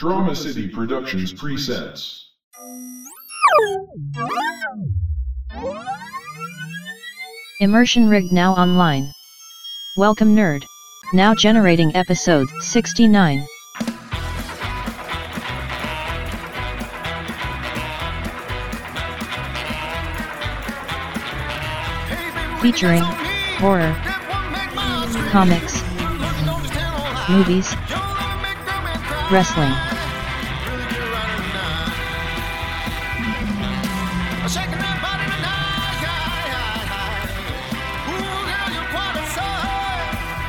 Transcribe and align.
Drama 0.00 0.34
City 0.34 0.66
Productions 0.66 1.30
presents. 1.30 2.30
Immersion 7.60 8.08
Rig 8.08 8.32
now 8.32 8.54
online. 8.54 9.12
Welcome 9.98 10.34
Nerd. 10.34 10.64
Now 11.12 11.34
generating 11.34 11.94
episode 11.94 12.48
69. 12.60 13.44
Featuring 22.62 23.02
horror, 23.60 23.94
comics, 25.30 25.82
movies, 27.28 27.74
wrestling. 29.30 29.72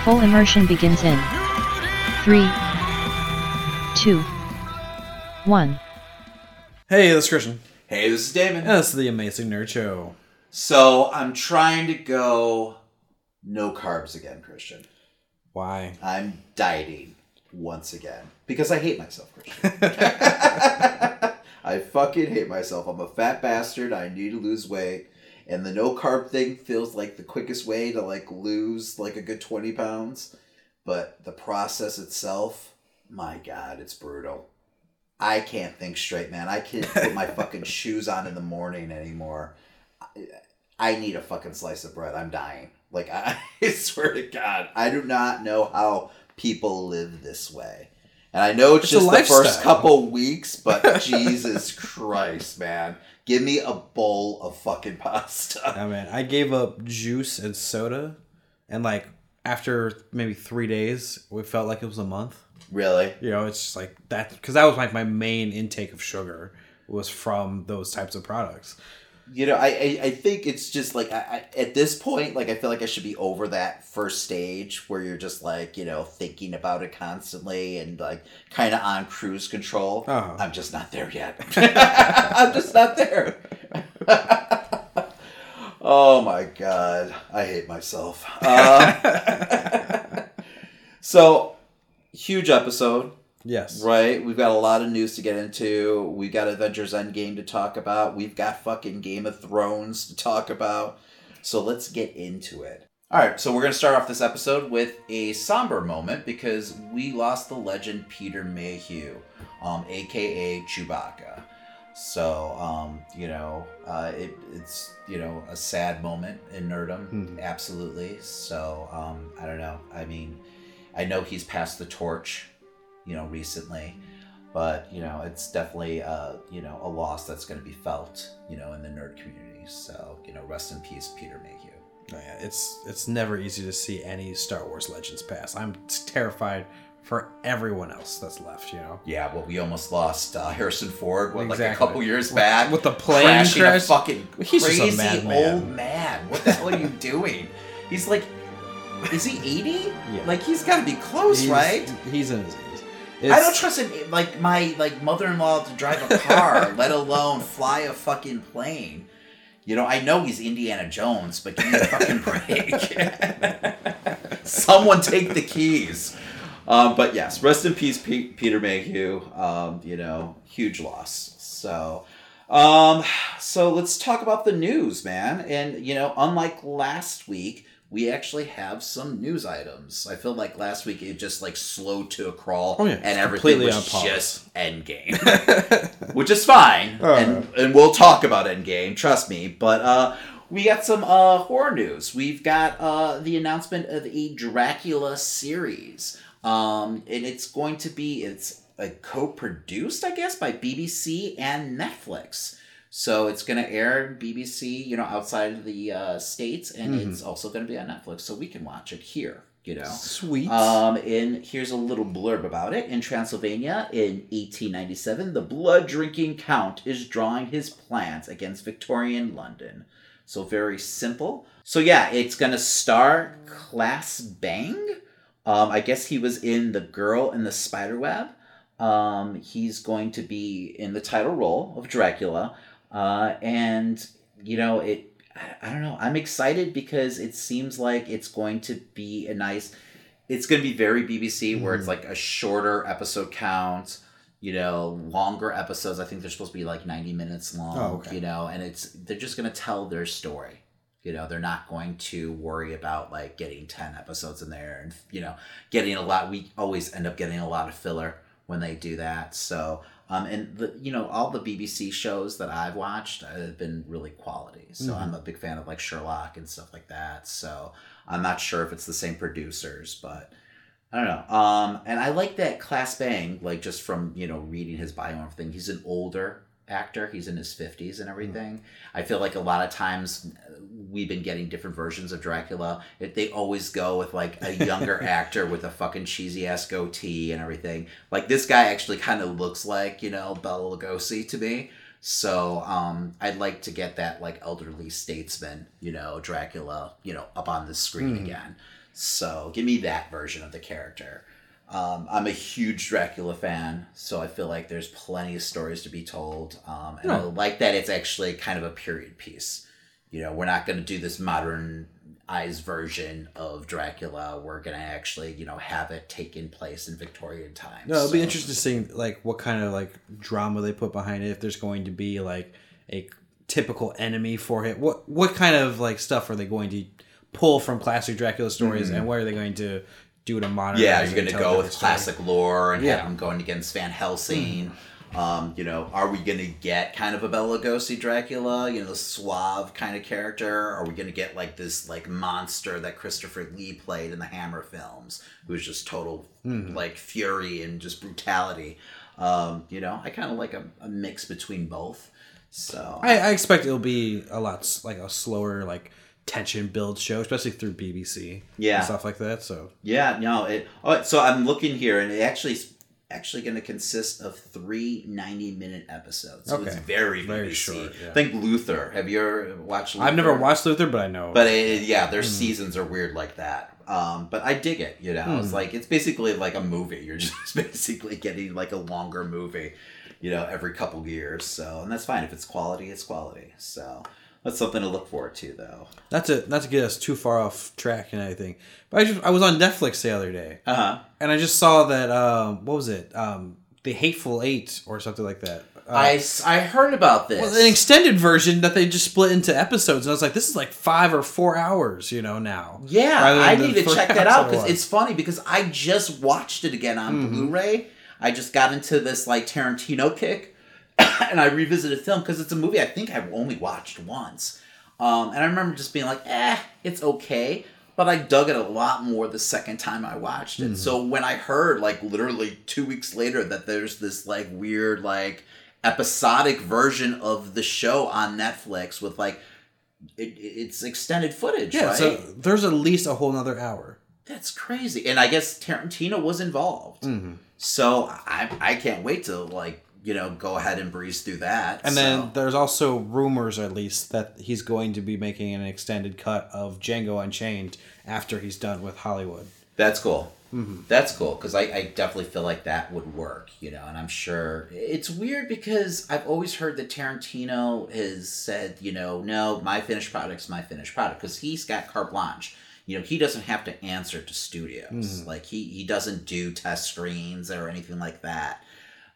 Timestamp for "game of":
99.02-99.40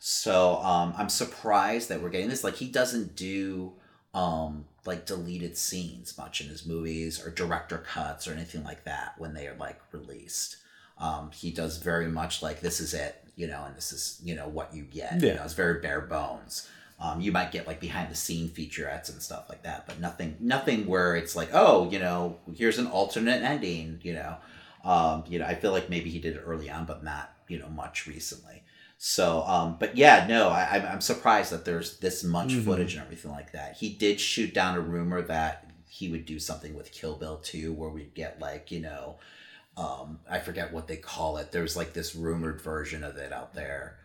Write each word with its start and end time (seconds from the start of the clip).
So 0.08 0.58
um, 0.58 0.94
I'm 0.96 1.10
surprised 1.10 1.90
that 1.90 2.00
we're 2.00 2.12
getting 2.12 2.30
this. 2.30 2.44
Like 2.44 2.58
he 2.58 2.68
doesn't 2.68 3.16
do 3.16 3.74
um, 4.14 4.66
like 4.86 5.08
deleted 5.08 5.58
scenes 5.58 6.16
much 6.16 6.42
in 6.42 6.48
his 6.48 6.64
movies 6.64 7.26
or 7.26 7.32
director 7.32 7.80
cuts 7.80 8.28
or 8.28 8.34
anything 8.34 8.64
like 8.64 8.84
that 8.84 9.16
when 9.18 9.34
they 9.34 9.48
are 9.48 9.56
like 9.56 9.82
released. 9.92 10.58
Um, 11.00 11.32
he 11.32 11.50
does 11.50 11.78
very 11.80 12.06
much 12.06 12.44
like 12.44 12.62
this 12.62 12.80
is 12.80 12.94
it, 12.94 13.16
you 13.36 13.48
know, 13.48 13.64
and 13.66 13.76
this 13.76 13.92
is 13.92 14.22
you 14.24 14.36
know 14.36 14.48
what 14.48 14.76
you 14.76 14.84
get. 14.84 15.20
You 15.24 15.30
Yeah. 15.30 15.36
know, 15.38 15.44
it's 15.44 15.56
very 15.56 15.80
bare 15.82 16.02
bones. 16.02 16.70
Um, 17.00 17.20
you 17.20 17.32
might 17.32 17.52
get 17.52 17.66
like 17.66 17.80
behind 17.80 18.12
the 18.12 18.16
scene 18.16 18.48
featurettes 18.50 19.10
and 19.12 19.20
stuff 19.24 19.50
like 19.50 19.64
that, 19.64 19.88
but 19.88 20.00
nothing 20.00 20.38
nothing 20.40 20.86
where 20.86 21.16
it's 21.16 21.36
like 21.36 21.50
oh 21.52 21.90
you 21.90 21.98
know 21.98 22.38
here's 22.56 22.78
an 22.78 22.86
alternate 22.86 23.42
ending. 23.42 24.02
You 24.04 24.14
know, 24.14 24.36
um, 24.84 25.24
you 25.28 25.40
know 25.40 25.46
I 25.48 25.56
feel 25.56 25.72
like 25.72 25.90
maybe 25.90 26.12
he 26.12 26.20
did 26.20 26.36
it 26.36 26.44
early 26.46 26.70
on, 26.70 26.86
but 26.86 27.04
not 27.04 27.34
you 27.48 27.58
know 27.58 27.70
much 27.70 28.06
recently. 28.06 28.62
So, 29.08 29.44
um, 29.44 29.76
but 29.80 29.96
yeah, 29.96 30.26
no, 30.28 30.50
I, 30.50 30.68
I'm, 30.78 30.86
I'm 30.94 31.02
surprised 31.02 31.52
that 31.52 31.64
there's 31.64 32.00
this 32.00 32.24
much 32.24 32.48
Mhm. 32.54 32.66
footage 32.66 32.96
and 32.96 33.04
everything 33.04 33.30
like 33.30 33.52
that. 33.52 33.76
He 33.76 33.90
did 33.90 34.20
shoot 34.20 34.52
down 34.52 34.76
a 34.76 34.80
rumor 34.80 35.22
that 35.22 35.70
he 35.88 36.10
would 36.10 36.26
do 36.26 36.40
something 36.40 36.74
with 36.74 36.92
Kill 36.92 37.16
Bill 37.16 37.38
2 37.38 37.72
where 37.72 37.92
we'd 37.92 38.16
get 38.16 38.40
like, 38.42 38.72
you 38.72 38.80
know, 38.80 39.18
um, 39.78 40.22
I 40.28 40.40
forget 40.40 40.74
what 40.74 40.88
they 40.88 40.98
call 40.98 41.38
it. 41.38 41.52
There's 41.52 41.78
like 41.78 41.94
this 41.94 42.16
rumored 42.16 42.60
version 42.62 43.04
of 43.04 43.16
it 43.18 43.32
out 43.32 43.54
there 43.54 44.00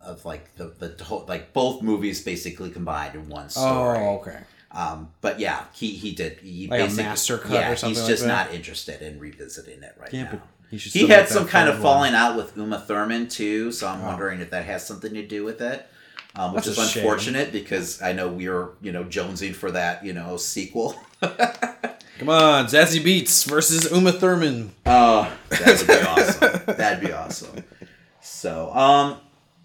of 0.00 0.24
like 0.24 0.54
the, 0.54 0.66
the 0.78 1.02
whole, 1.02 1.24
like 1.26 1.52
both 1.52 1.82
movies 1.82 2.22
basically 2.22 2.70
combined 2.70 3.16
in 3.16 3.28
one 3.28 3.48
story. 3.50 3.98
Oh, 3.98 4.18
okay. 4.20 4.38
Um, 4.70 5.10
but 5.22 5.40
yeah, 5.40 5.64
he, 5.72 5.88
he 5.96 6.14
did. 6.14 6.38
He 6.38 6.68
Like 6.68 6.88
a 6.88 6.94
master 6.94 7.36
cut 7.36 7.50
yeah, 7.50 7.72
or 7.72 7.74
something 7.74 7.96
He's 7.96 8.02
like 8.04 8.10
just 8.10 8.22
that? 8.22 8.46
not 8.46 8.54
interested 8.54 9.02
in 9.02 9.18
revisiting 9.18 9.82
it 9.82 9.96
right 9.98 10.12
Yeah, 10.12 10.22
now. 10.22 10.30
but 10.30 10.40
he 10.70 10.78
should. 10.78 10.92
He 10.92 10.98
still 11.00 11.08
had 11.08 11.28
some 11.28 11.46
kind 11.46 11.68
of 11.68 11.78
falling 11.80 12.14
out 12.14 12.36
with 12.36 12.56
Uma 12.56 12.78
Thurman 12.80 13.28
too, 13.28 13.72
so 13.72 13.88
I'm 13.88 14.02
Oh. 14.02 14.06
wondering 14.06 14.40
if 14.40 14.50
that 14.50 14.64
has 14.64 14.86
something 14.86 15.12
to 15.14 15.26
do 15.26 15.44
with 15.44 15.60
it. 15.60 15.86
Um, 16.36 16.54
which 16.54 16.64
That's 16.66 16.78
is 16.78 16.84
a 16.84 16.88
shame. 16.88 17.02
unfortunate 17.02 17.50
because 17.50 18.00
I 18.00 18.12
know 18.12 18.28
we 18.28 18.46
are 18.46 18.70
you 18.80 18.92
know, 18.92 19.02
jonesing 19.02 19.52
for 19.52 19.72
that, 19.72 20.04
you 20.04 20.12
know, 20.12 20.36
sequel. 20.36 20.94
Come 21.20 22.28
on, 22.28 22.66
Zazie 22.66 23.02
Beetz 23.02 23.48
versus 23.48 23.90
Uma 23.90 24.12
Thurman. 24.12 24.70
Oh, 24.86 25.32
that 25.48 25.78
would 25.78 25.86
be 25.86 25.92
awesome. 26.06 26.76
That'd 26.76 27.00
be 27.04 27.12
awesome. 27.12 27.64
So, 28.20 28.70
um, 28.74 29.16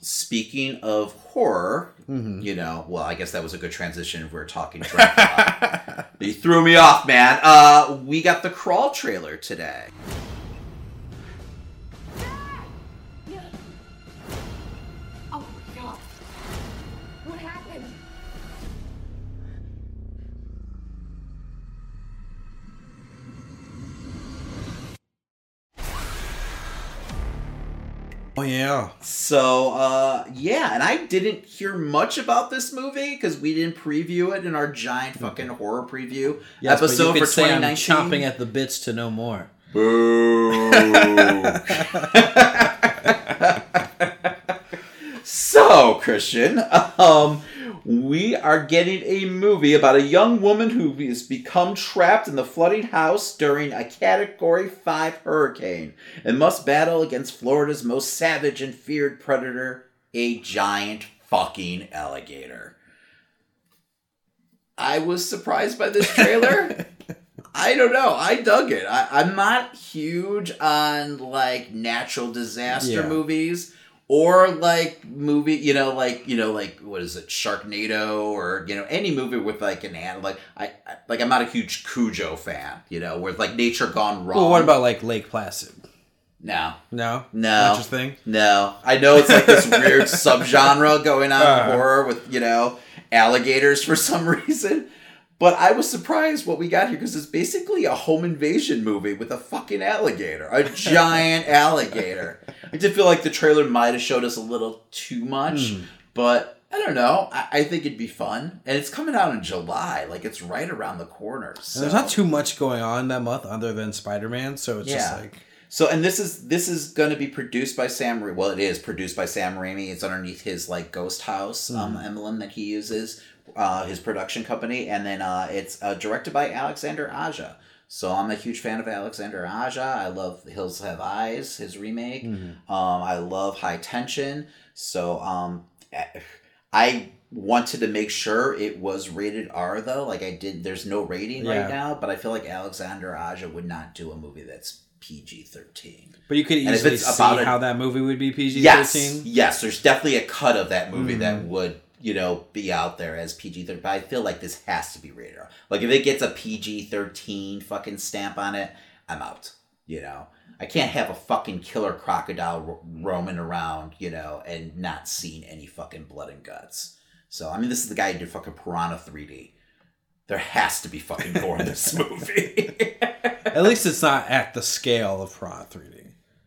speaking 0.02 0.78
of 0.82 1.14
horror, 1.14 1.92
Mm-hmm. 2.10 2.42
you 2.42 2.54
know, 2.56 2.86
well, 2.88 3.02
I 3.02 3.16
guess 3.16 3.32
that 3.32 3.42
was 3.42 3.56
a 3.56 3.58
good 3.58 3.72
transition 3.72 4.24
if 4.24 4.32
we 4.32 4.38
were 4.38 4.46
talking 4.46 4.82
Dracula. 4.82 6.06
you 6.20 6.34
threw 6.34 6.64
me 6.64 6.76
off, 6.76 7.08
man. 7.08 7.40
Uh, 7.42 7.98
we 8.06 8.22
got 8.22 8.44
the 8.44 8.52
Crawl 8.52 8.92
trailer 8.92 9.38
today. 9.38 9.86
Oh 28.38 28.42
yeah. 28.42 28.90
So 29.02 29.74
uh, 29.74 30.26
yeah, 30.34 30.74
and 30.74 30.84
I 30.84 31.06
didn't 31.06 31.46
hear 31.46 31.78
much 31.78 32.18
about 32.18 32.50
this 32.50 32.74
movie 32.74 33.16
because 33.16 33.40
we 33.40 33.56
didn't 33.56 33.78
preview 33.78 34.36
it 34.36 34.46
in 34.46 34.56
our 34.56 34.72
giant 34.72 35.18
fucking 35.18 35.48
horror 35.48 35.84
preview 35.84 36.42
Yes, 36.60 36.80
but 36.80 36.86
episode 36.86 37.08
you 37.08 37.14
for 37.14 37.20
could 37.20 37.30
say 37.30 37.54
I'm 37.54 37.62
chomping 37.76 38.24
at 38.24 38.38
the 38.38 38.46
bits 38.46 38.80
to 38.82 38.94
know 38.94 39.10
more. 39.10 39.50
Boo. 39.72 40.72
so, 45.24 45.96
Christian, 45.96 46.60
um, 46.98 47.42
we 47.86 48.36
are 48.36 48.64
getting 48.66 49.04
a 49.04 49.26
movie 49.30 49.74
about 49.76 49.96
a 49.96 50.02
young 50.02 50.42
woman 50.42 50.72
who 50.72 50.92
has 51.08 51.22
become 51.22 51.76
trapped 51.76 52.28
in 52.28 52.36
the 52.36 52.44
flooding 52.44 52.84
house 52.84 53.36
during 53.38 53.72
a 53.72 53.86
Category 53.86 54.68
5 54.68 55.18
hurricane 55.18 55.94
and 56.24 56.40
must 56.40 56.66
battle 56.66 57.04
against 57.04 57.38
Florida's 57.38 57.84
most 57.84 58.16
savage 58.16 58.62
and 58.62 58.74
feared 58.74 59.20
predator, 59.20 59.86
a 60.16 60.40
giant 60.40 61.06
fucking 61.22 61.88
alligator. 61.92 62.76
I 64.78 65.00
was 65.00 65.30
surprised 65.30 65.78
by 65.78 65.90
this 65.90 66.12
trailer. 66.14 66.86
I 67.58 67.76
don't 67.76 67.94
know. 67.94 68.14
I 68.14 68.42
dug 68.42 68.72
it. 68.72 68.86
I, 68.86 69.08
I'm 69.12 69.36
not 69.36 69.76
huge 69.76 70.52
on 70.60 71.20
like 71.20 71.72
natural 71.72 72.32
disaster 72.32 72.92
Yeah. 73.02 73.08
movies 73.08 73.74
or 74.08 74.50
like 74.50 75.04
movie, 75.06 75.56
you 75.56 75.74
know, 75.74 75.94
like 75.94 76.28
you 76.28 76.38
know, 76.38 76.52
like 76.52 76.80
what 76.80 77.02
is 77.02 77.16
it, 77.16 77.28
Sharknado, 77.28 78.22
or 78.24 78.66
you 78.68 78.76
know, 78.76 78.86
any 78.90 79.10
movie 79.16 79.38
with 79.38 79.62
like 79.62 79.84
an 79.84 79.96
animal. 79.96 80.22
Like 80.32 80.40
I, 80.56 80.66
I 80.88 80.96
like 81.08 81.22
I'm 81.22 81.30
not 81.30 81.42
a 81.42 81.46
huge 81.46 81.86
Cujo 81.86 82.36
fan, 82.36 82.80
you 82.90 83.00
know, 83.00 83.20
with 83.20 83.40
like 83.40 83.56
nature 83.56 83.88
gone 83.88 84.26
wrong. 84.26 84.38
Well, 84.38 84.50
what 84.50 84.62
about 84.62 84.82
like 84.82 85.02
Lake 85.04 85.30
Placid? 85.30 85.74
no? 86.42 86.74
No, 86.92 87.26
No. 87.34 87.50
Not 87.50 87.76
your 87.78 87.84
thing. 87.84 88.16
No, 88.28 88.76
I 88.84 89.00
know 89.00 89.16
it's 89.16 89.30
like 89.30 89.48
this 89.48 89.66
weird 89.68 90.04
subgenre 90.04 91.04
going 91.04 91.32
on 91.32 91.42
in 91.42 91.48
Uh. 91.48 91.72
horror 91.72 92.06
with 92.06 92.32
you 92.32 92.40
know 92.40 92.78
alligators 93.12 93.84
for 93.84 93.96
some 93.96 94.28
reason. 94.48 94.90
But 95.38 95.56
I 95.56 95.74
was 95.74 95.90
surprised 95.90 96.46
what 96.46 96.58
we 96.58 96.70
got 96.70 96.88
here 96.90 96.98
because 96.98 97.16
it's 97.16 97.26
basically 97.26 97.84
a 97.86 97.94
home 97.94 98.24
invasion 98.24 98.84
movie 98.86 99.14
with 99.14 99.32
a 99.32 99.38
fucking 99.38 99.82
alligator, 99.84 100.48
a 100.50 100.64
giant 100.74 101.48
alligator. 101.50 102.40
I 102.72 102.78
did 102.78 102.94
feel 102.96 103.06
like 103.06 103.24
the 103.24 103.30
trailer 103.30 103.66
might 103.68 103.92
have 103.94 104.02
showed 104.02 104.24
us 104.24 104.38
a 104.38 104.42
little 104.42 104.84
too 104.92 105.26
much, 105.26 105.72
Hmm. 105.72 105.82
but 106.14 106.62
I 106.72 106.80
don't 106.80 106.96
know. 106.96 107.30
I, 107.32 107.48
I 107.52 107.64
think 107.64 107.86
it'd 107.86 107.98
be 107.98 108.08
fun, 108.08 108.62
and 108.66 108.78
it's 108.78 108.90
coming 108.90 109.14
out 109.16 109.34
in 109.34 109.44
July. 109.44 110.06
Like 110.10 110.24
it's 110.26 110.42
right 110.42 110.70
around 110.70 110.98
the 111.00 111.06
corner. 111.06 111.56
So. 111.62 111.82
There's 111.82 111.94
not 111.94 112.10
too 112.10 112.26
much 112.26 112.58
going 112.58 112.82
on 112.82 113.08
that 113.10 113.22
month 113.22 113.46
other 113.46 113.74
than 113.74 113.92
Spider 113.94 114.30
Man, 114.30 114.56
so 114.58 114.80
it's 114.80 114.90
just 114.92 115.14
like 115.20 115.34
So, 115.70 115.88
and 115.90 116.04
this 116.04 116.20
is 116.20 116.48
this 116.48 116.68
is 116.70 116.90
going 116.92 117.10
to 117.12 117.16
be 117.18 117.28
produced 117.28 117.76
by 117.78 117.88
Sam. 117.88 118.24
Ra- 118.24 118.34
Well, 118.34 118.52
it 118.52 118.60
is 118.60 118.80
produced 118.80 119.16
by 119.18 119.26
Sam 119.26 119.56
Raimi. 119.58 119.90
It's 119.90 120.04
underneath 120.04 120.42
his 120.42 120.68
like 120.70 120.92
Ghost 120.94 121.22
House 121.24 121.70
um, 121.72 121.98
emblem 121.98 122.40
that 122.40 122.52
he 122.52 122.64
uses, 122.66 123.22
uh, 123.56 123.86
his 123.86 124.00
production 124.00 124.44
company, 124.44 124.88
and 124.90 125.06
then 125.06 125.22
uh, 125.22 125.48
it's 125.52 125.82
uh, 125.84 125.94
directed 125.96 126.34
by 126.34 126.52
Alexander 126.52 127.10
Aja. 127.12 127.58
So 127.88 128.12
I'm 128.12 128.32
a 128.32 128.36
huge 128.36 128.60
fan 128.60 128.80
of 128.80 128.88
Alexander 128.88 129.46
Aja. 129.46 129.82
I 130.06 130.08
love 130.08 130.44
Hills 130.46 130.82
Have 130.82 131.00
Eyes, 131.00 131.58
his 131.58 131.78
remake. 131.78 132.24
Um, 132.26 132.58
I 132.68 133.18
love 133.20 133.60
High 133.60 133.78
Tension. 133.78 134.48
So 134.74 135.20
um, 135.22 135.66
I 136.74 137.10
wanted 137.32 137.80
to 137.82 137.88
make 137.88 138.10
sure 138.10 138.54
it 138.56 138.80
was 138.80 139.10
rated 139.10 139.50
R 139.52 139.82
though. 139.82 140.06
Like 140.08 140.24
I 140.24 140.36
did. 140.36 140.64
There's 140.64 140.86
no 140.86 141.02
rating 141.04 141.46
Yeah. 141.46 141.62
right 141.62 141.70
now, 141.70 141.96
but 141.96 142.10
I 142.10 142.16
feel 142.16 142.32
like 142.32 142.46
Alexander 142.48 143.16
Aja 143.16 143.48
would 143.50 143.66
not 143.66 143.94
do 143.96 144.12
a 144.12 144.16
movie 144.18 144.44
that's 144.44 144.82
PG 145.00 145.44
thirteen. 145.44 146.16
But 146.28 146.38
you 146.38 146.44
could 146.44 146.58
easily 146.58 146.98
see 146.98 147.14
about 147.14 147.40
a- 147.42 147.46
how 147.46 147.60
that 147.60 147.78
movie 147.78 148.02
would 148.02 148.18
be 148.20 148.32
PG 148.32 148.64
thirteen. 148.64 149.22
yes. 149.26 149.62
There's 149.62 149.82
definitely 149.82 150.18
a 150.18 150.26
cut 150.26 150.58
of 150.58 150.70
that 150.70 150.92
movie 150.92 151.16
that 151.16 151.44
Mhm. 151.44 151.48
would 151.50 151.82
you 152.06 152.14
know 152.14 152.46
be 152.54 152.72
out 152.72 153.00
there 153.00 153.18
as 153.18 153.34
PG 153.34 153.64
thirteen. 153.64 153.82
But 153.82 153.90
I 153.90 154.00
feel 154.00 154.22
like 154.22 154.40
this 154.40 154.64
has 154.66 154.94
to 154.94 155.00
be 155.00 155.12
rated 155.12 155.40
R. 155.40 155.50
Like 155.72 155.82
if 155.82 155.90
it 155.90 156.04
gets 156.04 156.22
a 156.22 156.30
PG 156.30 156.86
thirteen 156.86 157.60
fucking 157.62 157.98
stamp 157.98 158.38
on 158.38 158.54
it, 158.54 158.72
I'm 159.10 159.22
out. 159.22 159.54
You 159.88 160.02
know. 160.02 160.28
I 160.58 160.68
can't 160.68 160.92
have 160.92 161.10
a 161.10 161.16
fucking 161.16 161.60
killer 161.60 161.92
crocodile 161.92 162.62
ro- 162.62 162.80
roaming 163.02 163.38
around, 163.38 163.92
you 164.00 164.10
know, 164.10 164.42
and 164.46 164.78
not 164.78 165.06
seeing 165.10 165.44
any 165.44 165.66
fucking 165.66 166.06
blood 166.06 166.30
and 166.30 166.42
guts. 166.44 166.98
So, 167.28 167.50
I 167.50 167.60
mean, 167.60 167.70
this 167.70 167.84
is 167.84 167.90
the 167.90 167.96
guy 167.96 168.14
who 168.14 168.20
did 168.20 168.30
fucking 168.30 168.54
Piranha 168.54 168.96
3D. 168.96 169.52
There 170.28 170.38
has 170.38 170.80
to 170.84 170.88
be 170.88 171.00
fucking 171.00 171.34
gore 171.34 171.60
in 171.60 171.66
this 171.66 171.94
movie. 172.00 172.74
At 173.46 173.64
least 173.64 173.86
it's 173.86 174.02
not 174.02 174.30
at 174.30 174.54
the 174.54 174.62
scale 174.62 175.22
of 175.22 175.38
Piranha 175.38 175.68
3D. 175.70 175.95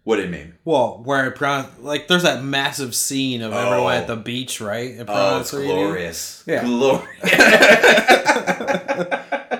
What 0.08 0.16
do 0.16 0.22
you 0.22 0.28
mean? 0.30 0.54
Well, 0.64 1.02
where 1.04 1.30
Piranha, 1.32 1.68
like, 1.80 2.08
there's 2.08 2.22
that 2.22 2.42
massive 2.42 2.94
scene 2.94 3.42
of 3.42 3.52
everyone 3.52 3.92
Oh. 3.92 3.98
at 3.98 4.06
the 4.06 4.16
beach, 4.16 4.58
right? 4.58 4.92
In 4.92 5.02
Oh, 5.02 5.04
Piranha 5.04 5.40
it's 5.40 5.50
3D. 5.50 5.66
glorious. 5.66 6.42
Yeah. 6.46 6.64
Glorious. 6.64 7.08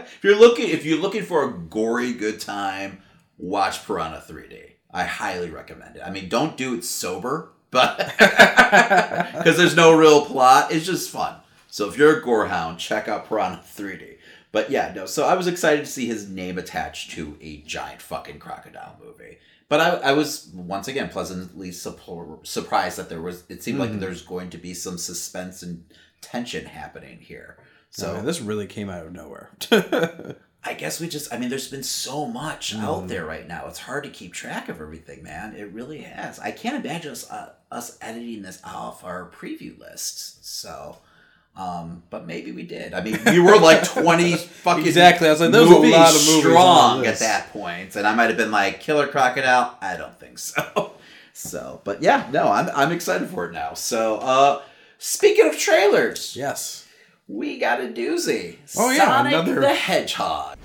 if 0.03 0.25
you're 0.25 0.37
looking 0.39 0.71
if 0.71 0.87
you're 0.87 0.97
looking 1.01 1.23
for 1.23 1.45
a 1.45 1.53
gory 1.53 2.15
good 2.15 2.41
time, 2.41 3.03
watch 3.37 3.87
Piranha 3.87 4.23
3D. 4.27 4.59
I 4.91 5.05
highly 5.05 5.51
recommend 5.51 5.97
it. 5.97 6.03
I 6.03 6.09
mean, 6.11 6.31
don't 6.31 6.57
do 6.57 6.73
it 6.75 6.83
sober, 6.83 7.51
but 7.71 7.99
because 8.19 9.59
there's 9.59 9.77
no 9.77 9.95
real 9.95 10.25
plot, 10.25 10.73
it's 10.73 10.87
just 10.87 11.11
fun. 11.11 11.35
So 11.67 11.89
if 11.91 11.99
you're 11.99 12.21
a 12.21 12.23
gorehound, 12.23 12.79
check 12.79 13.07
out 13.07 13.29
Piranha 13.29 13.63
3D. 13.63 14.17
But 14.51 14.71
yeah, 14.71 14.95
no. 14.97 15.05
So 15.05 15.27
I 15.27 15.35
was 15.35 15.47
excited 15.47 15.85
to 15.85 15.91
see 15.91 16.07
his 16.07 16.27
name 16.31 16.57
attached 16.57 17.11
to 17.11 17.37
a 17.43 17.59
giant 17.67 18.01
fucking 18.01 18.39
crocodile 18.39 18.97
movie. 19.05 19.37
But 19.69 19.81
I, 19.81 20.11
I 20.11 20.13
was 20.13 20.51
once 20.55 20.89
again 20.89 21.11
pleasantly 21.11 21.71
suppor- 21.71 22.47
surprised 22.47 22.97
that 22.99 23.09
there 23.09 23.21
was. 23.21 23.45
It 23.49 23.63
seemed 23.63 23.79
like 23.79 23.91
Mhm. 23.91 24.01
there's 24.01 24.23
going 24.23 24.51
to 24.51 24.59
be 24.59 24.73
some 24.75 24.97
suspense 24.99 25.63
and 25.63 25.85
tension 26.21 26.65
happening 26.67 27.19
here. 27.21 27.59
So 27.91 28.17
Oh, 28.19 28.23
this 28.23 28.41
really 28.41 28.67
came 28.67 28.89
out 28.91 29.07
of 29.07 29.13
nowhere. 29.13 29.51
I 30.65 30.75
guess 30.75 31.01
we 31.01 31.09
just. 31.09 31.33
I 31.33 31.39
mean, 31.39 31.51
there's 31.51 31.71
been 31.71 31.83
so 31.83 32.27
much 32.27 32.75
Mhm. 32.77 32.83
out 32.83 33.09
there 33.09 33.25
right 33.27 33.47
now. 33.47 33.67
It's 33.69 33.79
hard 33.81 34.05
to 34.05 34.11
keep 34.11 34.33
track 34.33 34.69
of 34.69 34.81
everything, 34.81 35.23
man. 35.23 35.55
It 35.55 35.73
really 35.73 36.01
has. 36.03 36.39
I 36.39 36.51
can't 36.51 36.85
imagine 36.85 37.13
us 37.13 37.31
uh, 37.31 37.53
us 37.71 37.99
editing 38.01 38.43
this 38.43 38.61
off 38.65 39.05
our 39.05 39.31
preview 39.31 39.79
list. 39.79 40.45
So. 40.47 40.99
Um, 41.59 42.05
but 42.09 42.25
maybe 42.25 42.53
we 42.53 42.63
did. 42.63 42.95
I 42.95 43.03
mean, 43.03 43.19
we 43.27 43.41
were 43.41 43.59
like 43.59 43.83
twenty 43.93 44.37
fucking 44.37 44.87
Exactly. 44.87 45.27
I 45.27 45.33
was 45.33 45.41
like, 45.41 45.51
there 45.51 45.61
was 45.63 45.71
a 45.71 45.75
lot 45.75 46.15
of 46.15 46.27
movies 46.27 46.35
on 46.37 46.41
strong 46.41 47.07
at 47.07 47.19
that 47.19 47.53
point, 47.53 47.97
and 47.97 48.07
I 48.07 48.15
might 48.15 48.29
have 48.29 48.37
been 48.37 48.53
like 48.53 48.79
Killer 48.81 49.09
Crocodile. 49.09 49.77
I 49.83 49.97
don't 49.97 50.19
think 50.19 50.39
so. 50.39 50.93
So, 51.35 51.81
but 51.85 52.03
yeah, 52.03 52.29
no, 52.33 52.49
I'm 52.51 52.69
I'm 52.75 52.91
excited 52.91 53.29
for 53.29 53.47
it 53.49 53.53
now. 53.53 53.75
So, 53.75 54.17
uh, 54.17 54.61
speaking 54.99 55.47
of 55.49 55.57
trailers, 55.57 56.35
yes. 56.35 56.85
we 57.29 57.61
got 57.61 57.81
a 57.81 57.85
doozy. 57.85 58.57
Oh, 58.77 58.91
yeah, 58.91 59.07
Sonic 59.07 59.33
another- 59.35 59.61
the 59.61 59.73
Hedgehog. 59.73 60.58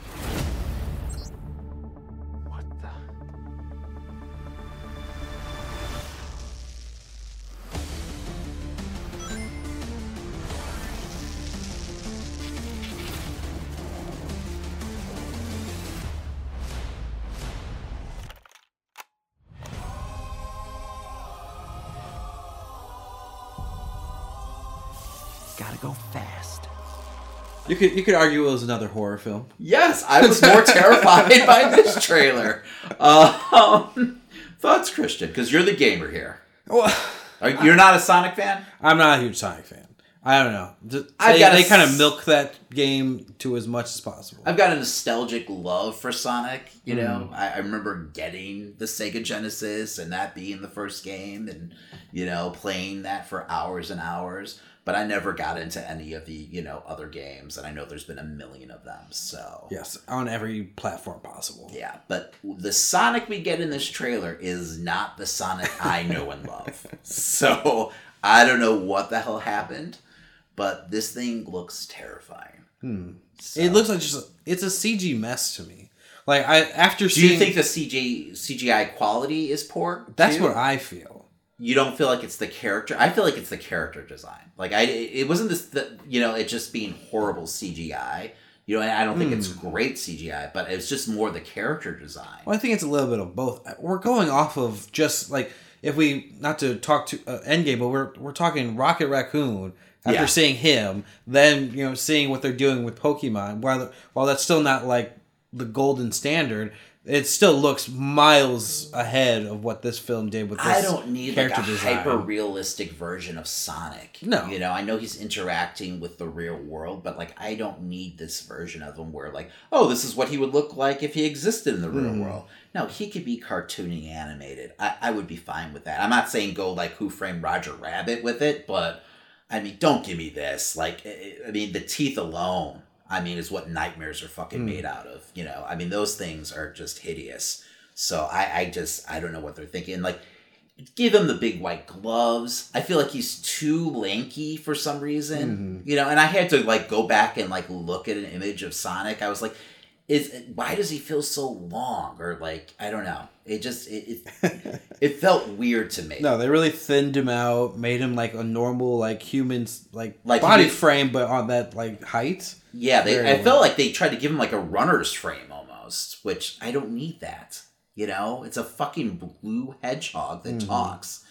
Could 27.89 27.97
you 27.97 28.03
could 28.03 28.13
argue 28.15 28.47
it 28.47 28.51
was 28.51 28.63
another 28.63 28.87
horror 28.87 29.17
film. 29.17 29.47
Yes, 29.57 30.03
I 30.07 30.25
was 30.25 30.41
more 30.41 30.61
terrified 30.63 31.29
by 31.45 31.69
this 31.75 32.03
trailer. 32.03 32.63
Um, 32.99 34.21
thoughts, 34.59 34.89
Christian? 34.89 35.29
Because 35.29 35.51
you're 35.51 35.63
the 35.63 35.75
gamer 35.75 36.09
here. 36.09 36.39
Well, 36.67 36.95
Are, 37.41 37.49
you're 37.65 37.75
not 37.75 37.95
a 37.95 37.99
Sonic 37.99 38.35
fan? 38.35 38.65
I'm 38.81 38.97
not 38.97 39.19
a 39.19 39.21
huge 39.21 39.35
Sonic 39.37 39.65
fan. 39.65 39.87
I 40.25 40.41
don't 40.41 40.53
know. 40.53 40.71
Just- 40.87 41.13
I've 41.19 41.37
They, 41.37 41.65
a 41.65 41.67
kind 41.67 41.81
of 41.81 41.97
milk 41.97 42.23
that 42.25 42.55
game 42.73 43.25
to 43.39 43.57
as 43.57 43.67
much 43.67 43.87
as 43.87 43.99
possible. 43.99 44.41
I've 44.45 44.55
got 44.55 44.71
a 44.71 44.75
nostalgic 44.77 45.47
love 45.49 45.97
for 45.99 46.13
Sonic. 46.13 46.71
You 46.85 46.95
know, 46.95 47.29
Mm. 47.29 47.33
I, 47.33 47.49
I 47.55 47.57
remember 47.57 48.09
getting 48.13 48.75
the 48.77 48.85
Sega 48.85 49.21
Genesis 49.21 49.99
and 49.99 50.13
that 50.13 50.33
being 50.33 50.61
the 50.61 50.69
first 50.69 51.03
game, 51.03 51.49
and 51.49 51.73
you 52.13 52.25
know, 52.25 52.51
playing 52.55 53.01
that 53.01 53.27
for 53.27 53.45
hours 53.51 53.91
and 53.91 53.99
hours. 53.99 54.61
But 54.85 54.95
I 54.95 55.05
never 55.05 55.31
got 55.31 55.57
into 55.57 55.89
any 55.89 56.13
of 56.13 56.25
the 56.25 56.33
you 56.33 56.61
know 56.61 56.83
other 56.85 57.07
games, 57.07 57.57
and 57.57 57.65
I 57.65 57.71
know 57.71 57.85
there's 57.85 58.03
been 58.03 58.19
a 58.19 58.23
million 58.23 58.69
of 58.69 58.83
them. 58.83 59.05
So 59.11 59.67
yes, 59.71 59.97
on 60.09 60.27
every 60.27 60.63
platform 60.63 61.21
possible. 61.21 61.71
Yeah, 61.73 61.97
but 62.09 62.33
the 62.43 62.73
Sonic 62.73 63.29
we 63.29 63.39
get 63.39 63.61
in 63.61 63.69
this 63.69 63.87
trailer 63.89 64.37
is 64.41 64.77
not 64.79 65.17
the 65.17 65.25
Sonic 65.25 65.71
I 65.85 66.03
know 66.03 66.31
and 66.31 66.45
love. 66.45 66.85
So 67.03 67.91
I 68.23 68.45
don't 68.45 68.59
know 68.59 68.75
what 68.77 69.09
the 69.09 69.19
hell 69.19 69.39
happened, 69.39 69.97
but 70.55 70.91
this 70.91 71.13
thing 71.13 71.45
looks 71.45 71.85
terrifying. 71.89 72.63
Hmm. 72.81 73.11
So- 73.39 73.61
It 73.61 73.71
looks 73.71 73.87
like 73.89 73.99
just 73.99 74.29
it's 74.45 74.63
a 74.63 74.67
CG 74.67 75.17
mess 75.17 75.55
to 75.55 75.63
me. 75.63 75.91
Like 76.27 76.47
I 76.47 76.61
after 76.61 77.05
Do 77.05 77.09
seeing 77.09 77.33
you 77.33 77.37
think 77.39 77.55
the 77.55 77.61
CG 77.61 78.31
CGI 78.31 78.95
quality 78.95 79.49
is 79.51 79.63
poor? 79.63 80.05
that's 80.17 80.37
too? 80.37 80.43
what 80.43 80.55
I 80.57 80.75
feel. 80.77 81.23
You 81.60 81.75
don't 81.75 81.98
feel 81.98 82.07
like 82.07 82.24
it's 82.24 82.38
the 82.38 82.48
character. 82.48 82.95
I 82.98 83.10
feel 83.10 83.24
like 83.24 83.38
it's 83.38 83.50
the 83.50 83.57
character 83.57 84.01
design. 84.01 84.51
Like 84.57 84.74
I, 84.74 84.81
it 84.83 85.27
wasn't 85.29 85.50
this, 85.50 85.65
the, 85.67 85.98
you 86.07 86.19
know, 86.19 86.36
it 86.36 86.48
just 86.48 86.74
being 86.74 86.93
horrible 87.10 87.43
CGI. 87.43 88.31
You 88.65 88.79
know, 88.79 88.86
I 88.86 89.03
don't 89.03 89.17
think 89.17 89.33
it's 89.33 89.50
great 89.50 89.95
CGI, 89.95 90.53
but 90.53 90.72
it's 90.72 90.88
just 90.88 91.10
more 91.10 91.29
the 91.29 91.41
character 91.41 91.93
design. 91.93 92.39
Well, 92.45 92.55
I 92.55 92.60
think 92.60 92.74
it's 92.74 92.83
a 92.83 92.88
little 92.88 93.10
bit 93.10 93.19
of 93.19 93.36
both. 93.36 93.67
We're 93.77 93.98
going 93.98 94.29
off 94.29 94.57
of 94.57 94.89
just 94.91 95.29
like 95.29 95.51
if 95.81 95.95
we 95.98 96.33
not 96.39 96.60
to 96.60 96.75
talk 96.75 97.07
to 97.07 97.19
uh, 97.27 97.39
Endgame, 97.45 97.79
but 97.79 97.89
we're 97.89 98.13
we're 98.17 98.31
talking 98.31 98.75
Rocket 98.75 99.07
Raccoon. 99.07 99.74
After 100.05 100.19
Yeah. 100.22 100.25
seeing 100.25 100.55
him, 100.57 101.05
then 101.25 101.72
you 101.74 101.88
know 101.88 101.93
seeing 101.95 102.29
what 102.29 102.41
they're 102.41 102.51
doing 102.51 102.83
with 102.83 103.00
Pokemon. 103.00 103.60
While 103.60 103.91
while 104.13 104.25
that's 104.25 104.43
still 104.43 104.62
not 104.62 104.86
like 104.86 105.15
the 105.53 105.63
golden 105.65 106.12
standard, 106.12 106.74
it 107.05 107.27
still 107.27 107.53
looks 107.53 107.89
miles 107.89 108.89
ahead 108.93 109.45
of 109.45 109.62
what 109.63 109.81
this 109.81 110.00
film 110.00 110.29
did 110.29 110.50
with 110.50 110.60
this 110.60 110.67
I 110.67 110.81
don't 110.81 111.10
need 111.10 111.36
like 111.36 111.50
a 111.51 111.62
hyper 111.62 112.17
realistic 112.17 112.91
version 112.93 113.38
of 113.38 113.45
Sonic. 113.45 114.19
No. 114.22 114.45
you 114.48 114.57
know, 114.57 114.72
I 114.72 114.81
know 114.83 114.98
he's 114.98 115.19
interacting 115.19 116.00
with 116.00 116.17
the 116.17 116.27
real 116.27 116.55
world, 116.55 117.03
but 117.03 117.17
like, 117.17 117.36
I 117.38 117.55
don't 117.55 117.83
need 117.83 118.17
this 118.17 118.41
version 118.41 118.81
of 118.81 118.98
him 118.98 119.12
where 119.12 119.31
like, 119.31 119.50
oh, 119.72 119.88
this 119.89 120.05
is 120.05 120.15
what 120.15 120.29
he 120.29 120.38
would 120.38 120.53
look 120.53 120.77
like 120.77 121.03
if 121.03 121.13
he 121.13 121.25
existed 121.25 121.75
in 121.75 121.81
the 121.81 121.89
real 121.89 122.12
Hmm. 122.13 122.22
world. 122.22 122.45
No, 122.74 122.88
he 122.88 123.10
could 123.10 123.25
be 123.25 123.39
cartoony 123.39 124.07
animated. 124.10 124.72
I, 124.79 124.95
I 125.01 125.12
would 125.12 125.27
be 125.27 125.36
fine 125.36 125.74
with 125.74 125.83
that. 125.83 126.00
I'm 126.01 126.10
not 126.10 126.29
saying 126.29 126.53
go 126.53 126.72
like 126.72 126.93
Who 126.93 127.10
Framed 127.10 127.43
Roger 127.43 127.74
Rabbit 127.74 128.24
with 128.24 128.41
it, 128.41 128.65
but 128.65 129.03
I 129.50 129.60
mean, 129.60 129.75
don't 129.79 130.05
give 130.05 130.17
me 130.17 130.29
this. 130.29 130.75
Like, 130.77 131.05
I 131.05 131.51
mean, 131.51 131.74
the 131.74 131.81
teeth 131.81 132.17
alone. 132.17 132.81
I 133.13 133.22
mean, 133.22 133.38
is 133.38 133.51
what 133.51 133.70
nightmares 133.70 134.22
are 134.24 134.27
fucking 134.27 134.60
Hmm. 134.60 134.65
made 134.65 134.86
out 134.86 135.08
of. 135.08 135.24
You 135.36 135.43
know, 135.46 135.65
I 135.67 135.75
mean, 135.75 135.89
those 135.89 136.15
things 136.15 136.51
are 136.51 136.72
just 136.72 137.00
hideous. 137.00 137.63
So 137.96 138.27
I, 138.32 138.60
I 138.62 138.70
just, 138.70 139.10
I 139.10 139.20
don't 139.20 139.32
know 139.32 139.39
what 139.39 139.55
they're 139.55 139.65
thinking. 139.65 140.01
Like, 140.01 140.20
give 140.96 141.13
him 141.13 141.27
the 141.27 141.36
big 141.36 141.62
white 141.62 141.86
gloves. 141.86 142.72
I 142.74 142.82
feel 142.82 142.98
like 142.98 143.12
he's 143.12 143.39
too 143.41 143.89
lanky 143.91 144.58
for 144.58 144.74
some 144.75 145.00
reason. 145.00 145.84
You 145.86 145.96
know, 145.96 146.10
and 146.10 146.20
I 146.20 146.25
had 146.25 146.50
to 146.50 146.63
like 146.63 146.89
go 146.89 147.03
back 147.08 147.38
and 147.38 147.50
like 147.50 147.70
look 147.70 148.08
at 148.08 148.17
an 148.17 148.25
image 148.25 148.63
of 148.63 148.74
Sonic. 148.74 149.22
I 149.22 149.29
was 149.29 149.41
like, 149.43 149.55
is 150.08 150.34
why 150.55 150.75
does 150.75 150.89
he 150.89 150.98
feel 150.98 151.22
so 151.22 151.48
long? 151.50 152.17
Or 152.20 152.38
like, 152.41 152.74
I 152.79 152.89
don't 152.89 153.03
know. 153.05 153.27
It 153.46 153.62
just 153.62 153.88
it 153.89 154.22
it, 154.41 154.82
it 155.01 155.20
felt 155.20 155.48
weird 155.50 155.91
to 155.91 156.01
me. 156.01 156.17
No, 156.20 156.38
they 156.38 156.50
really 156.50 156.72
thinned 156.72 157.15
him 157.15 157.29
out, 157.29 157.77
made 157.77 158.01
him 158.01 158.15
like 158.15 158.34
a 158.34 158.43
normal 158.43 158.98
like 158.98 159.22
human's 159.22 159.88
like, 159.93 160.20
Like 160.25 160.41
body 160.41 160.67
frame, 160.67 161.12
but 161.12 161.29
on 161.29 161.48
that 161.48 161.75
like 161.75 162.03
height. 162.03 162.55
Yeah, 162.74 163.01
they, 163.03 163.15
Very 163.15 163.30
I 163.30 163.34
well. 163.36 163.44
felt 163.44 163.62
like 163.62 163.75
they 163.75 163.92
tried 163.92 164.10
to 164.10 164.15
give 164.18 164.32
him 164.32 164.38
like 164.38 164.51
a 164.51 164.60
runner's 164.60 165.13
frame 165.13 165.51
almost, 165.51 166.24
which 166.25 166.58
I 166.62 166.72
don't 166.72 166.92
need 166.92 167.20
that. 167.22 167.62
You 167.96 168.08
know, 168.08 168.44
it's 168.44 168.58
a 168.58 168.63
fucking 168.63 169.18
blue 169.42 169.75
hedgehog 169.84 170.44
that 170.44 170.56
Mm-hmm. 170.58 170.68
talks. 170.68 171.24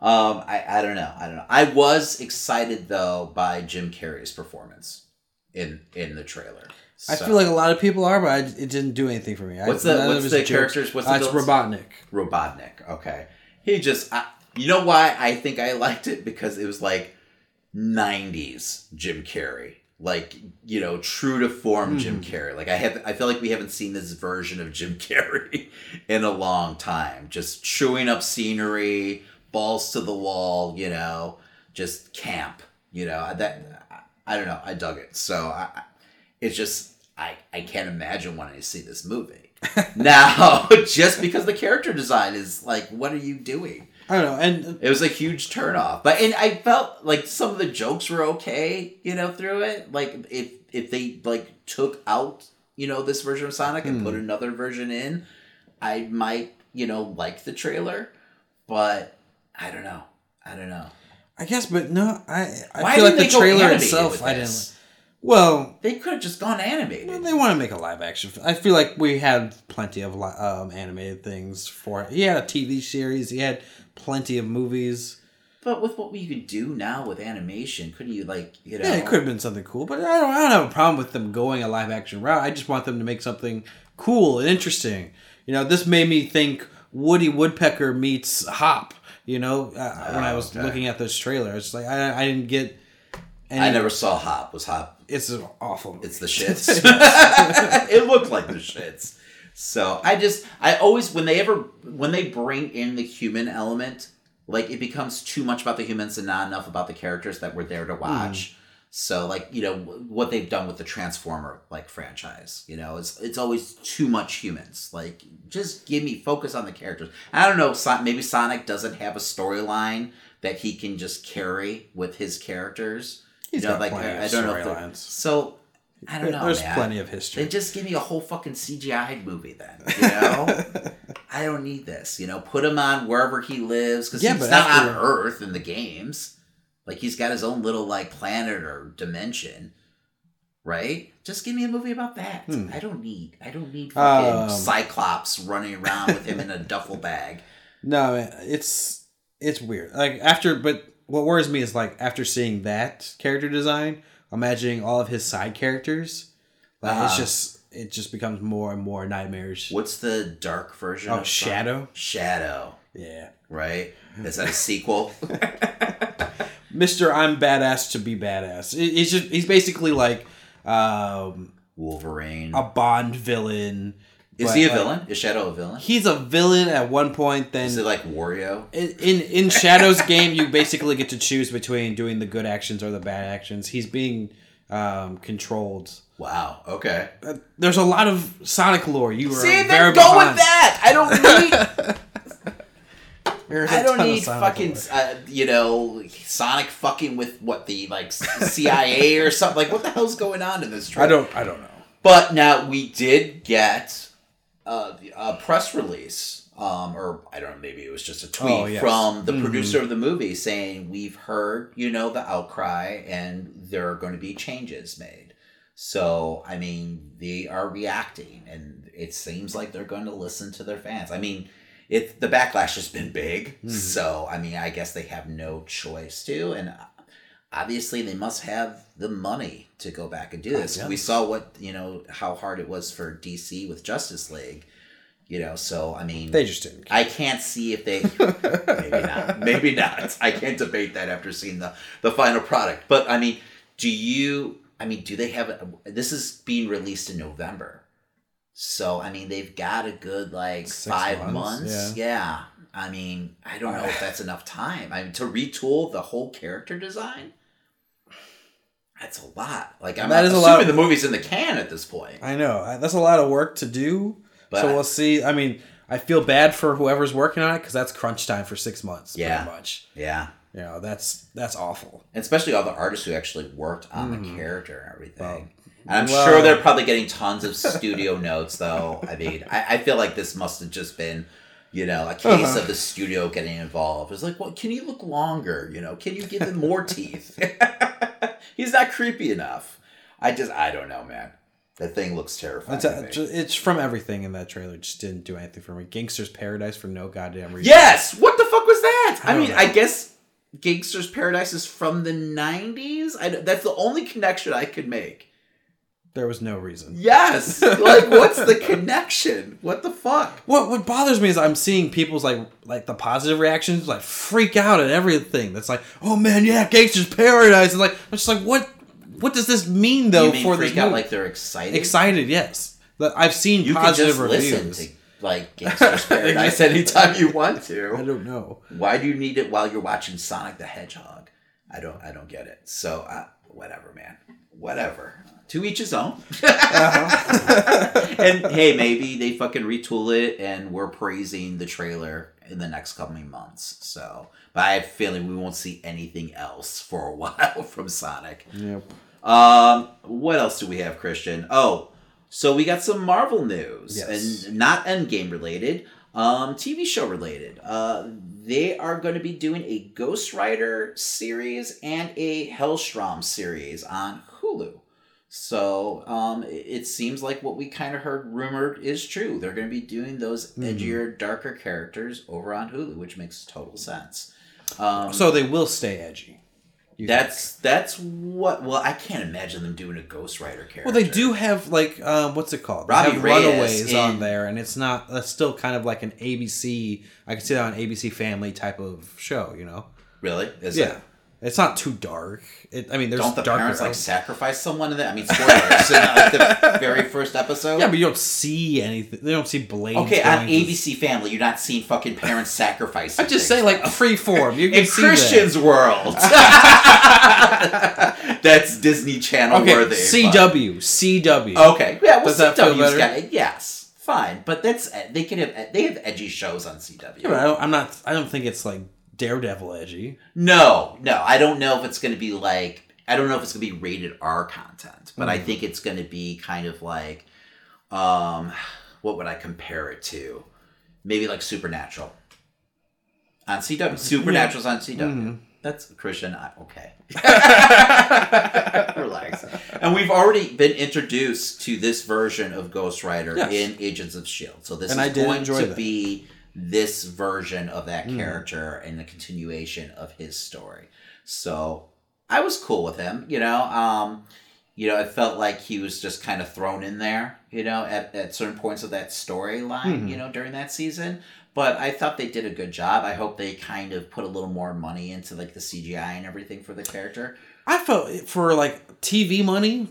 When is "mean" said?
216.58-217.12, 221.18-221.48, 224.38-224.56, 236.02-236.32, 243.16-243.38, 244.86-245.02, 249.12-249.28, 252.90-253.36, 255.02-255.12, 265.32-265.60, 279.16-279.44, 299.38-299.48, 319.68-320.10, 320.32-320.42, 392.98-393.08, 395.14-395.26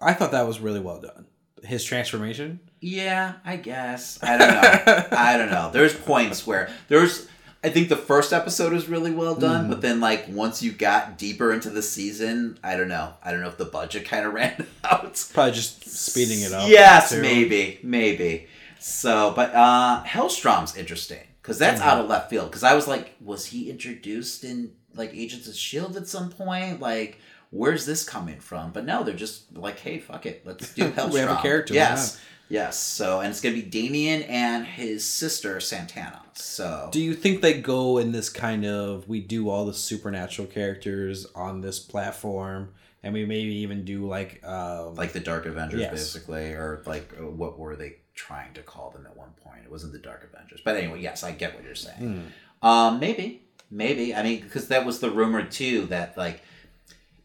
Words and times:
I 0.00 0.14
thought 0.14 0.32
that 0.32 0.46
was 0.46 0.58
really 0.60 0.80
well 0.80 1.00
done. 1.00 1.26
His 1.62 1.84
transformation. 1.84 2.58
Yeah, 2.82 3.34
I 3.44 3.56
guess. 3.56 4.18
I 4.22 4.36
don't 4.36 4.48
know. 4.48 5.06
I 5.16 5.36
don't 5.38 5.50
know. 5.50 5.70
There's 5.72 5.94
points 5.94 6.46
where 6.46 6.68
there's 6.88 7.28
I 7.64 7.68
think 7.70 7.88
the 7.88 7.96
first 7.96 8.32
episode 8.32 8.72
was 8.72 8.88
really 8.88 9.12
well 9.12 9.36
done, 9.36 9.66
Mhm. 9.66 9.68
but 9.70 9.80
then 9.82 10.00
like 10.00 10.26
once 10.28 10.64
you 10.64 10.72
got 10.72 11.16
deeper 11.16 11.52
into 11.52 11.70
the 11.70 11.80
season, 11.82 12.58
I 12.64 12.76
don't 12.76 12.88
know. 12.88 13.14
I 13.22 13.30
don't 13.30 13.40
know 13.40 13.46
if 13.48 13.56
the 13.56 13.64
budget 13.66 14.04
kind 14.04 14.26
of 14.26 14.34
ran 14.40 14.66
out. 14.82 15.24
Probably 15.32 15.52
just 15.52 15.88
speeding 15.88 16.40
it 16.42 16.52
up. 16.52 16.68
Yes, 16.68 17.10
too. 17.10 17.22
maybe, 17.22 17.78
maybe. 17.84 18.48
So, 18.80 19.32
but 19.36 19.54
uh 19.54 20.02
Hellstrom's 20.04 20.76
interesting 20.76 21.24
because 21.40 21.58
that's 21.58 21.80
Mhm. 21.80 21.84
out 21.86 22.00
of 22.00 22.08
left 22.08 22.30
field. 22.30 22.50
Because 22.50 22.64
I 22.64 22.74
was 22.74 22.88
like, 22.88 23.14
was 23.20 23.46
he 23.46 23.70
introduced 23.70 24.42
in 24.42 24.72
like 24.96 25.14
Agents 25.14 25.46
of 25.46 25.54
Shield 25.54 25.96
at 25.96 26.08
some 26.08 26.30
point? 26.30 26.80
Like, 26.80 27.20
where's 27.50 27.86
this 27.86 28.02
coming 28.02 28.40
from? 28.40 28.72
But 28.72 28.84
no, 28.86 29.04
they're 29.04 29.14
just 29.14 29.56
like, 29.56 29.78
hey, 29.78 30.00
fuck 30.00 30.26
it, 30.26 30.42
let's 30.44 30.74
do 30.74 30.90
Hellstrom. 30.90 31.12
We 31.12 31.20
have 31.20 31.38
a 31.38 31.40
character, 31.42 31.74
Yes, 31.74 32.18
Yes. 32.52 32.78
So, 32.78 33.20
and 33.20 33.30
it's 33.30 33.40
gonna 33.40 33.54
be 33.54 33.62
Damien 33.62 34.22
and 34.24 34.66
his 34.66 35.06
sister 35.06 35.58
Santana. 35.58 36.20
So, 36.34 36.90
Do 36.92 37.00
you 37.00 37.14
think 37.14 37.40
they 37.40 37.58
go 37.62 37.96
in 37.96 38.12
this 38.12 38.28
kind 38.28 38.66
of 38.66 39.08
we 39.08 39.20
do 39.20 39.48
all 39.48 39.64
the 39.64 39.72
supernatural 39.72 40.46
characters 40.48 41.26
on 41.34 41.62
this 41.62 41.78
platform, 41.78 42.74
and 43.02 43.14
we 43.14 43.24
maybe 43.24 43.54
even 43.56 43.86
do 43.86 44.06
like 44.06 44.44
um, 44.46 44.94
like 44.96 45.14
the 45.14 45.20
Dark 45.20 45.46
Avengers, 45.46 45.80
Yes. 45.80 45.92
basically, 45.92 46.52
or 46.52 46.82
like 46.84 47.10
uh, 47.18 47.26
what 47.26 47.58
were 47.58 47.74
they 47.74 47.96
trying 48.14 48.52
to 48.52 48.60
call 48.62 48.90
them 48.90 49.06
at 49.06 49.16
one 49.16 49.30
point? 49.42 49.60
It 49.64 49.70
wasn't 49.70 49.94
the 49.94 49.98
Dark 49.98 50.28
Avengers, 50.30 50.60
but 50.62 50.76
anyway, 50.76 51.00
yes, 51.00 51.24
I 51.24 51.32
get 51.32 51.54
what 51.54 51.64
you're 51.64 51.74
saying. 51.74 52.30
Um, 52.60 53.00
maybe, 53.00 53.44
maybe. 53.70 54.14
I 54.14 54.22
mean, 54.22 54.42
because 54.42 54.68
that 54.68 54.84
was 54.84 55.00
the 55.00 55.10
rumor 55.10 55.42
too 55.42 55.86
that 55.86 56.18
like 56.18 56.42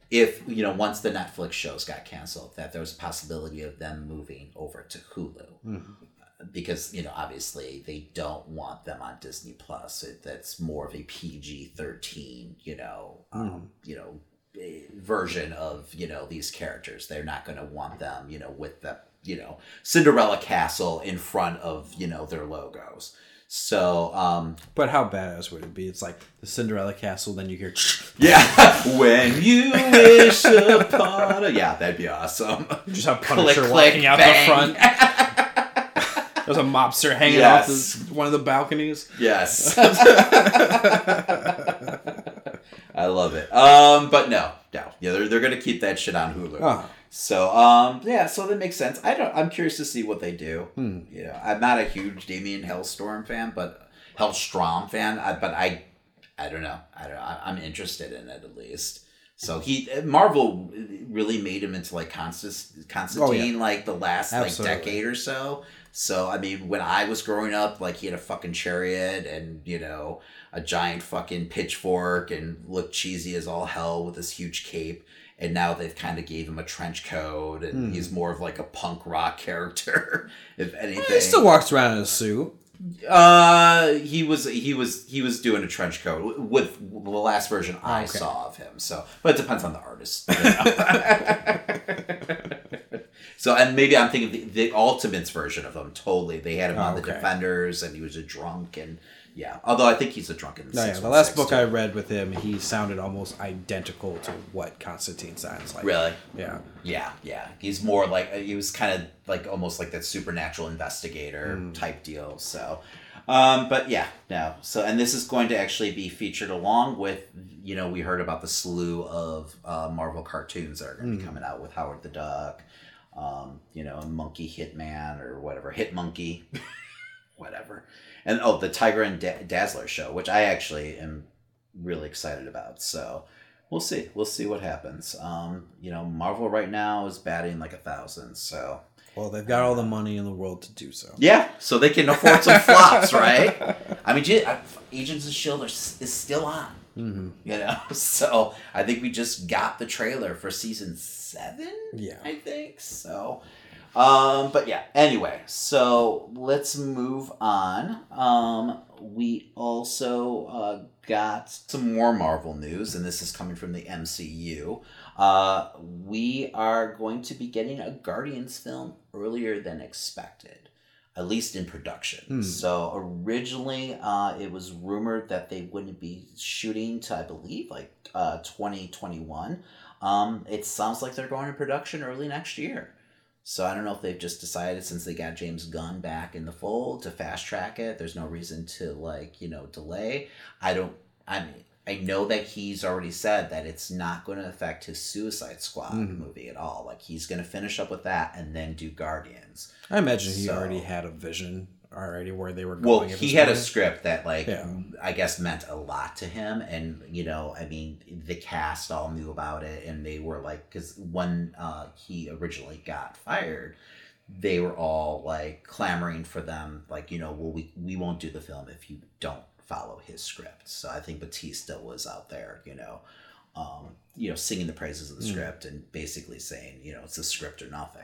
if 0.10 0.42
you 0.48 0.64
know 0.64 0.74
once 0.74 1.02
the 1.02 1.12
Netflix 1.12 1.54
shows 1.54 1.84
got 1.84 2.06
canceled, 2.06 2.56
that 2.56 2.72
there 2.72 2.82
was 2.82 2.94
a 2.94 2.98
possibility 2.98 3.62
of 3.62 3.80
them 3.80 4.08
moving 4.08 4.52
over 4.56 4.84
to 4.90 4.98
Hulu. 5.00 5.84
Because 6.52 6.94
you 6.94 7.02
know, 7.02 7.12
obviously, 7.16 7.84
they 7.86 8.10
don't 8.14 8.48
want 8.48 8.86
them 8.86 9.02
on 9.02 9.18
Disney 9.20 9.54
Plus. 9.54 10.04
It, 10.04 10.22
that's 10.24 10.60
more 10.60 10.88
of 10.88 10.96
a 10.96 11.04
PG 11.04 11.74
thirteen, 11.76 12.56
you 12.60 12.78
know, 12.78 13.26
um, 13.32 13.72
you 13.84 13.96
know, 13.96 14.20
version 14.96 15.52
of 15.54 15.94
you 15.94 16.08
know 16.08 16.26
these 16.28 16.52
characters. 16.52 17.08
They're 17.08 17.24
not 17.24 17.44
going 17.44 17.58
to 17.58 17.66
want 17.66 18.00
them, 18.00 18.30
you 18.30 18.40
know, 18.40 18.52
with 18.52 18.82
the 18.82 19.00
you 19.24 19.36
know 19.36 19.58
Cinderella 19.84 20.38
castle 20.38 21.00
in 21.00 21.18
front 21.18 21.60
of 21.60 21.94
you 21.96 22.08
know 22.08 22.26
their 22.26 22.46
logos. 22.46 23.16
So 23.50 24.14
um, 24.14 24.58
But 24.76 24.90
how 24.90 25.06
badass 25.08 25.52
would 25.52 25.64
it 25.64 25.74
be? 25.74 25.88
It's 25.88 26.02
like 26.02 26.20
the 26.42 26.48
Cinderella 26.48 26.94
castle, 26.94 27.34
then 27.34 27.50
you 27.50 27.58
hear 27.58 27.74
yeah, 28.18 28.44
when 28.98 29.42
you 29.42 29.72
wish 29.72 30.44
upon 30.46 31.46
a 31.46 31.50
yeah, 31.50 31.76
that'd 31.76 31.98
be 31.98 32.08
awesome. 32.10 32.68
just 32.90 33.06
have 33.08 33.22
Click, 33.22 33.38
Punisher 33.40 33.62
click, 33.68 33.94
walking 33.94 34.06
out 34.06 34.18
bang. 34.18 34.50
the 34.50 34.54
front. 34.76 34.78
There's 36.46 36.58
a 36.58 36.62
mobster 36.64 37.16
hanging 37.16 37.40
Yes. 37.40 37.70
off 38.02 38.08
the, 38.08 38.14
one 38.14 38.26
of 38.26 38.32
the 38.34 38.40
balconies. 38.40 39.10
Yes. 39.20 39.78
I 42.96 43.06
love 43.08 43.36
it. 43.36 43.54
Um, 43.54 44.10
but 44.10 44.30
no, 44.30 44.52
no, 44.74 44.84
yeah, 45.00 45.12
they're, 45.12 45.28
they're 45.28 45.40
gonna 45.42 45.60
keep 45.62 45.82
that 45.82 46.00
shit 46.00 46.16
on 46.16 46.34
Hulu. 46.34 46.60
Oh. 46.62 46.90
So, 47.10 47.50
um, 47.56 48.02
yeah, 48.04 48.26
so 48.28 48.48
that 48.48 48.58
makes 48.58 48.76
sense. 48.76 49.00
I 49.04 49.14
don't. 49.14 49.34
I'm 49.36 49.50
curious 49.50 49.78
to 49.78 49.86
see 49.86 50.04
what 50.04 50.20
they 50.20 50.32
do. 50.32 50.68
Hmm. 50.76 51.02
You 51.12 51.26
know, 51.26 51.40
I'm 51.44 51.60
not 51.60 51.80
a 51.80 51.86
huge 51.86 52.26
Damien 52.26 52.64
Hellstorm 52.64 53.26
fan, 53.26 53.54
but 53.56 53.90
Hellstrom 54.18 54.90
fan. 54.90 55.20
I, 55.20 55.34
but 55.34 55.54
I, 55.54 55.84
I 56.38 56.50
don't 56.50 56.64
know. 56.64 56.80
I 56.96 57.08
don't. 57.08 57.18
I, 57.18 57.42
I'm 57.46 57.58
interested 57.58 58.12
in 58.12 58.30
it 58.30 58.44
at 58.44 58.58
least. 58.58 59.06
So 59.40 59.60
he 59.60 59.88
Marvel 60.04 60.72
really 61.10 61.40
made 61.40 61.64
him 61.64 61.76
into 61.76 61.94
like 61.94 62.10
Constant, 62.10 62.90
Constantine 62.90 63.60
like 63.60 63.86
the 63.86 63.94
last 63.94 64.34
Absolutely. 64.34 64.76
like 64.76 64.84
decade 64.84 65.06
or 65.06 65.14
so. 65.14 65.64
So 65.92 66.28
I 66.28 66.40
mean, 66.40 66.68
when 66.68 66.82
I 66.82 67.06
was 67.06 67.22
growing 67.22 67.54
up, 67.54 67.80
like 67.80 67.98
he 67.98 68.08
had 68.08 68.16
a 68.16 68.20
fucking 68.20 68.54
chariot 68.54 69.28
and 69.28 69.62
you 69.64 69.78
know 69.78 70.22
a 70.52 70.60
giant 70.60 71.04
fucking 71.04 71.50
pitchfork 71.50 72.32
and 72.32 72.66
looked 72.68 72.96
cheesy 72.96 73.36
as 73.36 73.48
all 73.48 73.66
hell 73.66 74.06
with 74.06 74.16
this 74.16 74.32
huge 74.32 74.66
cape. 74.66 75.06
And 75.40 75.54
now 75.54 75.76
they've 75.76 75.94
kind 75.96 76.18
of 76.18 76.26
gave 76.26 76.48
him 76.48 76.58
a 76.58 76.64
trench 76.64 77.06
coat, 77.06 77.64
and 77.64 77.94
he's 77.94 78.12
more 78.12 78.32
of 78.32 78.40
like 78.40 78.58
a 78.58 78.64
punk 78.64 79.06
rock 79.06 79.38
character, 79.38 80.32
if 80.58 80.74
anything. 80.74 81.04
He 81.08 81.22
still 81.22 81.44
walks 81.44 81.72
around 81.72 81.94
in 81.98 82.00
a 82.00 82.06
suit. 82.08 82.54
Uh, 83.08 83.94
he 83.94 84.24
was 84.24 84.46
he 84.46 84.74
was 84.74 85.06
he 85.08 85.22
was 85.22 85.42
doing 85.42 85.64
a 85.64 85.68
trench 85.68 86.04
coat 86.04 86.40
with 86.40 86.78
the 86.80 87.10
last 87.10 87.50
version 87.50 87.78
I 87.84 88.04
Okay. 88.04 88.18
saw 88.20 88.48
of 88.48 88.58
him. 88.58 88.78
So, 88.78 89.06
but 89.24 89.36
it 89.36 89.42
depends 89.42 89.64
on 89.64 89.74
the 89.74 89.80
artist. 89.80 90.30
you 90.30 90.44
know? 92.92 93.02
so, 93.38 93.56
and 93.56 93.76
maybe 93.76 93.96
I'm 93.98 94.10
thinking 94.10 94.32
the, 94.32 94.44
the 94.46 94.72
Ultimates 94.74 95.30
version 95.30 95.66
of 95.66 95.76
him. 95.76 95.92
Totally, 95.94 96.40
they 96.40 96.56
had 96.56 96.72
him 96.72 96.80
on 96.80 96.96
the 96.96 97.02
Defenders, 97.02 97.84
and 97.84 97.96
he 97.96 98.02
was 98.02 98.16
a 98.16 98.24
drunk, 98.24 98.78
and 98.78 98.98
yeah. 99.38 99.60
Although 99.64 99.86
I 99.86 99.94
think 99.94 100.12
he's 100.12 100.32
a 100.32 100.34
drunken. 100.34 100.70
the 100.70 100.74
No, 100.74 100.86
yeah, 100.86 101.00
the 101.00 101.10
last 101.10 101.36
book 101.36 101.50
too. 101.50 101.56
I 101.56 101.64
read 101.64 101.94
with 101.94 102.10
him, 102.10 102.32
he 102.32 102.58
sounded 102.58 102.98
almost 102.98 103.40
identical 103.40 104.18
to 104.24 104.32
what 104.52 104.80
Constantine 104.80 105.38
sounds 105.38 105.76
like. 105.76 105.84
really. 105.84 106.14
Yeah. 106.36 106.58
Yeah, 106.84 107.12
yeah. 107.22 107.50
He's 107.60 107.84
more 107.84 108.08
like 108.08 108.34
he 108.34 108.56
was 108.56 108.72
kind 108.72 108.94
of 108.94 109.08
like 109.28 109.46
almost 109.48 109.80
like 109.80 109.92
that 109.92 110.04
supernatural 110.04 110.70
investigator 110.70 111.62
type 111.74 112.04
deal. 112.04 112.40
So, 112.40 112.80
um, 113.28 113.70
but 113.70 113.90
yeah, 113.90 114.08
no. 114.30 114.56
So, 114.62 114.84
and 114.84 115.00
this 115.00 115.14
is 115.14 115.28
going 115.28 115.50
to 115.50 115.58
actually 115.58 115.92
be 115.92 116.10
featured 116.10 116.50
along 116.50 116.98
with 116.98 117.28
you 117.64 117.76
know 117.76 117.90
we 117.90 118.02
heard 118.02 118.22
about 118.22 118.42
the 118.42 118.48
slew 118.48 119.04
of 119.04 119.56
uh, 119.64 119.90
Marvel 119.94 120.24
cartoons 120.24 120.80
that 120.80 120.90
are 120.90 120.96
going 120.96 121.12
to 121.12 121.18
be 121.18 121.24
coming 121.24 121.44
out 121.44 121.62
with 121.62 121.74
Howard 121.74 122.02
the 122.02 122.10
Duck, 122.10 122.64
um, 123.18 123.60
you 123.74 123.84
know, 123.84 124.02
Monkey 124.02 124.48
Hitman 124.48 125.22
or 125.22 125.40
whatever, 125.40 125.72
Hit 125.72 125.94
Monkey, 125.94 126.46
whatever, 127.36 127.84
and 128.28 128.40
oh, 128.44 128.58
the 128.60 128.70
Tigra 128.70 129.08
and 129.08 129.20
da- 129.20 129.42
Dazzler 129.48 129.88
show, 129.88 130.12
which 130.12 130.30
I 130.30 130.44
actually 130.44 131.00
am 131.00 131.24
really 131.74 132.08
excited 132.08 132.48
about. 132.48 132.82
So 132.82 133.24
we'll 133.72 133.82
see. 133.82 134.10
We'll 134.14 134.26
see 134.26 134.46
what 134.46 134.62
happens. 134.62 135.16
Um, 135.20 135.68
you 135.82 135.90
know, 135.90 136.06
Marvel 136.06 136.50
right 136.50 136.70
now 136.70 137.08
is 137.08 137.18
batting 137.18 137.58
like 137.58 137.74
a 137.74 137.78
thousand. 137.78 138.36
So 138.36 138.82
Well, 139.16 139.30
they've 139.30 139.48
got 139.48 139.64
all 139.64 139.76
the 139.76 139.84
money 139.84 140.18
in 140.18 140.26
the 140.26 140.32
world 140.32 140.62
to 140.64 140.72
do 140.74 140.92
so. 140.92 141.16
yeah, 141.18 141.50
so 141.58 141.80
they 141.80 141.90
can 141.90 142.10
afford 142.10 142.44
some 142.44 142.60
flops, 142.60 143.14
right? 143.14 143.76
I 144.06 144.14
mean, 144.14 144.26
Agents 144.92 145.28
of 145.28 145.34
Shield 145.34 145.62
are, 145.62 145.66
is 145.66 146.14
still 146.14 146.46
on. 146.46 146.72
Mm-hmm. 146.98 147.30
You 147.46 147.58
know, 147.60 147.78
so 147.94 148.56
I 148.74 148.84
think 148.84 149.02
we 149.02 149.12
just 149.12 149.48
got 149.48 149.80
the 149.80 149.86
trailer 149.86 150.34
for 150.36 150.50
season 150.52 150.96
seven. 150.98 151.72
Yeah. 151.94 152.20
I 152.24 152.36
think 152.36 152.80
so. 152.80 153.42
Um, 153.98 154.52
but 154.52 154.68
yeah. 154.68 154.84
Anyway, 154.94 155.42
so 155.48 156.30
let's 156.36 156.78
move 156.78 157.32
on. 157.42 158.04
Um, 158.12 158.82
we 159.02 159.52
also 159.56 160.46
uh, 160.46 160.84
got 161.08 161.50
some 161.50 161.96
more 161.96 162.14
Marvel 162.14 162.54
news, 162.54 162.94
and 162.94 163.04
this 163.04 163.22
is 163.22 163.32
coming 163.32 163.56
from 163.56 163.74
the 163.74 163.82
MCU. 163.82 164.84
Uh, 165.18 165.70
we 165.80 166.52
are 166.54 166.94
going 166.94 167.24
to 167.24 167.34
be 167.34 167.48
getting 167.48 167.80
a 167.80 167.92
Guardians 167.92 168.60
film 168.60 168.94
earlier 169.16 169.60
than 169.60 169.82
expected, 169.82 170.70
at 171.16 171.28
least 171.28 171.56
in 171.56 171.66
production. 171.66 172.24
Hmm. 172.28 172.42
So 172.44 172.92
originally, 172.96 173.98
uh, 174.00 174.38
it 174.40 174.52
was 174.52 174.74
rumored 174.74 175.30
that 175.30 175.50
they 175.50 175.62
wouldn't 175.72 176.00
be 176.00 176.28
shooting 176.38 177.00
to, 177.02 177.16
I 177.16 177.24
believe, 177.24 177.72
like 177.72 177.92
uh, 178.14 178.38
2021. 178.40 179.64
Um, 180.04 180.46
it 180.48 180.66
sounds 180.66 181.02
like 181.02 181.16
they're 181.16 181.28
going 181.28 181.48
to 181.48 181.54
production 181.54 182.04
early 182.04 182.28
next 182.28 182.60
year. 182.60 182.94
So 183.50 183.66
I 183.66 183.74
don't 183.74 183.86
know 183.86 183.94
if 183.94 184.02
they've 184.02 184.20
just 184.20 184.42
decided 184.42 184.84
since 184.84 185.06
they 185.06 185.14
got 185.14 185.38
James 185.38 185.64
Gunn 185.68 186.02
back 186.02 186.36
in 186.36 186.44
the 186.44 186.52
fold 186.52 187.04
to 187.04 187.12
fast 187.12 187.46
track 187.46 187.80
it. 187.80 187.98
There's 187.98 188.14
no 188.14 188.26
reason 188.28 188.66
to 188.66 188.92
like 188.92 189.40
you 189.42 189.48
know 189.48 189.68
delay. 189.68 190.28
I 190.62 190.74
don't. 190.74 190.92
I 191.26 191.40
mean, 191.40 191.64
I 191.88 191.96
know 192.04 192.26
that 192.26 192.44
he's 192.44 192.84
already 192.84 193.10
said 193.10 193.50
that 193.52 193.66
it's 193.66 193.90
not 193.90 194.26
going 194.26 194.38
to 194.40 194.50
affect 194.50 194.84
his 194.84 195.02
Suicide 195.02 195.62
Squad 195.62 195.94
Mhm. 195.94 196.18
movie 196.20 196.50
at 196.50 196.58
all. 196.58 196.84
Like 196.86 197.02
he's 197.02 197.26
going 197.26 197.42
to 197.42 197.48
finish 197.50 197.80
up 197.80 197.90
with 197.90 198.04
that 198.04 198.34
and 198.36 198.54
then 198.54 198.74
do 198.74 198.90
Guardians. 198.92 199.72
I 199.90 200.00
imagine 200.00 200.34
he 200.34 200.50
already 200.50 200.82
had 200.82 201.06
a 201.06 201.10
vision 201.10 201.70
already 201.98 202.32
where 202.32 202.54
they 202.54 202.66
were 202.66 202.76
going. 202.76 203.10
Well, 203.10 203.18
he 203.18 203.30
had 203.34 203.50
a 203.50 203.56
script 203.56 204.04
that 204.04 204.26
like 204.26 204.48
Yeah. 204.48 204.68
I 205.02 205.12
guess 205.14 205.40
meant 205.40 205.66
a 205.68 205.76
lot 205.76 206.16
to 206.18 206.26
him, 206.26 206.62
and 206.62 207.02
you 207.10 207.24
know, 207.24 207.56
I 207.60 207.66
mean, 207.66 208.00
the 208.26 208.36
cast 208.36 208.92
all 208.92 209.10
knew 209.12 209.32
about 209.32 209.64
it, 209.64 209.86
and 209.86 210.06
they 210.06 210.20
were 210.20 210.40
like, 210.40 210.70
because 210.70 210.98
when 210.98 211.56
uh, 211.58 211.88
he 211.96 212.30
originally 212.30 212.82
got 212.86 213.18
fired, 213.18 213.76
they 214.30 214.60
were 214.60 214.76
all 214.76 215.24
like 215.26 215.64
clamoring 215.64 216.24
for 216.24 216.42
them, 216.42 216.84
like 216.90 217.12
you 217.12 217.20
know, 217.20 217.32
well, 217.32 217.52
we 217.52 217.72
we 217.82 217.96
won't 217.96 218.20
do 218.20 218.30
the 218.30 218.42
film 218.42 218.68
if 218.70 218.90
you 218.90 218.98
don't 219.20 219.44
follow 219.66 220.00
his 220.06 220.22
script. 220.22 220.70
So 220.70 220.90
I 220.90 221.00
think 221.00 221.20
Batista 221.20 221.80
was 221.80 222.06
out 222.08 222.30
there, 222.30 222.62
you 222.66 222.76
know. 222.76 223.02
Um, 223.56 223.96
you 224.16 224.30
know, 224.30 224.36
singing 224.36 224.68
the 224.68 224.74
praises 224.74 225.10
of 225.10 225.18
the 225.18 225.24
Mm. 225.24 225.32
script 225.32 225.66
and 225.66 225.92
basically 225.92 226.38
saying, 226.38 226.80
you 226.84 226.94
know, 226.94 227.02
it's 227.04 227.18
a 227.18 227.24
script 227.24 227.64
or 227.64 227.70
nothing. 227.72 228.04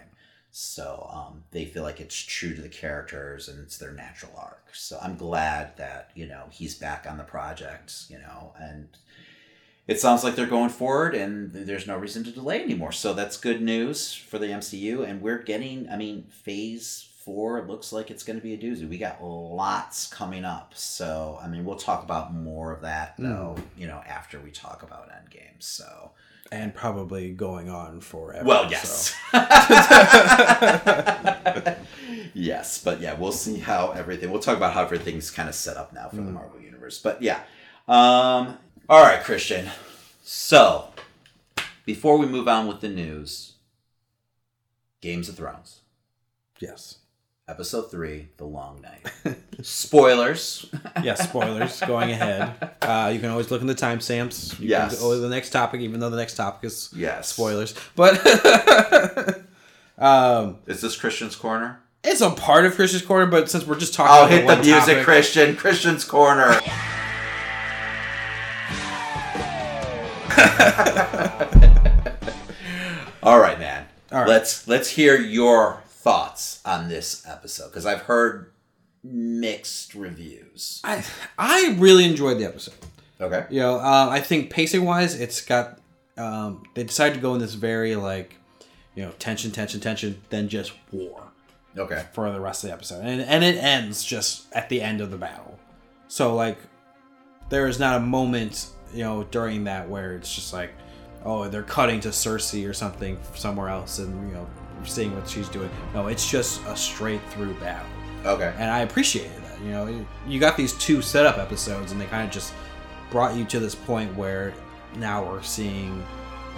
So 0.55 1.09
um, 1.11 1.45
they 1.49 1.65
feel 1.65 1.81
like 1.81 1.99
it's 1.99 2.15
true 2.15 2.53
to 2.53 2.61
the 2.61 2.69
characters 2.69 3.49
and 3.49 3.59
it's 3.59 3.79
their 3.79 3.91
natural 3.91 4.33
arc. 4.37 4.69
So 4.71 4.99
I'm 5.01 5.17
glad 5.17 5.75
that 5.77 6.11
you 6.13 6.27
know 6.27 6.43
he's 6.51 6.75
back 6.75 7.07
on 7.09 7.17
the 7.17 7.23
project. 7.23 8.03
You 8.07 8.19
know, 8.19 8.53
and 8.61 8.87
it 9.87 9.99
sounds 9.99 10.23
like 10.23 10.35
they're 10.35 10.45
going 10.45 10.69
forward, 10.69 11.15
and 11.15 11.51
there's 11.51 11.87
no 11.87 11.97
reason 11.97 12.23
to 12.25 12.31
delay 12.31 12.61
anymore. 12.61 12.91
So 12.91 13.15
that's 13.15 13.35
good 13.35 13.63
news 13.63 14.13
for 14.13 14.37
the 14.37 14.45
MCU, 14.45 15.03
and 15.03 15.23
we're 15.23 15.41
getting. 15.41 15.89
I 15.89 15.97
mean, 15.97 16.25
Phase 16.29 17.09
Four 17.25 17.63
looks 17.63 17.91
like 17.91 18.11
it's 18.11 18.23
going 18.23 18.39
to 18.39 18.43
be 18.43 18.53
a 18.53 18.57
doozy. 18.57 18.87
We 18.87 18.99
got 18.99 19.23
lots 19.23 20.05
coming 20.05 20.45
up. 20.45 20.73
So 20.75 21.39
I 21.41 21.47
mean, 21.47 21.65
we'll 21.65 21.77
talk 21.77 22.03
about 22.03 22.31
more 22.31 22.71
of 22.71 22.81
that 22.81 23.15
though. 23.17 23.57
You 23.75 23.87
know, 23.87 24.03
after 24.07 24.39
we 24.39 24.51
talk 24.51 24.83
about 24.83 25.09
Endgame. 25.09 25.57
So. 25.57 26.11
And 26.53 26.73
probably 26.75 27.31
going 27.31 27.69
on 27.69 27.99
forever. 27.99 28.45
Well, 28.45 28.69
so- 28.69 28.69
yes. 28.69 29.15
yes, 32.33 32.81
but 32.83 33.01
yeah, 33.01 33.13
we'll 33.15 33.31
see 33.31 33.59
how 33.59 33.91
everything. 33.91 34.31
We'll 34.31 34.41
talk 34.41 34.57
about 34.57 34.73
how 34.73 34.83
everything's 34.83 35.31
kind 35.31 35.49
of 35.49 35.55
set 35.55 35.77
up 35.77 35.93
now 35.93 36.09
for 36.09 36.17
the 36.17 36.21
Mm. 36.21 36.33
Marvel 36.33 36.61
universe. 36.61 36.99
But 36.99 37.21
yeah. 37.21 37.41
Um 37.87 38.57
all 38.89 39.01
right, 39.01 39.23
Christian. 39.23 39.69
So, 40.21 40.89
before 41.85 42.17
we 42.17 42.25
move 42.27 42.47
on 42.47 42.67
with 42.67 42.81
the 42.81 42.89
news, 42.89 43.53
Games 45.01 45.29
of 45.29 45.35
Thrones. 45.35 45.81
Yes. 46.59 46.97
Episode 47.53 47.91
three, 47.91 48.29
The 48.37 48.45
Long 48.45 48.81
Night. 48.81 49.35
Spoilers. 49.61 50.65
yeah, 51.03 51.13
spoilers 51.13 51.79
going 51.81 52.09
ahead. 52.09 52.71
Uh, 52.81 53.11
you 53.13 53.19
can 53.19 53.29
always 53.29 53.51
look 53.51 53.61
in 53.61 53.67
the 53.67 53.75
timestamps. 53.75 54.59
You 54.59 54.69
Yes. 54.69 54.95
Can 54.97 55.03
go 55.07 55.13
to 55.13 55.19
the 55.19 55.29
next 55.29 55.51
topic, 55.51 55.81
even 55.81 55.99
though 55.99 56.09
the 56.09 56.17
next 56.17 56.33
topic 56.33 56.65
is 56.65 56.89
Yes. 56.95 57.29
spoilers. 57.29 57.75
But 57.95 58.15
um, 59.99 60.57
Is 60.65 60.81
this 60.81 60.95
Christian's 60.97 61.35
Corner? 61.35 61.79
it's 62.03 62.21
a 62.21 62.31
part 62.31 62.65
of 62.65 62.73
Christian's 62.73 63.05
Corner, 63.05 63.27
but 63.27 63.51
since 63.51 63.67
we're 63.67 63.77
just 63.77 63.93
talking 63.93 64.11
Oh, 64.15 64.21
about 64.25 64.31
hit 64.31 64.39
the 64.41 64.45
one 64.47 64.61
music, 64.61 64.79
topic- 64.95 65.03
Christian. 65.03 65.55
Christian's 65.55 66.03
Corner. 66.05 66.59
All 73.21 73.39
right, 73.39 73.57
man. 73.57 73.85
All 74.11 74.19
right. 74.19 74.27
Let's 74.27 74.67
let's 74.67 74.89
hear 74.89 75.15
your 75.19 75.81
thoughts 76.03 76.59
on 76.65 76.89
this 76.89 77.25
episode 77.27 77.67
because 77.69 77.85
I've 77.85 78.01
heard 78.01 78.51
mixed 79.03 79.95
reviews. 79.95 80.81
I 80.83 81.03
I 81.37 81.75
really 81.79 82.03
enjoyed 82.05 82.37
the 82.39 82.45
episode. 82.45 82.75
Okay. 83.21 83.45
You 83.49 83.61
know, 83.61 83.75
um, 83.79 84.09
I 84.09 84.19
think 84.19 84.49
pacing 84.49 84.83
wise, 84.85 85.19
it's 85.19 85.41
got. 85.41 85.79
Um, 86.17 86.63
they 86.75 86.83
decided 86.83 87.15
to 87.15 87.21
go 87.21 87.33
in 87.33 87.39
this 87.39 87.55
very 87.55 87.95
like, 87.95 88.35
you 88.95 89.03
know, 89.03 89.11
tension, 89.17 89.49
tension, 89.51 89.79
tension, 89.79 90.21
then 90.29 90.47
just 90.47 90.73
war 90.91 91.23
Okay. 91.75 92.05
for 92.13 92.31
the 92.31 92.39
rest 92.39 92.63
of 92.63 92.69
the 92.69 92.73
episode, 92.75 93.03
and 93.03 93.21
and 93.21 93.43
it 93.43 93.55
ends 93.55 94.03
just 94.03 94.51
at 94.53 94.69
the 94.69 94.81
end 94.81 95.01
of 95.01 95.09
the 95.09 95.17
battle. 95.17 95.57
So 96.07 96.35
like, 96.35 96.57
there 97.49 97.67
is 97.67 97.79
not 97.79 97.97
a 97.97 97.99
moment 97.99 98.67
you 98.93 99.03
know 99.03 99.23
during 99.31 99.63
that 99.63 99.89
where 99.89 100.15
it's 100.15 100.33
just 100.35 100.53
like, 100.53 100.71
oh, 101.25 101.47
they're 101.47 101.63
cutting 101.63 101.99
to 102.01 102.09
Cersei 102.09 102.69
or 102.69 102.73
something 102.73 103.17
somewhere 103.35 103.69
else, 103.69 103.97
and 103.99 104.27
you 104.29 104.35
know, 104.35 104.47
seeing 104.85 105.15
what 105.15 105.27
she's 105.27 105.49
doing. 105.49 105.69
No, 105.93 106.07
it's 106.07 106.29
just 106.29 106.61
a 106.67 106.75
straight 106.75 107.21
through 107.29 107.53
battle 107.55 107.87
Okay. 108.25 108.53
and 108.57 108.69
I 108.71 108.79
appreciated 108.81 109.31
that. 109.43 109.59
You 109.61 109.71
know, 109.71 110.05
you 110.27 110.39
got 110.39 110.57
these 110.57 110.73
two 110.73 111.01
setup 111.01 111.37
episodes, 111.37 111.91
and 111.91 111.99
they 112.01 112.05
kind 112.05 112.25
of 112.27 112.31
just 112.33 112.53
brought 113.11 113.35
you 113.35 113.45
to 113.45 113.59
this 113.59 113.75
point 113.75 114.13
where 114.15 114.53
now 114.97 115.23
we're 115.23 115.41
seeing 115.43 116.03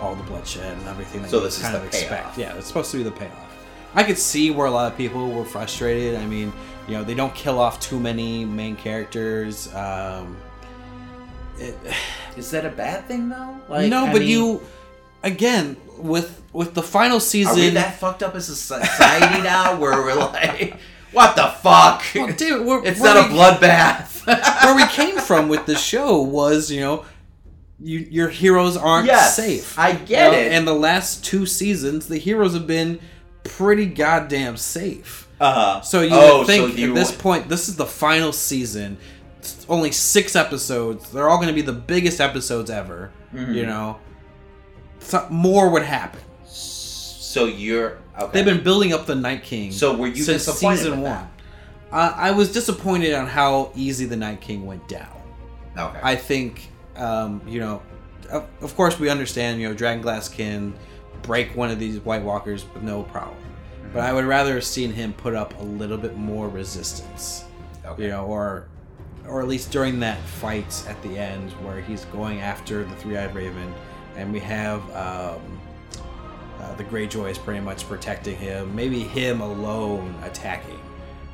all 0.01 0.15
the 0.15 0.23
bloodshed 0.23 0.77
and 0.77 0.88
everything 0.88 1.21
that 1.21 1.29
So 1.29 1.38
you 1.38 1.43
this 1.43 1.57
is 1.57 1.63
kind 1.63 1.75
the 1.75 1.79
of 1.79 1.85
expect. 1.85 2.09
payoff. 2.23 2.38
Yeah, 2.38 2.57
it's 2.57 2.67
supposed 2.67 2.91
to 2.91 2.97
be 2.97 3.03
the 3.03 3.11
payoff. 3.11 3.38
I 3.93 4.03
could 4.03 4.17
see 4.17 4.51
where 4.51 4.67
a 4.67 4.71
lot 4.71 4.91
of 4.91 4.97
people 4.97 5.31
were 5.31 5.45
frustrated. 5.45 6.15
I 6.15 6.25
mean, 6.25 6.51
you 6.88 6.95
know, 6.95 7.03
they 7.03 7.13
don't 7.13 7.33
kill 7.33 7.59
off 7.59 7.79
too 7.79 7.99
many 7.99 8.43
main 8.43 8.75
characters. 8.75 9.73
Um, 9.73 10.35
it, 11.57 11.77
Is 12.38 12.51
that 12.51 12.65
a 12.65 12.69
bad 12.69 13.07
thing 13.07 13.29
though? 13.29 13.57
Like, 13.69 13.89
no, 13.89 14.05
I 14.05 14.11
but 14.11 14.19
mean, 14.21 14.29
you 14.29 14.61
again 15.25 15.75
with 15.97 16.41
with 16.53 16.73
the 16.73 16.81
final 16.83 17.15
are 17.17 17.19
we 17.19 17.19
season. 17.19 17.73
that 17.73 17.99
fucked 17.99 18.23
up 18.23 18.33
as 18.35 18.47
a 18.47 18.55
society 18.55 19.41
now 19.43 19.77
where 19.77 20.01
we're 20.01 20.15
like, 20.15 20.77
what 21.11 21.35
the 21.35 21.47
fuck? 21.61 22.01
Well, 22.15 22.31
dude, 22.33 22.65
we're- 22.65 22.88
it's 22.88 23.01
not 23.01 23.17
a 23.17 23.21
bloodbath. 23.33 24.25
where 24.63 24.75
we 24.75 24.85
came 24.88 25.17
from 25.17 25.49
with 25.49 25.65
the 25.65 25.75
show 25.75 26.21
was, 26.21 26.71
you 26.71 26.79
know, 26.79 27.03
you, 27.79 27.99
your 28.09 28.29
heroes 28.29 28.77
aren't 28.77 29.07
Yes, 29.07 29.35
safe. 29.35 29.77
I 29.77 29.91
get 29.93 30.31
You 30.31 30.38
know, 30.38 30.43
it. 30.45 30.51
And 30.53 30.65
the 30.65 30.73
last 30.73 31.25
two 31.25 31.45
seasons, 31.45 32.07
the 32.07 32.17
heroes 32.17 32.53
have 32.53 32.65
been 32.67 32.99
pretty 33.43 33.85
goddamn 33.85 34.55
safe. 34.55 35.27
Uh-huh. 35.41 35.81
So 35.81 36.01
you 36.01 36.09
Oh, 36.13 36.38
would 36.39 36.47
think 36.47 36.71
so 36.71 36.77
you 36.77 36.89
at 36.91 36.95
this 36.95 37.09
want- 37.09 37.19
point, 37.21 37.49
this 37.49 37.67
is 37.67 37.75
the 37.75 37.85
final 37.85 38.31
season. 38.31 38.97
It's 39.39 39.65
only 39.67 39.91
six 39.91 40.35
episodes. 40.38 41.09
They're 41.11 41.29
all 41.29 41.35
going 41.38 41.49
to 41.49 41.53
be 41.53 41.61
the 41.61 41.73
biggest 41.73 42.21
episodes 42.21 42.69
ever. 42.71 43.11
Mm-hmm. 43.33 43.53
You 43.53 43.65
know, 43.65 43.99
so, 45.05 45.27
more 45.29 45.69
would 45.69 45.83
happen. 45.83 46.21
So 46.45 47.45
you're 47.45 47.97
okay. 48.19 48.29
They've 48.33 48.45
been 48.45 48.63
building 48.63 48.93
up 48.93 49.05
the 49.05 49.15
Night 49.15 49.43
King. 49.43 49.71
So 49.71 49.95
were 49.95 50.07
you 50.07 50.23
since 50.23 50.45
disappointed 50.45 50.77
season 50.77 51.01
one? 51.01 51.27
Uh, 51.91 52.13
I 52.15 52.31
was 52.31 52.51
disappointed 52.51 53.13
on 53.13 53.27
how 53.27 53.71
easy 53.75 54.05
the 54.05 54.15
Night 54.17 54.41
King 54.41 54.65
went 54.65 54.87
down. 54.87 55.15
okay. 55.77 55.99
I 56.01 56.15
think, 56.15 56.69
um, 56.95 57.41
you 57.47 57.59
know, 57.59 57.81
of, 58.31 58.47
of 58.61 58.75
course 58.75 58.99
we 58.99 59.09
understand, 59.09 59.61
you 59.61 59.67
know, 59.69 59.75
Dragonglass 59.75 60.31
can 60.33 60.73
break 61.21 61.55
one 61.55 61.69
of 61.71 61.79
these 61.79 61.99
White 61.99 62.23
Walkers 62.23 62.65
with 62.73 62.83
no 62.83 63.03
problem. 63.03 63.37
But 63.93 64.03
I 64.03 64.13
would 64.13 64.25
rather 64.25 64.55
have 64.55 64.63
seen 64.65 64.91
him 64.91 65.13
put 65.13 65.35
up 65.35 65.57
a 65.59 65.63
little 65.63 65.97
bit 65.97 66.17
more 66.17 66.49
resistance, 66.49 67.45
Okay. 67.85 68.03
you 68.03 68.09
know, 68.09 68.25
or 68.25 68.67
or 69.27 69.41
at 69.41 69.47
least 69.47 69.71
during 69.71 69.99
that 70.01 70.19
fight 70.21 70.85
at 70.87 71.01
the 71.01 71.17
end 71.17 71.51
where 71.63 71.81
he's 71.81 72.05
going 72.05 72.41
after 72.41 72.83
the 72.83 72.95
Three-Eyed 72.97 73.33
Raven, 73.33 73.73
and 74.15 74.32
we 74.32 74.39
have 74.39 74.82
um, 74.95 75.60
uh, 76.60 76.75
the 76.75 76.84
Greyjoy 76.84 77.32
is 77.32 77.38
pretty 77.38 77.60
much 77.60 77.88
protecting 77.88 78.38
him. 78.38 78.75
Maybe 78.75 79.01
him 79.01 79.41
alone 79.41 80.15
attacking, 80.23 80.80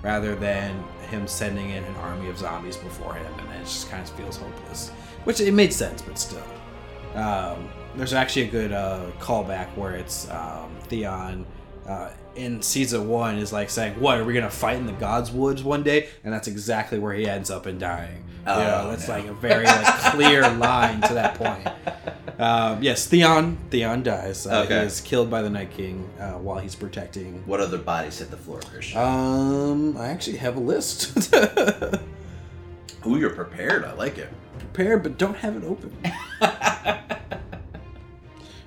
rather 0.02 0.36
than 0.36 0.84
him 1.10 1.28
sending 1.28 1.70
in 1.70 1.84
an 1.84 1.96
army 1.96 2.30
of 2.30 2.38
zombies 2.38 2.78
before 2.78 3.14
him, 3.14 3.32
and 3.40 3.50
it 3.54 3.64
just 3.64 3.90
kind 3.90 4.04
of 4.04 4.10
feels 4.12 4.38
hopeless. 4.38 4.90
Which 5.24 5.40
it 5.40 5.54
made 5.54 5.74
sense, 5.74 6.02
but 6.02 6.18
still. 6.18 6.44
Um, 7.16 7.70
there's 7.96 8.14
actually 8.14 8.44
a 8.44 8.52
good 8.52 8.72
uh, 8.72 9.12
callback 9.20 9.68
where 9.76 9.96
it's 9.96 10.30
um, 10.30 10.72
Theon 10.84 11.46
uh, 11.88 12.10
in 12.36 12.62
season 12.62 13.08
one 13.10 13.38
is 13.38 13.52
like 13.54 13.70
saying, 13.70 14.00
"What 14.00 14.18
are 14.20 14.24
we 14.24 14.34
gonna 14.34 14.50
fight 14.50 14.78
in 14.78 14.86
the 14.86 14.92
Gods' 14.94 15.32
Woods 15.32 15.64
one 15.64 15.84
day?" 15.84 16.10
And 16.24 16.34
that's 16.34 16.48
exactly 16.48 16.98
where 17.00 17.14
he 17.14 17.28
ends 17.28 17.50
up 17.52 17.66
and 17.66 17.80
dying. 17.80 18.24
Oh, 18.48 18.58
you 18.60 18.66
know, 18.66 18.90
that's 18.90 19.08
no. 19.08 19.14
like 19.16 19.26
a 19.28 19.34
very 19.34 19.66
like 19.66 19.86
clear 20.12 20.42
line 20.56 21.02
to 21.02 21.14
that 21.14 21.36
point. 21.36 21.68
Um, 22.40 22.82
yes, 22.82 23.06
Theon. 23.06 23.58
Theon 23.70 24.02
dies. 24.02 24.48
Uh, 24.48 24.64
Okay. 24.66 24.80
He 24.80 24.86
is 24.88 25.00
killed 25.00 25.30
by 25.30 25.44
the 25.44 25.50
Night 25.50 25.70
King 25.70 26.10
uh, 26.20 26.32
while 26.40 26.58
he's 26.58 26.74
protecting. 26.74 27.44
what 27.46 27.60
other 27.60 27.78
bodies 27.78 28.18
hit 28.18 28.32
the 28.32 28.38
floor, 28.38 28.60
Christian? 28.62 28.98
Um, 29.00 29.96
I 29.96 30.08
actually 30.08 30.38
have 30.38 30.56
a 30.56 30.60
list. 30.60 31.32
Ooh, 33.06 33.18
you're 33.20 33.30
prepared. 33.30 33.86
I 33.86 33.94
like 33.94 34.18
it. 34.18 34.30
prepared, 34.58 35.04
but 35.04 35.20
don't 35.20 35.36
have 35.38 35.56
it 35.56 35.64
open. 35.64 35.96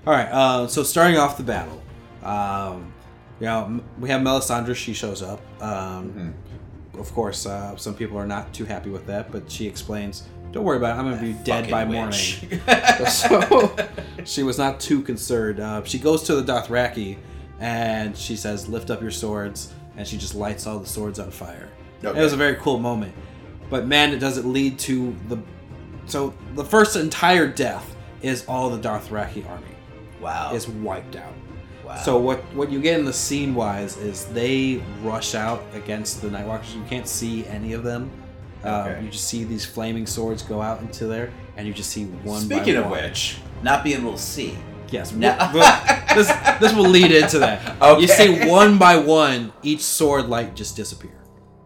All 0.06 0.12
right. 0.12 0.28
Uh, 0.30 0.68
so 0.68 0.84
starting 0.84 1.16
off 1.16 1.36
the 1.36 1.42
battle, 1.42 1.82
um, 2.22 2.92
you 3.40 3.46
know, 3.46 3.80
we 3.98 4.08
have 4.10 4.20
Melisandre. 4.20 4.74
She 4.74 4.92
shows 4.94 5.22
up. 5.22 5.40
Um, 5.62 6.34
Of 6.98 7.12
course, 7.12 7.44
uh, 7.44 7.76
some 7.76 7.94
people 7.94 8.16
are 8.18 8.26
not 8.26 8.52
too 8.54 8.64
happy 8.64 8.88
with 8.88 9.06
that, 9.06 9.32
but 9.32 9.50
she 9.50 9.66
explains, 9.66 10.22
"Don't 10.52 10.62
worry 10.62 10.76
about 10.76 10.94
it. 10.96 11.00
I'm 11.00 11.06
going 11.06 11.18
to 11.18 11.24
be 11.24 11.32
dead 11.44 11.68
by 11.68 11.82
witch. 11.84 12.44
morning." 12.48 12.60
so 13.08 13.76
she 14.24 14.44
was 14.44 14.58
not 14.58 14.78
too 14.78 15.02
concerned. 15.02 15.58
Uh, 15.58 15.82
she 15.82 15.98
goes 15.98 16.22
to 16.24 16.40
the 16.40 16.52
Dothraki, 16.52 17.16
and 17.58 18.16
she 18.16 18.36
says, 18.36 18.68
"Lift 18.68 18.90
up 18.90 19.02
your 19.02 19.10
swords," 19.10 19.72
and 19.96 20.06
she 20.06 20.16
just 20.16 20.36
lights 20.36 20.68
all 20.68 20.78
the 20.78 20.86
swords 20.86 21.18
on 21.18 21.32
fire. 21.32 21.68
Okay. 22.04 22.16
It 22.18 22.22
was 22.22 22.32
a 22.32 22.36
very 22.36 22.54
cool 22.56 22.78
moment. 22.78 23.12
But 23.70 23.86
man, 23.88 24.12
it 24.12 24.18
does 24.20 24.38
it 24.38 24.44
lead 24.44 24.78
to 24.80 25.16
the 25.28 25.38
so 26.06 26.32
the 26.54 26.64
first 26.64 26.94
entire 26.96 27.48
death 27.48 27.96
is 28.22 28.44
all 28.46 28.70
the 28.70 28.78
Dothraki 28.78 29.48
army 29.50 29.66
Wow. 30.20 30.54
is 30.54 30.68
wiped 30.68 31.16
out. 31.16 31.32
Wow. 31.96 32.02
So 32.02 32.18
what 32.18 32.38
what 32.54 32.70
you 32.70 32.80
get 32.80 32.98
in 32.98 33.04
the 33.04 33.12
scene 33.12 33.54
wise 33.54 33.96
is 33.96 34.26
they 34.26 34.82
rush 35.02 35.34
out 35.34 35.62
against 35.74 36.22
the 36.22 36.28
Nightwalkers. 36.28 36.74
You 36.74 36.82
can't 36.88 37.06
see 37.08 37.46
any 37.46 37.72
of 37.72 37.82
them. 37.82 38.10
Uh, 38.64 38.86
Okay. 38.88 39.04
You 39.04 39.10
just 39.10 39.28
see 39.28 39.44
these 39.44 39.64
flaming 39.66 40.06
swords 40.06 40.42
go 40.42 40.60
out 40.62 40.80
into 40.80 41.06
there, 41.06 41.30
and 41.56 41.66
you 41.66 41.74
just 41.74 41.90
see 41.90 42.04
one. 42.06 42.48
by 42.48 42.56
Speaking 42.56 42.76
of 42.76 42.84
one. 42.86 43.02
which, 43.02 43.38
not 43.62 43.84
being 43.84 44.00
able 44.00 44.12
to 44.12 44.18
see. 44.18 44.56
Yes. 44.90 45.12
No. 45.12 45.36
we'll- 45.52 45.60
we'll- 45.62 46.00
this 46.14 46.28
this 46.60 46.72
will 46.72 46.88
lead 46.88 47.10
into 47.10 47.38
that. 47.40 47.60
You 48.00 48.06
see 48.08 48.46
one 48.48 48.78
by 48.78 48.96
one 48.96 49.52
each 49.62 49.80
sword 49.80 50.28
light 50.28 50.54
just 50.54 50.76
disappear. 50.76 51.10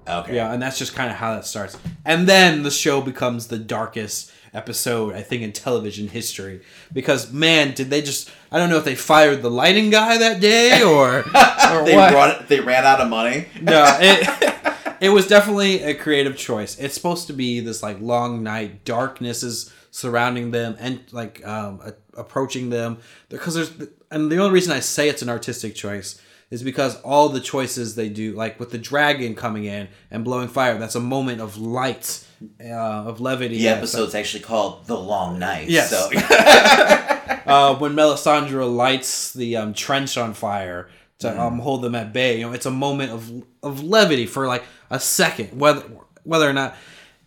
Okay. 0.09 0.37
Yeah, 0.37 0.53
and 0.55 0.62
that's 0.62 0.79
just 0.79 0.95
kind 0.95 1.11
of 1.11 1.17
how 1.17 1.35
that 1.35 1.45
starts. 1.45 1.76
And 2.07 2.26
then 2.26 2.62
the 2.62 2.70
show 2.70 3.03
becomes 3.03 3.49
the 3.49 3.59
darkest 3.59 4.33
episode 4.55 5.14
I 5.14 5.20
think 5.20 5.43
in 5.43 5.53
television 5.53 6.09
history 6.09 6.62
because 6.93 7.31
man, 7.31 7.74
did 7.74 7.91
they 7.91 8.01
just 8.01 8.31
I 8.51 8.59
don't 8.59 8.70
know 8.70 8.78
if 8.78 8.84
they 8.84 8.94
fired 8.94 9.42
the 9.42 9.51
lighting 9.51 9.90
guy 9.90 10.16
that 10.18 10.40
day 10.40 10.82
or 10.82 11.18
or 11.18 11.84
They 11.84 11.94
what. 11.96 12.14
run. 12.14 12.44
They 12.49 12.61
ran 12.61 12.84
out 12.84 13.01
of 13.01 13.09
money. 13.09 13.46
no, 13.61 13.84
it 14.01 14.55
it 15.01 15.09
was 15.11 15.26
definitely 15.26 15.82
a 15.82 15.94
creative 15.94 16.36
choice. 16.36 16.78
It's 16.78 16.94
supposed 16.94 17.26
to 17.28 17.32
be 17.32 17.61
this 17.61 17.82
like 17.82 18.01
long 18.01 18.42
night, 18.42 18.84
darkness 18.84 19.42
is 19.42 19.72
surrounding 19.90 20.51
them 20.51 20.76
and 20.78 21.01
like 21.12 21.44
um, 21.46 21.80
a- 21.84 22.20
approaching 22.20 22.70
them 22.70 22.99
because 23.28 23.55
there's 23.55 23.72
and 24.11 24.30
the 24.30 24.38
only 24.38 24.53
reason 24.53 24.72
I 24.72 24.80
say 24.80 25.09
it's 25.09 25.22
an 25.22 25.28
artistic 25.28 25.74
choice 25.74 26.20
is 26.51 26.62
because 26.62 26.99
all 27.03 27.28
the 27.28 27.40
choices 27.40 27.94
they 27.94 28.09
do, 28.09 28.32
like 28.32 28.59
with 28.59 28.70
the 28.70 28.78
dragon 28.78 29.34
coming 29.34 29.64
in 29.64 29.88
and 30.11 30.24
blowing 30.24 30.49
fire, 30.49 30.78
that's 30.78 30.94
a 30.94 31.01
moment 31.01 31.42
of 31.42 31.59
light, 31.59 32.24
uh, 32.64 32.64
of 32.72 33.20
levity. 33.20 33.59
The 33.59 33.68
episode's 33.68 34.14
actually 34.14 34.42
called 34.44 34.86
"The 34.86 34.96
Long 34.96 35.38
Night." 35.38 35.68
Yes. 35.68 35.90
So 35.90 36.09
uh, 37.53 37.74
when 37.76 37.94
Melisandre 37.94 38.74
lights 38.74 39.32
the 39.32 39.57
um, 39.57 39.74
trench 39.74 40.16
on 40.16 40.34
fire 40.34 40.88
to 41.20 41.40
um, 41.40 41.59
hold 41.59 41.82
them 41.82 41.94
at 41.94 42.12
bay. 42.12 42.38
You 42.38 42.46
know, 42.46 42.53
it's 42.53 42.66
a 42.66 42.70
moment 42.70 43.12
of 43.12 43.44
of 43.62 43.82
levity 43.82 44.26
for 44.26 44.46
like 44.46 44.64
a 44.90 45.01
second, 45.01 45.59
whether 45.59 45.82
whether 46.24 46.49
or 46.49 46.53
not 46.53 46.76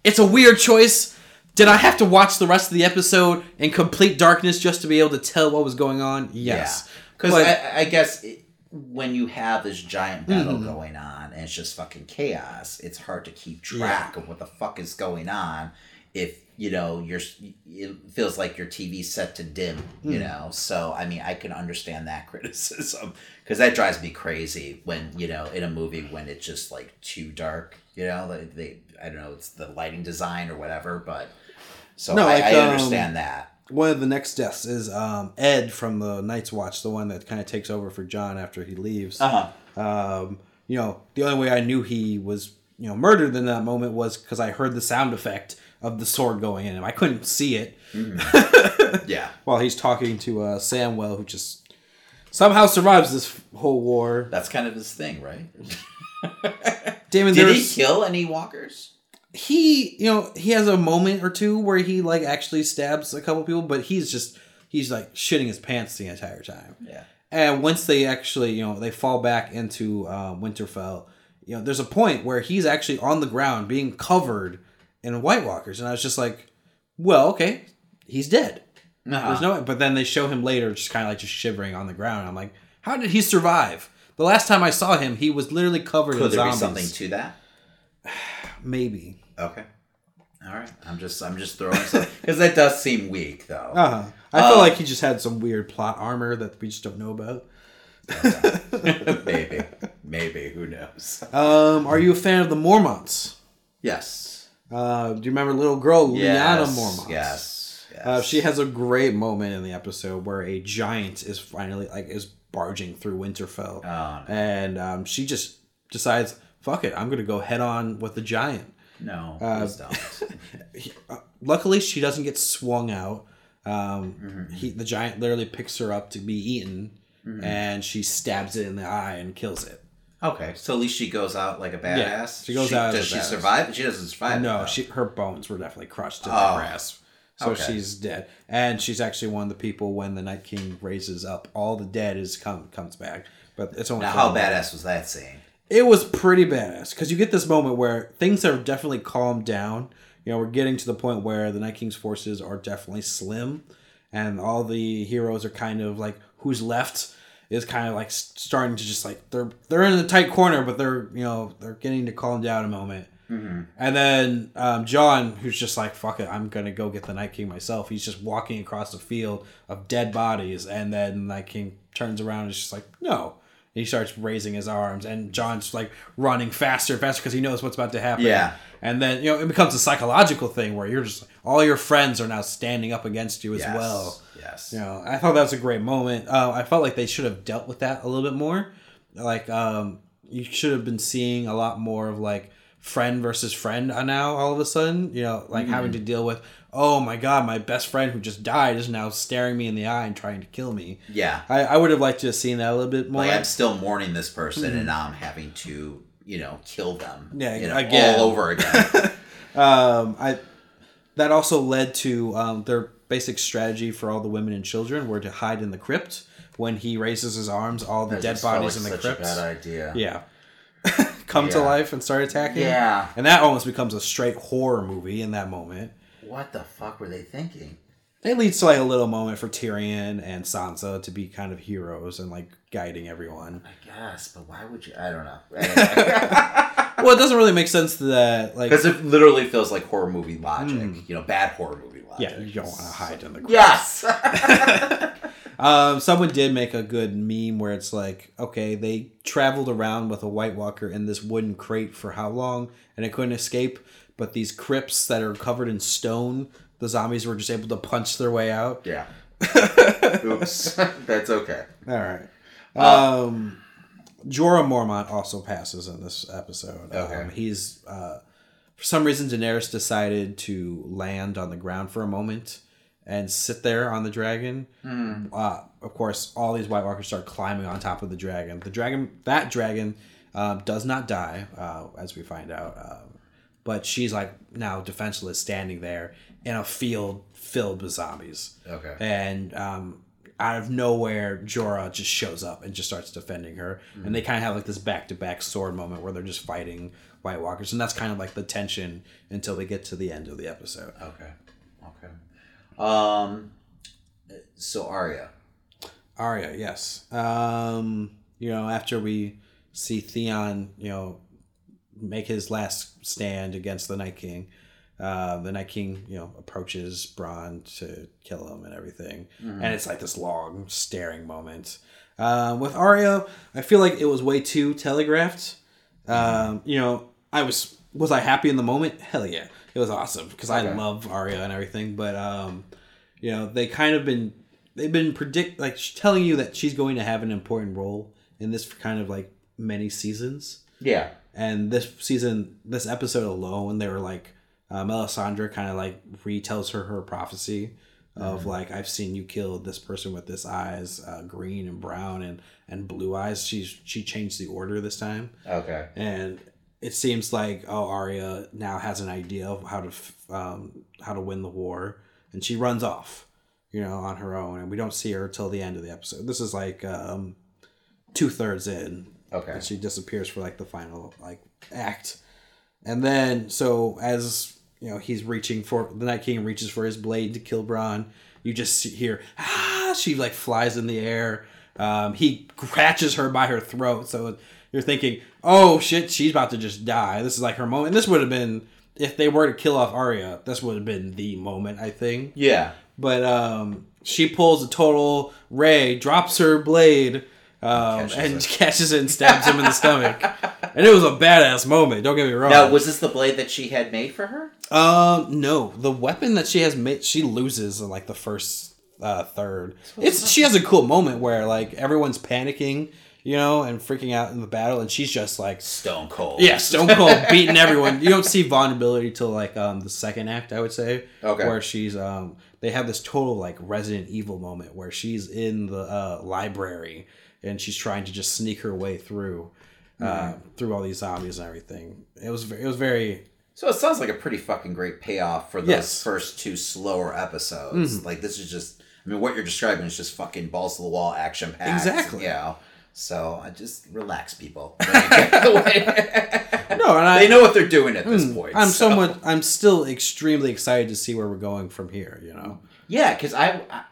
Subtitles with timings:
[0.03, 1.17] it's a weird choice.
[1.53, 4.87] Did I have to watch the rest of the episode in complete darkness just to
[4.87, 6.29] be able to tell what was going on?
[6.31, 6.89] Yes.
[7.17, 10.63] Because But- I, I guess it, when you have this giant battle Mm-hmm.
[10.65, 14.45] going on and it's just fucking chaos, it's hard to keep track of what the
[14.45, 15.71] fuck is going on
[16.13, 17.19] if you know you're
[17.65, 20.27] it feels like your TV's set to dim, you Mm.
[20.27, 20.49] know.
[20.51, 25.27] So I mean, I can understand that criticism because that drives me crazy when you
[25.27, 28.27] know in a movie when it's just like too dark, you know.
[28.29, 31.29] Like they, I don't know, it's the lighting design or whatever, but
[31.95, 33.55] so No, I, like, I um, understand that.
[33.71, 37.25] One of the next deaths is um, Edd from the Night's Watch, the one that
[37.25, 39.19] kind of takes over for Jon after he leaves.
[39.19, 39.81] Uh huh.
[39.81, 40.37] Um,
[40.67, 43.93] you know, the only way I knew he was, you know, murdered in that moment
[43.93, 46.83] was because I heard the sound effect of the sword going in him.
[46.83, 47.77] I couldn't see it
[49.07, 49.29] Yeah.
[49.45, 51.73] while he's talking to uh, Samwell, who just
[52.31, 54.27] somehow survives this whole war.
[54.31, 55.47] That's kind of his thing, right?
[57.09, 58.93] Damon, Did he kill any walkers?
[59.33, 63.21] he, you know, he has a moment or two where he like actually stabs a
[63.21, 66.75] couple people, but he's just he's like shitting his pants the entire time.
[66.85, 67.03] Yeah.
[67.31, 71.05] And once they actually, you know, they fall back into uh, Winterfell,
[71.45, 74.59] you know, there's a point where he's actually on the ground being covered
[75.03, 76.47] in White Walkers, and I was just like,
[76.97, 77.65] well, okay,
[78.05, 78.63] he's dead.
[79.11, 79.27] Uh-huh.
[79.29, 81.87] There's no, but then they show him later, just kind of like just shivering on
[81.87, 82.27] the ground.
[82.27, 83.89] I'm like, how did he survive?
[84.17, 86.59] The last time I saw him, he was literally covered Could in there be zombies.
[86.59, 87.35] something to that?
[88.63, 89.19] Maybe.
[89.39, 89.63] Okay.
[90.45, 90.71] All right.
[90.85, 91.79] I'm just I'm just throwing
[92.21, 93.71] because that does seem weak though.
[93.73, 94.11] Uh huh.
[94.33, 97.11] I feel like he just had some weird plot armor that we just don't know
[97.11, 97.45] about.
[99.25, 99.63] maybe,
[100.03, 100.49] maybe.
[100.49, 101.23] Who knows?
[101.33, 103.35] Um, are you a fan of the Mormonts?
[103.81, 104.30] Yes.
[104.71, 106.17] Uh, do you remember little girl Lyanna
[106.65, 106.79] Yes.
[106.79, 107.09] Mormont?
[107.09, 107.85] Yes.
[107.93, 108.05] yes.
[108.05, 112.07] Uh, she has a great moment in the episode where a giant is finally like
[112.07, 114.23] is barging through Winterfell, Oh, no.
[114.27, 115.57] and um, she just
[115.91, 121.21] decides, "Fuck it, I'm gonna go head on with the giant." No, Uh, please don't.
[121.41, 123.25] Luckily, she doesn't get swung out.
[123.65, 124.53] Um, Mm-hmm.
[124.53, 126.91] he, the giant literally picks her up to be eaten,
[127.25, 127.43] Mm-hmm.
[127.43, 129.80] and she stabs it in the eye and kills it.
[130.23, 131.97] Okay, so at least she goes out like a badass.
[131.97, 133.23] Yeah, she goes out as Does she badass.
[133.23, 133.75] survive?
[133.75, 134.41] She doesn't survive.
[134.41, 136.51] No, she her bones were definitely crushed in Oh.
[136.53, 136.99] the grass.
[137.37, 137.63] So Okay.
[137.73, 141.47] she's dead, and she's actually one of the people when the Night King raises up
[141.55, 143.25] all the dead is come comes back.
[143.55, 145.39] But it's only Now, how badass was that scene?
[145.69, 149.89] It was pretty badass because you get this moment where things are definitely calmed down.
[150.23, 153.63] You know, we're getting to the point where the Night King's forces are definitely slim,
[154.13, 157.15] and all the heroes are kind of like who's left
[157.51, 160.79] is kind of like starting to just like they're they're in a tight corner, but
[160.79, 163.07] they're you know they're getting to calm down a moment.
[163.77, 167.13] And then um, Jon, who's just like, fuck it, I'm going to go get the
[167.13, 167.87] Night King myself.
[167.87, 170.65] He's just walking across the field of dead bodies.
[170.67, 173.35] And then the Night King turns around and is just like, no.
[173.73, 175.05] He starts raising his arms.
[175.05, 178.25] And Jon's like running faster and faster because he knows what's about to happen.
[178.25, 178.53] Yeah.
[178.81, 182.19] And then, you know, it becomes a psychological thing where you're just, all your friends
[182.19, 183.75] are now standing up against you as Yes.
[183.75, 184.21] well.
[184.39, 184.73] Yes.
[184.73, 186.27] You know, I thought that was a great moment.
[186.27, 188.73] Uh, I felt like they should have dealt with that a little bit more.
[189.13, 189.99] Like, um,
[190.29, 194.35] you should have been seeing a lot more of like friend versus friend now.
[194.35, 196.41] All of a sudden, you know, like having to deal with,
[196.73, 199.87] oh my god, my best friend who just died is now staring me in the
[199.87, 200.99] eye and trying to kill me.
[201.09, 201.41] Yeah.
[201.49, 203.25] I, I would have liked to have seen that a little bit more.
[203.25, 207.29] Like I'm still mourning this person, and now I'm having to, you know, kill them.
[207.31, 207.41] Hmm.
[207.41, 208.19] Yeah, you know, again.
[208.19, 208.85] all over again.
[209.55, 210.39] um, I
[211.15, 215.19] that also led to um, their basic strategy for all the women and children were
[215.19, 216.23] to hide in the crypt.
[216.57, 219.19] When he raises his arms, all the dead bodies like in the crypt.
[219.19, 219.93] a bad idea.
[219.95, 220.21] Yeah.
[221.27, 222.63] Come to life and start attacking.
[222.63, 223.07] Yeah.
[223.15, 225.91] And that almost becomes a straight horror movie in that moment.
[226.31, 227.77] What the fuck were they thinking?
[228.23, 231.59] It leads to like a little moment for Tyrion and Sansa to be kind of
[231.59, 233.61] heroes and like guiding everyone.
[233.65, 234.93] I guess, but why would you?
[234.97, 235.39] I don't know.
[236.91, 238.55] Because well, it doesn't really make sense that.
[238.55, 241.09] Like, because it literally feels like horror movie logic.
[241.09, 242.29] You know, bad horror movie logic.
[242.29, 243.51] Yeah, you don't want to hide in the crypt.
[243.51, 244.05] Yes.
[245.61, 250.23] Um, someone did make a good meme where it's like, okay, they traveled around with
[250.23, 253.77] a White Walker in this wooden crate for how long, and it couldn't escape.
[254.21, 258.19] But these crypts that are covered in stone, the zombies were just able to punch
[258.19, 258.85] their way out.
[258.85, 259.07] yeah.
[260.23, 260.75] Oops.
[261.07, 261.65] That's okay.
[261.87, 262.27] All right.
[262.75, 263.63] Um,
[264.27, 266.93] Jorah Mormont also passes in this episode.
[266.93, 267.15] Okay.
[267.15, 268.19] Um, he's uh,
[268.75, 272.59] for some reason Daenerys decided to land on the ground for a moment
[273.07, 274.67] and sit there on the dragon.
[275.33, 278.59] Uh, of course, all these White Walkers start climbing on top of the dragon.
[278.59, 279.95] The dragon, that dragon,
[280.35, 283.07] um, does not die, uh, as we find out.
[283.63, 288.95] But she's like now defenseless, standing there in a field filled with zombies Okay.
[288.99, 290.01] and um,
[290.39, 294.37] out of nowhere, Jorah just shows up and just starts defending her, and they kind
[294.37, 296.91] of have like this back to back sword moment where they're just fighting
[297.21, 300.27] White Walkers, and that's kind of like the tension until we get to the end
[300.27, 300.93] of the episode.
[300.99, 301.31] Okay.
[301.83, 302.13] Okay.
[302.79, 303.51] Um.
[304.55, 305.29] So Arya.
[306.17, 307.05] Arya, yes.
[307.11, 309.37] Um, you know, after we
[309.73, 311.19] see Theon, you know,
[312.01, 314.47] make his last stand against the Night King,
[314.99, 319.87] uh, the Night King, you know, approaches Bran to kill him and everything, and it's
[319.87, 321.79] like this long staring moment.
[322.17, 323.25] Um, with Arya,
[323.55, 325.55] I feel like it was way too telegraphed.
[326.07, 329.01] Um, you know, I was was I happy in the moment?
[329.01, 331.95] Hell yeah, it was awesome because I love Arya and everything.
[331.95, 332.63] But um,
[333.19, 334.33] you know, they kind of been
[334.75, 338.51] they've been predict like telling you that she's going to have an important role in
[338.51, 340.63] this for kind of like many seasons.
[340.79, 341.11] Yeah.
[341.33, 344.33] And this season, this episode alone, they were like,
[344.69, 347.75] uh, Melisandre kind of like retells her her prophecy
[348.17, 352.21] of like, I've seen you kill this person with this eyes, uh, green and brown
[352.21, 353.45] and and blue eyes.
[353.45, 355.87] She's she changed the order this time Okay.
[355.95, 356.39] and
[356.81, 361.13] it seems like oh Arya now has an idea of how to f- um, how
[361.13, 362.01] to win the war,
[362.33, 363.27] and she runs off,
[363.71, 365.91] you know, on her own, and we don't see her till the end of the
[365.91, 366.25] episode.
[366.27, 367.35] This is like um,
[368.13, 369.53] two thirds in, Okay.
[369.53, 371.41] and she disappears for like the final like
[371.73, 372.17] act,
[372.85, 376.97] and then so as you know he's reaching for the Night King reaches for his
[376.97, 378.11] blade to kill Bran.
[378.43, 381.45] You just hear ah, she like flies in the air.
[381.77, 384.37] Um, he catches her by her throat, so
[384.71, 387.21] you're thinking, oh shit, she's about to just die.
[387.21, 387.93] This is like her moment.
[387.93, 390.41] This would have been if they were to kill off Arya.
[390.45, 392.33] This would have been the moment, I think.
[392.35, 392.73] Yeah.
[392.97, 397.23] But um, she pulls a total Ray, drops her blade,
[397.61, 398.43] um, Catches and it.
[398.49, 400.21] catches it and stabs him in the stomach.
[400.75, 402.03] And it was a badass moment.
[402.03, 402.49] Don't get me wrong.
[402.51, 404.51] Now, was this the blade that she had made for her?
[404.71, 409.23] Um, no, the weapon that she has made, she loses in like the first uh,
[409.25, 409.75] third.
[409.97, 412.91] It's she has a cool moment where like everyone's panicking,
[413.23, 416.39] you know, and freaking out in the battle, and she's just like, Stone cold.
[416.39, 418.01] yeah, Stone Cold beating everyone.
[418.01, 421.03] You don't see vulnerability till like um the second act, I would say.
[421.23, 421.45] Okay.
[421.45, 425.81] Where she's um they have this total like Resident Evil moment where she's in the
[425.81, 427.07] uh, library
[427.43, 429.51] and she's trying to just sneak her way through.
[429.99, 433.23] Uh, through all these zombies and everything, it was ve- it was very
[433.53, 435.99] So it sounds like a pretty fucking great payoff for those Yes.
[435.99, 436.09] Mm-hmm.
[436.09, 438.03] first two slower episodes.
[438.03, 440.87] Like this is just, I mean, what you're describing is just fucking balls to the
[440.87, 441.85] wall action packed.
[441.85, 442.23] Exactly.
[442.23, 442.57] You know?
[442.93, 444.75] So I just relax, people.
[444.87, 446.77] When you get out of the way.
[446.79, 448.53] no, and I they know what they're doing at this point.
[448.53, 448.57] Hmm.
[448.57, 448.89] I'm so.
[448.89, 449.19] somewhat.
[449.23, 452.19] I'm still extremely excited to see where we're going from here.
[452.23, 452.59] You know.
[452.87, 453.83] Yeah, because I, I,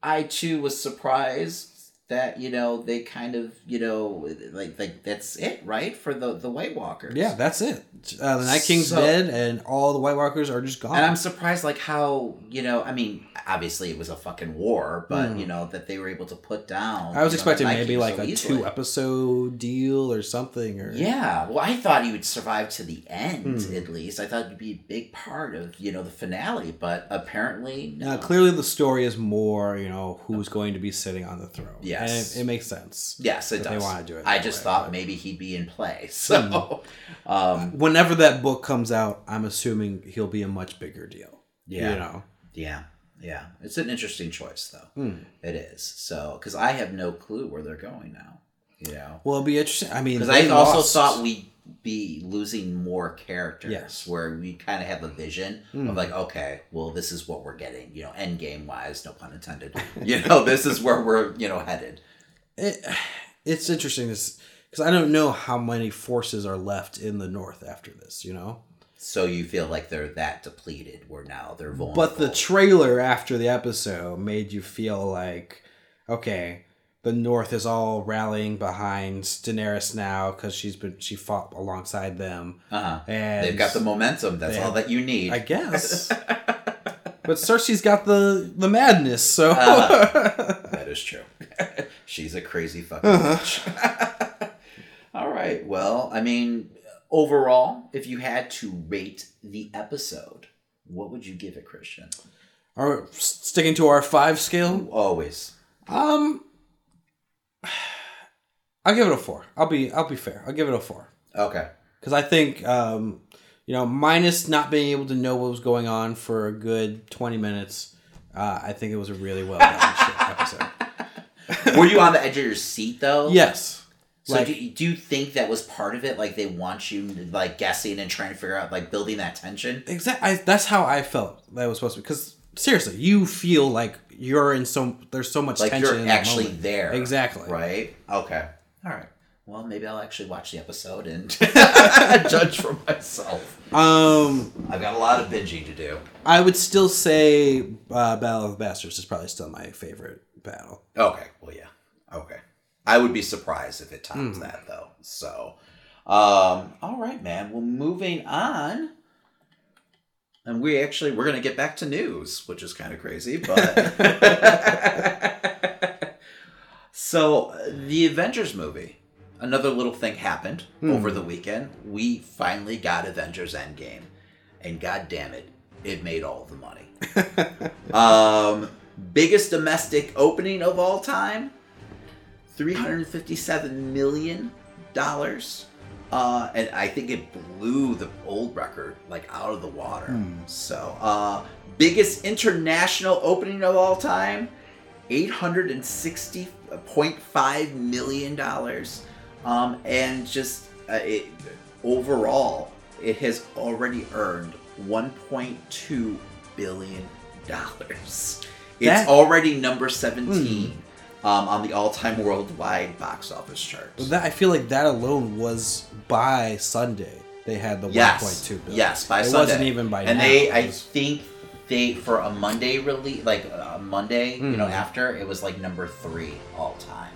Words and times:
I 0.00 0.22
too 0.22 0.62
was 0.62 0.80
surprised 0.80 1.70
that 2.08 2.40
you 2.40 2.48
know 2.50 2.80
they 2.82 3.00
kind 3.00 3.34
of 3.34 3.52
you 3.66 3.78
know 3.78 4.26
like 4.52 4.78
like 4.78 5.02
that's 5.02 5.36
it 5.36 5.60
right 5.64 5.94
for 5.94 6.14
the 6.14 6.34
the 6.34 6.48
White 6.50 6.74
Walkers. 6.74 7.14
Yeah, 7.14 7.34
that's 7.34 7.60
it. 7.60 7.84
Uh, 8.20 8.38
the 8.38 8.44
Night 8.46 8.62
King's 8.62 8.88
So- 8.88 8.96
dead, 8.96 9.28
and 9.28 9.60
all 9.66 9.92
the 9.92 9.98
White 9.98 10.16
Walkers 10.16 10.48
are 10.50 10.60
just 10.62 10.80
gone. 10.80 10.96
And 10.96 11.04
I'm 11.04 11.16
surprised, 11.16 11.64
like 11.64 11.78
how 11.78 12.36
you 12.50 12.62
know. 12.62 12.82
I 12.82 12.92
mean, 12.92 13.26
obviously 13.46 13.90
it 13.90 13.98
was 13.98 14.08
a 14.08 14.16
fucking 14.16 14.54
war, 14.54 15.04
but 15.10 15.32
Mm. 15.32 15.40
you 15.40 15.46
know 15.46 15.68
that 15.72 15.86
they 15.86 15.98
were 15.98 16.08
able 16.08 16.24
to 16.26 16.36
put 16.36 16.66
down. 16.66 17.14
I 17.16 17.22
was 17.24 17.32
you 17.32 17.36
know, 17.38 17.42
expecting 17.42 17.66
maybe 17.66 17.96
like 17.98 18.16
so 18.16 18.22
a 18.22 18.24
easily. 18.24 18.58
two 18.58 18.66
episode 18.66 19.58
deal 19.58 20.10
or 20.12 20.22
something. 20.22 20.80
Or 20.80 20.92
Yeah, 20.92 21.46
well, 21.48 21.58
I 21.58 21.76
thought 21.76 22.04
he 22.04 22.12
would 22.12 22.24
survive 22.24 22.70
to 22.70 22.84
the 22.84 23.02
end 23.08 23.62
Hmm. 23.62 23.74
at 23.74 23.88
least. 23.90 24.18
I 24.20 24.26
thought 24.26 24.46
it'd 24.46 24.56
be 24.58 24.72
a 24.72 24.80
big 24.88 25.12
part 25.12 25.54
of 25.54 25.78
you 25.78 25.92
know 25.92 26.02
the 26.02 26.10
finale, 26.10 26.72
but 26.72 27.06
apparently 27.10 27.94
no. 27.98 28.12
Now, 28.12 28.16
clearly, 28.16 28.50
the 28.50 28.62
story 28.62 29.04
is 29.04 29.16
more, 29.18 29.76
you 29.76 29.88
know, 29.90 30.20
who's 30.26 30.48
going 30.48 30.72
to 30.72 30.78
be 30.80 30.90
sitting 30.90 31.24
on 31.26 31.38
the 31.40 31.46
throne. 31.48 31.76
Yes. 32.00 32.32
and 32.34 32.38
it, 32.38 32.42
it 32.42 32.44
makes 32.44 32.66
sense. 32.66 33.16
Yes, 33.18 33.52
it 33.52 33.62
that 33.62 33.68
they 33.70 33.74
does. 33.76 33.82
wanna 33.82 34.04
do 34.04 34.16
it 34.18 34.24
I 34.26 34.38
just 34.38 34.60
way, 34.60 34.64
thought 34.64 34.80
but- 34.80 34.86
Hmm. 34.86 34.92
maybe 34.92 35.14
he'd 35.14 35.38
be 35.38 35.56
in 35.56 35.66
play. 35.66 36.08
So, 36.12 36.82
um, 37.26 37.78
Whenever 37.78 38.14
that 38.16 38.42
book 38.42 38.62
comes 38.62 38.90
out, 38.92 39.22
I'm 39.28 39.44
assuming 39.44 40.02
he'll 40.06 40.26
be 40.26 40.42
a 40.42 40.48
much 40.48 40.78
bigger 40.78 41.06
deal. 41.06 41.40
Yeah. 41.66 41.92
you 41.92 41.98
know. 41.98 42.22
yeah, 42.54 42.84
yeah, 43.20 43.46
it's 43.62 43.76
an 43.78 43.90
interesting 43.90 44.30
choice 44.30 44.68
though. 44.72 44.88
Hmm. 45.02 45.18
It 45.42 45.54
is. 45.54 45.82
So, 45.82 46.36
because 46.38 46.54
I 46.54 46.72
have 46.72 46.92
no 46.92 47.12
clue 47.12 47.46
where 47.46 47.62
they're 47.62 47.76
going 47.76 48.12
now. 48.12 48.40
You 48.78 48.92
know. 48.94 49.20
Well, 49.24 49.36
it'll 49.36 49.44
be 49.44 49.58
interesting. 49.58 49.90
I 49.92 50.02
mean, 50.02 50.18
Because 50.20 50.28
I 50.34 50.48
also 50.50 50.76
lost- 50.78 50.92
thought 50.94 51.22
we'd 51.22 51.46
be 51.82 52.20
losing 52.24 52.74
more 52.82 53.10
characters. 53.14 53.72
Yes. 53.72 54.06
Where 54.06 54.36
we 54.36 54.54
kind 54.54 54.82
of 54.82 54.88
have 54.88 55.02
a 55.02 55.08
vision 55.08 55.62
Mm. 55.74 55.90
of 55.90 55.96
like, 55.96 56.10
okay, 56.12 56.62
well, 56.72 56.90
this 56.90 57.12
is 57.12 57.28
what 57.28 57.44
we're 57.44 57.56
getting. 57.56 57.90
You 57.94 58.04
know, 58.04 58.12
end 58.16 58.38
game 58.38 58.66
wise, 58.66 59.04
no 59.04 59.12
pun 59.12 59.32
intended. 59.32 59.74
you 60.02 60.20
know, 60.20 60.44
this 60.44 60.66
is 60.66 60.80
where 60.80 61.02
we're 61.02 61.34
you 61.36 61.48
know 61.48 61.58
headed. 61.60 62.00
it, 62.56 62.84
it's 63.44 63.68
interesting 63.70 64.08
because 64.08 64.40
I 64.84 64.90
don't 64.90 65.12
know 65.12 65.30
how 65.30 65.58
many 65.58 65.90
forces 65.90 66.44
are 66.46 66.56
left 66.58 66.98
in 66.98 67.18
the 67.18 67.28
north 67.28 67.62
after 67.62 67.90
this. 67.90 68.24
You 68.24 68.32
know, 68.34 68.62
So 68.96 69.24
you 69.24 69.44
feel 69.44 69.66
like 69.66 69.88
they're 69.88 70.08
that 70.14 70.42
depleted. 70.42 71.04
Where 71.08 71.24
now 71.24 71.54
they're 71.58 71.72
vulnerable. 71.72 72.02
but 72.02 72.18
the 72.18 72.30
trailer 72.32 72.98
after 73.00 73.36
the 73.38 73.48
episode 73.48 74.18
made 74.18 74.52
you 74.52 74.62
feel 74.62 75.04
like, 75.06 75.62
okay, 76.08 76.64
the 77.08 77.14
north 77.14 77.54
is 77.54 77.64
all 77.64 78.02
rallying 78.02 78.58
behind 78.58 79.22
Daenerys 79.24 79.94
now 79.94 80.30
because 80.30 80.54
she's 80.54 80.76
been 80.76 80.96
she 80.98 81.16
fought 81.16 81.54
alongside 81.56 82.18
them. 82.18 82.60
uh-huh. 82.70 83.00
And 83.08 83.46
they've 83.46 83.56
got 83.56 83.72
the 83.72 83.80
momentum. 83.80 84.38
That's 84.38 84.56
they 84.56 84.62
all 84.62 84.72
that 84.72 84.90
you 84.90 85.00
need. 85.00 85.32
I 85.32 85.38
guess. 85.38 86.08
but 87.22 87.36
Cersei's 87.38 87.80
got 87.80 88.04
the 88.04 88.50
the 88.54 88.68
madness, 88.68 89.22
so 89.22 89.54
That 89.54 90.84
is 90.88 91.02
true. 91.02 91.22
She's 92.04 92.34
a 92.34 92.42
crazy 92.42 92.82
fucking 92.82 93.08
Uh-huh. 93.08 93.36
bitch. 93.36 94.50
All 95.14 95.30
right. 95.30 95.66
Well, 95.66 96.10
I 96.12 96.20
mean, 96.20 96.70
overall, 97.10 97.88
if 97.94 98.06
you 98.06 98.18
had 98.18 98.50
to 98.60 98.70
rate 98.88 99.28
the 99.42 99.70
episode, 99.72 100.46
what 100.86 101.10
would 101.10 101.24
you 101.26 101.34
give 101.34 101.56
it, 101.56 101.64
Christian? 101.64 102.10
are 102.76 103.06
sticking 103.12 103.74
to 103.74 103.88
our 103.88 104.02
five 104.02 104.38
scale. 104.38 104.86
Always. 104.92 105.52
Um, 105.88 106.44
I'll 108.88 108.94
give 108.94 109.06
it 109.06 109.12
a 109.12 109.16
four. 109.18 109.44
I'll 109.56 109.66
be 109.66 109.92
I'll 109.92 110.08
be 110.08 110.16
fair. 110.16 110.42
I'll 110.46 110.52
give 110.54 110.68
it 110.68 110.74
a 110.74 110.80
four 110.80 111.08
Okay. 111.36 111.68
because 112.00 112.12
I 112.12 112.22
think 112.22 112.66
um, 112.66 113.20
you 113.66 113.74
know, 113.74 113.84
minus 113.84 114.48
not 114.48 114.70
being 114.70 114.88
able 114.92 115.06
to 115.06 115.14
know 115.14 115.36
what 115.36 115.50
was 115.50 115.60
going 115.60 115.86
on 115.86 116.14
for 116.14 116.46
a 116.46 116.52
good 116.52 117.10
twenty 117.10 117.36
minutes, 117.36 117.94
uh, 118.34 118.60
I 118.62 118.72
think 118.72 118.92
it 118.92 118.96
was 118.96 119.10
a 119.10 119.14
really 119.14 119.44
well 119.44 119.58
done 119.58 119.78
episode. 120.20 121.76
Were 121.78 121.86
you 121.86 122.00
on 122.00 122.12
the 122.12 122.22
edge 122.22 122.36
of 122.38 122.44
your 122.44 122.54
seat 122.54 123.00
though? 123.00 123.28
Yes, 123.30 123.84
So 124.24 124.34
like 124.34 124.46
do, 124.46 124.52
you- 124.54 124.70
do 124.70 124.84
you 124.84 124.96
think 124.96 125.34
that 125.34 125.48
was 125.48 125.62
part 125.62 125.94
of 125.94 126.04
it? 126.04 126.18
Like 126.18 126.36
they 126.36 126.46
want 126.46 126.90
you 126.90 127.02
like 127.30 127.58
guessing 127.58 127.98
and 127.98 128.10
trying 128.10 128.30
to 128.30 128.34
figure 128.34 128.56
out, 128.56 128.70
like 128.72 128.90
building 128.90 129.16
that 129.18 129.34
tension. 129.36 129.82
exactly. 129.86 130.36
That's 130.44 130.64
how 130.66 130.84
I 130.84 131.02
felt 131.02 131.42
that 131.54 131.66
was 131.66 131.78
supposed 131.78 131.94
to 131.96 132.00
be. 132.00 132.04
Because 132.04 132.36
seriously, 132.56 132.96
you 132.96 133.26
feel 133.26 133.68
like 133.68 133.98
you're 134.10 134.52
in 134.54 134.64
so 134.66 134.96
there's 135.10 135.30
so 135.30 135.40
much 135.42 135.60
Like 135.60 135.70
tension. 135.72 135.94
you're 135.94 136.02
in 136.04 136.08
actually 136.08 136.46
there. 136.48 136.92
Exactly. 136.92 137.48
Right. 137.50 137.94
Okay. 138.10 138.48
All 138.88 138.94
right. 138.94 139.08
Well, 139.44 139.64
maybe 139.64 139.86
I'll 139.86 139.98
actually 139.98 140.30
watch 140.30 140.50
the 140.50 140.58
episode 140.58 141.06
and 141.06 141.30
judge 142.30 142.60
for 142.60 142.76
myself. 142.86 143.58
Um, 143.72 144.50
I've 144.70 144.80
got 144.80 144.94
a 144.94 144.98
lot 144.98 145.20
of 145.20 145.30
binging 145.30 145.66
to 145.66 145.74
do. 145.74 145.98
I 146.24 146.40
would 146.40 146.56
still 146.56 146.88
say 146.88 147.66
uh, 147.90 148.16
Battle 148.16 148.46
of 148.46 148.52
the 148.52 148.56
Bastards 148.56 148.98
is 148.98 149.04
probably 149.04 149.28
still 149.28 149.50
my 149.50 149.66
favorite 149.66 150.22
battle. 150.42 150.84
Okay. 150.96 151.26
Well, 151.40 151.54
yeah. 151.54 151.66
Okay. 152.14 152.38
I 152.86 152.96
would 152.96 153.12
be 153.12 153.20
surprised 153.20 153.82
if 153.82 153.92
it 153.92 154.04
tops 154.04 154.38
that 154.38 154.64
though. 154.66 154.88
So, 155.02 155.54
um, 156.06 156.72
all 156.80 156.96
right, 156.98 157.22
man. 157.22 157.50
Well, 157.50 157.60
moving 157.60 158.24
on. 158.26 158.90
And 160.46 160.62
we 160.62 160.78
actually 160.80 161.10
we're 161.12 161.26
gonna 161.26 161.40
get 161.40 161.58
back 161.58 161.76
to 161.78 161.86
news, 161.86 162.48
which 162.48 162.62
is 162.62 162.72
kind 162.72 162.94
of 162.94 163.00
crazy, 163.00 163.36
but 163.36 163.58
so 166.92 167.54
the 167.70 168.06
Avengers 168.06 168.54
movie. 168.54 168.96
Another 169.40 169.70
little 169.70 169.92
thing 169.92 170.16
happened 170.16 170.64
over 170.82 171.12
the 171.12 171.22
weekend. 171.22 171.70
We 171.84 172.18
finally 172.18 172.76
got 172.76 173.06
Avengers 173.06 173.54
Endgame, 173.54 174.02
and 174.62 174.80
god 174.80 175.06
damn 175.08 175.32
it, 175.32 175.48
it 175.84 176.02
made 176.02 176.24
all 176.24 176.44
the 176.44 176.56
money. 176.56 176.88
um, 177.94 178.68
biggest 179.12 179.50
domestic 179.50 180.12
opening 180.16 180.60
of 180.62 180.80
all 180.80 180.98
time, 180.98 181.52
three 182.56 182.74
hundred 182.74 183.06
fifty-seven 183.06 183.92
million 183.92 184.50
dollars. 184.92 185.66
Uh, 186.10 186.50
and 186.54 186.70
I 186.70 186.88
think 186.88 187.10
it 187.10 187.28
blew 187.58 187.94
the 187.94 188.08
old 188.26 188.56
record 188.56 188.96
like 189.08 189.28
out 189.32 189.52
of 189.52 189.60
the 189.62 189.68
water. 189.68 190.18
So, 190.46 190.96
uh, 191.00 191.44
biggest 191.76 192.24
international 192.24 193.20
opening 193.22 193.62
of 193.62 193.76
all 193.76 193.94
time, 193.94 194.48
eight 195.10 195.30
hundred 195.30 195.70
and 195.70 195.84
sixty 195.84 196.48
point 196.76 197.18
five 197.18 197.74
million 197.74 198.34
dollars. 198.36 199.04
Um, 199.44 199.80
and 199.84 200.26
just 200.26 200.64
uh, 200.90 200.94
it, 201.02 201.26
overall, 201.84 202.70
it 203.02 203.16
has 203.18 203.46
already 203.56 204.06
earned 204.14 204.52
one 204.86 205.10
point 205.30 205.58
two 205.70 206.18
billion 206.56 207.08
dollars. 207.46 208.40
It's 208.80 208.86
That- 208.86 209.08
already 209.08 209.54
number 209.60 209.88
seventeen 209.88 210.76
um, 211.24 211.48
on 211.48 211.66
the 211.66 211.72
all-time 211.72 212.22
worldwide 212.22 212.96
box 212.98 213.32
office 213.32 213.60
charts. 213.60 214.08
That 214.08 214.22
I 214.24 214.30
feel 214.30 214.50
like 214.50 214.68
that 214.68 214.86
alone 214.86 215.36
was 215.36 215.86
by 216.06 216.56
Sunday. 216.58 217.18
They 217.44 217.54
had 217.54 217.80
the 217.80 217.88
yes, 217.88 218.22
1.2 218.22 218.48
billion. 218.66 218.76
yes, 218.76 219.06
by 219.06 219.20
it 219.20 219.24
Sunday. 219.24 219.38
wasn't 219.38 219.62
even 219.64 219.88
by 219.88 220.02
and 220.02 220.18
now. 220.18 220.24
they, 220.24 220.48
It 220.48 220.54
I 220.54 220.66
think 220.70 221.22
they 221.68 221.94
for 221.94 222.18
a 222.20 222.30
Monday 222.30 222.78
release, 222.78 223.24
like 223.24 223.44
a 223.44 223.78
Monday, 223.82 224.36
you 224.36 224.56
know, 224.56 224.66
Mhm. 224.66 224.70
after 224.72 225.16
it 225.16 225.26
was 225.28 225.42
like 225.42 225.60
number 225.60 225.86
three 225.86 226.34
all 226.56 226.76
time. 226.78 227.10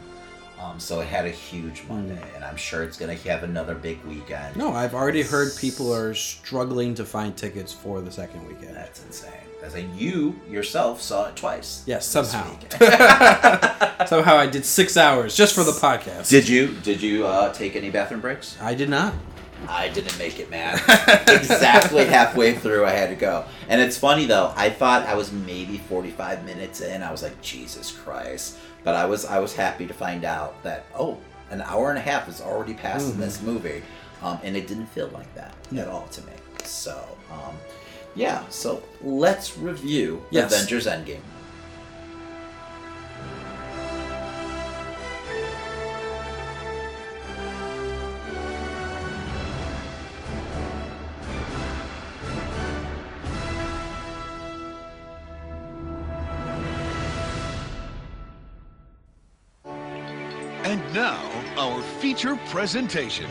Um, 0.62 0.78
so 0.78 1.00
it 1.00 1.08
had 1.08 1.24
a 1.26 1.30
huge 1.30 1.82
Monday, 1.88 2.14
Mm. 2.14 2.36
and 2.36 2.44
I'm 2.44 2.56
sure 2.56 2.84
it's 2.84 2.96
gonna 2.96 3.16
have 3.16 3.42
another 3.42 3.74
big 3.74 3.98
weekend. 4.04 4.54
no, 4.56 4.72
I've 4.72 4.94
already 4.94 5.22
heard 5.22 5.56
people 5.56 5.92
are 5.92 6.14
struggling 6.14 6.94
to 6.94 7.04
find 7.04 7.36
tickets 7.36 7.72
for 7.72 8.00
the 8.00 8.12
second 8.12 8.46
weekend. 8.46 8.76
That's 8.76 9.02
insane. 9.02 9.30
As 9.64 9.74
in, 9.74 9.96
you 9.96 10.40
yourself 10.48 11.00
saw 11.02 11.26
it 11.28 11.36
twice. 11.36 11.82
Yes, 11.86 12.06
somehow. 12.06 12.44
Somehow 14.06 14.36
I 14.36 14.46
did 14.46 14.64
six 14.66 14.96
hours 14.96 15.34
just 15.36 15.54
for 15.54 15.62
the 15.64 15.70
podcast. 15.72 16.28
did 16.28 16.48
you? 16.48 16.74
Did 16.82 17.00
you 17.02 17.26
uh, 17.26 17.52
take 17.52 17.76
any 17.76 17.88
bathroom 17.90 18.20
breaks? 18.20 18.56
I 18.60 18.74
did 18.74 18.88
not. 18.90 19.14
I 19.68 19.88
didn't 19.88 20.18
make 20.18 20.38
it, 20.38 20.50
man. 20.50 20.74
exactly 21.28 22.04
halfway 22.04 22.54
through, 22.54 22.84
I 22.84 22.90
had 22.90 23.08
to 23.10 23.16
go. 23.16 23.44
And 23.68 23.80
it's 23.80 23.96
funny 23.98 24.26
though. 24.26 24.52
I 24.56 24.70
thought 24.70 25.06
I 25.06 25.14
was 25.14 25.32
maybe 25.32 25.78
forty-five 25.78 26.44
minutes 26.44 26.80
in. 26.80 27.02
I 27.02 27.10
was 27.10 27.22
like, 27.22 27.40
Jesus 27.42 27.90
Christ! 27.90 28.58
But 28.84 28.94
I 28.94 29.06
was 29.06 29.24
I 29.24 29.38
was 29.38 29.54
happy 29.54 29.86
to 29.86 29.94
find 29.94 30.24
out 30.24 30.62
that 30.62 30.86
oh, 30.98 31.18
an 31.50 31.62
hour 31.62 31.90
and 31.90 31.98
a 31.98 32.02
half 32.02 32.28
is 32.28 32.40
already 32.40 32.74
passed 32.74 33.12
in 33.12 33.20
this 33.20 33.42
movie, 33.42 33.82
um, 34.22 34.38
and 34.42 34.56
it 34.56 34.66
didn't 34.66 34.86
feel 34.86 35.08
like 35.08 35.32
that 35.34 35.54
at 35.76 35.88
all 35.88 36.06
to 36.08 36.20
me. 36.22 36.32
So 36.64 37.02
um, 37.30 37.54
yeah. 38.14 38.42
So 38.48 38.82
let's 39.02 39.56
review 39.58 40.22
Yes. 40.30 40.52
Avengers 40.52 40.86
Endgame. 40.86 41.20
Feature 62.12 62.36
presentation. 62.50 63.24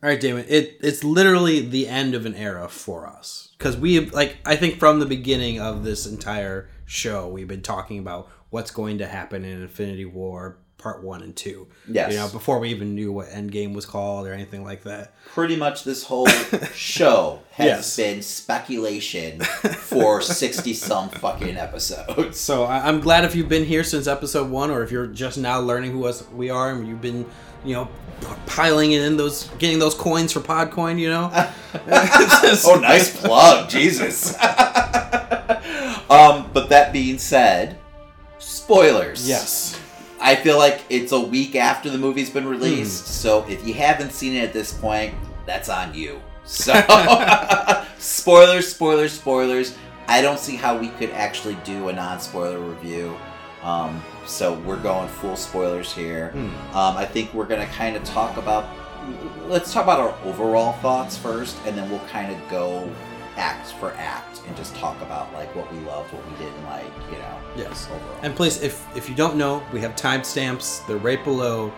All 0.00 0.08
right, 0.08 0.20
Damon. 0.20 0.44
It 0.48 0.78
it's 0.80 1.02
literally 1.02 1.66
the 1.66 1.88
end 1.88 2.14
of 2.14 2.26
an 2.26 2.36
era 2.36 2.68
for 2.68 3.08
us 3.08 3.52
because 3.58 3.76
we 3.76 3.98
like 3.98 4.36
I 4.46 4.54
think 4.54 4.78
from 4.78 5.00
the 5.00 5.06
beginning 5.06 5.60
of 5.60 5.82
this 5.82 6.06
entire 6.06 6.68
show 6.84 7.26
we've 7.26 7.48
been 7.48 7.62
talking 7.62 7.98
about 7.98 8.30
what's 8.50 8.70
going 8.70 8.98
to 8.98 9.08
happen 9.08 9.44
in 9.44 9.62
Infinity 9.62 10.04
War 10.04 10.58
Part 10.78 11.02
One 11.02 11.22
and 11.22 11.34
Two. 11.36 11.66
Yes. 11.88 12.12
you 12.12 12.18
know 12.18 12.28
before 12.28 12.58
we 12.60 12.70
even 12.70 12.94
knew 12.94 13.12
what 13.12 13.28
Endgame 13.28 13.74
was 13.74 13.84
called 13.84 14.26
or 14.26 14.32
anything 14.32 14.64
like 14.64 14.84
that. 14.84 15.12
pretty 15.26 15.56
much 15.56 15.82
this 15.84 16.04
whole 16.04 16.26
show 16.74 17.40
has 17.50 17.66
Yes. 17.66 17.96
been 17.96 18.22
speculation 18.22 19.40
for 19.40 20.20
60 20.22 20.72
some 20.74 21.08
fucking 21.08 21.56
episodes. 21.56 22.38
So 22.38 22.64
I, 22.64 22.86
I'm 22.88 23.00
glad 23.00 23.24
if 23.24 23.34
you've 23.34 23.48
been 23.48 23.64
here 23.64 23.82
since 23.84 24.06
episode 24.06 24.50
one, 24.50 24.70
or 24.70 24.82
if 24.82 24.90
you're 24.92 25.06
just 25.08 25.36
now 25.38 25.58
learning 25.60 25.90
who 25.92 26.04
us 26.06 26.22
we 26.30 26.48
are, 26.50 26.70
and 26.70 26.86
you've 26.86 27.00
been, 27.02 27.26
you 27.64 27.74
know, 27.74 27.88
piling 28.46 28.92
in 28.92 29.16
those, 29.16 29.48
getting 29.58 29.78
those 29.80 29.94
coins 29.94 30.32
for 30.32 30.40
Podcoin, 30.40 30.98
you 31.00 31.08
know. 31.10 31.30
oh, 31.90 32.78
nice 32.80 33.16
plug, 33.20 33.68
Jesus. 33.68 34.34
um, 36.10 36.48
but 36.52 36.68
that 36.68 36.90
being 36.92 37.18
said, 37.18 37.78
spoilers. 38.38 39.28
Yes. 39.28 39.78
I 40.20 40.34
feel 40.36 40.58
like 40.58 40.82
it's 40.90 41.12
a 41.12 41.20
week 41.20 41.54
after 41.56 41.88
the 41.90 41.98
movie's 41.98 42.30
been 42.30 42.46
released, 42.48 43.04
Hmm. 43.06 43.10
so 43.12 43.46
if 43.48 43.66
you 43.66 43.74
haven't 43.74 44.12
seen 44.12 44.34
it 44.34 44.42
at 44.44 44.52
this 44.52 44.72
point, 44.72 45.14
that's 45.46 45.68
on 45.68 45.94
you. 45.94 46.20
So, 46.44 46.72
spoilers, 47.98 48.68
spoilers, 48.68 49.12
spoilers. 49.12 49.76
I 50.08 50.22
don't 50.22 50.38
see 50.38 50.56
how 50.56 50.76
we 50.76 50.88
could 50.88 51.10
actually 51.10 51.56
do 51.64 51.88
a 51.88 51.92
non-spoiler 51.92 52.58
review. 52.58 53.16
Um, 53.62 54.02
so 54.26 54.54
we're 54.60 54.76
going 54.82 55.08
full 55.08 55.36
spoilers 55.36 55.92
here. 55.92 56.30
Hmm. 56.30 56.76
Um, 56.76 56.96
I 56.96 57.04
think 57.04 57.32
we're 57.34 57.46
gonna 57.46 57.66
kind 57.66 57.96
of 57.96 58.04
talk 58.04 58.36
about. 58.36 58.66
Let's 59.46 59.72
talk 59.72 59.84
about 59.84 60.00
our 60.00 60.14
overall 60.24 60.72
thoughts 60.74 61.16
first, 61.16 61.56
and 61.66 61.76
then 61.76 61.88
we'll 61.90 61.98
kind 62.10 62.30
of 62.32 62.38
go 62.50 62.88
act 63.36 63.68
for 63.72 63.92
act 63.96 64.27
and 64.48 64.56
just 64.56 64.74
talk 64.74 65.00
about 65.02 65.32
like 65.34 65.54
what 65.54 65.70
we 65.72 65.78
loved, 65.80 66.12
what 66.12 66.24
we 66.28 66.36
didn't 66.44 66.64
like, 66.64 66.86
you 67.12 67.18
know. 67.18 67.38
Yes. 67.56 67.86
Overall. 67.90 68.18
And 68.22 68.34
please, 68.34 68.60
if 68.62 68.84
if 68.96 69.08
you 69.08 69.14
don't 69.14 69.36
know, 69.36 69.62
we 69.72 69.80
have 69.80 69.94
timestamps. 69.94 70.84
They're 70.86 70.96
right 70.96 71.22
below. 71.22 71.72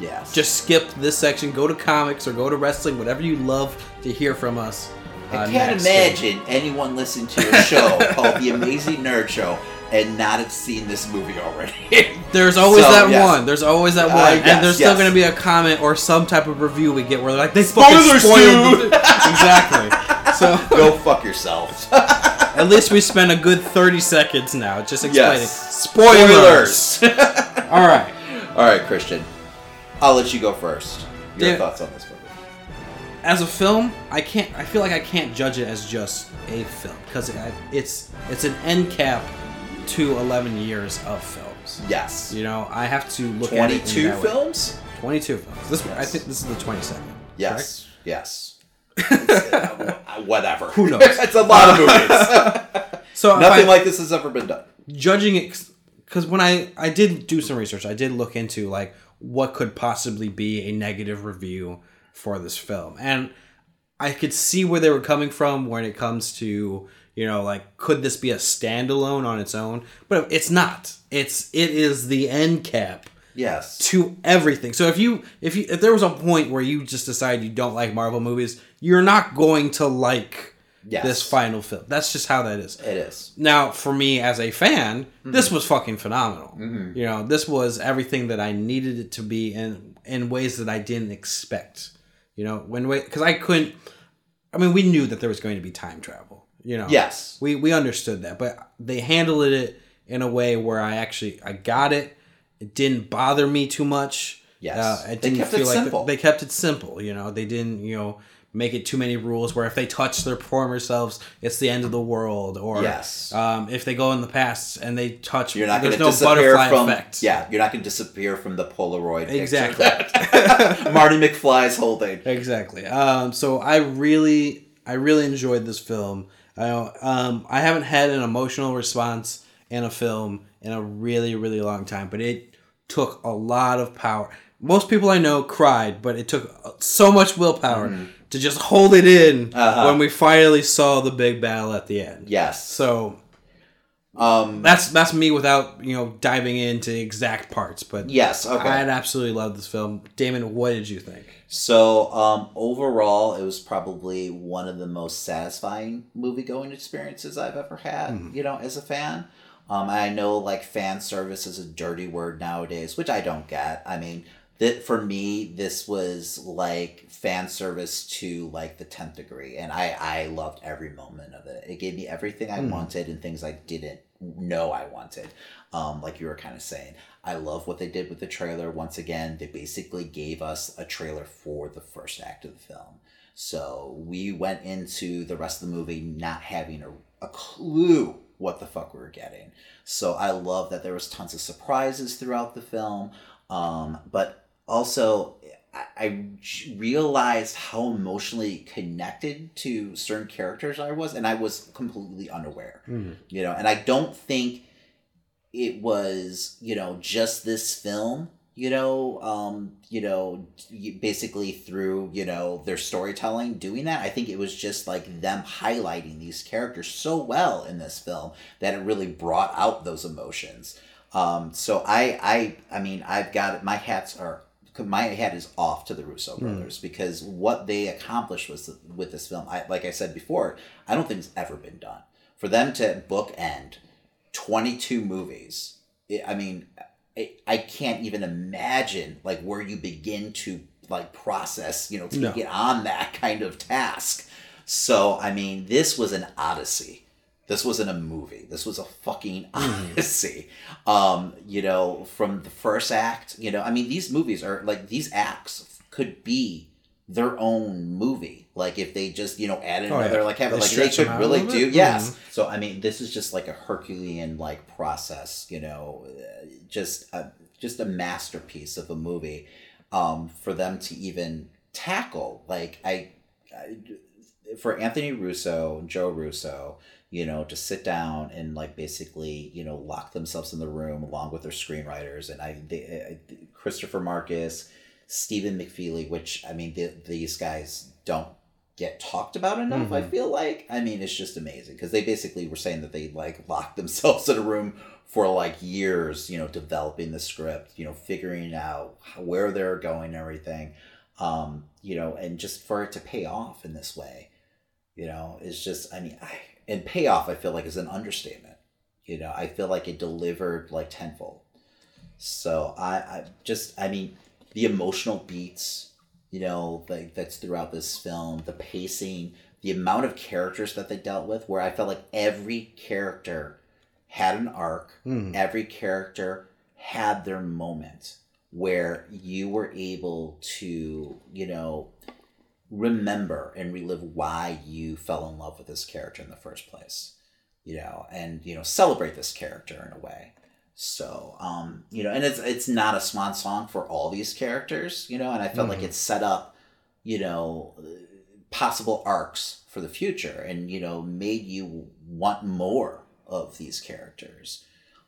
yes. 0.00 0.32
Just 0.32 0.56
skip 0.62 0.88
this 0.94 1.16
section. 1.16 1.52
Go 1.52 1.66
to 1.68 1.74
comics 1.74 2.26
or 2.26 2.32
go 2.32 2.48
to 2.50 2.56
wrestling. 2.56 2.98
Whatever 2.98 3.22
you 3.22 3.36
love 3.36 3.76
to 4.02 4.10
hear 4.12 4.34
from 4.34 4.58
us. 4.58 4.90
I 5.32 5.36
uh, 5.36 5.50
can't 5.50 5.82
next. 5.82 5.84
imagine 5.86 6.40
anyone 6.48 6.96
listening 6.96 7.26
to 7.28 7.40
a 7.58 7.62
show 7.62 7.98
called 8.12 8.40
The 8.42 8.50
Amazing 8.50 8.96
Nerd 8.96 9.28
Show 9.28 9.58
and 9.90 10.16
not 10.18 10.38
have 10.38 10.52
seen 10.52 10.86
this 10.86 11.10
movie 11.12 11.38
already. 11.40 11.72
There's 12.32 12.56
always 12.56 12.84
So, 12.84 12.90
that 12.92 13.10
yes. 13.10 13.22
one. 13.26 13.46
There's 13.46 13.62
always 13.62 13.94
that 13.94 14.10
Uh, 14.10 14.14
one, 14.14 14.36
yes, 14.38 14.48
and 14.48 14.64
there's 14.64 14.76
still 14.76 14.94
going 14.94 15.08
to 15.08 15.14
be 15.14 15.22
a 15.22 15.32
comment 15.32 15.80
or 15.80 15.96
some 15.96 16.26
type 16.26 16.46
of 16.46 16.60
review 16.60 16.92
we 16.92 17.02
get 17.04 17.22
where 17.22 17.32
they're 17.32 17.40
like, 17.40 17.54
"They 17.54 17.62
Spoilers, 17.62 18.22
spoiled." 18.22 18.80
the-" 18.80 18.86
exactly. 18.86 19.90
So 20.38 20.56
Go 20.70 20.92
fuck 20.98 21.24
yourself. 21.24 21.92
at 21.92 22.68
least 22.68 22.90
we 22.92 23.00
spent 23.00 23.30
a 23.30 23.36
good 23.36 23.60
30 23.60 24.00
seconds 24.00 24.54
now 24.54 24.80
just 24.82 25.04
explaining 25.04 25.40
Yes. 25.40 25.82
spoilers. 25.82 26.74
Spoilers. 26.74 27.02
All 27.70 27.86
right. 27.86 28.12
All 28.56 28.64
right, 28.64 28.82
Christian. 28.82 29.22
I'll 30.00 30.14
let 30.14 30.32
you 30.34 30.40
go 30.40 30.52
first. 30.52 31.06
Your 31.38 31.56
thoughts 31.56 31.80
on 31.80 31.90
this 31.92 32.04
movie? 32.04 32.14
As 33.22 33.40
a 33.40 33.46
film, 33.46 33.92
I 34.10 34.20
can't. 34.20 34.54
I 34.56 34.64
feel 34.64 34.82
like 34.82 34.92
I 34.92 35.00
can't 35.00 35.34
judge 35.34 35.58
it 35.58 35.66
as 35.66 35.88
just 35.88 36.30
a 36.48 36.62
film 36.64 36.96
because 37.06 37.30
it, 37.30 37.36
it's 37.72 38.10
it's 38.28 38.44
an 38.44 38.54
end 38.64 38.90
cap 38.90 39.24
to 39.86 40.18
11 40.18 40.58
years 40.58 41.02
of 41.06 41.24
films. 41.24 41.80
Yes. 41.88 42.32
You 42.34 42.44
know, 42.44 42.68
I 42.70 42.84
have 42.84 43.10
to 43.14 43.32
look 43.34 43.52
at 43.52 43.56
22 43.56 44.02
that 44.02 44.16
way. 44.16 44.22
films? 44.22 44.78
22 45.00 45.38
films. 45.38 45.70
This 45.70 45.86
I 45.86 46.04
think 46.04 46.24
this 46.24 46.42
is 46.42 46.46
the 46.46 46.54
22nd. 46.54 47.00
Yes. 47.38 47.86
Yes. 48.04 48.53
Uh, 50.16 50.22
Whatever. 50.22 50.66
Who 50.70 50.88
knows? 50.90 51.02
it's 51.04 51.34
a 51.34 51.42
lot 51.42 51.70
of 51.70 51.78
movies. 51.80 53.00
So 53.14 53.38
Nothing 53.38 53.66
I- 53.66 53.68
like 53.68 53.84
this 53.84 53.98
has 53.98 54.12
ever 54.12 54.28
been 54.28 54.46
done. 54.48 54.64
judging 54.88 55.36
it 55.36 55.64
because 56.04 56.26
when 56.26 56.40
I 56.40 56.70
I 56.76 56.90
did 56.90 57.26
do 57.28 57.40
some 57.40 57.56
research, 57.56 57.86
I 57.86 57.94
did 57.94 58.10
look 58.12 58.34
into 58.36 58.68
like 58.68 58.94
what 59.18 59.54
could 59.54 59.74
possibly 59.76 60.28
be 60.28 60.62
a 60.68 60.72
negative 60.72 61.24
review 61.24 61.80
for 62.12 62.38
this 62.40 62.56
film, 62.58 62.96
and 63.00 63.30
I 64.00 64.10
could 64.12 64.32
see 64.32 64.64
where 64.64 64.80
they 64.80 64.90
were 64.90 65.00
coming 65.00 65.30
from 65.30 65.66
when 65.68 65.84
it 65.84 65.96
comes 65.96 66.32
to 66.38 66.88
you 67.14 67.26
know 67.26 67.42
like 67.42 67.76
could 67.76 68.02
this 68.02 68.16
be 68.16 68.30
a 68.32 68.36
standalone 68.36 69.24
on 69.24 69.38
its 69.40 69.54
own? 69.54 69.84
But 70.08 70.32
it's 70.32 70.50
not. 70.50 70.94
It's 71.12 71.50
it 71.54 71.70
is 71.70 72.08
the 72.08 72.28
end 72.28 72.64
cap 72.64 73.06
Yes. 73.34 73.78
to 73.90 74.16
everything. 74.24 74.72
So 74.72 74.86
if 74.88 74.98
you 74.98 75.22
if 75.40 75.56
you 75.56 75.66
if 75.68 75.80
there 75.80 75.92
was 75.92 76.02
a 76.02 76.10
point 76.10 76.50
where 76.50 76.62
you 76.62 76.84
just 76.84 77.06
decide 77.06 77.42
you 77.42 77.50
don't 77.50 77.74
like 77.74 77.92
Marvel 77.94 78.20
movies, 78.20 78.60
you're 78.80 79.02
not 79.02 79.34
going 79.34 79.70
to 79.72 79.86
like 79.86 80.52
Yes. 80.86 81.02
this 81.02 81.22
final 81.22 81.62
film. 81.62 81.84
That's 81.88 82.12
just 82.12 82.26
how 82.28 82.42
that 82.42 82.60
is. 82.60 82.78
It 82.78 82.98
is. 82.98 83.32
Now, 83.38 83.70
for 83.70 83.90
me 83.90 84.20
as 84.20 84.38
a 84.38 84.50
fan, 84.50 85.06
this 85.24 85.46
Mm-hmm. 85.46 85.54
was 85.54 85.66
fucking 85.66 85.96
phenomenal. 85.96 86.58
You 86.94 87.06
know, 87.06 87.26
this 87.26 87.48
was 87.48 87.80
everything 87.80 88.28
that 88.28 88.38
I 88.38 88.52
needed 88.52 88.98
it 88.98 89.10
to 89.12 89.22
be 89.22 89.54
in 89.54 89.96
in 90.04 90.28
ways 90.28 90.58
that 90.58 90.68
I 90.68 90.78
didn't 90.80 91.10
expect. 91.10 91.90
You 92.36 92.44
know, 92.44 92.58
when 92.66 92.86
because 92.88 93.22
I 93.22 93.32
couldn't. 93.32 93.74
I 94.52 94.58
mean, 94.58 94.72
we 94.74 94.82
knew 94.82 95.06
that 95.06 95.20
there 95.20 95.28
was 95.30 95.40
going 95.40 95.56
to 95.56 95.62
be 95.62 95.70
time 95.70 96.00
travel. 96.02 96.44
You 96.62 96.76
know, 96.78 96.86
Yes. 96.90 97.38
we 97.40 97.54
we 97.56 97.72
understood 97.72 98.20
that, 98.22 98.38
but 98.38 98.70
they 98.78 99.00
handled 99.00 99.44
it 99.44 99.80
in 100.06 100.20
a 100.20 100.28
way 100.28 100.56
where 100.56 100.80
I 100.80 100.96
actually 100.96 101.40
I 101.42 101.52
got 101.52 101.92
it. 101.94 102.14
It 102.60 102.74
didn't 102.74 103.10
bother 103.10 103.46
me 103.46 103.66
too 103.66 103.84
much. 103.84 104.42
Yes. 104.60 104.78
uh, 104.78 105.04
it 105.10 105.20
They 105.20 105.28
didn't 105.30 105.38
kept 105.38 105.52
it 105.54 105.56
feel 105.58 105.66
like 105.66 105.74
simple. 105.74 106.04
they 106.04 106.16
kept 106.16 106.42
it 106.42 106.50
simple. 106.52 107.02
You 107.02 107.12
know, 107.14 107.30
they 107.30 107.44
didn't 107.44 107.84
you 107.84 107.96
know 107.96 108.20
make 108.56 108.72
it 108.72 108.86
too 108.86 108.96
many 108.96 109.16
rules 109.16 109.52
where 109.54 109.66
if 109.66 109.74
they 109.74 109.84
touch 109.84 110.22
their 110.22 110.36
former 110.36 110.78
selves, 110.78 111.18
it's 111.42 111.58
the 111.58 111.68
end 111.68 111.84
of 111.84 111.90
the 111.90 112.00
world. 112.00 112.56
Or 112.56 112.82
Yes. 112.82 113.32
um, 113.32 113.68
if 113.68 113.84
they 113.84 113.96
go 113.96 114.12
in 114.12 114.20
the 114.20 114.28
past 114.28 114.76
and 114.76 114.96
they 114.96 115.10
touch, 115.10 115.56
You're 115.56 115.66
not 115.66 115.82
going 115.82 115.90
there's 115.90 115.98
to 115.98 116.04
no 116.04 116.10
disappear 116.10 116.54
butterfly 116.54 116.68
from 116.68 116.88
effect. 116.88 117.20
yeah. 117.22 117.48
You're 117.50 117.58
not 117.60 117.72
going 117.72 117.82
to 117.82 117.84
disappear 117.90 118.36
from 118.36 118.54
the 118.54 118.64
Polaroid. 118.66 119.28
Exactly. 119.28 119.84
Marty 120.92 121.18
McFly's 121.18 121.76
holding. 121.76 122.20
Exactly. 122.24 122.86
Um, 122.86 123.32
so 123.32 123.58
I 123.58 123.78
really, 123.78 124.68
I 124.86 124.92
really 124.94 125.24
enjoyed 125.26 125.66
this 125.66 125.80
film. 125.80 126.28
I, 126.56 126.70
um, 126.70 127.46
I 127.50 127.60
haven't 127.60 127.82
had 127.82 128.10
an 128.10 128.22
emotional 128.22 128.74
response 128.76 129.44
in 129.68 129.82
a 129.82 129.90
film 129.90 130.44
in 130.64 130.72
a 130.72 130.80
really, 130.82 131.34
really 131.36 131.60
long 131.60 131.84
time, 131.84 132.08
but 132.08 132.20
it 132.20 132.54
took 132.88 133.22
a 133.22 133.30
lot 133.30 133.78
of 133.78 133.94
power. 133.94 134.30
Most 134.60 134.88
people 134.88 135.10
I 135.10 135.18
know 135.18 135.42
cried, 135.42 136.00
but 136.02 136.16
it 136.16 136.26
took 136.28 136.82
so 136.82 137.12
much 137.12 137.36
willpower 137.36 137.96
to 138.30 138.38
just 138.38 138.58
hold 138.60 138.94
it 138.94 139.06
in 139.06 139.48
Mm-hmm. 139.50 139.58
Uh-huh. 139.58 139.84
when 139.86 139.98
we 139.98 140.08
finally 140.08 140.62
saw 140.62 141.00
the 141.00 141.10
big 141.10 141.40
battle 141.40 141.72
at 141.74 141.86
the 141.86 142.00
end. 142.00 142.28
Yes. 142.28 142.66
So 142.68 143.20
Um. 144.16 144.62
that's 144.62 144.88
that's 144.88 145.12
me 145.12 145.30
without 145.32 145.84
you 145.84 145.94
know 145.96 146.16
diving 146.20 146.56
into 146.56 146.96
exact 146.96 147.50
parts, 147.50 147.82
but 147.82 148.08
Yes. 148.10 148.46
Okay. 148.46 148.68
I 148.68 148.82
absolutely 148.82 149.32
loved 149.34 149.56
this 149.58 149.66
film. 149.66 150.02
Damon, 150.16 150.54
what 150.54 150.70
did 150.70 150.88
you 150.88 151.00
think? 151.00 151.26
So, 151.46 152.12
um, 152.12 152.48
overall, 152.56 153.34
it 153.36 153.44
was 153.44 153.60
probably 153.60 154.28
one 154.30 154.66
of 154.66 154.78
the 154.78 154.86
most 154.88 155.22
satisfying 155.24 156.04
movie 156.14 156.42
going 156.42 156.72
experiences 156.72 157.38
I've 157.38 157.56
ever 157.56 157.76
had, 157.76 158.30
you 158.32 158.42
know, 158.42 158.56
as 158.56 158.76
a 158.76 158.82
fan. 158.82 159.26
Um, 159.68 159.88
I 159.88 160.10
know, 160.10 160.38
like, 160.38 160.62
fan 160.62 161.00
service 161.00 161.46
is 161.46 161.58
a 161.58 161.64
dirty 161.64 162.06
word 162.06 162.38
nowadays, 162.38 162.96
which 162.96 163.08
I 163.08 163.20
don't 163.20 163.48
get. 163.48 163.82
I 163.86 163.96
mean, 163.98 164.24
that 164.58 164.84
for 164.84 165.02
me, 165.02 165.52
this 165.56 165.88
was 165.88 166.38
like 166.38 167.06
fan 167.08 167.48
service 167.48 168.06
to 168.06 168.48
like 168.50 168.78
the 168.78 168.84
10th 168.84 169.16
degree, 169.16 169.56
and 169.56 169.72
I, 169.72 169.96
I 169.98 170.26
loved 170.26 170.60
every 170.62 170.90
moment 170.90 171.34
of 171.34 171.46
it. 171.46 171.64
It 171.66 171.80
gave 171.80 171.94
me 171.96 172.06
everything 172.06 172.50
I 172.50 172.60
wanted 172.60 173.08
and 173.08 173.20
things 173.20 173.42
I 173.42 173.52
didn't 173.52 174.00
know 174.20 174.70
I 174.70 174.86
wanted. 174.86 175.28
Um, 175.72 176.00
like 176.00 176.20
you 176.20 176.26
were 176.26 176.36
kind 176.36 176.54
of 176.54 176.62
saying. 176.62 176.94
I 177.24 177.34
love 177.34 177.66
what 177.66 177.78
they 177.78 177.88
did 177.88 178.10
with 178.10 178.20
the 178.20 178.26
trailer. 178.26 178.70
Once 178.70 178.98
again, 178.98 179.38
they 179.38 179.46
basically 179.46 180.04
gave 180.04 180.40
us 180.40 180.76
a 180.78 180.84
trailer 180.84 181.24
for 181.24 181.68
the 181.68 181.80
first 181.80 182.20
act 182.20 182.44
of 182.44 182.52
the 182.52 182.58
film. 182.58 183.00
So 183.34 183.96
we 183.98 184.30
went 184.30 184.62
into 184.62 185.24
the 185.24 185.36
rest 185.36 185.62
of 185.62 185.68
the 185.68 185.74
movie 185.74 186.00
not 186.00 186.42
having 186.42 186.82
a, 186.82 186.90
a 187.24 187.28
clue 187.28 188.20
what 188.38 188.60
the 188.60 188.66
fuck 188.66 188.94
we 188.94 189.00
were 189.00 189.08
getting. 189.08 189.52
So 189.84 190.14
I 190.14 190.30
love 190.30 190.70
that 190.70 190.82
there 190.82 190.94
was 190.94 191.08
tons 191.08 191.34
of 191.34 191.40
surprises 191.40 192.16
throughout 192.16 192.54
the 192.54 192.62
film. 192.62 193.10
Um, 193.50 193.98
but 194.10 194.46
also, 194.66 195.36
I, 195.72 195.84
I 195.96 196.26
realized 196.76 197.56
how 197.56 197.90
emotionally 197.90 198.58
connected 198.58 199.54
to 199.56 199.94
certain 199.96 200.28
characters 200.28 200.78
I 200.80 200.92
was, 200.92 201.14
and 201.14 201.26
I 201.26 201.34
was 201.34 201.70
completely 201.74 202.30
unaware. 202.30 202.82
You 203.28 203.42
know, 203.42 203.52
and 203.52 203.68
I 203.68 203.74
don't 203.74 204.16
think 204.16 204.62
it 205.52 205.80
was 205.80 206.56
you 206.60 206.74
know 206.74 206.98
just 207.00 207.44
this 207.44 207.78
film 207.80 208.28
you 208.54 208.70
know 208.70 209.20
um 209.20 209.72
you 209.88 210.00
know 210.00 210.46
basically 211.00 211.52
through 211.52 212.10
you 212.12 212.24
know 212.24 212.62
their 212.64 212.76
storytelling 212.76 213.54
doing 213.54 213.84
that 213.84 214.00
i 214.00 214.08
think 214.08 214.28
it 214.28 214.38
was 214.38 214.54
just 214.54 214.86
like 214.86 215.20
them 215.20 215.42
highlighting 215.42 216.18
these 216.18 216.42
characters 216.42 216.88
so 216.88 217.16
well 217.16 217.64
in 217.64 217.78
this 217.78 217.98
film 217.98 218.32
that 218.60 218.74
it 218.74 218.78
really 218.78 219.06
brought 219.06 219.52
out 219.56 219.84
those 219.84 220.04
emotions 220.04 220.78
um 221.12 221.52
so 221.52 221.82
i 221.86 222.18
i 222.22 222.56
i 222.76 222.80
mean 222.80 223.04
i've 223.08 223.32
got 223.32 223.64
my 223.64 223.76
hats 223.76 224.18
are 224.18 224.42
my 224.78 225.02
hat 225.02 225.34
is 225.34 225.52
off 225.56 225.84
to 225.84 225.94
the 225.94 226.02
Russo 226.02 226.36
brothers 226.36 226.78
because 226.78 227.22
what 227.22 227.68
they 227.68 227.86
accomplished 227.86 228.48
was 228.48 228.76
with 228.96 229.12
this 229.12 229.28
film. 229.28 229.46
I 229.48 229.64
like 229.68 229.84
I 229.84 229.92
said 229.92 230.12
before, 230.12 230.56
I 230.88 230.96
don't 230.96 231.06
think 231.06 231.18
it's 231.18 231.30
ever 231.36 231.54
been 231.54 231.78
done. 231.78 232.02
For 232.36 232.48
them 232.48 232.72
to 232.74 233.04
bookend 233.08 233.76
22 234.32 235.00
movies. 235.00 235.78
It, 236.08 236.22
I 236.26 236.34
mean, 236.34 236.66
I, 237.16 237.32
I 237.46 237.56
can't 237.58 238.02
even 238.04 238.22
imagine 238.22 239.20
like 239.24 239.40
where 239.42 239.60
you 239.60 239.76
begin 239.76 240.32
to 240.32 240.60
like 240.88 241.12
process, 241.12 241.90
you 241.90 241.98
know, 241.98 242.08
No. 242.12 242.32
get 242.32 242.48
on 242.48 242.84
that 242.84 243.14
kind 243.14 243.42
of 243.42 243.58
task. 243.58 244.28
So, 244.66 245.18
I 245.20 245.32
mean, 245.32 245.66
this 245.66 245.98
was 245.98 246.12
an 246.12 246.26
odyssey. 246.36 247.06
This 247.46 247.64
wasn't 247.64 247.90
a 247.90 247.94
movie. 247.94 248.46
This 248.50 248.64
was 248.64 248.78
a 248.78 248.84
fucking 248.84 249.46
odyssey. 249.54 250.48
Um, 250.86 251.34
you 251.46 251.60
know, 251.62 252.04
from 252.04 252.42
the 252.42 252.50
first 252.50 252.90
act, 252.90 253.38
you 253.38 253.50
know, 253.50 253.62
I 253.62 253.70
mean, 253.70 253.88
these 253.88 254.10
movies 254.10 254.42
are 254.42 254.62
like 254.64 254.88
these 254.88 255.12
acts 255.12 255.78
could 255.90 256.24
be 256.24 256.68
their 257.08 257.38
own 257.38 257.86
movie. 257.90 258.43
Like 258.56 258.78
if 258.78 258.94
they 258.94 259.10
just, 259.10 259.38
you 259.40 259.48
know, 259.48 259.60
added 259.62 259.90
Oh, 259.90 259.98
yeah. 259.98 260.06
another 260.06 260.22
like 260.22 260.38
have 260.38 260.52
They 260.52 260.58
like 260.58 260.70
they 260.70 260.88
could 260.88 261.08
really 261.18 261.40
do 261.40 261.66
bit? 261.66 261.74
yes. 261.74 262.10
Mhm. 262.10 262.32
So 262.32 262.46
I 262.48 262.58
mean, 262.58 262.80
this 262.80 263.00
is 263.00 263.12
just 263.12 263.32
like 263.32 263.48
a 263.48 263.52
Herculean 263.52 264.38
like 264.38 264.66
process, 264.76 265.46
you 265.50 265.60
know, 265.60 266.06
uh, 266.08 266.46
just 266.68 267.12
a 267.12 267.32
just 267.58 267.80
a 267.80 267.84
masterpiece 267.84 268.76
of 268.76 268.90
a 268.90 268.94
movie 268.96 269.46
um, 269.92 270.28
for 270.28 270.52
them 270.52 270.78
to 270.80 270.94
even 270.96 271.48
tackle. 271.72 272.44
Like 272.48 272.78
I, 272.84 273.12
I, 273.52 273.76
for 274.60 274.78
Anthony 274.78 275.12
Russo, 275.12 275.82
Joe 275.86 276.08
Russo, 276.10 276.78
you 277.10 277.24
know, 277.26 277.44
to 277.44 277.56
sit 277.56 277.82
down 277.84 278.30
and 278.32 278.54
like 278.54 278.76
basically, 278.76 279.50
you 279.54 279.64
know, 279.64 279.76
lock 279.76 280.12
themselves 280.12 280.52
in 280.52 280.58
the 280.60 280.68
room 280.68 281.02
along 281.02 281.32
with 281.32 281.42
their 281.42 281.52
screenwriters 281.52 282.28
and 282.30 282.40
I, 282.40 282.60
they, 282.68 283.18
I 283.30 283.34
Christopher 283.52 284.00
Marcus, 284.00 284.68
Stephen 285.06 285.58
McFeely, 285.58 286.08
which 286.08 286.44
I 286.48 286.52
mean, 286.52 286.74
the, 286.74 286.92
these 287.06 287.36
guys 287.36 287.90
don't 288.04 288.28
get 288.76 288.98
talked 289.00 289.36
about 289.36 289.58
enough. 289.60 289.92
I 289.92 290.02
feel 290.02 290.28
like 290.30 290.66
I 290.70 290.80
mean, 290.80 291.00
it's 291.02 291.14
just 291.14 291.36
amazing 291.36 291.74
because 291.76 291.90
they 291.92 292.02
basically 292.04 292.46
were 292.48 292.56
saying 292.56 292.80
that 292.82 292.92
they 292.92 293.08
like 293.08 293.48
locked 293.48 293.76
themselves 293.80 294.28
in 294.28 294.38
a 294.38 294.42
room 294.42 294.74
for 295.06 295.28
like 295.28 295.56
years, 295.60 296.28
you 296.30 296.38
know, 296.38 296.48
developing 296.48 297.12
the 297.12 297.20
script, 297.20 297.72
you 297.76 297.84
know, 297.84 297.92
figuring 297.92 298.54
out 298.54 298.96
how- 299.00 299.22
where 299.22 299.52
they're 299.52 299.76
going 299.76 300.06
and 300.06 300.16
everything, 300.16 300.74
um, 301.20 301.64
you 301.82 301.94
know, 301.94 302.14
and 302.16 302.38
just 302.38 302.62
for 302.62 302.82
it 302.82 302.90
to 302.92 303.00
pay 303.00 303.24
off 303.24 303.64
in 303.64 303.74
this 303.74 303.96
way, 303.96 304.30
you 304.96 305.06
know, 305.06 305.38
it's 305.42 305.62
just 305.62 305.92
I 305.94 306.00
mean, 306.00 306.16
I, 306.20 306.32
and 306.66 306.84
payoff 306.84 307.28
I 307.28 307.34
feel 307.34 307.52
like 307.52 307.66
is 307.66 307.76
an 307.76 307.88
understatement. 307.88 308.56
You 309.04 309.18
know, 309.18 309.32
I 309.36 309.46
feel 309.48 309.68
like 309.68 309.86
it 309.86 309.98
delivered 309.98 310.70
like 310.70 310.88
tenfold. 310.90 311.40
So 312.16 312.74
I, 312.78 312.96
I 312.96 313.24
just 313.44 313.78
I 313.78 313.88
mean 313.88 314.16
the 314.52 314.64
emotional 314.64 315.18
beats, 315.18 315.90
you 316.34 316.40
know, 316.40 316.84
like 316.88 317.14
that's 317.14 317.36
throughout 317.36 317.70
this 317.70 317.96
film, 317.96 318.42
the 318.44 318.52
pacing, 318.52 319.34
the 319.60 319.70
amount 319.70 320.04
of 320.04 320.16
characters 320.16 320.74
that 320.74 320.88
they 320.88 320.96
dealt 320.96 321.28
with, 321.28 321.48
where 321.48 321.60
I 321.60 321.70
felt 321.70 321.86
like 321.86 322.02
every 322.12 322.72
character 322.76 323.60
had 324.08 324.38
an 324.38 324.48
arc, 324.48 324.90
hmm. 325.04 325.30
every 325.32 325.62
character 325.62 326.48
had 326.74 327.24
their 327.24 327.40
moment 327.40 328.16
where 328.50 329.06
you 329.12 329.48
were 329.48 329.70
able 329.76 330.36
to, 330.58 331.20
you 331.32 331.46
know, 331.46 331.90
remember 332.68 333.52
and 333.54 333.72
relive 333.72 334.02
why 334.02 334.58
you 334.66 334.96
fell 334.96 335.28
in 335.28 335.38
love 335.38 335.56
with 335.56 335.68
this 335.68 335.84
character 335.84 336.20
in 336.20 336.30
the 336.30 336.36
first 336.36 336.66
place 336.68 337.12
you 337.64 337.76
know 337.76 338.06
and 338.10 338.40
you 338.42 338.52
know 338.52 338.64
celebrate 338.64 339.14
this 339.14 339.32
character 339.32 339.88
in 339.88 339.96
a 339.96 340.04
way 340.04 340.32
so 340.74 341.36
um 341.40 341.84
you 341.90 342.02
know 342.02 342.10
and 342.10 342.24
it's 342.24 342.38
it's 342.40 342.66
not 342.68 342.96
a 342.96 343.00
swan 343.00 343.32
song 343.34 343.68
for 343.68 343.86
all 343.86 344.10
these 344.10 344.34
characters 344.34 345.06
you 345.08 345.16
know 345.18 345.30
and 345.30 345.40
i 345.42 345.48
felt 345.48 345.68
like 345.68 345.82
it 345.82 345.94
set 345.94 346.22
up 346.22 346.56
you 347.04 347.18
know 347.18 347.72
possible 348.50 349.02
arcs 349.06 349.62
for 349.68 349.80
the 349.80 349.88
future 349.88 350.44
and 350.48 350.70
you 350.70 350.80
know 350.80 351.00
made 351.02 351.44
you 351.44 351.86
want 352.08 352.42
more 352.44 353.02
of 353.26 353.56
these 353.58 353.80
characters 353.80 354.64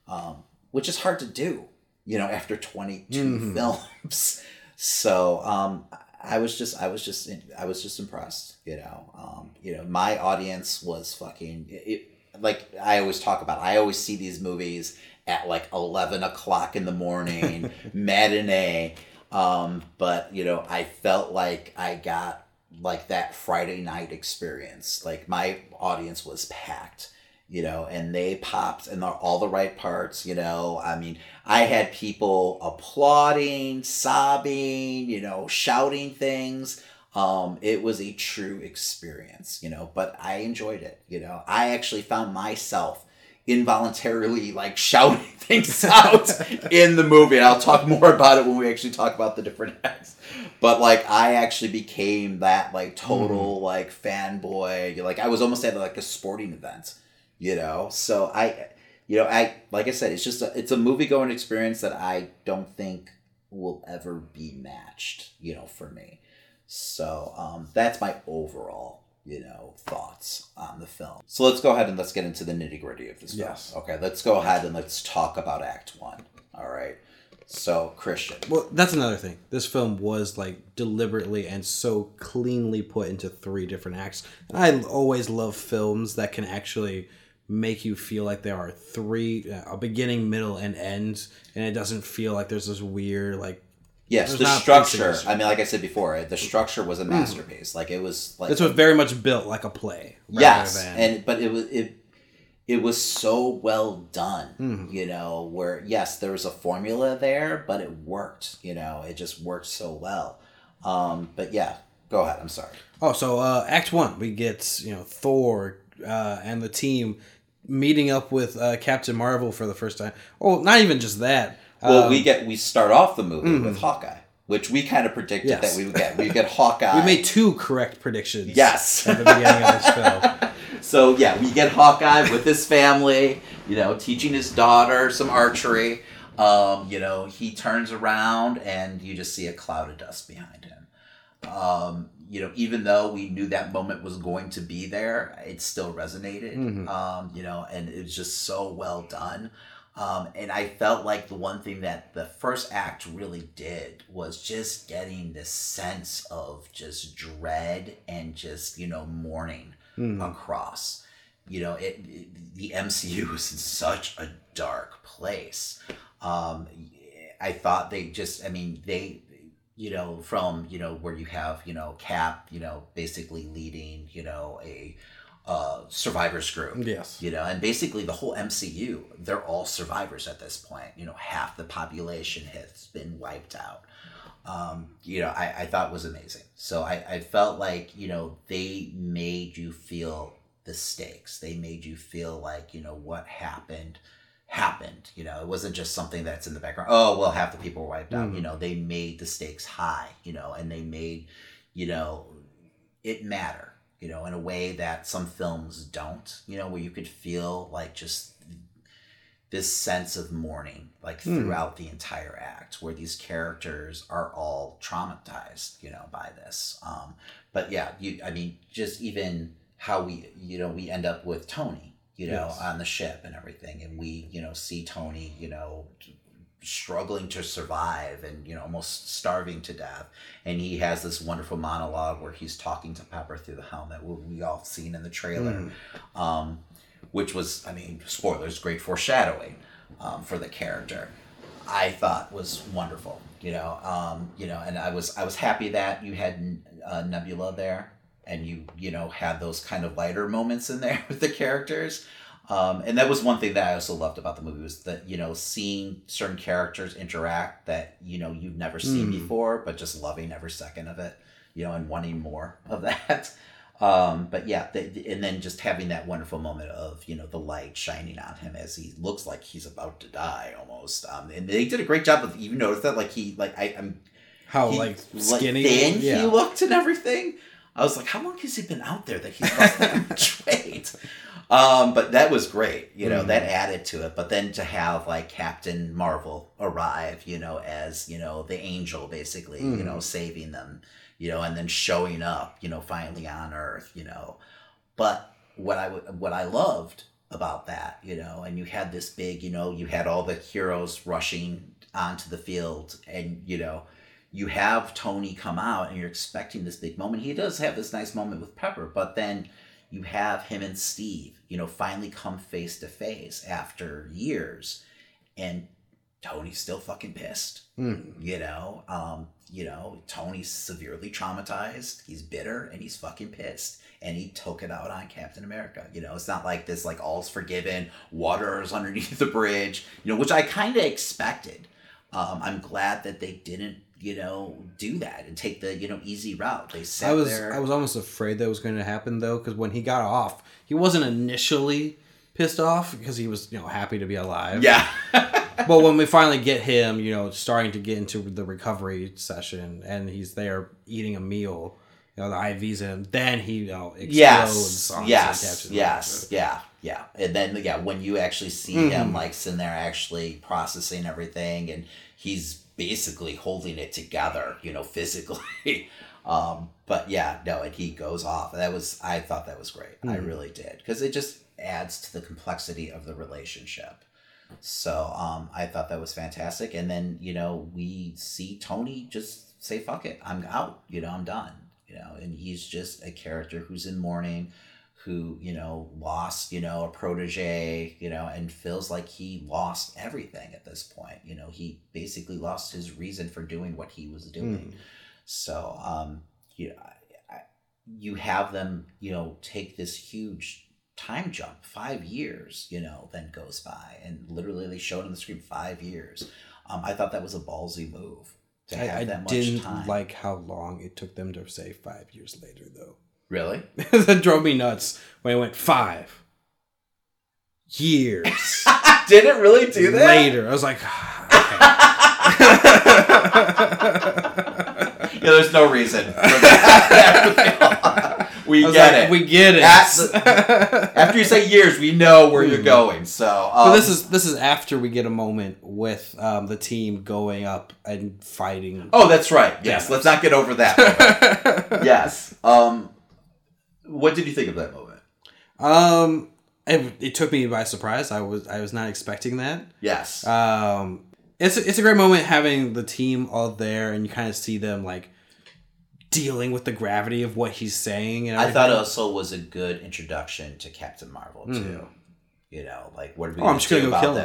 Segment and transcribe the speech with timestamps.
[0.09, 0.37] um
[0.71, 1.65] which is hard to do
[2.05, 4.43] you know after 22 films.
[4.79, 5.87] So um
[6.23, 9.85] i was just i was just i was just impressed you know um you know
[9.85, 12.11] my audience was fucking it,
[12.41, 16.85] like i always talk about i always see these movies at like 11 o'clock in
[16.85, 18.95] the morning matinee
[19.33, 22.47] um but you know i felt like i got
[22.81, 25.05] like that Friday night experience.
[25.05, 27.11] Like my audience was packed,
[27.49, 30.81] you know, and they popped in the, all the right parts, you know.
[30.85, 36.83] I mean, I had people applauding, sobbing, you know, shouting things.
[37.15, 41.43] Um, it was a true experience, you know, but I enjoyed it, you know.
[41.47, 43.06] I actually found myself
[43.47, 46.29] involuntarily like shouting things out
[46.73, 47.37] in the movie.
[47.37, 50.17] And I'll talk more about it when we actually talk about the different acts.
[50.61, 55.03] But like I actually became that like total like fanboy.
[55.03, 56.95] Like I was almost at like a sporting event,
[57.39, 57.89] you know.
[57.91, 58.69] So I
[59.07, 61.93] you know, I like I said, it's just a, it's a movie going experience that
[61.93, 63.11] I don't think
[63.51, 66.21] will ever be matched, you know, for me.
[66.67, 71.21] So um, that's my overall, you know, thoughts on the film.
[71.27, 73.49] So let's go ahead and let's get into the nitty gritty of this film.
[73.49, 73.73] Yes.
[73.77, 76.23] Okay, let's go ahead and let's talk about Act One.
[76.55, 76.97] All right.
[77.47, 78.39] So Christian.
[78.49, 79.39] Well, that's another thing.
[79.51, 84.25] This film was like deliberately and so cleanly put into three different acts.
[84.53, 87.09] I always love films that can actually
[87.49, 91.73] make you feel like there are three uh, a beginning, middle, and end, and it
[91.73, 93.63] doesn't feel like there's this weird like.
[94.09, 95.17] Yes, the structure.
[95.27, 97.11] I mean, like I said before, the structure was a Hmm.
[97.11, 97.75] masterpiece.
[97.75, 100.19] Like it was like This was very much built like a play.
[100.29, 101.97] yes than- and but it was it
[102.69, 104.93] it was so well done Mhm.
[104.93, 109.15] you know where yes there was a formula there but it worked you know it
[109.17, 110.39] just worked so well
[110.85, 111.75] um but yeah
[112.11, 116.39] go ahead i'm sorry Oh, so uh, Act One, we get you know Thor uh,
[116.43, 117.19] and the team
[117.69, 120.13] meeting up with uh, Captain Marvel for the first time.
[120.41, 121.59] Oh, not even just that.
[121.83, 125.13] Well Um, we get we start off the movie with hawkeye which we kind of
[125.13, 125.61] predicted Yes.
[125.73, 128.57] that we would get we get hawkeye we made two correct predictions.
[128.57, 129.07] Yes.
[129.07, 130.51] at the beginning of this film.
[130.83, 136.03] So yeah, we get Hawkeye with his family, you know, teaching his daughter some archery.
[136.39, 140.65] Um, you know, he turns around and you just see a cloud of dust behind
[140.67, 140.87] him.
[141.51, 145.61] Um, you know, even though we knew that moment was going to be there, it
[145.61, 146.57] still resonated.
[146.57, 146.89] Mhm.
[146.89, 149.51] Um, you know, and it's just so well done.
[149.97, 154.43] Um, and I felt like the one thing that the first act really did was
[154.43, 160.31] just getting this sense of just dread and just, you know, mourning Mhm.
[160.31, 161.03] across.
[161.49, 165.81] You know, it, it- the MCU is in such a dark place.
[166.21, 166.67] Um,
[167.41, 169.23] I thought they just, I mean, they,
[169.77, 174.09] you know, from you know where you have you know Cap, you know, basically leading,
[174.13, 174.97] you know, a
[175.47, 176.77] uh, survivors group.
[176.87, 177.23] Yes.
[177.23, 180.91] You know, and basically the whole MCU, they're all survivors at this point.
[180.97, 183.83] You know, half the population has been wiped out.
[184.45, 186.43] Um, you know, I, I thought was amazing.
[186.55, 190.35] So I, I felt like, you know, they made you feel
[190.65, 191.39] the stakes.
[191.41, 193.99] They made you feel like, you know, what happened
[194.49, 195.11] happened.
[195.17, 196.89] You know, it wasn't just something that's in the background.
[196.93, 198.31] Oh, well, half the people were wiped out.
[198.31, 198.37] Mhm.
[198.37, 201.27] You know, they made the stakes high, you know, and they made,
[201.75, 202.27] you know,
[203.03, 203.66] it matter,
[204.01, 207.69] you know, in a way that some films don't, you know, where you could feel
[207.73, 208.33] like just
[209.51, 211.37] this sense of mourning like Hmm.
[211.37, 217.15] throughout the entire act where these characters are all traumatized you know by this um
[217.53, 221.47] but yeah you i mean just even how we you know we end up with
[221.47, 222.61] tony you know Yes.
[222.61, 225.85] on the ship and everything and we you know see tony you know
[226.67, 230.07] struggling to survive and you know almost starving to death
[230.45, 234.15] and he has this wonderful monologue where he's talking to pepper through the helmet we
[234.37, 236.21] we all seen in the trailer Mhm.
[236.21, 236.59] um,
[237.13, 239.57] which was, I mean, spoilers, great foreshadowing
[240.01, 241.09] um, for the character.
[241.69, 245.69] I thought was wonderful, you know, um, you know, and I was I was happy
[245.71, 247.93] that you had uh, Nebula there,
[248.27, 252.07] and you you know had those kind of lighter moments in there with the characters.
[252.49, 255.09] Um, and that was one thing that I also loved about the movie was that
[255.09, 259.13] you know seeing certain characters interact that you know you've never seen Mm.
[259.13, 261.19] before, but just loving every second of it,
[261.55, 263.35] you know, and wanting more of that.
[263.79, 267.39] Um, but yeah, the, and then just having that wonderful moment of you know the
[267.39, 271.05] light shining on him as he looks like he's about to die almost.
[271.07, 273.75] Um, and they did a great job of you notice that like he like I,
[273.77, 274.01] I'm
[274.47, 275.63] How he- like skinny?
[275.65, 276.21] thin yeah.
[276.21, 277.35] he looked and everything.
[277.75, 280.47] I was like, how long has he been out there that he's lost that much
[280.47, 280.95] weight?
[281.49, 283.29] Um, but that was great, you know, Mhm.
[283.29, 284.17] that added to it.
[284.17, 289.07] But then to have like Captain Marvel arrive, you know, as you know the angel,
[289.07, 289.85] basically, you Mhm.
[289.85, 290.83] know, saving them,
[291.19, 294.39] you know, and then showing up, you know, finally on Earth, you know.
[294.97, 299.11] But what I w- what I loved about that, you know, and you had this
[299.11, 303.83] big, you know, you had all the heroes rushing onto the field, and you know,
[304.33, 307.23] you have Tony come out, and you're expecting this big moment.
[307.23, 309.49] He does have this nice moment with Pepper, but then
[309.91, 314.85] you have him and Steve, you know, finally come face to face after years,
[315.37, 315.69] and
[316.23, 317.63] Tony's still fucking pissed.
[317.79, 318.15] Mhm.
[318.19, 322.03] You know, um, you know, Tony's severely traumatized.
[322.05, 323.81] He's bitter and he's fucking pissed.
[324.03, 325.87] And he took it out on Captain America.
[325.93, 330.19] You know, it's not like this like all's forgiven, water's underneath the bridge, you know,
[330.19, 331.69] which I kind of expected.
[332.13, 336.01] Um, I'm glad that they didn't, you know, do that and take the, you know,
[336.05, 336.71] easy route.
[336.73, 337.53] They sat I was there.
[337.55, 340.43] I was almost afraid that was going to happen though, because when he got off,
[340.65, 341.99] he wasn't initially
[342.35, 344.63] pissed off because he was you know happy to be alive.
[344.63, 344.87] yeah.
[345.13, 349.83] but when we finally get him, you know, starting to get into the recovery session,
[349.87, 351.79] and he's there eating a meal,
[352.17, 354.93] you know, the IVs in him, then he you know explodes.
[355.09, 358.91] yes yes yes yeah yeah and then yeah when you actually see Mm-hmm.
[358.91, 361.87] him like sitting there actually processing everything and
[362.17, 365.41] he's basically holding it together you know physically.
[366.27, 368.51] Um but yeah no and he goes off.
[368.53, 369.97] That was i thought that was great.
[370.03, 370.27] I Mhm.
[370.27, 370.79] really did.
[370.79, 374.05] Because it just adds to the complexity of the relationship.
[374.61, 376.75] So um i thought that was fantastic.
[376.75, 380.83] And then you know we see tony just say fuck it i'm out.
[380.89, 381.53] You know i'm done.
[381.87, 384.53] You know and he's just a character who's in mourning
[385.07, 389.97] who you know lost you know a protege you know and feels like he lost
[389.97, 391.19] everything at this point.
[391.25, 394.75] You know he basically lost his reason for doing what he was doing.
[395.25, 396.23] So um
[396.57, 396.75] you
[397.87, 403.31] you have them you know take this huge time jump five years you know then
[403.33, 406.31] goes by and literally they showed on the screen five years.
[406.69, 408.35] Um i thought that was a ballsy move
[408.69, 409.87] to have I, I that much didn't time.
[409.87, 412.97] like how long it took them to say five years later though.
[413.29, 416.23] Really that drove me nuts when it went five
[417.71, 418.65] years
[419.09, 420.49] did it really do that later.
[420.49, 422.37] I was like, okay.
[425.15, 428.31] yeah, there's no reason for that.
[428.47, 429.11] we get like, it.
[429.11, 429.63] We get it.
[429.63, 432.65] After you say years, we know where you're Mhm.
[432.65, 433.05] going.
[433.05, 436.57] So, um, but this is this is after we get a moment with um, the
[436.57, 438.89] team going up and fighting.
[438.93, 439.55] Oh, that's right.
[439.63, 439.93] Yes, Yeah.
[439.95, 441.83] let's not get over that.
[441.85, 442.35] yes.
[442.43, 442.91] Um,
[443.89, 445.01] what did you think of that moment?
[445.59, 446.29] um,
[446.67, 448.11] it, it took me by surprise.
[448.11, 449.67] I was I was not expecting that.
[449.81, 450.27] Yes.
[450.27, 451.05] Um,
[451.39, 454.35] it's a, it's a great moment having the team all there and you kind of
[454.35, 455.11] see them like
[456.11, 458.29] dealing with the gravity of what he's saying.
[458.29, 461.53] And I thought also was a good introduction to Captain Marvel too.
[461.53, 461.87] Mhm.
[462.51, 464.23] You know, like what are we Oh, I'm just do gonna go about kill him.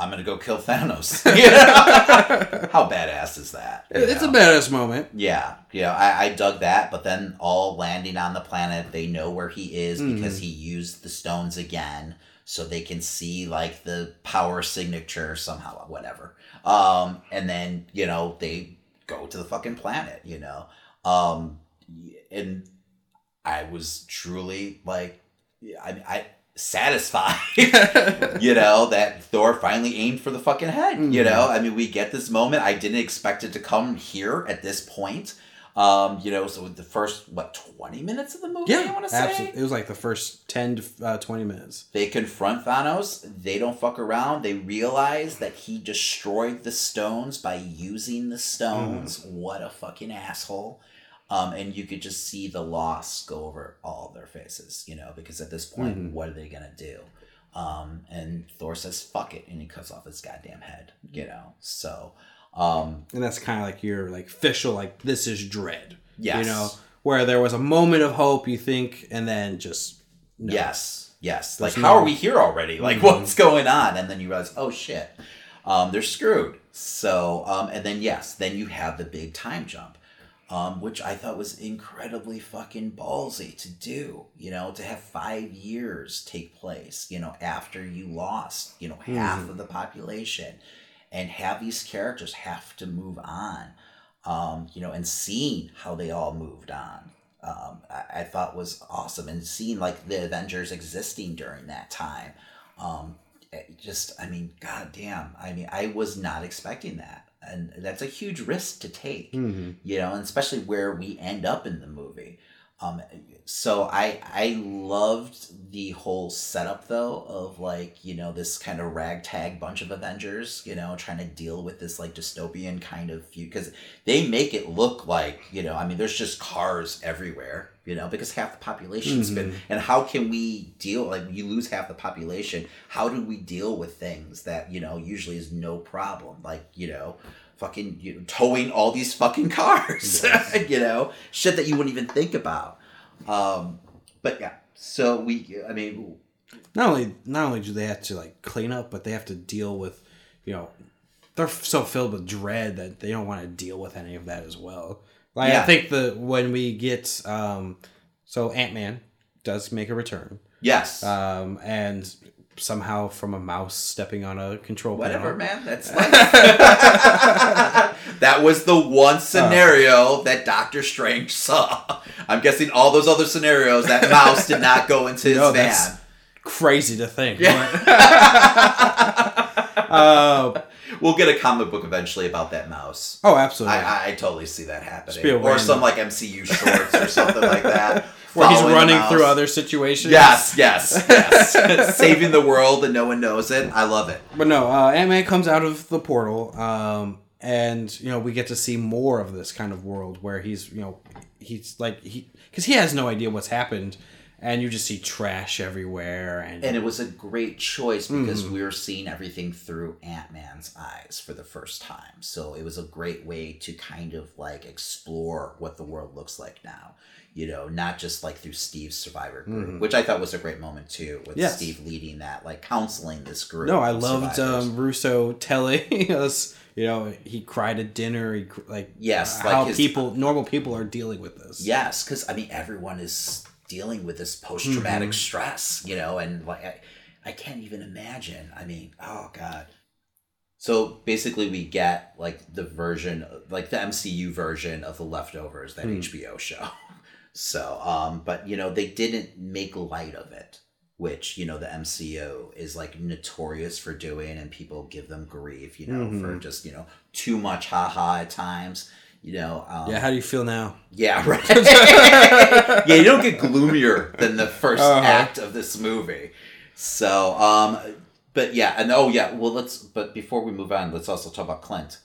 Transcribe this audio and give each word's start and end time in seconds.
I'm 0.00 0.08
gonna 0.10 0.22
go 0.22 0.38
kill 0.38 0.56
Thanos. 0.58 1.22
How 2.72 2.88
badass 2.88 3.36
is 3.38 3.52
that? 3.52 3.86
it's 3.90 4.22
a 4.22 4.28
badass 4.28 4.70
moment. 4.70 5.08
Yeah, 5.14 5.56
yeah, 5.72 5.92
I, 5.94 6.24
I 6.24 6.28
dug 6.34 6.60
that, 6.60 6.90
but 6.90 7.04
then 7.04 7.36
all 7.38 7.76
landing 7.76 8.16
on 8.16 8.32
the 8.32 8.40
planet, 8.40 8.92
they 8.92 9.06
know 9.06 9.30
where 9.30 9.48
he 9.50 9.76
is 9.76 10.00
because 10.00 10.38
Mhm. 10.38 10.42
he 10.42 10.46
used 10.48 11.02
the 11.02 11.08
stones 11.10 11.56
again, 11.58 12.14
so 12.44 12.64
they 12.64 12.80
can 12.80 13.00
see 13.02 13.46
like 13.46 13.84
the 13.84 14.14
power 14.24 14.62
signature 14.62 15.36
somehow, 15.36 15.86
whatever. 15.86 16.34
Um, 16.64 17.20
and 17.30 17.48
then 17.48 17.86
you 17.92 18.06
know 18.06 18.36
they 18.40 18.78
go 19.06 19.26
to 19.26 19.36
the 19.36 19.44
fucking 19.44 19.74
planet, 19.76 20.22
you 20.24 20.38
know, 20.38 20.66
um, 21.04 21.58
and 22.30 22.68
I 23.44 23.64
was 23.64 24.04
truly 24.08 24.80
like, 24.84 25.20
I, 25.82 25.90
I 26.08 26.26
satisfied 26.60 27.38
you 28.40 28.54
know 28.54 28.86
that 28.90 29.22
thor 29.24 29.54
finally 29.54 29.96
aimed 29.96 30.20
for 30.20 30.30
the 30.30 30.38
fucking 30.38 30.68
head 30.68 30.98
you 30.98 31.22
Mhm. 31.22 31.24
know? 31.24 31.48
I 31.48 31.60
mean 31.60 31.74
we 31.74 31.88
get 31.88 32.12
this 32.12 32.30
moment. 32.30 32.62
I 32.62 32.74
didn't 32.74 32.98
expect 32.98 33.44
it 33.44 33.52
to 33.54 33.58
come 33.60 33.96
here 33.96 34.44
at 34.48 34.62
this 34.62 34.80
point. 34.80 35.34
Um 35.76 36.18
you 36.22 36.30
know 36.32 36.46
so 36.48 36.68
the 36.68 36.82
first 36.82 37.28
what 37.28 37.54
20 37.76 38.02
minutes 38.02 38.34
of 38.34 38.40
the 38.40 38.48
movie 38.48 38.72
yeah, 38.72 38.86
i 38.88 38.92
want 38.92 39.04
to 39.04 39.08
say? 39.10 39.18
absolutely. 39.28 39.58
It 39.58 39.62
was 39.62 39.70
like 39.72 39.86
the 39.86 39.94
first 39.94 40.48
ten 40.48 40.76
to 40.76 40.82
uh, 41.02 41.18
twenty 41.18 41.44
minutes. 41.44 41.84
they 41.92 42.06
confront 42.08 42.64
thanos. 42.66 43.08
They 43.42 43.58
don't 43.58 43.78
fuck 43.78 43.98
around. 43.98 44.42
They 44.42 44.54
realize 44.54 45.38
that 45.38 45.54
he 45.54 45.78
destroyed 45.78 46.64
the 46.64 46.72
stones 46.72 47.38
by 47.38 47.54
using 47.54 48.30
the 48.30 48.38
stones. 48.38 49.24
What 49.24 49.62
a 49.62 49.70
fucking 49.70 50.10
asshole 50.12 50.80
um, 51.30 51.52
and 51.52 51.74
you 51.76 51.84
could 51.86 52.02
just 52.02 52.26
see 52.28 52.48
the 52.48 52.60
loss 52.62 53.24
go 53.24 53.46
over 53.46 53.76
all 53.84 54.10
their 54.14 54.26
faces, 54.26 54.84
you 54.86 54.96
know, 54.96 55.12
because 55.16 55.40
at 55.40 55.50
this 55.50 55.64
point, 55.64 55.96
Mhm. 55.96 56.12
what 56.12 56.28
are 56.28 56.32
they 56.32 56.48
gonna 56.48 56.72
do? 56.76 57.00
Um, 57.54 58.04
and 58.10 58.46
Thor 58.58 58.74
says, 58.74 59.00
"Fuck 59.02 59.34
it," 59.34 59.46
and 59.48 59.60
he 59.60 59.66
cuts 59.66 59.90
off 59.90 60.04
his 60.04 60.20
goddamn 60.20 60.60
head, 60.60 60.92
you 61.12 61.26
know. 61.26 61.54
So, 61.60 62.12
um, 62.54 63.06
And 63.12 63.22
that's 63.22 63.38
kind 63.38 63.60
of 63.60 63.66
like 63.66 63.82
your 63.82 64.08
like 64.10 64.26
official 64.26 64.72
like 64.72 65.02
this 65.02 65.26
is 65.26 65.48
dread. 65.48 65.96
yes, 66.18 66.38
You 66.46 66.52
know, 66.52 66.70
where 67.02 67.24
there 67.24 67.40
was 67.40 67.52
a 67.52 67.58
moment 67.58 68.02
of 68.02 68.12
hope, 68.12 68.46
you 68.46 68.58
think, 68.58 69.06
and 69.10 69.26
then 69.26 69.58
just 69.58 70.02
no. 70.38 70.52
yes, 70.52 71.12
yes. 71.20 71.56
There's 71.56 71.76
Like, 71.76 71.82
how 71.84 71.94
no- 71.94 72.00
are 72.00 72.04
we 72.04 72.14
here 72.14 72.38
already? 72.38 72.78
Like, 72.78 72.98
Mhm. 72.98 73.02
what's 73.02 73.34
going 73.34 73.66
on? 73.66 73.96
And 73.96 74.08
then 74.10 74.20
you 74.20 74.28
realize, 74.28 74.52
oh 74.56 74.70
shit, 74.70 75.10
um, 75.64 75.90
they're 75.92 76.02
screwed. 76.02 76.58
So, 76.72 77.44
um, 77.46 77.68
and 77.70 77.84
then 77.84 78.00
yes, 78.02 78.34
then 78.34 78.56
you 78.56 78.66
have 78.66 78.96
the 78.98 79.04
big 79.04 79.34
time 79.34 79.66
jump. 79.66 79.96
Um, 80.50 80.80
which 80.80 81.00
I 81.00 81.14
thought 81.14 81.38
was 81.38 81.58
incredibly 81.58 82.40
fucking 82.40 82.92
ballsy 82.92 83.56
to 83.58 83.70
do. 83.70 84.26
You 84.36 84.50
know, 84.50 84.72
to 84.72 84.82
have 84.82 85.00
five 85.00 85.52
years 85.52 86.24
take 86.24 86.54
place, 86.56 87.06
you 87.08 87.18
know, 87.20 87.34
after 87.40 87.84
you 87.86 88.06
lost, 88.08 88.74
you 88.80 88.88
know, 88.88 88.98
half 89.04 89.46
Mhm. 89.46 89.50
of 89.50 89.56
the 89.56 89.64
population, 89.64 90.56
and 91.12 91.30
have 91.30 91.60
these 91.60 91.82
characters 91.84 92.32
have 92.34 92.76
to 92.76 92.86
move 92.86 93.18
on, 93.18 93.72
um, 94.24 94.66
you 94.74 94.80
know, 94.80 94.92
and 94.92 95.06
seeing 95.06 95.70
how 95.82 95.94
they 95.94 96.10
all 96.10 96.34
moved 96.34 96.70
on. 96.70 97.10
Um, 97.42 97.82
I, 97.88 98.20
I 98.20 98.24
thought 98.24 98.54
was 98.56 98.82
awesome, 98.90 99.28
and 99.28 99.44
seeing 99.46 99.78
like 99.78 100.06
the 100.08 100.24
Avengers 100.24 100.72
existing 100.72 101.36
during 101.36 101.66
that 101.68 101.90
time, 101.90 102.32
um, 102.78 103.16
just 103.78 104.12
I 104.20 104.28
mean, 104.28 104.52
goddamn, 104.60 105.34
I 105.40 105.52
mean, 105.52 105.68
I 105.72 105.86
was 105.88 106.16
not 106.16 106.44
expecting 106.44 106.98
that, 106.98 107.28
and 107.42 107.72
that's 107.78 108.02
a 108.02 108.06
huge 108.06 108.40
risk 108.40 108.80
to 108.80 108.88
take 108.88 109.32
Mhm. 109.32 109.76
you 109.82 109.98
know, 109.98 110.12
and 110.12 110.22
especially 110.22 110.60
where 110.60 110.92
we 110.94 111.18
end 111.18 111.44
up 111.46 111.66
in 111.66 111.80
the 111.80 111.86
movie. 111.86 112.38
Um, 112.80 113.02
so 113.52 113.84
I 113.90 114.20
I 114.32 114.62
loved 114.64 115.72
the 115.72 115.90
whole 115.90 116.30
setup 116.30 116.86
though 116.88 117.24
of 117.28 117.58
like 117.58 118.04
you 118.04 118.14
know 118.14 118.30
this 118.32 118.56
kind 118.58 118.80
of 118.80 118.94
ragtag 118.94 119.58
bunch 119.58 119.82
of 119.82 119.90
Avengers, 119.90 120.62
you 120.64 120.74
know, 120.74 120.94
trying 120.96 121.18
to 121.18 121.24
deal 121.24 121.62
with 121.62 121.80
this 121.80 121.98
like 121.98 122.14
dystopian 122.14 122.80
kind 122.80 123.10
of 123.10 123.28
view 123.32 123.46
because 123.46 123.72
they 124.04 124.26
make 124.26 124.54
it 124.54 124.68
look 124.68 125.06
like 125.06 125.40
you 125.52 125.62
know 125.62 125.74
I 125.74 125.86
mean 125.86 125.98
there's 125.98 126.16
just 126.16 126.38
cars 126.38 127.00
everywhere, 127.02 127.70
you 127.84 127.94
know, 127.96 128.06
because 128.08 128.32
half 128.34 128.52
the 128.52 128.58
population's 128.64 129.30
been 129.30 129.50
Mhm. 129.52 129.56
and 129.68 129.80
how 129.80 130.02
can 130.04 130.30
we 130.30 130.72
deal 130.78 131.04
like 131.04 131.24
you 131.30 131.46
lose 131.46 131.68
half 131.70 131.88
the 131.88 131.94
population? 131.94 132.68
How 132.88 133.08
do 133.08 133.20
we 133.22 133.36
deal 133.36 133.76
with 133.76 133.96
things 133.96 134.42
that 134.42 134.70
you 134.70 134.80
know 134.80 134.96
usually 134.96 135.36
is 135.36 135.50
no 135.50 135.78
problem 135.78 136.36
like 136.44 136.64
you 136.74 136.88
know 136.88 137.16
fucking 137.56 137.98
you 138.00 138.14
know, 138.14 138.20
towing 138.26 138.70
all 138.70 138.90
these 138.92 139.12
fucking 139.12 139.48
cars, 139.60 140.22
Yes. 140.24 140.68
you 140.70 140.80
know, 140.80 141.12
shit 141.30 141.56
that 141.56 141.66
you 141.66 141.76
wouldn't 141.76 141.94
even 141.94 142.06
think 142.08 142.32
about. 142.34 142.78
Um, 143.28 143.78
but 144.22 144.40
yeah, 144.40 144.52
so 144.74 145.20
we, 145.20 145.56
I 145.68 145.72
mean, 145.72 146.16
Not 146.74 146.88
only 146.90 147.14
not 147.24 147.46
only 147.46 147.60
do 147.60 147.72
they 147.72 147.86
have 147.86 148.02
to 148.02 148.14
like 148.14 148.42
clean 148.42 148.72
up, 148.72 148.90
but 148.90 149.04
they 149.04 149.12
have 149.12 149.24
to 149.26 149.34
deal 149.34 149.78
with, 149.78 150.02
you 150.44 150.52
know, 150.52 150.68
they're 151.36 151.48
so 151.48 151.82
filled 151.84 152.12
with 152.12 152.26
dread 152.26 152.76
that 152.76 153.00
they 153.00 153.10
don't 153.10 153.26
want 153.26 153.40
to 153.42 153.46
deal 153.46 153.78
with 153.78 153.96
any 153.96 154.14
of 154.16 154.26
that 154.26 154.44
as 154.44 154.56
well. 154.56 155.00
Like 155.34 155.52
Yeah. 155.52 155.62
I 155.62 155.66
think 155.66 155.88
the 155.90 156.14
when 156.18 156.52
we 156.52 156.72
get 156.76 157.22
um, 157.24 157.76
so 158.24 158.50
Ant 158.52 158.74
Man 158.74 159.00
does 159.44 159.70
make 159.72 159.88
a 159.88 159.94
return, 159.94 160.38
Yes. 160.60 161.02
um, 161.02 161.58
and 161.62 162.12
somehow 162.60 163.08
from 163.08 163.34
a 163.34 163.38
mouse 163.40 163.74
stepping 163.74 164.24
on 164.24 164.38
a 164.38 164.58
control 164.58 164.96
panel. 164.98 165.20
Whatever, 165.20 165.38
panel. 165.38 165.56
man. 165.56 165.64
That's 165.64 165.90
life. 165.94 166.10
that 168.20 168.42
was 168.42 168.64
the 168.64 168.78
one 168.78 169.20
scenario 169.20 170.22
that 170.22 170.44
Doctor 170.44 170.82
Strange 170.82 171.32
saw. 171.32 172.02
I'm 172.28 172.40
guessing 172.40 172.70
all 172.70 172.90
those 172.90 173.08
other 173.08 173.24
scenarios 173.24 173.86
that 173.86 174.10
mouse 174.10 174.46
did 174.46 174.60
not 174.60 174.88
go 174.88 175.06
into 175.06 175.28
his 175.28 175.36
No, 175.38 175.52
van. 175.52 175.66
that's 175.68 175.96
crazy 176.42 176.96
to 176.98 177.06
think. 177.06 177.40
Yeah. 177.40 177.70
but- 177.84 177.88
uh, 179.90 180.62
We'll 181.00 181.16
get 181.16 181.28
a 181.28 181.38
comic 181.38 181.70
book 181.70 181.84
eventually 181.84 182.26
about 182.26 182.50
that 182.52 182.68
mouse. 182.68 183.20
oh, 183.24 183.36
absolutely. 183.36 183.78
I, 183.78 184.08
I, 184.08 184.14
totally 184.14 184.46
see 184.46 184.64
that 184.64 184.82
happening. 184.82 185.24
Or 185.26 185.38
random- 185.38 185.58
some 185.58 185.80
like 185.80 185.94
MCU 185.94 186.46
shorts 186.46 186.94
or 186.94 187.06
something 187.06 187.42
like 187.42 187.62
that. 187.62 188.04
Where 188.34 188.48
he's 188.48 188.62
running 188.62 189.00
through 189.08 189.24
other 189.24 189.48
situations. 189.48 190.12
Yes, 190.12 190.54
yes, 190.56 191.04
yes. 191.08 191.96
Saving 191.96 192.30
the 192.30 192.40
world 192.40 192.84
and 192.84 192.94
no 192.94 193.04
one 193.04 193.20
knows 193.20 193.50
it. 193.50 193.72
I 193.72 193.84
love 193.84 194.08
it. 194.08 194.20
But 194.36 194.46
no, 194.46 194.70
uh, 194.70 194.92
Ant 194.92 195.08
Man 195.08 195.24
comes 195.24 195.48
out 195.48 195.64
of 195.64 195.88
the 195.88 195.98
portal, 195.98 196.56
um, 196.56 197.18
and 197.40 198.00
you 198.00 198.08
know 198.08 198.20
we 198.20 198.32
get 198.32 198.46
to 198.46 198.56
see 198.56 198.76
more 198.76 199.18
of 199.20 199.32
this 199.32 199.50
kind 199.50 199.72
of 199.72 199.84
world 199.84 200.18
where 200.22 200.40
he's 200.40 200.70
you 200.70 200.80
know 200.80 201.00
he's 201.40 201.74
like 201.80 202.04
he 202.04 202.30
because 202.50 202.66
he 202.66 202.74
has 202.74 202.94
no 202.94 203.08
idea 203.08 203.30
what's 203.30 203.48
happened, 203.48 203.96
and 204.42 204.62
you 204.62 204.68
just 204.68 204.86
see 204.86 204.98
trash 204.98 205.60
everywhere, 205.60 206.40
and, 206.40 206.64
And 206.64 206.76
it 206.76 206.82
was 206.82 206.98
a 207.00 207.04
great 207.04 207.58
choice 207.58 208.08
because 208.08 208.42
Mm-hmm. 208.44 208.54
we 208.54 208.62
were 208.62 208.70
seeing 208.72 209.06
everything 209.08 209.52
through 209.52 209.96
Ant 210.02 210.32
Man's 210.32 210.74
eyes 210.78 211.20
for 211.24 211.32
the 211.34 211.44
first 211.44 211.82
time. 211.82 212.20
So 212.20 212.54
it 212.54 212.62
was 212.64 212.78
a 212.78 212.82
great 212.84 213.24
way 213.26 213.52
to 213.54 213.72
kind 213.74 214.14
of 214.14 214.30
like 214.38 214.64
explore 214.64 215.54
what 215.58 215.76
the 215.76 215.84
world 215.84 216.14
looks 216.16 216.38
like 216.38 216.58
now. 216.64 216.94
You 217.32 217.46
know, 217.46 217.68
not 217.68 217.98
just 217.98 218.24
like 218.24 218.38
through 218.38 218.54
Steve's 218.54 218.96
survivor 218.96 219.42
group, 219.42 219.80
which 219.80 219.94
I 219.94 220.02
thought 220.02 220.18
was 220.18 220.34
a 220.34 220.38
great 220.38 220.58
moment 220.58 220.90
too, 220.90 221.22
with. 221.28 221.36
Yes. 221.36 221.56
Steve 221.56 221.78
leading 221.86 222.18
that, 222.18 222.44
like 222.44 222.60
counseling 222.60 223.22
this 223.22 223.44
group. 223.44 223.68
no, 223.68 223.78
I 223.78 223.92
loved 223.92 224.34
survivors. 224.34 224.64
um, 224.66 224.76
Russo 224.76 225.32
telling 225.34 226.10
us. 226.12 226.56
You 226.76 226.86
know, 226.86 227.12
he 227.24 227.40
cried 227.42 227.78
at 227.78 227.94
dinner. 227.94 228.34
He 228.34 228.46
like 228.68 228.92
Yes, 228.98 229.40
uh, 229.40 229.44
like 229.44 229.54
how 229.54 229.64
his- 229.66 229.76
people, 229.76 230.14
normal 230.14 230.44
people, 230.44 230.74
are 230.74 230.84
dealing 230.84 231.20
with 231.20 231.36
this. 231.36 231.60
Yes, 231.64 232.02
because 232.04 232.28
I 232.28 232.32
mean 232.34 232.48
everyone 232.50 232.98
is 233.00 233.44
dealing 233.70 234.04
with 234.04 234.18
this 234.18 234.34
post 234.34 234.72
traumatic 234.72 235.10
Mm-hmm. 235.10 235.12
stress, 235.12 235.84
you 235.86 235.94
know, 235.96 236.18
and 236.18 236.44
like 236.44 236.64
I, 236.64 236.80
I 237.24 237.32
can't 237.32 237.60
even 237.62 237.80
imagine. 237.82 238.50
I 238.56 238.64
mean, 238.64 238.92
oh 239.00 239.30
god. 239.32 239.68
So 240.58 241.00
basically, 241.06 241.48
we 241.48 241.64
get 241.64 242.14
like 242.18 242.52
the 242.52 242.64
version, 242.64 243.24
like 243.48 243.70
the 243.70 243.78
MCU 243.78 244.30
version 244.32 244.84
of 244.84 244.98
the 244.98 245.04
leftovers, 245.04 245.74
that 245.76 245.86
Hmm. 245.86 246.00
HBO 246.00 246.38
show. 246.38 246.68
So, 247.32 247.80
um, 247.84 248.22
but 248.24 248.48
you 248.48 248.56
know, 248.56 248.70
they 248.70 248.88
didn't 248.88 249.38
make 249.38 249.76
light 249.76 250.16
of 250.16 250.32
it, 250.32 250.58
which 250.96 251.38
you 251.38 251.46
know 251.46 251.58
the 251.58 251.72
MCU 251.72 252.52
is 252.56 252.74
like 252.74 252.98
notorious 252.98 253.78
for 253.78 253.94
doing, 253.94 254.36
and 254.36 254.50
people 254.50 254.82
give 254.90 255.06
them 255.08 255.26
grief, 255.26 255.78
you 255.78 255.86
know, 255.86 256.10
for 256.10 256.34
Mhm. 256.34 256.40
just 256.40 256.64
you 256.64 256.72
know 256.72 256.86
too 257.12 257.38
much 257.38 257.68
haha 257.68 258.16
at 258.22 258.30
times. 258.30 258.90
You 259.22 259.34
know, 259.34 259.64
um, 259.68 259.90
Yeah, 259.90 260.00
how 260.00 260.08
do 260.10 260.16
you 260.16 260.22
feel 260.22 260.44
now? 260.44 260.76
yeah, 260.92 261.22
right. 261.28 261.46
yeah, 262.86 262.94
you 262.94 263.04
don't 263.04 263.22
get 263.22 263.38
gloomier 263.38 264.14
than 264.18 264.36
the 264.36 264.46
1st 264.46 264.78
Uh-huh. 264.78 265.00
act 265.06 265.38
of 265.38 265.52
this 265.52 265.78
movie. 265.78 266.30
So, 266.74 267.34
um, 267.38 267.78
but 268.32 268.54
yeah, 268.54 268.74
and 268.78 268.90
oh 268.90 269.08
yeah, 269.08 269.32
well 269.34 269.52
let's. 269.52 269.76
But 269.78 270.14
before 270.14 270.42
we 270.44 270.52
move 270.52 270.72
on, 270.72 270.92
let's 270.92 271.08
also 271.08 271.28
talk 271.28 271.44
about 271.44 271.60
Clint, 271.62 271.98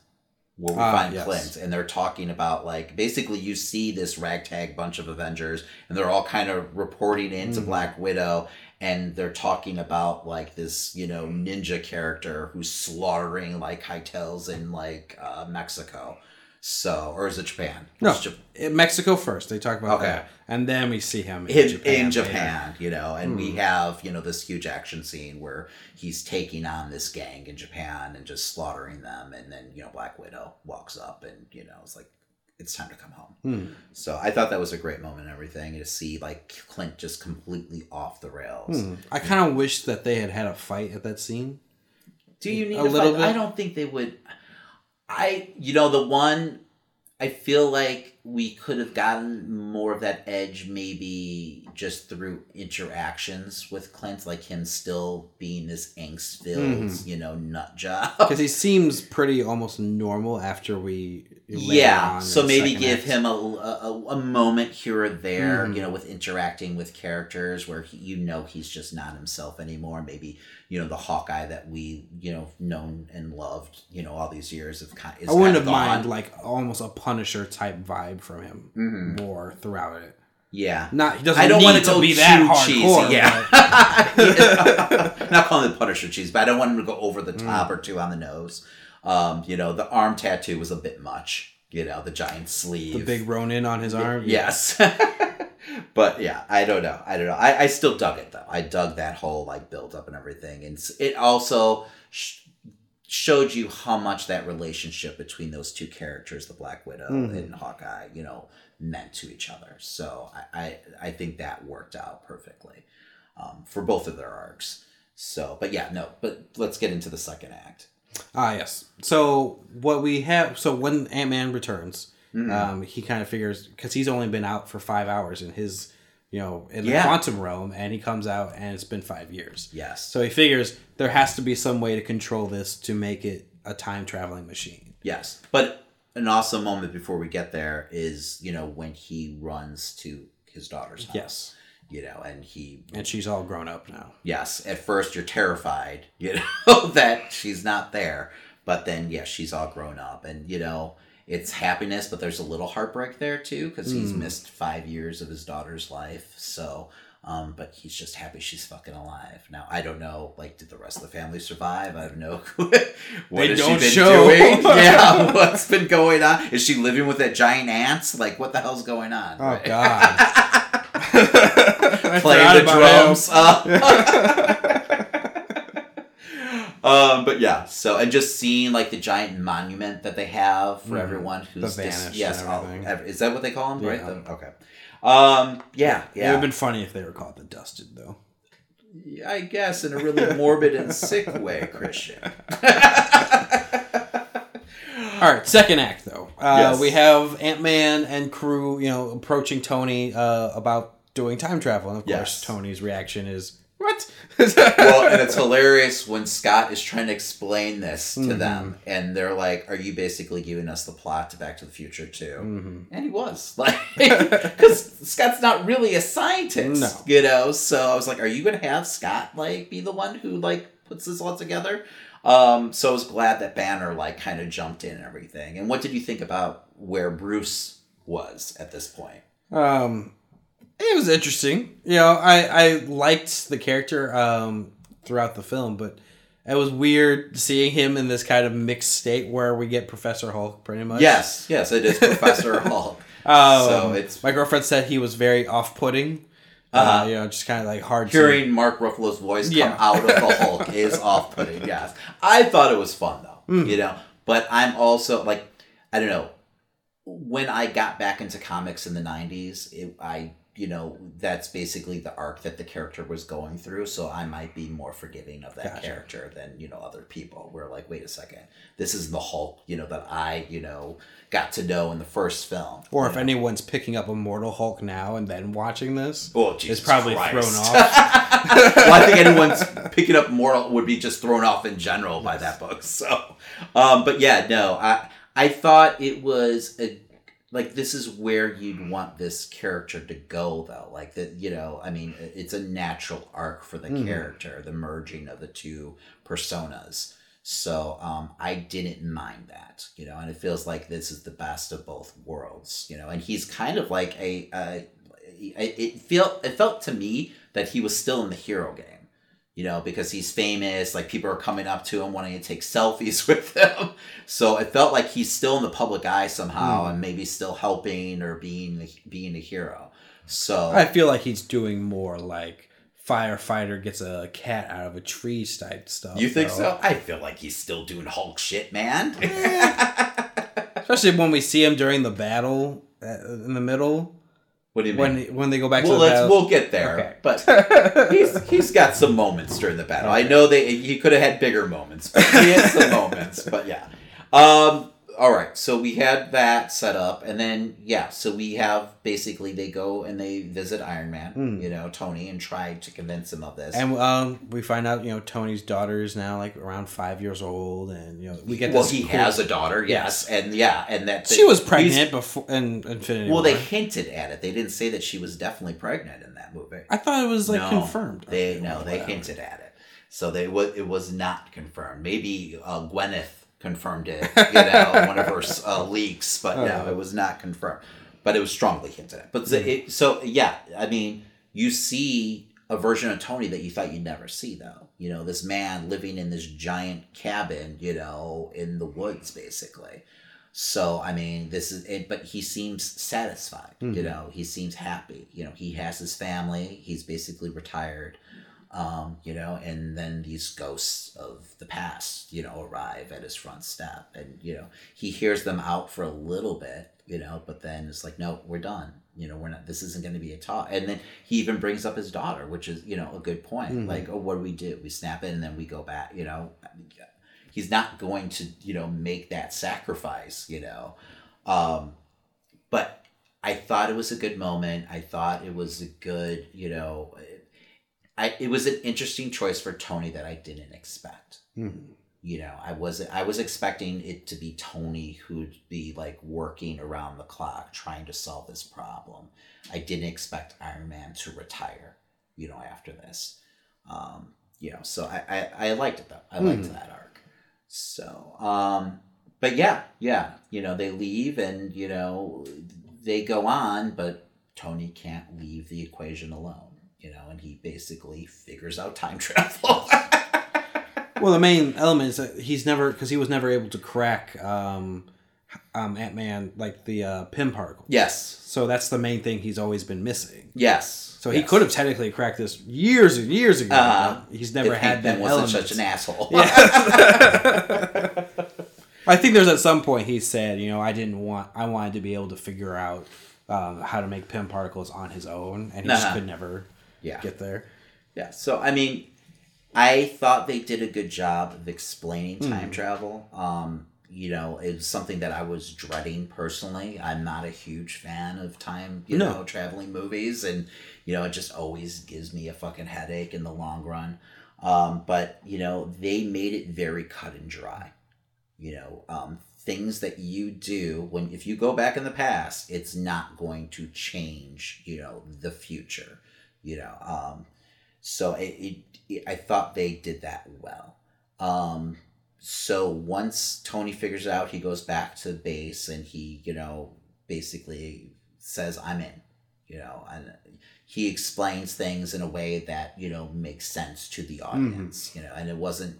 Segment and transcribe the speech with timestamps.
[0.58, 1.24] where we Ah, find yes.
[1.24, 5.98] Clint, and they're talking about like basically you see this ragtag bunch of Avengers, and
[5.98, 7.66] they're all kind of reporting into Mhm.
[7.66, 8.48] Black Widow.
[8.82, 14.74] And they're talking about like this, you know, ninja character who's slaughtering like hightels in
[14.74, 16.18] like uh, Mexico.
[16.70, 17.86] So, or is it Japan?
[18.02, 19.50] No, It's Jap- in Mexico first.
[19.50, 20.08] They talk about Okay.
[20.08, 21.56] that, and then we see him in,
[21.86, 22.70] in, Japan.
[22.70, 22.84] in later.
[22.84, 23.58] You know, and we Hmm.
[23.58, 28.16] have, you know, this huge action scene where he's taking on this gang in Japan
[28.16, 29.32] and just slaughtering them.
[29.34, 32.08] And then, you know, Black Widow walks up and, you know, it's like,
[32.58, 33.36] it's time to come home.
[33.44, 33.66] Hmm.
[33.94, 37.22] So I thought that was a great moment and everything to see like Clint just
[37.22, 38.82] completely off the rails.
[38.82, 38.96] Hmm.
[39.12, 41.60] I kind of wish that they had had a fight at that scene.
[42.40, 43.18] Do you need A a, little fight?
[43.20, 43.26] bit?
[43.30, 44.18] I don't think they would.
[45.10, 46.62] I, you know, the one,
[47.20, 53.70] I feel like we could have gotten more of that edge maybe just through interactions
[53.72, 57.06] with Clint, like him still being this angst filled, Mhm.
[57.06, 58.18] you know, nut job.
[58.18, 61.28] Because he seems pretty almost normal after we.
[61.48, 63.08] yeah so maybe give act.
[63.08, 65.76] him a, a, a moment here or there Mhm.
[65.76, 70.02] you know with interacting with characters where he, you know he's just not himself anymore
[70.02, 74.28] maybe you know the hawkeye that we you know known and loved you know all
[74.28, 78.15] these years of kind is I wouldn't have mind like almost a Punisher type vibe
[78.20, 79.22] from him Mhm.
[79.22, 80.18] more throughout it.
[80.52, 81.42] yeah Not he doesn't.
[81.44, 83.12] I don't want it to be that hardcore.
[83.12, 87.22] Yeah, but- not calling it Punisher cheese, but I don't want him to go over
[87.22, 87.46] the Mm.
[87.46, 88.66] top or two on the nose.
[89.04, 91.54] Um, you know, the arm tattoo was a bit much.
[91.72, 94.24] You know, the giant sleeve, the big Ronin on his arm.
[94.26, 94.80] Yes.
[95.94, 97.02] but yeah, I don't know.
[97.06, 97.34] I don't know.
[97.34, 98.46] I, I still dug it though.
[98.48, 102.40] I dug that whole like build up and everything, and it also sh-
[103.16, 107.38] showed you how much that relationship between those two characters, the Black Widow Mhm.
[107.38, 109.78] and Hawkeye, you know, meant to each other.
[109.80, 112.84] So I I, I think that worked out perfectly
[113.38, 114.84] um, for both of their arcs.
[115.16, 116.10] So, but yeah, no.
[116.22, 117.88] But let's get into the second act.
[118.34, 118.86] Ah, yes.
[119.02, 122.52] So what we have, so when Ant Man returns, Mhm.
[122.52, 125.92] um, he kind of figures because he's only been out for five hours in his,
[126.36, 127.04] you know, in the Yeah.
[127.04, 129.70] quantum realm, and he comes out and it's been five years.
[129.72, 130.06] yes.
[130.12, 133.48] So he figures there has to be some way to control this to make it
[133.64, 134.96] a time traveling machine.
[135.02, 139.96] Yes, but an awesome moment before we get there is you know when he runs
[140.04, 141.16] to his daughter's house.
[141.16, 141.56] Yes,
[141.90, 144.12] you know, and he and she's all grown up now.
[144.24, 146.34] yes at first you're terrified you
[146.68, 148.32] know that she's not there,
[148.66, 150.96] but then yes she's all grown up and you know
[151.28, 154.18] it's happiness, but there's a little heartbreak there too because he's Mm.
[154.20, 156.34] missed five years of his daughter's life.
[156.38, 156.90] So.
[157.28, 159.48] Um, but he's just happy she's fucking alive.
[159.50, 161.96] Now I don't know, like, did the rest of the family survive?
[161.96, 162.42] I don't know.
[162.58, 162.72] what
[163.32, 164.28] They has don't she been show.
[164.28, 164.62] doing?
[164.64, 166.50] Yeah, what's been going on?
[166.50, 168.20] Is she living with that giant ants?
[168.20, 169.38] Like, what the hell's going on?
[169.40, 169.66] Oh Right.
[169.66, 170.18] God!
[172.22, 173.28] Playing the drums.
[173.32, 174.56] Uh,
[176.86, 180.90] Um, but yeah, so and just seeing like the giant monument that they have for
[180.96, 181.02] Mhm.
[181.02, 182.50] everyone who's The dis- yes, and
[182.86, 183.08] everything.
[183.08, 183.86] is that what they call them?
[183.88, 184.00] Right.
[184.00, 184.06] Yeah.
[184.24, 184.50] The- okay.
[185.02, 188.18] Um, yeah, It would have been funny if they were called the Dusted, though.
[189.28, 192.20] I guess in a really morbid and sick way, Christian.
[195.22, 196.30] All right, second act though.
[196.38, 196.80] Uh, Yes.
[196.80, 201.90] We have Ant Man and crew, you know, approaching Tony uh, about doing time travel,
[201.92, 202.20] and of Yes.
[202.20, 204.12] course, Tony's reaction is what?
[204.40, 208.38] well, and it's hilarious when Scott is trying to explain this to Mhm.
[208.40, 211.72] them, and they're like, "Are you basically giving us the plot to Back to the
[211.72, 212.86] Future too?" Mhm.
[212.92, 216.90] And he was like, because Scott's not really a scientist, No.
[217.06, 217.52] you know.
[217.52, 220.68] So I was like, "Are you gonna have Scott like be the one who like
[220.86, 221.84] puts this all together?"
[222.24, 225.60] Um, so I was glad that Banner like kind of jumped in and everything.
[225.60, 229.22] And what did you think about where Bruce was at this point?
[229.52, 230.14] Um,
[230.80, 231.78] it was interesting.
[231.86, 234.72] You know, I I liked the character um
[235.04, 235.98] throughout the film, but
[236.48, 240.32] it was weird seeing him in this kind of mixed state where we get Professor
[240.32, 241.02] Hulk pretty much.
[241.02, 243.00] Yes, yes, it is Professor Hulk.
[243.26, 246.24] Um, So it's- my girlfriend said he was very off-putting.
[246.74, 247.08] uh Uh-huh.
[247.08, 248.12] you know, just kind of like hard.
[248.12, 249.76] to- Hearing Mark Ruffalo's voice come Yeah.
[249.80, 251.66] out of the Hulk is off-putting.
[251.68, 253.54] Yes, I thought it was fun though.
[253.54, 253.68] Mm.
[253.70, 253.96] You know,
[254.26, 255.48] but I'm also like,
[255.94, 256.30] I don't know.
[257.06, 262.00] When I got back into comics in the '90s, it, I you know that's basically
[262.00, 263.86] the arc that the character was going through.
[263.88, 265.86] So I might be more forgiving of that Gotcha.
[265.88, 267.50] character than you know other people.
[267.54, 268.40] We're like, wait a second,
[268.78, 269.60] this is the Hulk.
[269.68, 270.98] You know that I you know
[271.30, 272.84] got to know in the first film.
[272.92, 273.22] Or if know?
[273.22, 277.32] anyone's picking up Immortal Hulk now and then watching this, Oh, Jesus it's probably Christ.
[277.32, 278.76] thrown off.
[278.76, 282.38] well, I think anyone's picking up moral would be just thrown off in general by
[282.38, 282.84] that book.
[282.84, 283.36] So,
[283.76, 286.98] um, but yeah, no, I I thought it was a
[287.52, 290.90] like this is where you'd want this character to go though.
[290.92, 294.06] Like that, you know, I mean, it's a natural arc for the Mhm.
[294.06, 295.96] character, the merging of the two
[296.26, 297.14] personas.
[297.44, 301.32] So um, I didn't mind that, you know, and it feels like this is the
[301.32, 304.88] best of both worlds, you know, and he's kind of like a, a
[305.38, 308.95] it felt it felt to me that he was still in the hero game,
[309.56, 310.94] you know, because he's famous.
[310.94, 313.92] Like people are coming up to him wanting to take selfies with him.
[314.26, 316.90] So it felt like he's still in the public eye somehow, Hmm.
[316.92, 319.92] and maybe still helping or being being a hero.
[320.26, 322.70] So I feel like he's doing more like
[323.08, 326.20] firefighter gets a cat out of a tree type stuff.
[326.20, 326.56] you think though.
[326.56, 326.80] so?
[326.82, 329.16] I feel like he's still doing Hulk shit, man.
[330.76, 334.16] Especially when we see him during the battle uh, in the middle
[334.76, 335.16] what do you mean?
[335.28, 336.30] when when they go back well, to the let's battle.
[336.30, 337.00] we'll get there.
[337.00, 337.14] Okay.
[337.22, 340.12] But he's he's got some moments during the battle.
[340.12, 343.44] I know they he could have had bigger moments, but he had some moments.
[343.44, 343.88] But yeah.
[344.34, 344.92] Um.
[345.18, 345.58] All right.
[345.58, 348.10] So we had that set up, and then yeah.
[348.10, 351.62] So we have basically they go and they visit Iron Man, Hmm.
[351.62, 353.76] you know, Tony, and try to convince him of this.
[353.76, 357.42] and um, we find out you know Tony's daughter is now like around five years
[357.42, 360.86] old, and you know we get well, he cool- has a daughter, yes, and yeah,
[360.90, 363.44] and that She was pregnant before in Infinity Well, War.
[363.44, 364.42] they hinted at it.
[364.42, 366.82] They didn't say that she was definitely pregnant in that movie.
[366.90, 368.26] I thought it was like No, confirmed.
[368.30, 369.12] They no, they whatever.
[369.12, 369.74] hinted at it.
[370.10, 372.04] So they was it was not confirmed.
[372.04, 376.92] Maybe uh, Gwyneth confirmed it, you know, one of her uh, leaks, but no, Uh-huh.
[376.92, 377.82] it was not confirmed.
[378.24, 379.32] But it was strongly hinted at.
[379.32, 383.70] But so, it, so yeah, I mean, you see a version of Tony that you
[383.72, 384.88] thought you'd never see, though.
[384.98, 390.04] You know, this man living in this giant cabin, you know, in the woods, basically.
[390.58, 393.76] So I mean, this is it, but he seems satisfied.
[393.82, 394.04] You Mhm.
[394.04, 395.28] know, he seems happy.
[395.34, 396.80] You know, he has his family.
[396.82, 398.18] He's basically retired.
[398.76, 403.34] Um, you know, and then these ghosts of the past, you know, arrive at his
[403.36, 407.42] front step, and you know, he hears them out for a little bit, you know,
[407.46, 408.92] but then it's like, no, we're done.
[409.16, 409.66] You know, we're not.
[409.66, 410.68] This isn't going to be a talk.
[410.72, 413.72] And then he even brings up his daughter, which is, you know, a good point.
[413.72, 413.88] Mhm.
[413.88, 414.78] Like, oh, what do we do?
[414.84, 416.12] We snap it, and then we go back.
[416.14, 416.52] You know,
[417.52, 420.96] he's not going to you know make that sacrifice you know
[421.46, 421.94] um
[422.70, 423.06] but
[423.44, 427.16] i thought it was a good moment i thought it was a good you know
[428.18, 431.40] i it was an interesting choice for tony that i didn't expect.
[431.58, 431.94] Mhm.
[432.22, 436.80] you know i wasn't i was expecting it to be tony who'd be like working
[436.80, 439.28] around the clock trying to solve this problem.
[439.72, 441.98] I didn't expect iron man to retire
[442.36, 443.40] you know after this.
[443.90, 446.26] Um you know so i i, I liked it though.
[446.32, 446.74] I liked Mhm.
[446.74, 447.20] that arc.
[447.68, 449.00] So um
[449.40, 452.46] but yeah yeah you know they leave and you know
[453.04, 456.72] they go on but tony can't leave the equation alone
[457.06, 459.88] you know and he basically figures out time travel
[461.22, 464.42] Well, the main element is that he's never because he was never able to crack
[464.44, 465.06] um,
[465.74, 467.86] um, Ant Man like the uh, Pym particle.
[467.88, 468.20] Yes.
[468.44, 470.50] So that's the main thing he's always been missing.
[470.56, 471.18] Yes.
[471.22, 471.50] So he Yes.
[471.50, 473.74] could have technically cracked this years and years ago.
[473.76, 475.68] Uh, he's never had that wasn't element.
[475.68, 476.30] such an asshole.
[479.08, 481.94] I think there's at some point he said, you know, I didn't want, I wanted
[481.94, 483.06] to be able to figure out
[483.48, 486.16] um, how to make Pym particles on his own, and he just Uh-huh.
[486.16, 486.66] could never
[487.06, 487.22] Yeah.
[487.22, 487.66] get there.
[488.16, 488.32] Yeah.
[488.32, 489.08] So I mean,
[489.74, 492.52] I thought they did a good job of explaining Hmm.
[492.52, 493.30] time travel.
[493.34, 497.00] Um, you know, it's something that I was dreading personally.
[497.00, 499.34] I'm not a huge fan of time, you No.
[499.34, 500.68] know, traveling movies, and
[501.06, 504.20] you know, it just always gives me a fucking headache in the long run.
[504.62, 507.92] Um, but you know, they made it very cut and dry.
[508.58, 512.72] You know, um, things that you do when if you go back in the past,
[512.72, 514.82] it's not going to change.
[514.86, 516.20] You know, the future.
[516.66, 517.46] You know, um,
[518.02, 518.78] so it, it,
[519.08, 520.96] it I thought they did that well.
[521.40, 521.98] Um,
[522.40, 526.94] so once Tony figures it out, he goes back to base and he, you know,
[527.28, 529.22] basically says, "I'm in,"
[529.68, 530.34] you know, and
[530.86, 535.22] he explains things in a way that you know makes sense to the audience, you
[535.22, 536.00] know, and it wasn't,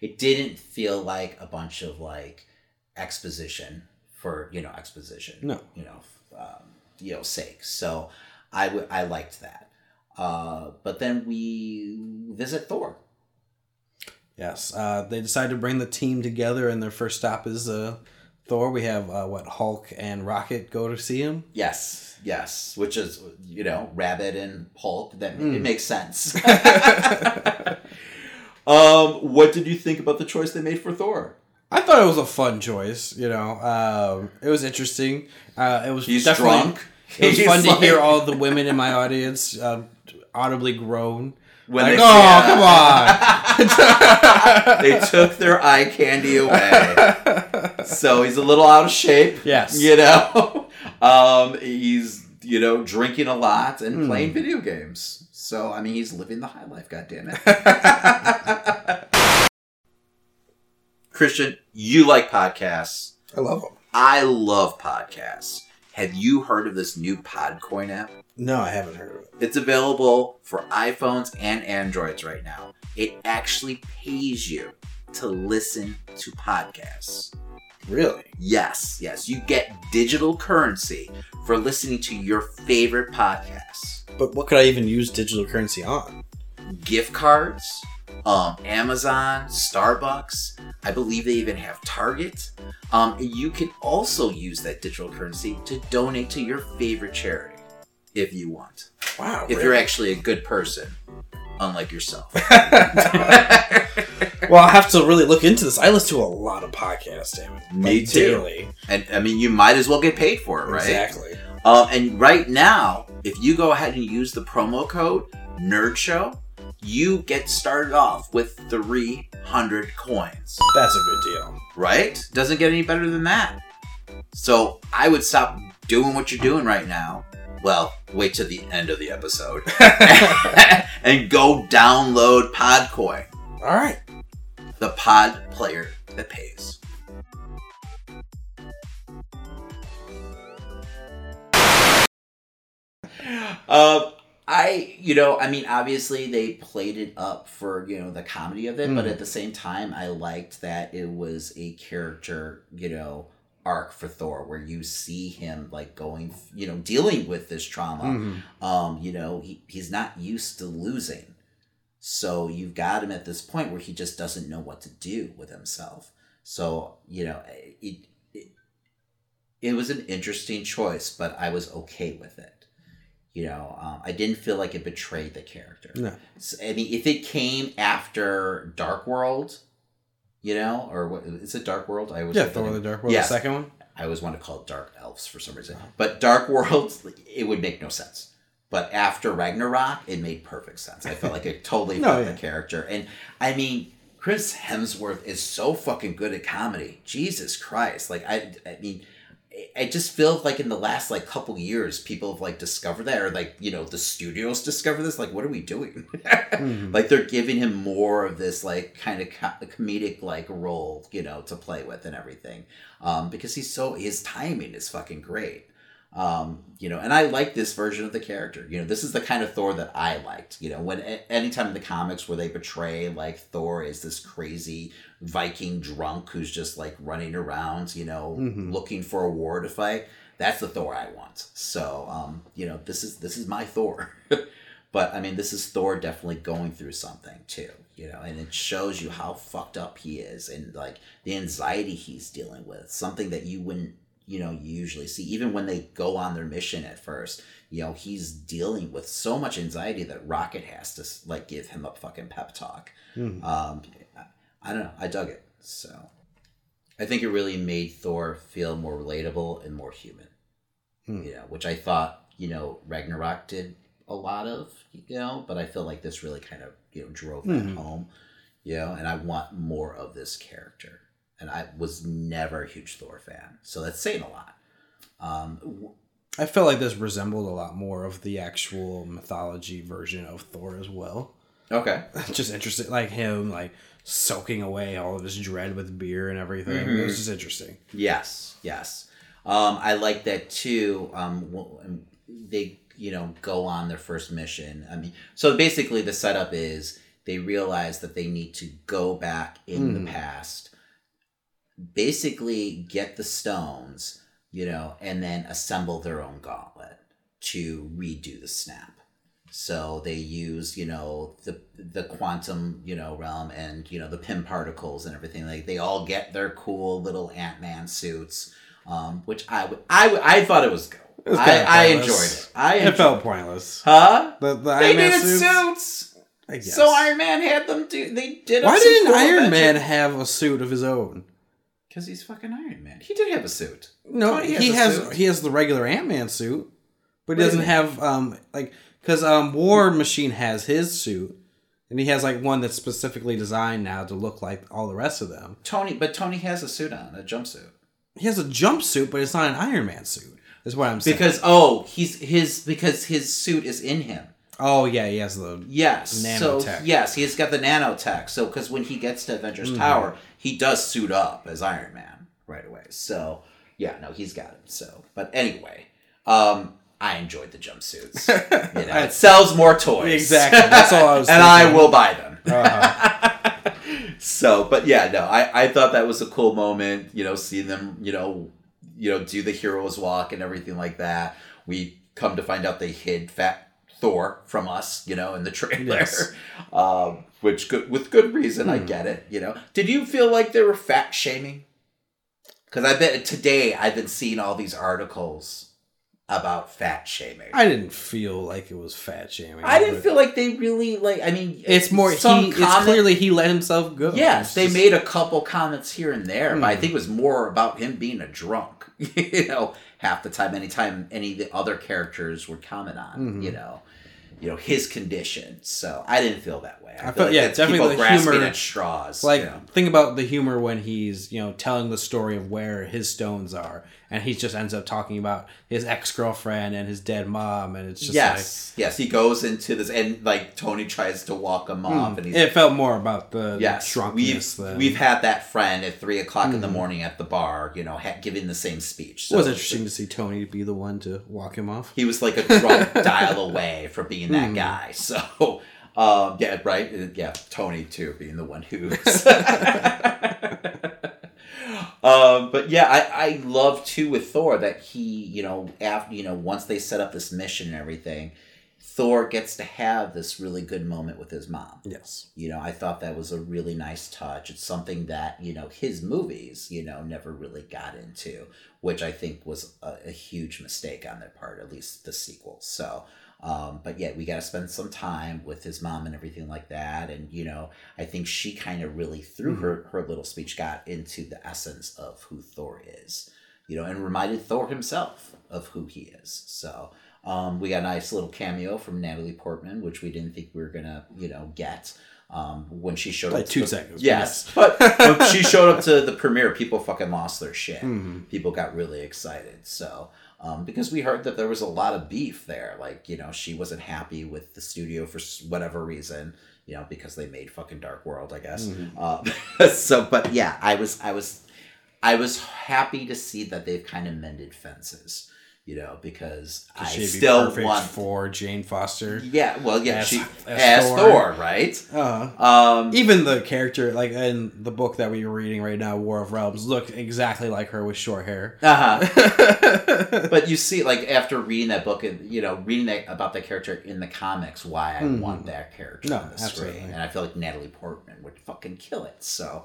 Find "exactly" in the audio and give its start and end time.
110.82-111.32, 370.14-370.60, 526.90-527.48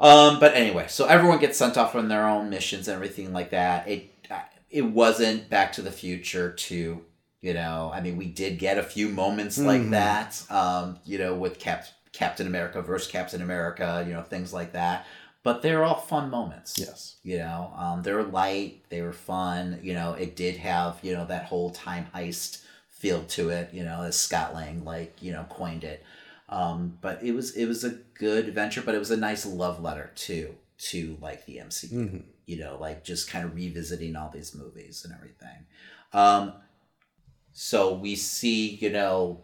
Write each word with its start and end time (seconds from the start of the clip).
um, 0.00 0.38
but 0.38 0.54
anyway, 0.54 0.84
so 0.88 1.06
everyone 1.06 1.38
gets 1.38 1.56
sent 1.56 1.78
off 1.78 1.94
on 1.94 2.08
their 2.08 2.28
own 2.28 2.50
missions 2.50 2.88
and 2.88 2.94
everything 2.94 3.32
like 3.32 3.50
that. 3.52 3.88
It 3.88 4.10
uh, 4.30 4.40
it 4.70 4.82
wasn't 4.82 5.48
Back 5.50 5.72
to 5.74 5.82
the 5.82 5.90
Future 5.92 6.52
two. 6.52 7.04
You 7.40 7.54
know, 7.54 7.90
I 7.94 8.00
mean, 8.00 8.16
we 8.16 8.26
did 8.26 8.58
get 8.58 8.78
a 8.78 8.82
few 8.82 9.08
moments 9.08 9.58
like 9.58 9.80
Mhm. 9.82 9.90
that. 9.90 10.42
Um, 10.50 10.98
you 11.04 11.18
know, 11.18 11.34
with 11.34 11.58
Cap 11.58 11.86
Captain 12.12 12.46
America 12.48 12.82
versus 12.82 13.10
Captain 13.10 13.42
America. 13.42 14.04
You 14.06 14.14
know, 14.14 14.22
things 14.22 14.52
like 14.52 14.72
that. 14.72 15.06
But 15.44 15.62
they're 15.62 15.84
all 15.84 15.94
fun 16.00 16.28
moments 16.30 16.74
yes. 16.78 17.16
you 17.22 17.38
know 17.38 17.72
um, 17.76 18.02
they 18.02 18.12
were 18.12 18.24
light 18.24 18.82
they 18.90 19.00
were 19.00 19.14
fun 19.14 19.78
you 19.82 19.94
know 19.94 20.12
it 20.12 20.36
did 20.36 20.56
have 20.58 20.98
you 21.00 21.14
know 21.14 21.24
that 21.26 21.44
whole 21.46 21.70
time 21.70 22.06
heist 22.14 22.62
feel 22.90 23.22
to 23.24 23.48
it 23.48 23.72
you 23.72 23.82
know 23.82 24.02
as 24.02 24.18
scott 24.18 24.52
lang 24.52 24.84
like 24.84 25.22
you 25.22 25.32
know 25.32 25.46
coined 25.48 25.84
it 25.84 26.04
um, 26.50 26.98
but 27.00 27.22
it 27.22 27.32
was 27.32 27.52
it 27.56 27.64
was 27.66 27.82
a 27.84 27.90
good 28.14 28.46
adventure 28.48 28.82
but 28.82 28.94
it 28.94 28.98
was 28.98 29.12
a 29.12 29.16
nice 29.16 29.46
love 29.46 29.80
letter 29.80 30.10
too 30.16 30.54
to 30.78 31.16
like 31.22 31.46
the 31.46 31.56
mcu 31.58 31.88
Mhm. 31.92 32.22
You 32.48 32.58
know 32.58 32.76
like 32.80 33.04
just 33.04 33.30
kind 33.30 33.44
of 33.44 33.54
revisiting 33.54 34.16
all 34.16 34.30
these 34.32 34.54
movies 34.54 35.04
and 35.04 35.14
everything 35.14 35.66
um, 36.12 36.52
so 37.52 37.94
we 37.94 38.16
see 38.16 38.74
you 38.76 38.90
know 38.90 39.42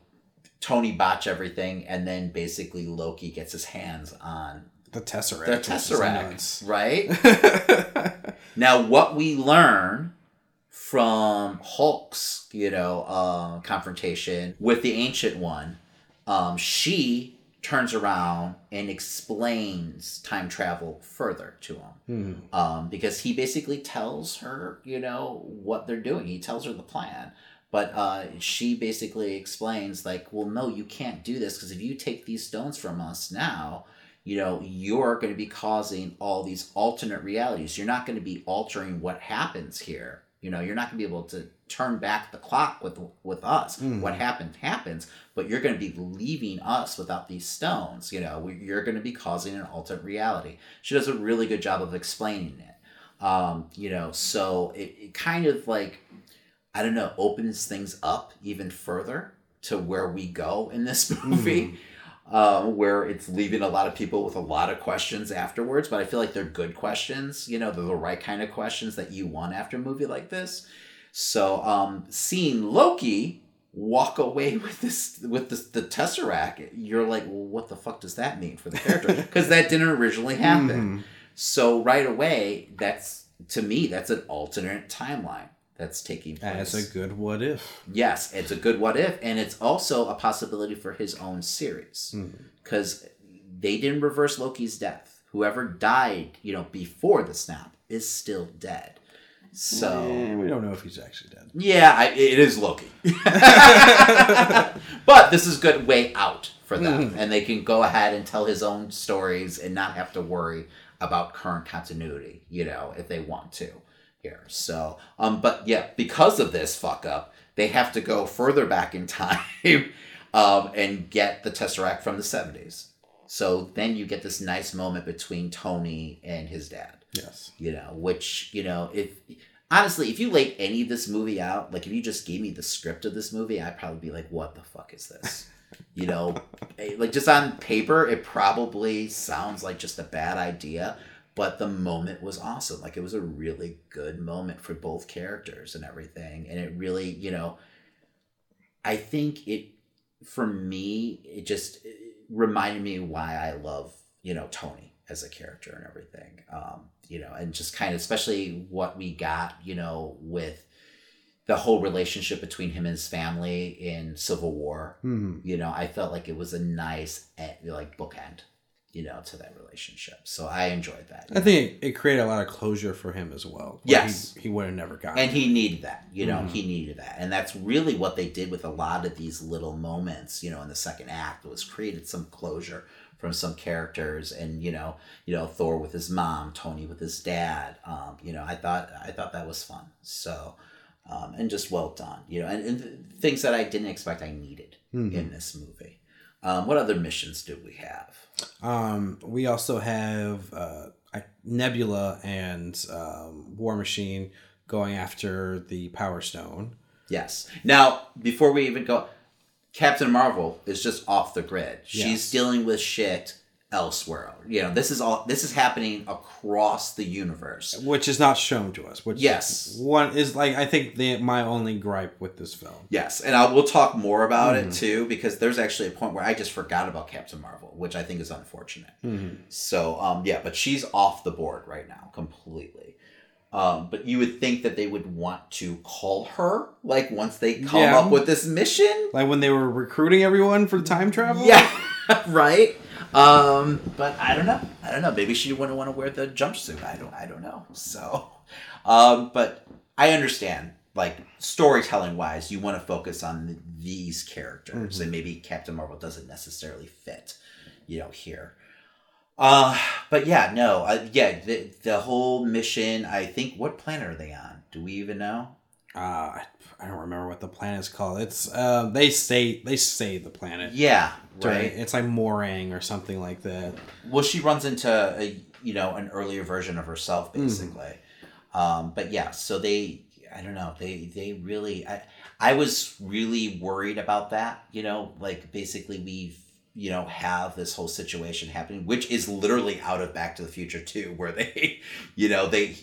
tony 0.60 0.92
botch 0.92 1.26
everything 1.26 1.86
and 1.86 2.06
then 2.06 2.30
basically 2.30 2.86
loki 2.86 3.30
gets 3.30 3.52
his 3.52 3.66
hands 3.66 4.14
on 4.20 4.64
The 4.92 5.00
Tesseract. 5.00 5.46
the 5.46 5.58
tesseract 5.58 6.66
right 6.66 8.34
now, 8.56 8.82
what 8.82 9.16
we 9.16 9.36
learn 9.36 10.14
from 10.68 11.60
Hulk's, 11.62 12.48
you 12.52 12.70
know, 12.70 13.04
uh, 13.08 13.60
confrontation 13.60 14.54
with 14.60 14.82
the 14.82 14.92
Ancient 14.92 15.36
One, 15.36 15.78
um, 16.26 16.56
she 16.56 17.33
turns 17.64 17.94
around 17.94 18.54
and 18.70 18.90
explains 18.90 20.18
time 20.18 20.50
travel 20.50 21.00
further 21.02 21.54
to 21.62 21.74
him. 21.74 21.92
Mhm. 22.52 22.54
Um, 22.54 22.88
because 22.90 23.20
he 23.20 23.32
basically 23.32 23.78
tells 23.78 24.36
her, 24.36 24.80
you 24.84 25.00
know, 25.00 25.42
what 25.46 25.86
they're 25.86 25.96
doing. 26.00 26.26
He 26.26 26.38
tells 26.38 26.66
her 26.66 26.74
the 26.74 26.82
plan. 26.82 27.32
But 27.70 27.92
uh, 27.94 28.38
she 28.38 28.74
basically 28.76 29.34
explains, 29.34 30.04
like, 30.04 30.28
well, 30.30 30.46
no, 30.46 30.68
you 30.68 30.84
can't 30.84 31.24
do 31.24 31.38
this 31.38 31.56
because 31.56 31.72
if 31.72 31.80
you 31.80 31.94
take 31.94 32.26
these 32.26 32.46
stones 32.46 32.76
from 32.76 33.00
us 33.00 33.32
now, 33.32 33.86
you 34.24 34.36
know, 34.36 34.60
you're 34.62 35.16
going 35.16 35.32
to 35.32 35.36
be 35.36 35.46
causing 35.46 36.16
all 36.20 36.44
these 36.44 36.70
alternate 36.74 37.24
realities. 37.24 37.76
You're 37.78 37.86
not 37.86 38.06
going 38.06 38.18
to 38.18 38.24
be 38.24 38.42
altering 38.46 39.00
what 39.00 39.20
happens 39.20 39.80
here. 39.80 40.23
You 40.44 40.50
know, 40.50 40.60
you're 40.60 40.74
not 40.74 40.90
going 40.90 40.98
to 41.00 41.04
be 41.06 41.08
able 41.08 41.22
to 41.24 41.48
turn 41.68 41.98
back 41.98 42.30
the 42.30 42.38
clock 42.38 42.82
with 42.84 42.98
with 43.22 43.42
us. 43.42 43.80
Mhm. 43.80 44.00
What 44.00 44.14
happened 44.14 44.56
happens, 44.60 45.06
but 45.34 45.48
you're 45.48 45.60
going 45.60 45.74
to 45.74 45.80
be 45.80 45.94
leaving 45.96 46.60
us 46.60 46.98
without 46.98 47.28
these 47.28 47.46
stones. 47.46 48.12
You 48.12 48.20
know, 48.20 48.48
you're 48.48 48.82
going 48.84 48.96
to 48.96 49.00
be 49.00 49.12
causing 49.12 49.54
an 49.54 49.62
alternate 49.62 50.04
reality. 50.04 50.58
She 50.82 50.94
does 50.94 51.08
a 51.08 51.14
really 51.14 51.46
good 51.46 51.62
job 51.62 51.80
of 51.80 51.94
explaining 51.94 52.60
it. 52.60 53.24
Um, 53.24 53.70
you 53.74 53.88
know, 53.88 54.12
so 54.12 54.72
it, 54.76 54.94
it 55.00 55.14
kind 55.14 55.46
of 55.46 55.66
like 55.66 56.00
I 56.74 56.82
don't 56.82 56.94
know 56.94 57.12
opens 57.16 57.66
things 57.66 57.98
up 58.02 58.34
even 58.42 58.70
further 58.70 59.32
to 59.62 59.78
where 59.78 60.08
we 60.10 60.26
go 60.26 60.70
in 60.74 60.84
this 60.84 61.10
movie 61.24 61.78
um, 62.30 62.76
where 62.76 63.04
it's 63.04 63.28
leaving 63.28 63.62
a 63.62 63.68
lot 63.68 63.86
of 63.86 63.94
people 63.94 64.24
with 64.24 64.34
a 64.34 64.40
lot 64.40 64.70
of 64.70 64.80
questions 64.80 65.30
afterwards. 65.30 65.88
But 65.88 66.00
I 66.00 66.04
feel 66.04 66.18
like 66.20 66.32
they're 66.32 66.44
good 66.44 66.74
questions. 66.74 67.48
You 67.48 67.58
know, 67.58 67.70
they're 67.70 67.84
the 67.84 67.94
right 67.94 68.20
kind 68.20 68.42
of 68.42 68.50
questions 68.50 68.96
that 68.96 69.12
you 69.12 69.26
want 69.26 69.54
after 69.54 69.76
a 69.76 69.80
movie 69.80 70.06
like 70.06 70.30
this. 70.30 70.66
So, 71.12 71.62
um, 71.62 72.04
seeing 72.08 72.70
Loki 72.70 73.42
walk 73.72 74.18
away 74.18 74.56
with 74.64 74.80
this 74.80 75.20
with 75.22 75.48
this, 75.50 75.66
the 75.66 75.82
Tesseract, 75.82 76.70
you're 76.76 77.06
like, 77.06 77.24
well, 77.26 77.44
what 77.44 77.68
the 77.68 77.76
fuck 77.76 78.00
does 78.00 78.14
that 78.16 78.40
mean 78.40 78.56
for 78.56 78.70
the 78.70 78.78
character? 78.78 79.14
Because 79.22 79.48
that 79.48 79.68
didn't 79.68 79.88
originally 79.88 80.36
happen. 80.36 80.98
Mhm. 80.98 81.02
So 81.34 81.82
right 81.82 82.06
away, 82.06 82.70
that's 82.76 83.26
to 83.48 83.62
me, 83.62 83.86
that's 83.88 84.10
an 84.10 84.22
alternate 84.28 84.88
timeline 84.88 85.48
that's 85.76 86.02
taking 86.02 86.36
place. 86.36 86.50
And 86.52 86.60
it's 86.60 86.74
a 86.74 86.82
good 86.92 87.16
what 87.18 87.42
if. 87.42 87.82
Yes, 87.92 88.32
it's 88.32 88.50
a 88.50 88.56
good 88.56 88.78
what 88.80 88.96
if, 88.96 89.18
and 89.22 89.38
it's 89.38 89.60
also 89.60 90.08
a 90.08 90.14
possibility 90.14 90.74
for 90.74 90.92
his 90.92 91.14
own 91.16 91.42
series 91.42 92.14
because 92.62 93.06
they 93.60 93.78
didn't 93.78 94.00
reverse 94.02 94.38
Loki's 94.38 94.78
death. 94.78 95.22
Whoever 95.32 95.64
died, 95.64 96.38
you 96.42 96.52
know, 96.52 96.66
before 96.70 97.22
the 97.24 97.34
snap 97.34 97.74
is 97.88 98.08
still 98.08 98.46
dead. 98.58 99.00
So 99.52 99.88
Eh, 100.10 100.34
we 100.34 100.48
don't 100.48 100.64
know 100.64 100.72
if 100.72 100.82
he's 100.82 100.98
actually 100.98 101.30
dead. 101.30 101.50
yeah, 101.54 101.94
I, 101.96 102.06
it 102.08 102.38
is 102.38 102.58
Loki. 102.58 102.86
but 105.06 105.30
this 105.30 105.46
is 105.46 105.58
good 105.58 105.86
way 105.86 106.12
out 106.14 106.52
for 106.64 106.78
them, 106.78 107.10
Mhm. 107.10 107.16
and 107.16 107.30
they 107.30 107.42
can 107.42 107.62
go 107.62 107.82
ahead 107.82 108.14
and 108.14 108.26
tell 108.26 108.46
his 108.46 108.62
own 108.62 108.90
stories 108.90 109.58
and 109.58 109.74
not 109.74 109.94
have 109.94 110.12
to 110.14 110.20
worry 110.20 110.66
about 111.00 111.34
current 111.34 111.66
continuity. 111.66 112.42
You 112.48 112.64
know, 112.64 112.94
if 112.96 113.08
they 113.08 113.20
want 113.20 113.52
to 113.54 113.70
here. 114.24 114.42
So, 114.48 114.98
um, 115.20 115.40
but 115.40 115.68
yeah, 115.68 115.90
because 115.96 116.40
of 116.40 116.50
this 116.50 116.74
fuck 116.76 117.06
up, 117.06 117.32
they 117.54 117.68
have 117.68 117.92
to 117.92 118.00
go 118.00 118.26
further 118.26 118.66
back 118.66 118.92
in 118.96 119.06
time, 119.20 119.38
um, 120.32 120.72
and 120.74 121.08
get 121.08 121.44
the 121.44 121.50
Tesseract 121.52 122.02
from 122.02 122.16
the 122.16 122.24
seventies. 122.24 122.88
So 123.28 123.70
then 123.74 123.94
you 123.96 124.06
get 124.06 124.22
this 124.24 124.40
nice 124.40 124.74
moment 124.74 125.04
between 125.06 125.50
Tony 125.50 126.20
and 126.24 126.48
his 126.48 126.68
dad 126.68 126.98
Yes. 127.14 127.52
you 127.58 127.70
know 127.72 127.90
which 127.94 128.50
you 128.52 128.64
know 128.64 128.90
if 128.92 129.10
honestly 129.70 130.10
if 130.10 130.18
you 130.18 130.30
laid 130.32 130.56
any 130.58 130.82
of 130.82 130.88
this 130.88 131.06
movie 131.08 131.40
out 131.40 131.72
like 131.72 131.86
if 131.86 131.92
you 131.92 132.02
just 132.02 132.26
gave 132.26 132.40
me 132.40 132.50
the 132.50 132.62
script 132.62 133.04
of 133.04 133.14
this 133.14 133.32
movie 133.32 133.62
i'd 133.62 133.78
probably 133.78 134.00
be 134.00 134.10
like 134.10 134.28
what 134.30 134.56
the 134.56 134.62
fuck 134.64 134.92
is 134.92 135.06
this 135.08 135.48
you 135.94 136.06
know 136.06 136.34
eh, 136.76 136.94
like 136.98 137.12
just 137.12 137.28
on 137.28 137.56
paper 137.58 138.08
it 138.08 138.24
probably 138.24 139.06
sounds 139.08 139.62
like 139.62 139.78
just 139.78 139.98
a 140.00 140.02
bad 140.02 140.36
idea 140.36 140.96
but 141.34 141.58
the 141.58 141.68
moment 141.68 142.22
was 142.22 142.38
awesome. 142.38 142.80
Like 142.80 142.96
it 142.96 143.02
was 143.02 143.14
a 143.14 143.20
really 143.20 143.78
good 143.90 144.20
moment 144.20 144.60
for 144.60 144.74
both 144.74 145.08
characters 145.08 145.74
and 145.74 145.84
everything 145.84 146.46
and 146.48 146.58
it 146.58 146.72
really 146.76 147.10
you 147.10 147.30
know 147.30 147.58
i 148.84 148.96
think 148.96 149.46
it 149.46 149.66
for 150.24 150.46
me 150.46 151.20
it 151.24 151.46
just 151.46 151.84
it 151.84 151.96
reminded 152.30 152.82
me 152.82 152.98
why 152.98 153.34
i 153.36 153.52
love 153.52 153.94
you 154.22 154.34
know 154.34 154.48
tony 154.50 154.92
as 155.10 155.22
a 155.22 155.28
character 155.28 155.70
and 155.76 155.86
everything. 155.86 156.40
Um 156.50 156.88
you 157.08 157.18
know 157.20 157.32
and 157.34 157.52
just 157.52 157.76
kind 157.76 157.94
of 157.94 158.00
especially 158.00 158.66
what 158.70 158.96
we 158.96 159.12
got 159.12 159.54
you 159.62 159.74
know 159.74 160.16
with 160.20 160.66
the 161.46 161.56
whole 161.56 161.82
relationship 161.82 162.40
between 162.40 162.70
him 162.70 162.86
and 162.86 162.92
his 162.92 163.06
family 163.06 163.66
in 163.68 164.16
civil 164.16 164.52
war. 164.52 164.96
Hmm 165.02 165.38
you 165.44 165.56
know 165.56 165.72
i 165.74 165.86
felt 165.86 166.12
like 166.12 166.28
it 166.28 166.36
was 166.36 166.54
a 166.54 166.58
nice 166.58 167.26
eh, 167.36 167.54
like 167.64 167.98
bookend 167.98 168.40
you 168.94 169.02
know 169.02 169.20
to 169.26 169.36
that 169.36 169.54
relationship 169.60 170.20
so 170.24 170.46
i 170.46 170.66
enjoyed 170.66 171.06
that 171.08 171.26
I 171.30 171.34
know. 171.34 171.40
think 171.40 171.72
it, 171.82 171.88
it 171.88 171.92
created 171.92 172.22
a 172.22 172.26
lot 172.26 172.42
of 172.42 172.48
closure 172.48 172.94
for 172.94 173.12
him 173.12 173.32
as 173.34 173.44
well. 173.44 173.80
Yes. 173.84 174.34
He, 174.34 174.42
he 174.42 174.48
would 174.48 174.66
have 174.66 174.74
never 174.74 174.96
gotten. 174.96 175.18
and 175.18 175.30
he 175.30 175.52
needed 175.52 175.82
that 175.82 176.06
you 176.12 176.26
know 176.26 176.38
Mhm. 176.40 176.50
he 176.50 176.62
needed 176.62 176.96
that 176.98 177.16
and 177.18 177.30
that's 177.32 177.54
really 177.56 177.96
what 177.96 178.14
they 178.16 178.28
did 178.28 178.50
with 178.50 178.64
a 178.64 178.70
lot 178.70 179.04
of 179.04 179.16
these 179.16 179.42
little 179.42 179.76
moments 179.76 180.42
you 180.44 180.50
know 180.50 180.62
in 180.62 180.68
the 180.68 180.74
second 180.88 181.08
act 181.10 181.44
was 181.44 181.64
created 181.64 182.06
some 182.08 182.26
closure 182.30 182.84
from 183.18 183.32
some 183.32 183.54
characters 183.54 184.30
and 184.32 184.62
you 184.62 184.70
know 184.70 184.96
you 185.26 185.34
know 185.34 185.46
thor 185.46 185.76
with 185.78 185.92
his 185.92 186.08
mom 186.10 186.52
tony 186.52 186.86
with 186.86 187.00
his 187.00 187.18
dad 187.20 187.76
um, 187.84 188.16
you 188.22 188.32
know 188.32 188.44
i 188.46 188.54
thought 188.54 188.90
i 189.02 189.10
thought 189.10 189.32
that 189.32 189.46
was 189.46 189.62
fun 189.64 189.86
so 190.02 190.54
um, 191.10 191.34
and 191.38 191.50
just 191.50 191.70
well 191.70 191.90
done 191.90 192.20
you 192.28 192.40
know 192.40 192.48
and, 192.48 192.64
and 192.64 193.14
things 193.20 193.42
that 193.42 193.54
i 193.54 193.64
didn't 193.64 193.88
expect 193.88 194.22
i 194.22 194.30
needed 194.30 194.76
Mhm. 194.94 195.12
in 195.12 195.30
this 195.32 195.54
movie 195.56 195.98
um, 196.44 196.66
what 196.68 196.76
other 196.76 196.94
missions 196.94 197.42
do 197.42 197.58
we 197.64 197.72
have 197.74 198.14
Um, 198.62 199.18
we 199.22 199.46
also 199.46 199.78
have 199.78 200.52
uh, 200.52 200.86
Nebula 201.44 202.20
and 202.24 202.84
um, 202.90 203.56
War 203.56 203.76
Machine 203.76 204.30
going 204.66 204.94
after 204.94 205.58
the 205.58 205.88
Power 205.90 206.20
Stone. 206.20 206.76
Yes. 207.10 207.48
Now, 207.62 208.08
before 208.20 208.52
we 208.52 208.66
even 208.66 208.84
go, 208.84 209.06
Captain 209.72 210.10
Marvel 210.10 210.60
is 210.66 210.82
just 210.82 211.06
off 211.08 211.34
the 211.34 211.42
grid. 211.42 211.80
She's 211.84 212.04
Yes. 212.04 212.30
dealing 212.30 212.64
with 212.64 212.80
shit 212.80 213.38
elsewhere. 213.74 214.30
You 214.46 214.62
know, 214.62 214.72
this 214.74 214.90
is 214.90 215.00
all 215.00 215.24
this 215.26 215.42
is 215.44 215.52
happening 215.52 216.04
across 216.06 216.94
the 216.94 217.04
universe. 217.04 217.76
which 217.78 218.08
is 218.08 218.18
not 218.20 218.36
shown 218.38 218.72
to 218.72 218.86
us. 218.86 219.04
Which 219.04 219.18
Yes. 219.20 219.76
one 219.78 220.16
is 220.16 220.36
like 220.36 220.54
I 220.56 220.64
think 220.66 220.96
the 220.96 221.18
my 221.18 221.42
only 221.42 221.78
gripe 221.78 222.20
with 222.20 222.36
this 222.36 222.54
film. 222.54 222.74
Yes, 222.90 223.20
and 223.20 223.34
I 223.34 223.50
will 223.52 223.64
talk 223.64 223.96
more 223.96 224.24
about 224.24 224.54
Mm-hmm. 224.54 224.68
it 224.68 224.74
too 224.74 225.06
because 225.08 225.38
there's 225.38 225.58
actually 225.58 225.88
a 225.88 225.92
point 225.92 226.12
where 226.14 226.24
I 226.24 226.34
just 226.34 226.52
forgot 226.52 226.88
about 226.88 227.08
Captain 227.08 227.40
Marvel, 227.40 227.72
which 227.76 227.96
I 227.96 228.02
think 228.02 228.20
is 228.20 228.30
unfortunate. 228.30 228.90
Mm-hmm. 229.04 229.36
So, 229.48 229.98
um, 230.00 230.22
yeah, 230.24 230.40
but 230.42 230.54
she's 230.54 230.84
off 230.92 231.24
the 231.24 231.30
board 231.32 231.64
right 231.66 231.88
now 231.88 232.10
completely. 232.14 232.96
Um, 233.52 233.86
but 233.88 234.04
you 234.04 234.18
would 234.18 234.40
think 234.40 234.64
that 234.64 234.74
they 234.76 234.88
would 234.88 235.06
want 235.14 235.48
to 235.52 235.76
call 235.84 236.24
her, 236.36 236.70
like 236.82 237.12
once 237.12 237.36
they 237.38 237.54
come 237.60 237.80
Yeah. 237.82 237.98
up 238.00 238.10
with 238.10 238.26
this 238.26 238.44
mission. 238.44 239.10
Like 239.12 239.28
when 239.28 239.38
they 239.38 239.50
were 239.50 239.70
recruiting 239.70 240.24
everyone 240.24 240.66
for 240.66 240.78
the 240.78 240.84
time 240.84 241.12
travel. 241.12 241.46
Yeah, 241.46 241.64
right. 242.26 242.74
Um, 243.14 243.80
but 243.96 244.18
I 244.18 244.34
don't 244.34 244.46
know. 244.46 244.60
I 244.82 244.90
don't 244.90 245.02
know. 245.02 245.12
Maybe 245.12 245.34
she 245.34 245.52
wouldn't 245.52 245.78
want 245.78 245.88
to 245.88 245.92
wear 245.92 246.10
the 246.10 246.26
jumpsuit. 246.26 246.82
I 246.82 246.96
don't. 246.96 247.14
I 247.14 247.26
don't 247.26 247.42
know. 247.42 247.64
So, 247.72 248.28
um, 248.84 249.30
but 249.32 249.66
I 249.96 250.10
understand. 250.10 250.72
Like 250.96 251.16
storytelling 251.38 252.16
wise, 252.16 252.52
you 252.52 252.60
want 252.60 252.80
to 252.80 252.86
focus 252.86 253.24
on 253.24 253.60
these 253.80 254.22
characters, 254.22 255.00
and 255.00 255.10
maybe 255.10 255.34
Captain 255.34 255.74
Marvel 255.74 255.98
doesn't 255.98 256.28
necessarily 256.28 256.86
fit, 256.86 257.36
you 257.88 257.98
know, 257.98 258.10
here. 258.10 258.54
Uh, 259.36 259.76
but 260.08 260.26
yeah, 260.26 260.52
no, 260.54 260.84
uh, 260.84 261.08
yeah, 261.12 261.40
the, 261.40 261.70
the 261.82 262.00
whole 262.00 262.44
mission. 262.44 263.04
I 263.04 263.26
think 263.26 263.54
what 263.56 263.78
planet 263.78 264.08
are 264.08 264.14
they 264.14 264.32
on? 264.32 264.62
Do 264.70 264.84
we 264.84 264.92
even 264.92 265.18
know? 265.18 265.56
Uh, 265.94 266.38
I 266.80 266.88
don't 266.88 266.98
remember 266.98 267.28
what 267.28 267.40
the 267.40 267.48
planet's 267.48 267.88
called. 267.88 268.20
It's 268.20 268.52
uh, 268.52 268.90
they 268.92 269.10
say 269.10 269.62
they 269.64 269.76
say 269.76 270.18
the 270.18 270.30
planet. 270.30 270.72
Yeah, 270.72 271.12
During- 271.40 271.56
right. 271.58 271.72
It's 271.72 271.94
like 271.94 272.04
Morang 272.04 272.72
or 272.72 272.80
something 272.80 273.20
like 273.20 273.42
that. 273.42 273.74
well 274.10 274.24
she 274.24 274.40
runs 274.40 274.64
into 274.64 274.88
a 274.90 275.36
you 275.62 275.72
know 275.74 275.94
an 275.94 276.08
earlier 276.08 276.42
version 276.42 276.76
of 276.78 276.86
herself 276.86 277.32
basically 277.32 277.94
um 278.52 278.92
but 278.94 279.10
yeah 279.10 279.30
so 279.30 279.58
they 279.58 280.02
i 280.36 280.42
don't 280.42 280.52
know 280.54 280.74
they 280.78 281.10
they 281.14 281.32
really 281.32 281.86
i 281.86 282.02
i 282.38 282.52
was 282.52 282.94
really 283.00 283.58
worried 283.62 283.96
about 283.96 284.28
that 284.30 284.62
you 284.72 284.82
know 284.82 285.14
like 285.20 285.50
basically 285.52 285.98
we've 286.00 286.36
you 286.74 286.90
know 286.90 287.06
have 287.06 287.56
this 287.56 287.74
whole 287.74 287.88
situation 287.88 288.50
happening 288.50 288.84
which 288.84 289.10
is 289.10 289.26
literally 289.26 289.80
out 289.80 290.02
of 290.02 290.12
back 290.12 290.36
to 290.36 290.42
the 290.42 290.48
future 290.48 290.80
two 290.82 291.14
where 291.16 291.32
they 291.32 291.80
you 292.14 292.28
know 292.28 292.46
they 292.46 292.76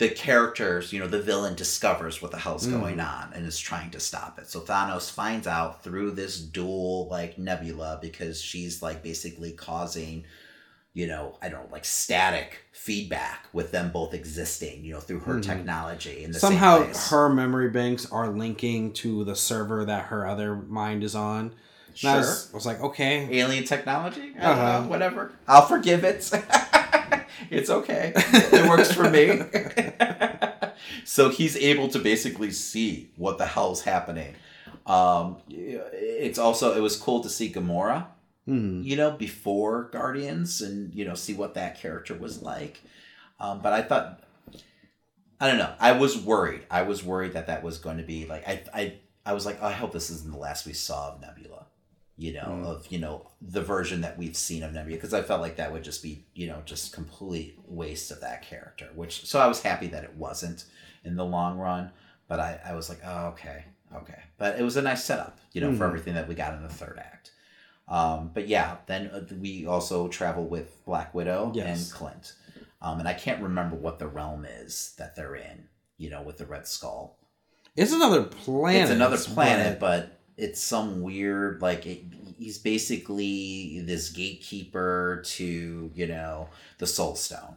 the 0.00 0.08
characters, 0.08 0.94
you 0.94 0.98
know, 0.98 1.06
the 1.06 1.20
villain 1.20 1.54
discovers 1.54 2.22
what 2.22 2.30
the 2.30 2.38
hell's 2.38 2.66
going 2.66 2.98
on 3.00 3.34
and 3.34 3.46
is 3.46 3.58
trying 3.58 3.90
to 3.90 4.00
stop 4.00 4.38
it. 4.38 4.48
So 4.48 4.60
Thanos 4.60 5.10
finds 5.10 5.46
out 5.46 5.84
through 5.84 6.12
this 6.12 6.40
dual 6.40 7.06
like 7.10 7.36
nebula 7.36 7.98
because 8.00 8.40
she's 8.40 8.80
like 8.80 9.02
basically 9.02 9.52
causing, 9.52 10.24
you 10.94 11.06
know, 11.06 11.36
I 11.42 11.50
don't 11.50 11.64
know, 11.64 11.68
like 11.70 11.84
static 11.84 12.60
feedback 12.72 13.44
with 13.52 13.72
them 13.72 13.90
both 13.90 14.14
existing, 14.14 14.86
you 14.86 14.94
know, 14.94 15.00
through 15.00 15.20
her 15.20 15.38
technology 15.38 16.24
in 16.24 16.32
Somehow 16.32 16.90
her 17.10 17.28
memory 17.28 17.68
banks 17.68 18.10
are 18.10 18.30
linking 18.30 18.94
to 18.94 19.22
the 19.24 19.36
server 19.36 19.84
that 19.84 20.06
her 20.06 20.26
other 20.26 20.56
mind 20.56 21.04
is 21.04 21.14
on. 21.14 21.52
And 22.00 22.10
I 22.10 22.16
was, 22.16 22.50
I 22.50 22.56
was 22.56 22.64
like, 22.64 22.80
okay, 22.80 23.28
alien 23.38 23.64
technology. 23.64 24.32
Uh-huh. 24.40 24.80
know, 24.80 24.88
whatever. 24.88 25.32
I'll 25.46 25.66
forgive 25.66 26.04
it. 26.04 26.30
it's 27.50 27.70
okay. 27.70 28.12
It 28.16 28.68
works 28.68 28.92
for 28.92 29.08
me. 29.08 29.42
so 31.04 31.28
he's 31.28 31.56
able 31.56 31.88
to 31.88 31.98
basically 31.98 32.50
see 32.50 33.10
what 33.16 33.38
the 33.38 33.46
hell's 33.46 33.82
happening. 33.82 34.34
Um, 34.86 35.38
it's 35.48 36.38
also 36.38 36.76
it 36.76 36.80
was 36.80 36.96
cool 36.96 37.22
to 37.22 37.28
see 37.28 37.52
Gamora, 37.52 38.06
hmm, 38.46 38.82
you 38.82 38.96
know, 38.96 39.12
before 39.12 39.84
Guardians, 39.92 40.60
and 40.60 40.94
you 40.94 41.04
know, 41.04 41.14
see 41.14 41.34
what 41.34 41.54
that 41.54 41.80
character 41.80 42.14
was 42.14 42.42
like. 42.42 42.80
Um, 43.38 43.60
but 43.60 43.72
I 43.72 43.82
thought, 43.82 44.22
I 45.40 45.48
don't 45.48 45.58
know. 45.58 45.72
I 45.78 45.92
was 45.92 46.18
worried. 46.18 46.62
I 46.70 46.82
was 46.82 47.04
worried 47.04 47.32
that 47.34 47.46
that 47.46 47.62
was 47.62 47.78
going 47.78 47.98
to 47.98 48.02
be 48.02 48.26
like 48.26 48.46
I 48.48 48.62
I 48.74 48.94
I 49.24 49.32
was 49.32 49.46
like, 49.46 49.58
oh, 49.60 49.66
I 49.66 49.72
hope 49.72 49.92
this 49.92 50.10
isn't 50.10 50.32
the 50.32 50.38
last 50.38 50.66
we 50.66 50.72
saw 50.72 51.12
of 51.12 51.20
Nebula. 51.20 51.59
You 52.20 52.34
know, 52.34 52.48
Mm. 52.48 52.66
of 52.66 52.86
you 52.92 52.98
know 52.98 53.30
the 53.40 53.62
version 53.62 54.02
that 54.02 54.18
we've 54.18 54.36
seen 54.36 54.62
of 54.62 54.74
Nebula, 54.74 54.98
because 54.98 55.14
I 55.14 55.22
felt 55.22 55.40
like 55.40 55.56
that 55.56 55.72
would 55.72 55.82
just 55.82 56.02
be 56.02 56.26
you 56.34 56.48
know 56.48 56.60
just 56.66 56.92
complete 56.92 57.58
waste 57.66 58.10
of 58.10 58.20
that 58.20 58.42
character. 58.42 58.88
Which 58.94 59.24
so 59.26 59.40
I 59.40 59.46
was 59.46 59.62
happy 59.62 59.86
that 59.88 60.04
it 60.04 60.14
wasn't 60.16 60.66
in 61.02 61.16
the 61.16 61.24
long 61.24 61.56
run. 61.58 61.92
But 62.28 62.38
I 62.38 62.60
I 62.62 62.74
was 62.74 62.90
like, 62.90 63.00
oh 63.06 63.28
okay, 63.28 63.64
okay. 63.96 64.20
But 64.36 64.58
it 64.60 64.62
was 64.62 64.76
a 64.76 64.82
nice 64.82 65.02
setup, 65.02 65.38
you 65.52 65.62
know, 65.62 65.72
for 65.72 65.84
Mhm. 65.84 65.88
everything 65.88 66.14
that 66.14 66.28
we 66.28 66.34
got 66.34 66.52
in 66.52 66.62
the 66.62 66.68
third 66.68 66.98
act. 66.98 67.32
Um, 67.88 68.30
but 68.34 68.46
yeah, 68.48 68.76
then 68.86 69.06
uh, 69.08 69.24
we 69.40 69.66
also 69.66 70.06
travel 70.08 70.44
with 70.46 70.84
Black 70.84 71.14
Widow 71.14 71.52
Yes. 71.54 71.66
and 71.66 71.90
Clint. 71.92 72.34
Um, 72.82 72.98
and 73.00 73.08
I 73.08 73.14
can't 73.14 73.42
remember 73.42 73.76
what 73.76 73.98
the 73.98 74.06
realm 74.06 74.44
is 74.44 74.94
that 74.98 75.16
they're 75.16 75.34
in, 75.36 75.68
you 75.96 76.08
know, 76.10 76.20
with 76.22 76.36
the 76.38 76.46
Red 76.46 76.68
Skull. 76.68 77.16
it's 77.76 77.92
another 77.92 78.24
planet. 78.24 78.82
it's 78.82 78.90
another 78.90 79.16
planet, 79.16 79.80
but 79.80 80.19
it's 80.40 80.60
some 80.60 81.02
weird, 81.02 81.62
like, 81.62 81.86
it, 81.86 82.04
he's 82.38 82.58
basically 82.58 83.80
this 83.84 84.10
gatekeeper 84.10 85.22
to, 85.24 85.90
you 85.94 86.06
know, 86.06 86.48
the 86.78 86.86
Soul 86.86 87.14
Stone. 87.14 87.56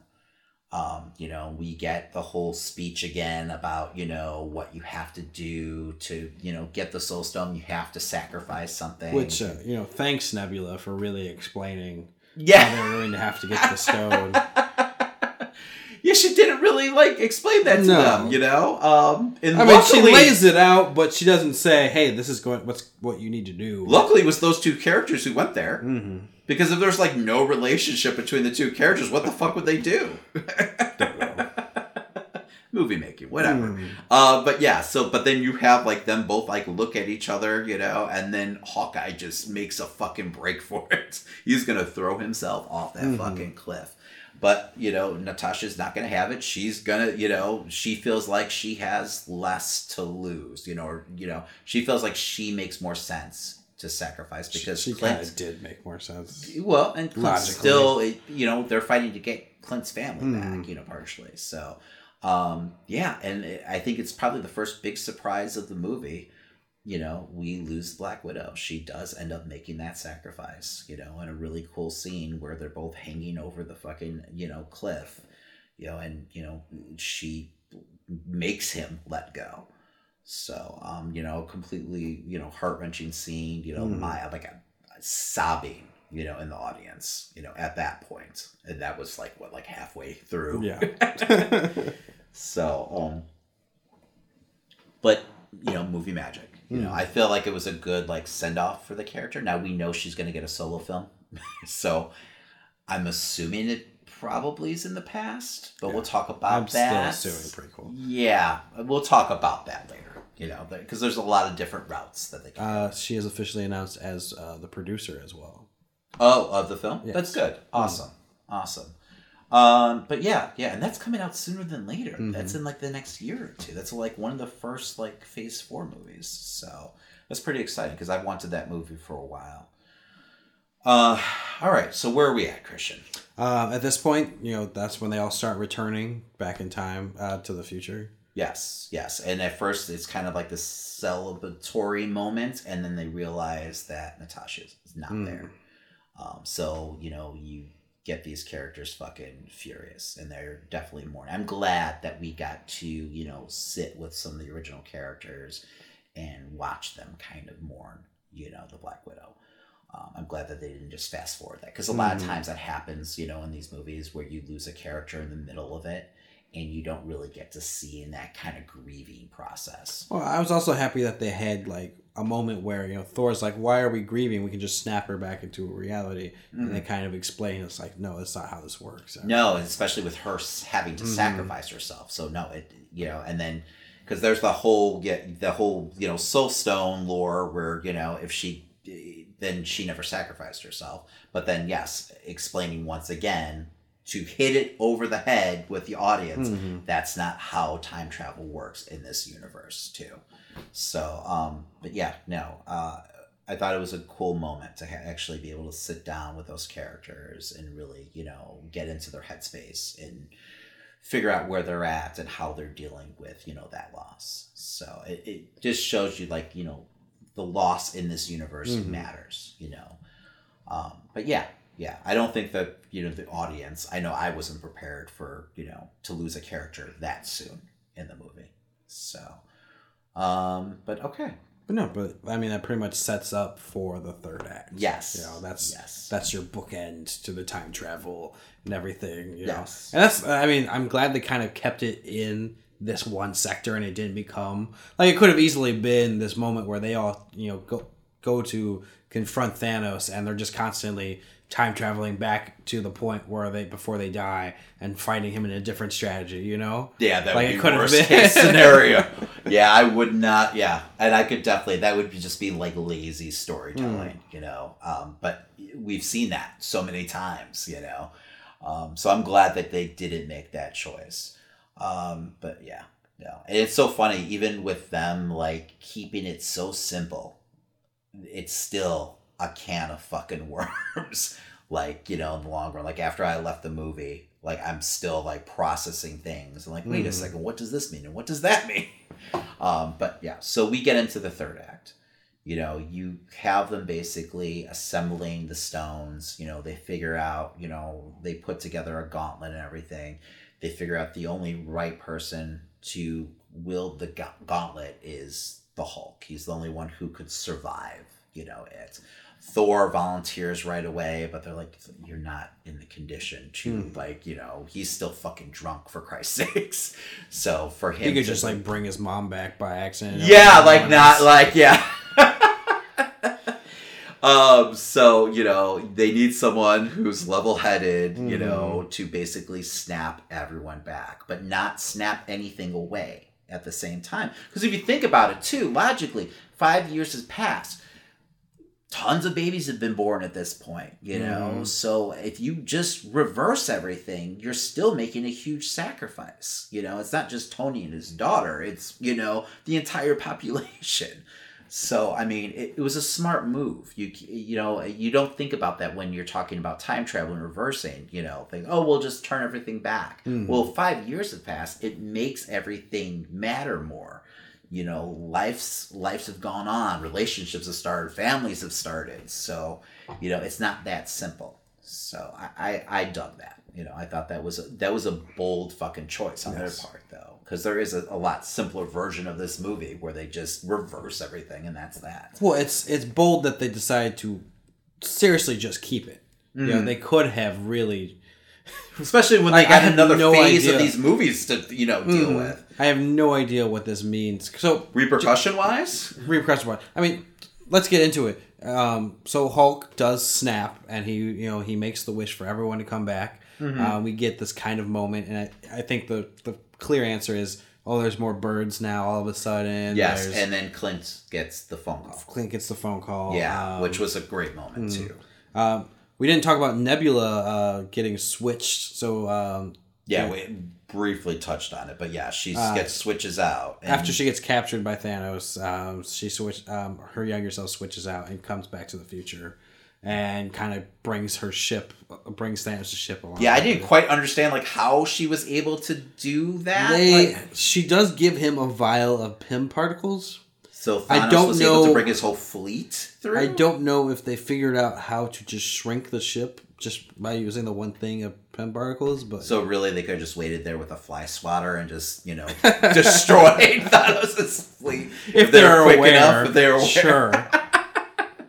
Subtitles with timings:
[0.71, 5.13] Um, you know, we get the whole speech again about, you know, what you have
[5.13, 7.55] to do to, you know, get the Soul Stone.
[7.55, 9.13] You have to sacrifice something.
[9.13, 12.75] which uh, you know, thanks Nebula for really explaining how yeah.
[12.75, 14.33] they're going to have to get the stone.
[16.03, 18.01] yeah, she didn't really like explain that to No.
[18.03, 18.79] them, you know.
[18.81, 22.39] Um, and I mean, she lays it out, but she doesn't say, "Hey, this is
[22.39, 22.65] going.
[22.65, 25.77] What's what you need to do." Luckily, it was those two characters who went there.
[25.79, 29.65] hmm Because if there's like no relationship between the two characters, what the fuck would
[29.65, 30.19] they do?
[32.73, 33.67] Movie making, whatever.
[33.67, 33.85] Hmm.
[34.09, 37.29] Uh, but yeah, so but then you have like them both like look at each
[37.29, 41.23] other, you know, and then Hawkeye just makes a fucking break for it.
[41.45, 43.17] He's gonna throw himself off that Mhm.
[43.19, 43.93] fucking cliff.
[44.43, 46.43] But you know, Natasha's not gonna have it.
[46.43, 51.05] She's gonna, you know, she feels like she has less to lose, you know, or
[51.15, 55.63] you know, she feels like she makes more sense to sacrifice because she Clint did
[55.63, 56.51] make more sense.
[56.59, 57.53] well, and Logically.
[57.53, 60.41] still, you know, they're fighting to get Clint's family Mhm.
[60.41, 61.31] back, you know, partially.
[61.35, 61.79] So,
[62.21, 66.31] um, yeah, and I think it's probably the first big surprise of the movie.
[66.85, 68.53] You know, we lose Black Widow.
[68.55, 72.55] She does end up making that sacrifice, you know, in a really cool scene where
[72.55, 75.21] they're both hanging over the fucking, you know, cliff,
[75.77, 76.61] you know, and, you know,
[76.97, 77.53] she
[78.27, 79.67] makes him let go.
[80.25, 83.99] So, um, you know, completely, you know, heart wrenching scene, you know, Mhm.
[83.99, 84.61] my, like a,
[84.99, 88.47] sobbing, you know, in the audience, you know, at that point.
[88.65, 90.63] And that was like, what, like halfway through?
[90.63, 91.69] Yeah.
[92.33, 93.23] So, um,
[95.01, 95.23] but
[95.61, 96.49] you know, movie magic.
[96.73, 96.95] You know, Hmm.
[96.95, 99.41] I feel like it was a good like send off for the character.
[99.41, 101.05] Now we know she's going to get a solo film,
[101.65, 102.11] so
[102.87, 105.73] I'm assuming it probably is in the past.
[105.81, 107.11] But we'll talk about I'm that.
[107.13, 107.91] still assuming pretty cool.
[107.95, 110.01] Yeah, we'll talk about that later.
[110.37, 112.63] You know, because there's a lot of different routes that they can.
[112.63, 115.69] Uh, she is officially announced as uh, the producer as well.
[116.19, 117.01] Oh, of the film?
[117.05, 117.13] Yes.
[117.13, 117.57] That's good.
[117.71, 118.09] Awesome.
[118.49, 118.95] Awesome.
[119.53, 122.17] Um, but yeah, yeah, and that's coming out sooner than later.
[122.19, 122.33] Mhm.
[122.33, 123.73] That's in like the next year or two.
[123.73, 126.27] That's like one of the first like phase four movies.
[126.27, 126.91] So
[127.29, 129.69] that's pretty exciting because I've wanted that movie for a while.
[130.85, 131.21] Uh
[131.61, 132.99] all right, so where are we at, Christian?
[133.37, 137.13] Uh, at this point, you know, that's when they all start returning back in time
[137.19, 138.11] uh, to the future.
[138.35, 139.19] Yes, yes.
[139.19, 140.63] And at first it's kind of like this
[141.01, 145.25] celebratory moment, and then they realize that Natasha is not Mm.
[145.25, 145.51] there.
[146.19, 147.65] Um, so, you know, you
[148.05, 151.33] get these characters fucking furious, and they're definitely mourning.
[151.33, 155.65] I'm glad that we got to you know sit with some of the original characters
[156.15, 157.99] and watch them kind of mourn,
[158.31, 159.33] you know, the Black Widow.
[159.93, 162.47] Um, I'm glad that they didn't just fast forward that because a lot of times
[162.47, 165.75] that happens, you know, in these movies where you lose a character in the middle
[165.75, 166.11] of it
[166.55, 170.07] and you don't really get to see in that kind of grieving process.
[170.09, 173.41] Well, I was also happy that they had like a moment where you know Thor's
[173.41, 174.43] like, "Why are we grieving?
[174.43, 176.87] We can just snap her back into reality," and they mm-hmm.
[176.87, 180.39] kind of explain it's like, "No, that's not how this works." No, especially with her
[180.65, 181.13] having to mm-hmm.
[181.13, 182.11] sacrifice herself.
[182.11, 183.63] So no, it you know, and then
[184.05, 188.19] because there's the whole get the whole you know soul stone lore where you know
[188.21, 188.65] if she
[189.39, 191.09] then she never sacrificed herself.
[191.31, 193.67] But then yes, explaining once again
[194.05, 196.49] to hit it over the head with the audience.
[196.49, 196.79] Mm-hmm.
[196.85, 200.19] That's not how time travel works in this universe too.
[200.71, 203.01] So, um, but yeah, no, uh,
[203.47, 206.35] I thought it was a cool moment to ha- actually be able to sit down
[206.35, 210.27] with those characters and really, you know, get into their headspace and
[211.01, 214.49] figure out where they're at and how they're dealing with, you know, that loss.
[214.53, 216.85] So it, it just shows you, like, you know,
[217.35, 219.97] the loss in this universe matters, you know.
[220.67, 221.47] Um, but yeah,
[221.77, 225.49] yeah, I don't think that, you know, the audience, I know I wasn't prepared for,
[225.55, 227.61] you know, to lose a character that soon
[227.97, 228.51] in the movie.
[228.87, 229.19] So,
[230.15, 231.33] um, but okay.
[231.65, 234.73] But no, but I mean that pretty much sets up for the third act.
[234.75, 235.15] Yes.
[235.17, 236.09] you know that's Yes.
[236.09, 238.35] that's your bookend to the time travel
[238.65, 239.37] and everything.
[239.37, 239.53] You know?
[239.53, 239.91] Yes.
[239.93, 243.77] and that's I mean I'm glad they kind of kept it in this one sector
[243.77, 247.29] and it didn't become like it could have easily been this moment where they all
[247.33, 247.87] you know go
[248.21, 251.21] go to confront Thanos and they're just constantly
[251.53, 255.51] time traveling back to the point where they before they die and finding him in
[255.51, 256.39] a different strategy.
[256.39, 256.91] You know.
[256.97, 258.05] Yeah, that Like, would be worst been.
[258.05, 259.05] case scenario.
[259.47, 260.55] yeah, I would not.
[260.55, 264.75] Yeah, and I could definitely that would be just be like lazy storytelling, you know.
[264.83, 268.09] Um, but we've seen that so many times, you know.
[268.65, 271.37] Um, so I'm glad that they didn't make that choice.
[271.77, 272.83] Um, but yeah,
[273.19, 277.37] no, and it's so funny even with them like keeping it so simple.
[278.23, 280.49] It's still a can of fucking
[280.95, 281.39] worms.
[281.69, 284.81] like you know, in the long run, like after I left the movie, like I'm
[284.81, 286.67] still like processing things.
[286.67, 287.13] I'm like, wait a Mhm.
[287.13, 288.87] second, what does this mean and what does that mean?
[289.59, 291.93] Um, but yeah, so we get into the third act.
[292.45, 296.35] You know, you have them basically assembling the stones.
[296.39, 297.55] You know, they figure out.
[297.57, 300.19] You know, they put together a gauntlet and everything.
[300.61, 302.61] They figure out the only right person
[302.93, 304.07] to wield the
[304.45, 306.25] gauntlet is the Hulk.
[306.27, 308.05] He's the only one who could survive.
[308.33, 308.99] You know it.
[309.45, 313.97] Thor volunteers right away, but they're like, "You're not in the condition to Hmm.
[313.97, 316.95] like, you know, he's still fucking drunk for Christ's sakes."
[317.29, 320.21] So for him, He could just like bring his mom back by accident.
[320.23, 321.85] yeah, like not like yeah.
[324.23, 324.75] um.
[324.75, 331.23] So you know they need someone who's level-headed, you know, to basically snap everyone back,
[331.27, 334.31] but not snap anything away at the same time.
[334.49, 337.81] Because if you think about it too, logically, five years has passed.
[338.93, 341.61] Tons of babies have been born at this point, you know.
[341.61, 341.67] Mhm.
[341.67, 346.67] So if you just reverse everything, you're still making a huge sacrifice.
[346.69, 351.23] You know, it's not just Tony and his daughter; it's you know the entire population.
[351.69, 353.93] So I mean, it, it was a smart move.
[353.95, 357.41] You you know you don't think about that when you're talking about time travel and
[357.41, 358.09] reversing.
[358.11, 360.23] You know, think oh we'll just turn everything back.
[360.23, 360.45] Mhm.
[360.47, 361.83] Well, five years have passed.
[361.83, 364.22] It makes everything matter more.
[364.77, 369.29] You know, lives lives have gone on, relationships have started, families have started.
[369.29, 369.81] So
[370.19, 371.59] you know, it's not that simple.
[371.81, 372.47] So I
[372.89, 373.61] I, I dug that.
[373.75, 376.59] You know, I thought that was a, that was a bold fucking choice on Yes.
[376.77, 380.13] their part, though, because there is a, a lot simpler version of this movie where
[380.13, 382.37] they just reverse everything, and that's that.
[382.41, 384.41] Well, it's it's bold that they decided to
[385.01, 386.21] seriously just keep it.
[386.55, 388.19] You know, they could have really.
[388.99, 390.73] Especially when Like, they got another no phase idea.
[390.75, 392.37] of these movies to you know deal Mhm.
[392.37, 392.62] with.
[392.79, 394.57] I have no idea what this means.
[394.59, 396.79] So Repercussion wise, repercussion wise.
[396.95, 397.25] I mean,
[397.69, 398.41] let's get into it.
[398.61, 402.79] Um, so Hulk does snap, and he you know he makes the wish for everyone
[402.79, 403.41] to come back.
[403.59, 403.81] Mm-hmm.
[403.81, 407.35] Uh, we get this kind of moment, and I, I think the the clear answer
[407.35, 409.05] is oh, there's more birds now.
[409.05, 412.23] All of a sudden, yes, There's- and then Clint gets the phone call.
[412.27, 413.35] Clint gets the phone call.
[413.35, 415.07] Yeah, um, which was a great moment mm.
[415.07, 415.15] too.
[415.55, 418.95] Um, we didn't talk about Nebula uh, getting switched.
[418.95, 419.73] So um,
[420.05, 420.57] Yeah, we
[420.93, 424.39] briefly touched on it, but yeah, she Uh, gets switches out and- after she gets
[424.39, 428.87] captured by Thanos, um, she switch um, her younger self switches out and comes back
[428.89, 429.57] to the future,
[430.03, 431.93] and kind of brings her ship,
[432.35, 433.41] brings Thanos' ship along.
[433.41, 436.91] Yeah, I didn't quite understand like how she was able to do that.
[436.91, 440.41] They, like- she does give him a vial of Pym particles.
[440.71, 443.39] So Thanos I don't was able to bring his whole fleet through.
[443.39, 447.33] I don't know if they figured out how to just shrink the ship just by
[447.33, 450.63] using the one thing of Pym particles, but So really, they could have just waited
[450.63, 452.45] there with a fly swatter and just you know
[452.93, 456.47] destroyed Thanos' fleet if they were they're quick aware, enough.
[456.47, 456.85] If they're aware.
[456.85, 457.31] sure.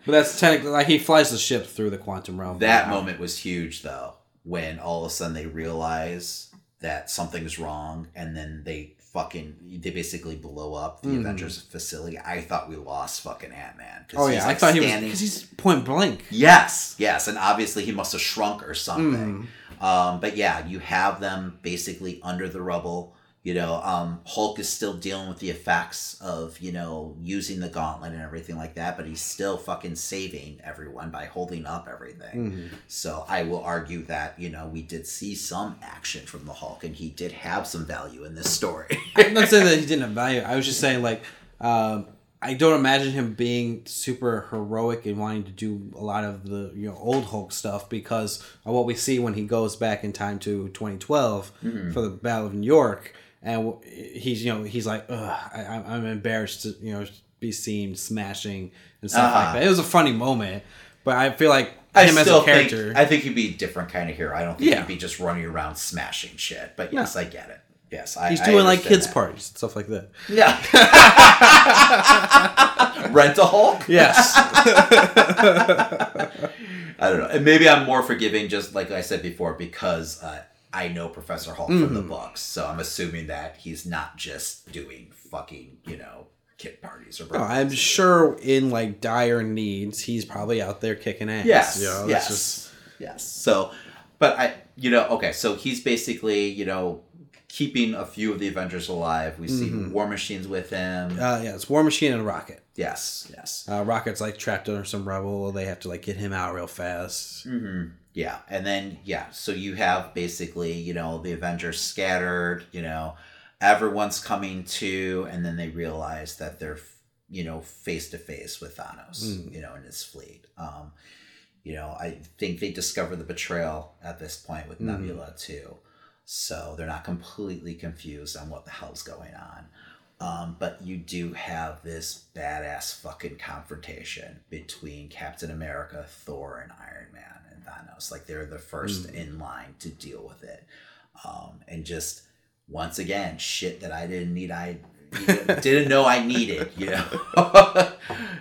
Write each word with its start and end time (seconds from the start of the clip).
but 0.06 0.12
that's 0.12 0.38
technically 0.38 0.70
like 0.70 0.86
he 0.86 0.98
flies 0.98 1.30
the 1.30 1.38
ship 1.38 1.66
through 1.66 1.90
the 1.90 1.98
quantum 1.98 2.38
realm. 2.40 2.58
That 2.58 2.86
Wow. 2.88 2.94
moment 3.00 3.18
was 3.20 3.38
huge, 3.38 3.82
though, 3.82 4.14
when 4.42 4.78
all 4.78 5.04
of 5.04 5.10
a 5.10 5.14
sudden 5.14 5.34
they 5.34 5.46
realize 5.46 6.50
that 6.80 7.08
something's 7.10 7.58
wrong, 7.58 8.08
and 8.14 8.36
then 8.36 8.62
they 8.64 8.94
fucking 9.14 9.78
they 9.80 9.90
basically 9.90 10.34
blow 10.34 10.74
up 10.74 11.00
the 11.00 11.16
Avengers 11.16 11.60
facility. 11.60 12.18
I 12.18 12.40
thought 12.40 12.68
we 12.68 12.74
lost 12.74 13.22
fucking 13.22 13.52
Ant 13.52 13.78
Man. 13.78 14.04
Oh 14.16 14.26
yeah, 14.26 14.46
I 14.46 14.54
thought 14.54 14.74
he 14.74 14.80
was 14.80 14.92
because 14.92 15.20
he's 15.20 15.44
point 15.44 15.84
blank. 15.84 16.24
Yes, 16.30 16.96
yes, 16.98 17.28
and 17.28 17.38
obviously 17.38 17.84
he 17.84 17.92
must 17.92 18.12
have 18.12 18.20
shrunk 18.20 18.68
or 18.68 18.74
something. 18.74 19.48
Hmm. 19.78 19.84
Um, 19.84 20.20
but 20.20 20.36
yeah, 20.36 20.66
you 20.66 20.80
have 20.80 21.20
them 21.20 21.58
basically 21.62 22.20
under 22.22 22.48
the 22.48 22.60
rubble. 22.60 23.14
You 23.44 23.52
know, 23.52 23.74
um, 23.84 24.22
Hulk 24.24 24.58
is 24.58 24.70
still 24.70 24.94
dealing 24.94 25.28
with 25.28 25.38
the 25.38 25.50
effects 25.50 26.18
of 26.22 26.58
you 26.60 26.72
know 26.72 27.14
using 27.20 27.60
the 27.60 27.68
gauntlet 27.68 28.12
and 28.12 28.22
everything 28.22 28.56
like 28.56 28.74
that, 28.76 28.96
but 28.96 29.06
he's 29.06 29.20
still 29.20 29.58
fucking 29.58 29.96
saving 29.96 30.60
everyone 30.64 31.10
by 31.10 31.26
holding 31.26 31.66
up 31.66 31.86
everything. 31.86 32.52
Hmm. 32.52 32.66
So 32.88 33.26
I 33.28 33.42
will 33.42 33.62
argue 33.62 34.02
that 34.04 34.40
you 34.40 34.48
know 34.48 34.66
we 34.68 34.80
did 34.80 35.06
see 35.06 35.34
some 35.34 35.76
action 35.82 36.24
from 36.24 36.46
the 36.46 36.54
Hulk, 36.54 36.84
and 36.84 36.96
he 36.96 37.10
did 37.10 37.32
have 37.32 37.66
some 37.66 37.84
value 37.84 38.24
in 38.24 38.34
this 38.34 38.50
story. 38.50 38.98
I'm 39.16 39.34
not 39.34 39.48
saying 39.48 39.66
that 39.66 39.78
he 39.78 39.84
didn't 39.84 40.04
have 40.04 40.12
value. 40.12 40.40
I 40.40 40.56
was 40.56 40.64
just 40.64 40.80
saying 40.80 41.02
like 41.02 41.22
um, 41.60 42.06
I 42.40 42.54
don't 42.54 42.78
imagine 42.78 43.12
him 43.12 43.34
being 43.34 43.82
super 43.84 44.46
heroic 44.50 45.04
and 45.04 45.18
wanting 45.18 45.44
to 45.44 45.50
do 45.50 45.90
a 45.94 46.02
lot 46.02 46.24
of 46.24 46.48
the 46.48 46.72
you 46.74 46.88
know 46.88 46.96
old 46.96 47.24
Hulk 47.24 47.52
stuff 47.52 47.90
because 47.90 48.42
of 48.64 48.74
what 48.74 48.86
we 48.86 48.94
see 48.94 49.18
when 49.18 49.34
he 49.34 49.44
goes 49.44 49.76
back 49.76 50.02
in 50.02 50.14
time 50.14 50.38
to 50.40 50.68
2012 50.68 51.52
for 51.92 52.00
the 52.00 52.08
Battle 52.08 52.46
of 52.46 52.54
New 52.54 52.66
York, 52.66 53.14
and 53.44 53.74
he's 53.84 54.44
you 54.44 54.52
know 54.52 54.62
he's 54.64 54.86
like 54.86 55.04
Ugh, 55.08 55.38
I, 55.54 55.62
I'm- 55.86 56.04
embarrassed 56.06 56.62
to 56.62 56.74
you 56.82 56.92
know 56.94 57.06
be 57.40 57.52
seen 57.52 57.94
smashing 57.94 58.72
and 59.02 59.10
stuff 59.10 59.24
Uh-huh. 59.32 59.44
like 59.44 59.52
that. 59.54 59.62
It 59.64 59.68
was 59.68 59.78
a 59.78 59.82
funny 59.84 60.12
moment, 60.12 60.62
but 61.04 61.16
I 61.16 61.30
feel 61.30 61.50
like 61.50 61.74
I 61.94 62.06
him 62.06 62.16
as 62.18 62.26
a 62.26 62.42
character. 62.42 62.86
think 62.86 62.96
I 62.96 63.04
think 63.04 63.22
he'd 63.22 63.34
be 63.34 63.50
a 63.50 63.52
different 63.52 63.90
kind 63.90 64.08
of 64.10 64.16
hero. 64.16 64.34
I 64.34 64.42
don't 64.44 64.58
think 64.58 64.70
Yeah. 64.70 64.78
he'd 64.80 64.88
be 64.88 64.96
just 64.96 65.20
running 65.20 65.44
around 65.44 65.76
smashing 65.76 66.36
shit. 66.36 66.72
But 66.76 66.92
yes, 66.92 67.14
I 67.16 67.24
get 67.24 67.50
it. 67.50 67.60
Yes, 67.92 68.16
I, 68.16 68.30
He's 68.30 68.40
I 68.40 68.46
doing 68.46 68.64
like 68.64 68.82
kids 68.82 69.06
that. 69.06 69.12
parties 69.14 69.48
and 69.50 69.56
stuff 69.58 69.76
like 69.76 69.86
that. 69.88 70.08
Yeah. 70.28 70.58
Rent 73.12 73.38
a 73.38 73.44
Hulk? 73.44 73.84
Yes. 73.86 74.32
I 76.98 77.10
don't 77.10 77.18
know. 77.18 77.26
And 77.26 77.44
maybe 77.44 77.68
I'm 77.68 77.86
more 77.86 78.02
forgiving, 78.02 78.48
just 78.48 78.74
like 78.74 78.90
I 78.90 79.00
said 79.00 79.22
before, 79.22 79.54
because 79.54 80.20
uh, 80.22 80.42
I 80.74 80.88
know 80.88 81.08
Professor 81.08 81.54
Hulk 81.54 81.68
from 81.68 81.78
Mm-hmm. 81.84 81.94
the 81.94 82.02
books. 82.02 82.40
So 82.40 82.66
I'm 82.66 82.80
assuming 82.80 83.28
that 83.28 83.56
he's 83.58 83.86
not 83.86 84.16
just 84.16 84.70
doing 84.72 85.10
fucking, 85.30 85.78
you 85.86 85.96
know, 85.96 86.26
kid 86.58 86.80
parties 86.82 87.20
or 87.20 87.26
No, 87.32 87.38
I'm 87.44 87.70
sure 87.70 88.36
in 88.42 88.70
like 88.70 89.00
dire 89.00 89.42
needs, 89.42 90.00
he's 90.00 90.24
probably 90.24 90.60
out 90.62 90.80
there 90.80 90.94
kicking 90.94 91.28
ass. 91.30 91.46
Yes. 91.46 91.78
you 91.80 91.86
know, 91.86 92.06
yes. 92.08 92.28
just 92.28 92.70
Yes. 92.98 93.22
So, 93.24 93.70
but 94.18 94.38
I, 94.38 94.54
you 94.76 94.90
know, 94.90 95.06
okay. 95.08 95.32
So 95.32 95.54
he's 95.56 95.82
basically, 95.82 96.48
you 96.48 96.64
know, 96.64 97.02
keeping 97.48 97.94
a 97.94 98.04
few 98.06 98.32
of 98.32 98.38
the 98.40 98.48
Avengers 98.48 98.88
alive. 98.88 99.38
We 99.38 99.46
see 99.48 99.70
War 99.72 100.08
Machines 100.08 100.48
with 100.48 100.70
him. 100.70 101.12
uh, 101.12 101.40
yeah, 101.42 101.54
it's 101.54 101.68
War 101.68 101.82
Machine 101.84 102.12
and 102.12 102.24
Rocket. 102.26 102.62
yes. 102.74 103.30
Yes. 103.36 103.68
Uh, 103.70 103.82
Rocket's 103.84 104.20
like 104.20 104.38
trapped 104.38 104.68
under 104.68 104.84
some 104.84 105.06
rubble. 105.08 105.52
They 105.52 105.64
have 105.66 105.80
to 105.80 105.88
like 105.88 106.02
get 106.02 106.16
him 106.16 106.32
out 106.32 106.54
real 106.54 106.66
fast. 106.66 107.46
Mm-hmm. 107.46 107.90
Yeah, 108.14 108.38
and 108.48 108.64
then 108.64 108.98
yeah, 109.04 109.30
so 109.30 109.50
you 109.50 109.74
have 109.74 110.14
basically 110.14 110.72
you 110.72 110.94
know 110.94 111.18
the 111.18 111.32
Avengers 111.32 111.80
scattered. 111.80 112.64
You 112.70 112.82
know, 112.82 113.16
everyone's 113.60 114.20
coming 114.20 114.62
to, 114.64 115.26
and 115.30 115.44
then 115.44 115.56
they 115.56 115.68
realize 115.68 116.36
that 116.38 116.60
they're 116.60 116.78
you 117.28 117.42
know 117.42 117.60
face 117.60 118.10
to 118.10 118.18
face 118.18 118.60
with 118.60 118.76
Thanos. 118.76 119.52
You 119.52 119.60
know, 119.60 119.74
and 119.74 119.84
his 119.84 120.04
fleet. 120.04 120.46
Um, 120.56 120.92
you 121.64 121.74
know, 121.74 121.96
I 121.98 122.18
think 122.38 122.60
they 122.60 122.70
discover 122.70 123.16
the 123.16 123.24
betrayal 123.24 123.94
at 124.02 124.20
this 124.20 124.36
point 124.36 124.68
with 124.68 124.78
Nebula 124.80 125.34
too, 125.36 125.76
so 126.24 126.76
they're 126.78 126.86
not 126.86 127.02
completely 127.02 127.74
confused 127.74 128.36
on 128.36 128.48
what 128.48 128.64
the 128.64 128.70
hell's 128.70 129.02
going 129.02 129.34
on. 129.34 129.66
Um, 130.20 130.56
but 130.60 130.80
you 130.82 130.98
do 130.98 131.32
have 131.32 131.82
this 131.82 132.26
badass 132.36 133.00
fucking 133.00 133.38
confrontation 133.38 134.40
between 134.50 135.08
Captain 135.08 135.50
America, 135.50 136.06
Thor, 136.08 136.60
and 136.62 136.70
Iron 136.80 137.08
Man 137.12 137.33
Thanos. 137.66 138.10
Like 138.10 138.26
they're 138.26 138.46
the 138.46 138.58
first 138.58 139.10
in 139.10 139.38
line 139.38 139.74
to 139.80 139.88
deal 139.88 140.22
with 140.26 140.42
it. 140.44 140.64
Um, 141.24 141.60
and 141.68 141.84
just 141.84 142.22
once 142.68 142.98
again, 142.98 143.38
shit 143.38 143.80
that 143.80 143.92
I 143.92 144.06
didn't 144.06 144.34
need, 144.34 144.50
I 144.50 144.78
didn't 145.26 145.88
know 145.88 146.04
I 146.04 146.24
needed, 146.26 146.70
you 146.76 146.90
know? 146.90 147.04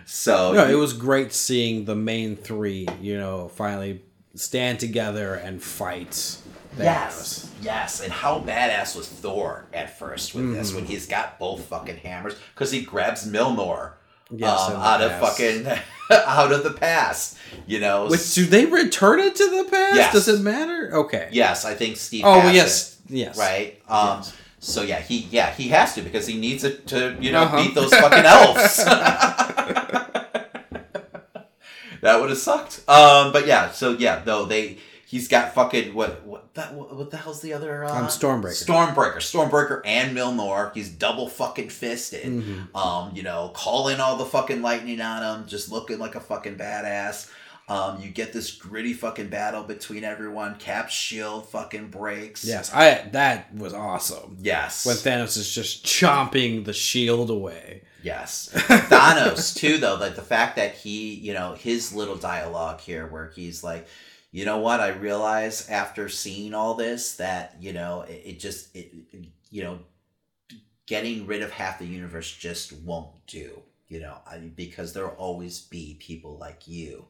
so, 0.06 0.54
No, 0.54 0.68
it 0.68 0.76
was 0.76 0.94
great 0.94 1.34
seeing 1.34 1.86
the 1.86 1.96
main 1.96 2.36
three, 2.36 2.88
you 3.02 3.18
know, 3.18 3.48
finally 3.50 4.02
stand 4.36 4.80
together 4.80 5.36
and 5.36 5.62
fight. 5.62 6.38
Yes, 6.78 7.52
yes, 7.62 8.02
and 8.02 8.12
how 8.12 8.40
badass 8.40 8.96
was 8.96 9.08
Thor 9.08 9.68
at 9.74 10.00
first 10.00 10.34
with 10.34 10.54
this 10.54 10.70
Mm-hmm. 10.70 10.76
when 10.78 10.86
he's 10.86 11.06
got 11.06 11.38
both 11.38 11.66
fucking 11.66 11.98
hammers 11.98 12.34
because 12.56 12.72
he 12.72 12.82
grabs 12.82 13.28
Mjolnir 13.30 13.92
Yes, 14.32 14.70
um, 14.70 14.78
out 14.82 15.02
of 15.02 15.20
fucking 15.20 15.68
out 16.12 16.52
of 16.52 16.64
the 16.64 16.72
past, 16.72 17.38
you 17.68 17.80
know. 17.80 18.08
Which 18.08 18.34
do 18.34 18.46
they 18.46 18.66
return 18.66 19.20
it 19.20 19.36
to 19.36 19.50
the 19.50 19.70
past? 19.70 19.96
Yes. 19.96 20.14
Does 20.14 20.28
it 20.28 20.42
matter? 20.42 20.90
Okay. 20.94 21.30
yes, 21.32 21.66
I 21.66 21.76
think 21.76 21.98
Steve. 21.98 22.24
Oh 22.26 22.50
yes, 22.52 23.00
it, 23.10 23.16
yes. 23.16 23.38
right. 23.38 23.80
Um, 23.88 24.18
Yes. 24.20 24.34
so 24.60 24.82
yeah, 24.82 25.00
he 25.02 25.28
yeah 25.30 25.52
he 25.54 25.68
has 25.70 25.94
to 25.96 26.02
because 26.02 26.26
he 26.26 26.40
needs 26.40 26.64
it 26.64 26.88
to 26.88 27.16
you 27.20 27.32
know 27.32 27.44
Uh-huh. 27.44 27.64
beat 27.64 27.76
those 27.76 27.94
fucking 27.94 28.26
elves. 28.26 28.78
that 32.02 32.20
would 32.20 32.30
have 32.30 32.38
sucked. 32.40 32.82
Um, 32.90 33.32
but 33.32 33.46
yeah, 33.48 33.72
so 33.72 33.92
yeah, 33.92 34.22
though 34.24 34.46
they 34.46 34.78
he's 35.14 35.28
got 35.28 35.54
fucking 35.54 35.94
what 35.94 36.26
what 36.26 36.54
that 36.56 36.74
what, 36.74 36.96
what 36.96 37.12
the 37.12 37.18
hell's 37.18 37.42
the 37.42 37.54
other 37.54 37.86
uh, 37.86 38.00
Um, 38.00 38.08
Stormbreaker. 38.08 38.66
Stormbreaker, 38.66 39.18
Stormbreaker, 39.18 39.82
and 39.86 40.18
Mjolnir. 40.18 40.74
He's 40.74 40.90
double 40.90 41.30
fucking 41.30 41.70
fisted. 41.70 42.26
Mm-hmm. 42.26 42.76
Um, 42.76 43.12
you 43.16 43.22
know, 43.22 43.52
calling 43.54 44.00
all 44.00 44.18
the 44.18 44.26
fucking 44.26 44.64
lightning 44.64 45.00
on 45.02 45.22
him, 45.42 45.48
just 45.48 45.72
looking 45.72 46.00
like 46.00 46.16
a 46.16 46.20
fucking 46.20 46.58
badass. 46.58 47.30
Um, 47.70 48.02
you 48.02 48.10
get 48.10 48.34
this 48.34 48.52
gritty 48.52 48.94
fucking 48.94 49.30
battle 49.30 49.64
between 49.64 50.04
everyone. 50.04 50.56
Cap's 50.56 50.94
shield 50.94 51.48
fucking 51.48 51.90
breaks. 51.90 52.44
Yes, 52.44 52.74
I 52.74 53.08
that 53.12 53.54
was 53.56 53.74
awesome. 53.74 54.38
Yes. 54.42 54.86
When 54.86 54.96
Thanos 54.96 55.38
is 55.38 55.54
just 55.54 55.86
chomping 55.86 56.66
the 56.66 56.74
shield 56.74 57.30
away. 57.30 57.84
Yes. 58.02 58.50
Thanos 58.54 59.56
too 59.56 59.78
though, 59.78 59.96
like 59.96 60.16
the 60.16 60.22
fact 60.24 60.58
that 60.58 60.74
he, 60.74 61.14
you 61.14 61.34
know, 61.34 61.54
his 61.54 61.94
little 61.94 62.18
dialogue 62.18 62.82
here 62.82 63.08
where 63.08 63.32
he's 63.34 63.64
like, 63.64 63.88
you 64.34 64.46
know 64.46 64.60
what, 64.60 64.82
I 64.82 64.90
realize 64.90 65.70
after 65.70 66.10
seeing 66.10 66.56
all 66.56 66.76
this 66.76 67.18
that, 67.18 67.58
you 67.62 67.74
know, 67.74 68.04
it, 68.04 68.24
it 68.26 68.42
just 68.42 68.76
it, 68.76 68.94
it- 69.14 69.28
you 69.52 69.64
know, 69.64 69.80
getting 70.86 71.26
rid 71.26 71.42
of 71.42 71.52
half 71.52 71.80
the 71.80 71.86
universe 71.86 72.32
just 72.36 72.74
won't 72.74 73.26
do, 73.28 73.62
you 73.88 74.00
know, 74.00 74.18
I, 74.28 74.38
because 74.38 74.94
there'll 74.94 75.12
always 75.16 75.60
be 75.62 75.98
people 76.00 76.38
like 76.38 76.68
you. 76.68 77.06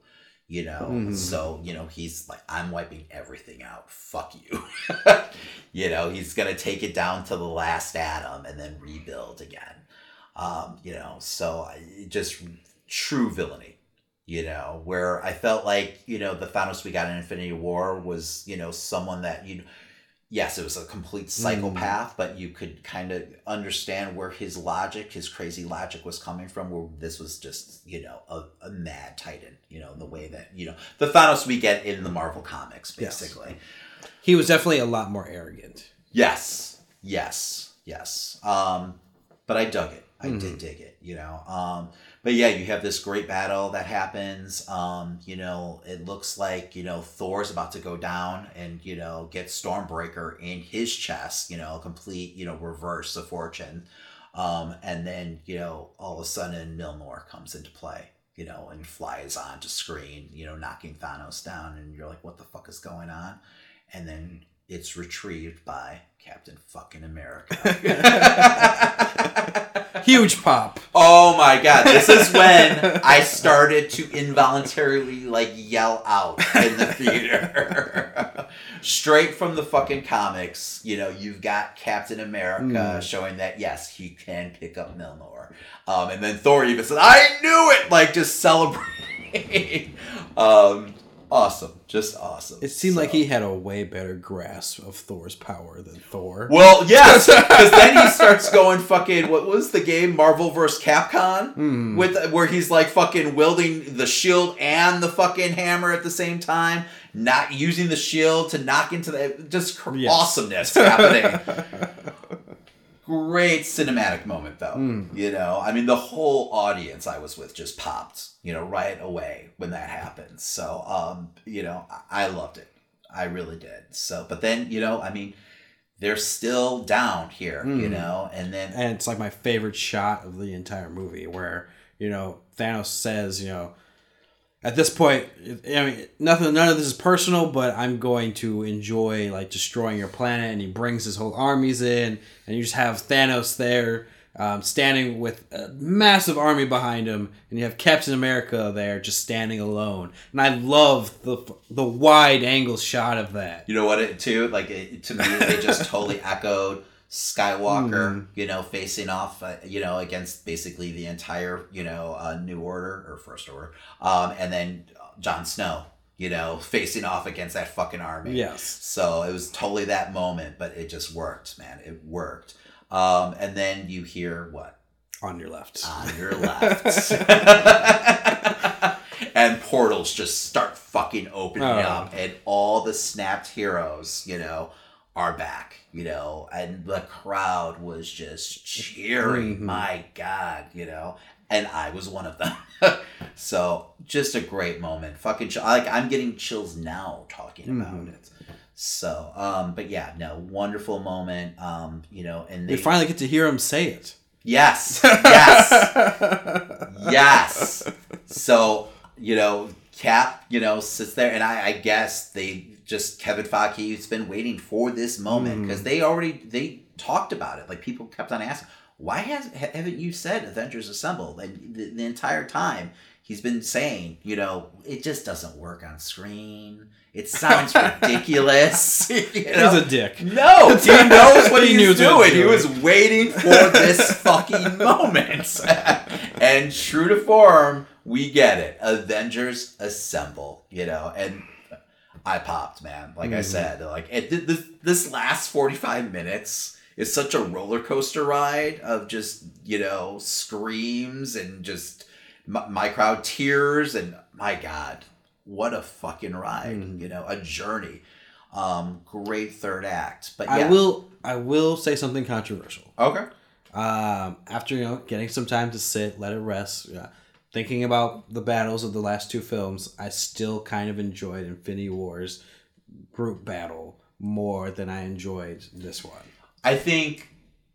You 0.49 0.65
know, 0.65 1.03
Mhm. 1.07 1.15
so 1.15 1.61
you 1.63 1.73
know 1.73 1.87
he's 1.87 2.27
like, 2.29 2.41
I'm 2.49 2.69
wiping 2.69 3.05
everything 3.09 3.63
out. 3.63 3.89
Fuck 3.89 4.35
you. 4.35 4.63
you 5.71 5.89
know, 5.89 6.09
he's 6.09 6.33
gonna 6.33 6.53
take 6.53 6.83
it 6.83 6.93
down 6.93 7.23
to 7.25 7.37
the 7.37 7.47
last 7.47 7.95
atom 7.95 8.45
and 8.45 8.59
then 8.59 8.77
rebuild 8.79 9.41
again 9.41 9.75
um, 10.35 10.79
you 10.83 10.93
know, 10.93 11.15
so 11.19 11.61
I, 11.61 12.05
just 12.09 12.41
true 12.87 13.31
villainy, 13.31 13.77
you 14.25 14.43
know, 14.43 14.81
where 14.85 15.23
I 15.23 15.33
felt 15.33 15.65
like, 15.65 16.01
you 16.05 16.19
know, 16.19 16.33
the 16.33 16.47
Thanos 16.47 16.83
we 16.83 16.91
got 16.91 17.09
in 17.09 17.17
Infinity 17.17 17.51
War 17.53 17.99
was, 17.99 18.43
you 18.47 18.57
know, 18.57 18.71
someone 18.71 19.21
that, 19.23 19.45
you 19.47 19.63
yes, 20.29 20.57
it 20.57 20.63
was 20.63 20.77
a 20.77 20.85
complete 20.85 21.29
psychopath, 21.29 22.15
but 22.17 22.39
you 22.39 22.49
could 22.49 22.83
kind 22.83 23.11
of 23.11 23.23
understand 23.45 24.15
where 24.15 24.31
his 24.31 24.57
logic, 24.57 25.11
his 25.11 25.29
crazy 25.29 25.63
logic 25.63 26.03
was 26.05 26.17
coming 26.17 26.47
from, 26.47 26.71
where 26.71 26.87
this 26.97 27.19
was 27.19 27.37
just, 27.37 27.85
you 27.87 28.01
know, 28.01 28.19
a, 28.29 28.43
a 28.65 28.69
mad 28.71 29.15
titan, 29.15 29.55
you 29.69 29.79
know, 29.79 29.93
the 29.93 30.05
way 30.05 30.27
that, 30.29 30.49
you 30.55 30.65
know, 30.65 30.75
the 30.97 31.07
Thanos 31.07 31.45
we 31.45 31.59
get 31.59 31.85
in 31.85 32.03
the 32.03 32.09
Marvel 32.09 32.41
comics, 32.41 32.97
Yes. 32.99 33.19
basically. 33.21 33.57
He 34.21 34.35
was 34.35 34.47
definitely 34.47 34.79
a 34.79 34.85
lot 34.85 35.11
more 35.11 35.27
arrogant. 35.27 35.91
Yes, 36.11 36.81
yes, 37.03 37.73
yes. 37.85 38.39
Um, 38.43 38.99
but 39.45 39.57
I 39.57 39.65
dug 39.65 39.91
it. 39.93 40.03
I 40.19 40.27
Mm-hmm. 40.27 40.39
did 40.39 40.57
dig 40.57 40.79
it. 40.79 40.97
You 41.01 41.15
know. 41.15 41.41
Um, 41.47 41.89
but 42.23 42.33
yeah, 42.33 42.47
you 42.47 42.65
have 42.65 42.81
this 42.81 42.99
great 42.99 43.27
battle 43.27 43.69
that 43.71 43.85
happens. 43.85 44.67
Um, 44.69 45.19
you 45.25 45.35
know, 45.35 45.81
it 45.85 46.05
looks 46.05 46.37
like 46.37 46.75
you 46.75 46.83
know 46.83 47.01
Thor's 47.01 47.51
about 47.51 47.73
to 47.73 47.79
go 47.79 47.97
down 47.97 48.47
and 48.55 48.79
you 48.83 48.95
know 48.95 49.27
get 49.31 49.47
Stormbreaker 49.47 50.39
in 50.39 50.59
his 50.61 50.95
chest. 50.95 51.49
You 51.51 51.57
know, 51.57 51.79
complete 51.79 52.35
you 52.35 52.45
know 52.45 52.55
reverse 52.55 53.15
of 53.17 53.27
fortune. 53.27 53.85
Um, 54.35 54.75
and 54.81 55.05
then 55.05 55.41
you 55.45 55.57
know 55.59 55.89
all 55.99 56.15
of 56.17 56.23
a 56.23 56.25
sudden 56.27 56.77
Mjolnir 56.77 57.27
comes 57.27 57.55
into 57.55 57.69
play, 57.71 58.09
you 58.35 58.45
know, 58.45 58.69
and 58.71 58.87
flies 58.87 59.35
onto 59.37 59.67
screen, 59.67 60.29
you 60.31 60.45
know, 60.45 60.55
knocking 60.55 60.95
Thanos 60.95 61.43
down, 61.43 61.77
and 61.77 61.93
you're 61.93 62.07
like, 62.07 62.23
what 62.23 62.37
the 62.37 62.43
fuck 62.45 62.69
is 62.69 62.79
going 62.79 63.09
on? 63.09 63.39
And 63.93 64.07
then 64.07 64.45
it's 64.67 64.95
retrieved 64.97 65.65
by 65.65 66.01
Captain 66.19 66.57
fucking 66.67 67.03
America. 67.03 67.55
Huge 70.03 70.41
pop. 70.41 70.79
Oh 70.93 71.37
my 71.37 71.61
god, 71.61 71.85
this 71.85 72.09
is 72.09 72.31
when 72.33 73.01
I 73.03 73.21
started 73.21 73.89
to 73.91 74.11
involuntarily 74.11 75.25
like 75.25 75.51
yell 75.55 76.01
out 76.05 76.39
in 76.55 76.77
the 76.77 76.87
theater. 76.87 78.47
Straight 78.81 79.35
from 79.35 79.55
the 79.55 79.63
fucking 79.63 80.03
comics, 80.03 80.81
you 80.83 80.97
know, 80.97 81.09
you've 81.09 81.41
got 81.41 81.75
Captain 81.75 82.19
America 82.19 83.01
showing 83.01 83.37
that 83.37 83.59
yes, 83.59 83.95
he 83.95 84.09
can 84.09 84.51
pick 84.59 84.77
up 84.77 84.97
Mjolnir. 84.97 85.53
Um, 85.87 86.09
and 86.09 86.23
then 86.23 86.37
Thor 86.37 86.65
even 86.65 86.83
said, 86.83 86.97
I 86.99 87.39
knew 87.41 87.71
it! 87.71 87.91
Like 87.91 88.13
just 88.13 88.39
celebrating. 88.39 89.95
um, 90.37 90.93
awesome. 91.31 91.73
Just 91.93 92.17
awesome. 92.17 92.57
It 92.63 92.69
seemed 92.69 92.95
like 92.95 93.11
he 93.11 93.25
had 93.27 93.43
a 93.43 93.53
way 93.53 93.83
better 93.83 94.15
grasp 94.15 94.79
of 94.79 94.95
Thor's 94.95 95.35
power 95.35 95.79
than 95.79 95.93
Thor. 95.97 96.47
Well, 96.49 96.85
yes, 96.87 97.27
because 97.27 97.69
then 97.69 97.95
he 97.95 98.07
starts 98.09 98.49
going 98.51 98.79
fucking. 98.79 99.29
What 99.29 99.45
was 99.45 99.69
the 99.69 99.79
game 99.79 100.15
Marvel 100.15 100.49
vs. 100.49 100.81
Capcom 100.83 101.53
Hmm. 101.53 101.95
with 101.95 102.31
where 102.31 102.47
he's 102.47 102.71
like 102.71 102.87
fucking 102.89 103.35
wielding 103.35 103.95
the 103.95 104.07
shield 104.07 104.57
and 104.59 105.03
the 105.03 105.07
fucking 105.07 105.53
hammer 105.53 105.91
at 105.91 106.01
the 106.01 106.09
same 106.09 106.39
time, 106.39 106.85
not 107.13 107.53
using 107.53 107.89
the 107.89 107.95
shield 107.95 108.49
to 108.49 108.57
knock 108.57 108.91
into 108.91 109.11
the 109.11 109.35
just 109.47 109.79
Yes. 109.93 110.11
awesomeness 110.11 110.73
happening. 110.73 111.39
Great 113.13 113.61
cinematic 113.61 114.25
moment 114.25 114.59
though. 114.59 114.73
Hmm. 114.73 115.03
You 115.15 115.31
know, 115.31 115.61
I 115.63 115.71
mean, 115.71 115.85
the 115.85 115.95
whole 115.95 116.49
audience 116.51 117.05
I 117.07 117.19
was 117.19 117.37
with 117.37 117.53
just 117.53 117.77
popped. 117.77 118.29
You 118.41 118.53
know, 118.53 118.63
right 118.63 118.97
away 119.01 119.49
when 119.57 119.69
that 119.71 119.89
happened. 119.89 120.39
So, 120.41 120.83
um, 120.85 121.29
you 121.45 121.63
know, 121.63 121.85
I, 122.11 122.23
I 122.23 122.27
loved 122.27 122.57
it. 122.57 122.67
I 123.13 123.23
really 123.25 123.57
did. 123.57 123.83
So, 123.91 124.25
but 124.27 124.41
then 124.41 124.71
you 124.71 124.81
know, 124.81 125.01
I 125.01 125.13
mean 125.13 125.33
they're 125.99 126.17
still 126.17 126.79
down 126.79 127.29
here, 127.29 127.63
you 127.65 127.87
Mm. 127.87 127.91
know, 127.91 128.29
and 128.33 128.53
then 128.53 128.73
and 128.73 128.93
it's 128.93 129.07
like 129.07 129.19
my 129.19 129.29
favorite 129.29 129.75
shot 129.75 130.25
of 130.25 130.37
the 130.37 130.53
entire 130.53 130.89
movie 130.89 131.27
where 131.27 131.69
you 131.99 132.09
know 132.09 132.39
Thanos 132.57 132.87
says, 132.87 133.41
you 133.41 133.47
know, 133.49 133.73
at 134.63 134.75
this 134.75 134.89
point, 134.89 135.27
I 135.45 135.85
mean, 135.85 136.07
nothing, 136.19 136.53
none 136.53 136.69
of 136.69 136.77
this 136.77 136.87
is 136.87 136.93
personal, 136.93 137.51
but 137.51 137.75
I'm 137.77 137.99
going 137.99 138.33
to 138.35 138.63
enjoy 138.63 139.31
like 139.31 139.49
destroying 139.49 139.97
your 139.97 140.07
planet, 140.07 140.51
and 140.51 140.61
he 140.61 140.67
brings 140.67 141.03
his 141.03 141.17
whole 141.17 141.33
armies 141.33 141.81
in, 141.81 142.17
and 142.47 142.55
you 142.55 142.63
just 142.63 142.75
have 142.75 142.97
Thanos 142.97 143.57
there. 143.57 144.07
Um, 144.35 144.63
standing 144.63 145.19
with 145.19 145.45
a 145.53 145.67
massive 145.73 146.39
army 146.39 146.65
behind 146.65 147.05
him, 147.05 147.29
and 147.51 147.59
you 147.59 147.65
have 147.65 147.77
Captain 147.77 148.15
America 148.15 148.71
there 148.73 148.99
just 148.99 149.21
standing 149.21 149.59
alone, 149.59 150.11
and 150.31 150.41
I 150.41 150.55
love 150.55 151.21
the 151.21 151.37
the 151.69 151.83
wide 151.83 152.43
angle 152.43 152.77
shot 152.77 153.19
of 153.19 153.33
that. 153.33 153.65
you 153.69 153.75
know 153.75 153.85
what 153.85 153.99
it 154.01 154.17
too 154.17 154.47
like 154.47 154.71
it, 154.71 155.03
to 155.03 155.13
me 155.13 155.23
they 155.23 155.61
just 155.61 155.85
totally 155.91 156.19
echoed 156.21 156.83
Skywalker, 157.13 158.25
you 158.33 158.47
know, 158.47 158.63
facing 158.63 159.07
off, 159.07 159.43
uh, 159.43 159.57
you 159.63 159.79
know, 159.79 159.99
against 159.99 160.47
basically 160.47 160.91
the 160.91 161.05
entire, 161.05 161.67
you 161.71 161.83
know, 161.83 162.15
uh, 162.19 162.39
New 162.43 162.59
Order 162.59 163.05
or 163.07 163.17
First 163.23 163.47
Order, 163.49 163.71
um, 164.01 164.33
and 164.39 164.51
then 164.51 164.85
Jon 165.19 165.45
Snow, 165.45 165.83
you 166.17 166.31
know, 166.31 166.57
facing 166.61 167.05
off 167.05 167.27
against 167.27 167.53
that 167.53 167.67
fucking 167.75 168.01
army. 168.01 168.31
Yes. 168.31 168.63
So 168.63 169.21
it 169.21 169.31
was 169.31 169.51
totally 169.51 169.85
that 169.85 170.11
moment, 170.11 170.55
but 170.57 170.71
it 170.75 170.89
just 170.89 171.13
worked, 171.13 171.59
man. 171.59 171.79
It 171.85 172.03
worked. 172.03 172.55
Um, 172.89 173.35
and 173.39 173.55
then 173.55 173.89
you 173.89 174.01
hear 174.03 174.49
what 174.51 174.79
On 175.21 175.39
your 175.39 175.49
left. 175.49 175.85
on 175.87 176.17
your 176.17 176.33
left. 176.33 177.11
and 179.35 179.61
portals 179.61 180.11
just 180.13 180.45
start 180.45 180.79
fucking 180.79 181.29
opening 181.31 181.67
Oh. 181.67 181.77
up, 181.79 182.13
and 182.15 182.33
all 182.45 182.81
the 182.81 182.93
snapped 182.95 183.49
heroes, 183.49 184.23
you 184.25 184.39
know, 184.39 184.71
are 185.15 185.33
back, 185.37 185.77
you 185.91 186.03
know, 186.03 186.49
and 186.53 186.85
the 186.85 187.01
crowd 187.01 187.79
was 187.81 188.09
just 188.11 188.65
cheering. 188.65 189.57
Mhm. 189.57 189.61
My 189.61 190.05
God, 190.15 190.65
you 190.73 190.85
know, 190.85 191.17
and 191.49 191.67
I 191.67 191.91
was 191.91 192.09
one 192.09 192.25
of 192.25 192.37
them. 192.39 192.55
so 193.35 193.91
just 194.05 194.33
a 194.35 194.41
great 194.41 194.79
moment. 194.81 195.17
Fucking 195.17 195.49
chill. 195.49 195.63
like 195.63 195.87
I'm 195.87 196.09
getting 196.09 196.35
chills 196.35 196.75
now 196.75 197.25
talking 197.29 197.69
about 197.81 197.93
Mhm. 197.93 198.13
it. 198.13 198.29
So, 198.75 199.31
um, 199.35 199.75
but 199.75 199.89
yeah, 199.89 200.13
no, 200.17 200.43
wonderful 200.49 200.97
moment. 200.99 201.59
Um, 201.61 202.01
you 202.11 202.23
know, 202.23 202.47
and 202.49 202.67
they 202.67 202.75
finally 202.75 203.05
get 203.05 203.19
to 203.19 203.27
hear 203.27 203.45
him 203.47 203.59
say 203.59 203.85
it. 203.85 204.15
Yes. 204.43 204.99
Yes. 205.23 207.03
yes. 207.11 207.91
So, 208.25 208.89
you 209.17 209.35
know, 209.35 209.69
Cap, 209.95 210.43
you 210.49 210.59
know, 210.59 210.79
sits 210.79 211.13
there, 211.13 211.31
and 211.31 211.43
I, 211.43 211.67
I 211.67 211.71
guess 211.73 212.31
they 212.31 212.65
just 212.85 213.19
Kevin 213.19 213.45
Feige's 213.45 214.07
been 214.07 214.27
waiting 214.27 214.57
for 214.57 214.91
this 214.91 215.19
moment 215.19 215.63
because 215.63 215.81
mm. 215.81 215.85
they 215.85 216.01
already 216.01 216.41
they 216.45 216.83
talked 216.97 217.33
about 217.33 217.59
it. 217.59 217.69
Like 217.69 217.81
people 217.81 218.07
kept 218.07 218.31
on 218.31 218.41
asking, 218.41 218.69
why 218.97 219.19
has 219.19 219.47
ha- 219.47 219.71
haven't 219.73 219.97
you 219.97 220.11
said 220.11 220.43
Avengers 220.43 220.89
Assemble? 220.89 221.39
And 221.39 221.75
the, 221.75 221.89
the 221.91 222.05
entire 222.05 222.47
time 222.47 222.91
he's 223.21 223.41
been 223.41 223.61
saying, 223.61 224.17
you 224.21 224.35
know, 224.35 224.67
it 224.85 225.03
just 225.03 225.25
doesn't 225.25 225.55
work 225.55 225.83
on 225.83 225.99
screen. 225.99 226.89
It 227.13 227.29
sounds 227.29 227.73
ridiculous. 228.01 229.09
you 229.09 229.45
know? 229.45 229.71
He's 229.71 229.81
a 229.81 229.85
dick. 229.85 230.21
No, 230.21 230.75
he 230.77 231.07
knows 231.07 231.49
what 231.49 231.63
He 231.63 231.69
he 231.69 231.77
knew 231.77 231.89
was 231.89 232.01
what 232.01 232.29
doing. 232.29 232.33
he 232.33 232.43
was 232.43 232.67
waiting 232.81 233.31
for 233.31 233.49
this 233.49 234.11
fucking 234.21 234.77
moment. 234.77 235.59
and 236.41 236.71
true 236.71 237.07
to 237.07 237.17
form, 237.17 237.87
we 238.05 238.29
get 238.29 238.59
it. 238.59 238.77
Avengers 238.81 239.75
assemble, 239.79 240.65
you 240.69 240.85
know, 240.85 241.13
and 241.15 241.43
I 242.25 242.39
popped, 242.39 242.81
man. 242.83 243.13
Like 243.17 243.31
I 243.33 243.39
Mhm. 243.39 243.43
said, 243.45 243.81
like 243.81 244.07
it, 244.09 244.29
this 244.47 244.63
this 244.81 245.11
last 245.11 245.49
45 245.49 246.11
minutes 246.11 246.77
is 246.95 247.11
such 247.13 247.33
a 247.33 247.39
roller 247.39 247.79
coaster 247.81 248.23
ride 248.23 248.79
of 248.81 249.07
just, 249.07 249.43
you 249.65 249.79
know, 249.79 250.17
screams 250.19 251.35
and 251.35 251.63
just 251.63 252.05
my, 252.45 252.67
my 252.67 252.89
crowd 252.89 253.23
tears 253.23 253.95
and 253.95 254.15
my 254.33 254.55
god, 254.55 255.05
what 255.45 255.73
a 255.73 255.81
fucking 255.81 256.35
ride, 256.35 256.77
Mhm. 256.77 257.01
you 257.01 257.09
know, 257.09 257.25
a 257.27 257.37
journey. 257.37 258.01
Um, 258.53 259.01
great 259.05 259.55
third 259.55 259.83
act. 259.83 260.31
But 260.37 260.47
I 260.47 260.69
will. 260.69 261.09
I 261.25 261.35
will 261.37 261.77
say 261.77 261.95
something 261.95 262.25
controversial. 262.25 262.83
Okay. 262.99 263.25
Um, 263.73 264.35
after 264.47 264.75
you 264.75 264.83
know 264.83 264.97
getting 265.07 265.29
some 265.29 265.45
time 265.47 265.71
to 265.71 265.79
sit, 265.79 266.19
let 266.19 266.33
it 266.33 266.37
rest, 266.39 266.87
yeah, 266.89 267.07
thinking 267.53 267.83
about 267.83 268.33
the 268.33 268.41
battles 268.41 268.83
of 268.83 268.91
the 268.93 268.99
last 268.99 269.31
two 269.31 269.39
films, 269.39 269.95
I 269.97 270.09
still 270.09 270.59
kind 270.61 270.89
of 270.89 270.99
enjoyed 270.99 271.45
Infinity 271.45 271.89
War's 271.89 272.43
group 273.13 273.45
battle 273.45 273.99
more 274.19 274.71
than 274.71 274.89
I 274.89 275.03
enjoyed 275.03 275.63
this 275.73 276.03
one. 276.03 276.23
I 276.63 276.75
think 276.75 277.29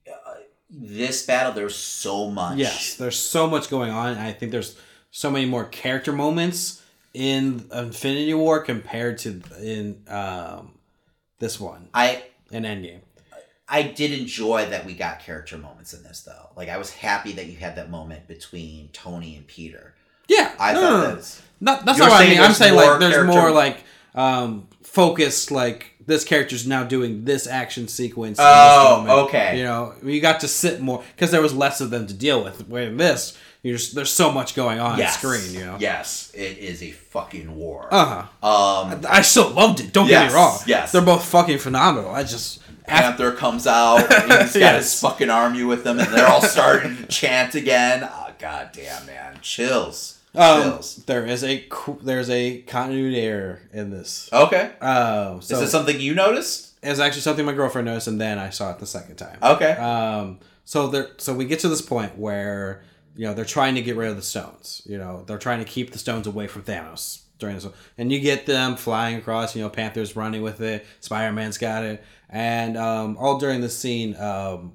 uh, 0.09 0.35
this 0.69 1.25
battle 1.25 1.53
there's 1.53 1.77
so 1.77 2.29
much. 2.31 2.59
Yes, 2.59 2.97
there's 2.97 3.19
so 3.19 3.47
much 3.47 3.71
going 3.71 3.91
on. 3.91 4.19
I 4.19 4.33
think 4.33 4.53
there's 4.53 4.77
so 5.11 5.31
many 5.31 5.47
more 5.47 5.65
character 5.65 6.13
moments 6.13 6.83
in 7.15 7.67
Infinity 7.73 8.35
War 8.35 8.61
compared 8.61 9.19
to 9.19 9.43
in 9.61 10.03
um, 10.09 10.73
this 11.39 11.61
one 11.61 11.89
I 11.95 12.25
in 12.51 12.65
Endgame. 12.65 13.01
I 13.70 13.82
did 13.82 14.12
enjoy 14.19 14.66
that 14.70 14.86
we 14.86 14.95
got 14.95 15.20
character 15.20 15.59
moments 15.59 15.93
in 15.93 16.03
this 16.03 16.20
though. 16.23 16.49
Like 16.57 16.69
I 16.69 16.78
was 16.78 16.90
happy 16.90 17.32
that 17.32 17.47
you 17.47 17.57
had 17.57 17.77
that 17.77 17.90
moment 17.90 18.27
between 18.27 18.89
Tony 18.93 19.36
and 19.36 19.47
Peter. 19.47 19.95
Yeah, 20.28 20.53
I 20.59 20.73
no, 20.74 20.81
thought 20.81 20.90
no, 20.90 20.97
no. 21.01 21.07
that 21.09 21.16
was 21.16 21.43
Not, 21.61 21.85
that's 21.85 21.99
not 21.99 22.11
what 22.11 22.23
I 22.27 22.28
mean. 22.28 22.40
I'm 22.40 22.53
saying 22.53 22.74
like 22.74 22.99
there's 23.01 23.15
character- 23.15 23.32
more 23.32 23.51
like 23.51 23.78
um, 24.15 24.69
focused. 24.82 25.51
Like 25.51 25.95
this 26.07 26.24
character's 26.24 26.66
now 26.66 26.85
doing 26.85 27.24
this 27.24 27.47
action 27.47 27.89
sequence. 27.89 28.39
in 28.39 28.45
Oh, 28.47 29.01
this 29.03 29.09
moment. 29.09 29.28
okay. 29.28 29.59
You 29.59 29.65
know, 29.65 29.95
you 30.03 30.20
got 30.20 30.40
to 30.40 30.49
sit 30.49 30.81
more 30.81 31.03
because 31.15 31.31
there 31.31 31.43
was 31.43 31.55
less 31.55 31.81
of 31.81 31.90
them 31.90 32.07
to 32.07 32.15
deal 32.15 32.43
with. 32.43 32.66
Where 32.69 32.85
in 32.89 32.97
this, 32.97 33.36
just 33.65 33.95
there's 33.95 34.11
so 34.11 34.31
much 34.32 34.55
going 34.55 34.81
on 34.81 34.99
yes. 34.99 35.23
on 35.24 35.35
screen. 35.36 35.55
You 35.61 35.66
know. 35.66 35.77
Yes, 35.78 36.31
it 36.35 36.59
is 36.59 36.82
a 36.82 36.90
fucking 36.90 37.55
war. 37.55 37.89
Uh 37.90 38.23
huh. 38.43 38.47
um 38.47 39.01
I 39.09 39.23
still 39.23 39.51
loved 39.51 39.81
it. 39.81 39.93
Don't 39.93 40.09
get 40.09 40.28
me 40.28 40.35
wrong. 40.35 40.59
yes. 40.66 40.93
They're 40.93 41.03
both 41.03 41.24
fucking 41.27 41.59
phenomenal. 41.59 42.11
I 42.11 42.23
just 42.23 42.62
Panther 42.89 43.32
comes 43.32 43.66
out, 43.66 43.98
he's 44.43 44.56
got 44.56 44.77
his 44.77 45.01
fucking 45.01 45.31
army 45.31 45.62
with 45.65 45.86
him, 45.86 45.98
and 45.98 46.12
they're 46.12 46.27
all 46.28 46.43
starting 46.43 46.97
to 46.97 47.06
chant 47.06 47.55
again. 47.55 48.09
Oh, 48.10 48.31
God 48.39 48.70
damn, 48.73 49.06
man. 49.06 49.39
Chills. 49.43 50.19
um, 50.35 50.62
Chills. 50.62 50.97
there 51.06 51.27
is 51.27 51.43
a 51.44 51.66
there's 52.02 52.31
a 52.31 52.62
continuity 52.62 53.20
error 53.20 53.60
in 53.73 53.90
this. 53.90 54.28
Okay. 54.32 54.73
Uh, 54.81 55.40
so 55.40 55.56
Is 55.56 55.62
it 55.62 55.69
something 55.70 56.01
you 56.01 56.15
noticed? 56.15 56.66
it's 56.82 57.01
actually 57.01 57.23
something 57.23 57.44
my 57.44 57.52
girlfriend 57.52 57.86
noticed, 57.86 58.06
and 58.09 58.20
then 58.20 58.39
I 58.39 58.51
saw 58.51 58.70
it 58.70 58.78
the 58.78 58.86
second 58.86 59.16
time. 59.16 59.39
Okay. 59.43 59.73
Um, 59.73 60.39
so 60.65 60.86
there, 60.89 61.09
so 61.19 61.35
we 61.35 61.44
get 61.44 61.59
to 61.60 61.69
this 61.69 61.82
point 61.82 62.16
where 62.19 62.85
you 63.16 63.27
know 63.27 63.35
they're 63.35 63.44
trying 63.44 63.74
to 63.74 63.82
get 63.82 63.97
rid 63.97 64.10
of 64.10 64.16
the 64.16 64.23
stones. 64.23 64.82
You 64.86 64.98
know, 64.98 65.24
they're 65.27 65.39
trying 65.39 65.59
to 65.59 65.65
keep 65.65 65.90
the 65.93 65.98
stones 65.98 66.27
away 66.28 66.47
from 66.47 66.62
Thanos 66.62 67.23
during 67.40 67.56
this, 67.56 67.66
and 67.97 68.12
you 68.12 68.20
get 68.20 68.47
them 68.47 68.77
flying 68.77 69.16
across. 69.16 69.56
You 69.56 69.62
know, 69.62 69.70
Panther's 69.70 70.15
running 70.15 70.43
with 70.43 70.60
it. 70.60 70.86
Spider 71.01 71.32
Man's 71.32 71.59
got 71.59 71.82
it, 71.82 72.05
and 72.29 72.77
um, 72.77 73.17
all 73.19 73.39
during 73.39 73.61
this 73.61 73.77
scene, 73.77 74.17
um, 74.17 74.73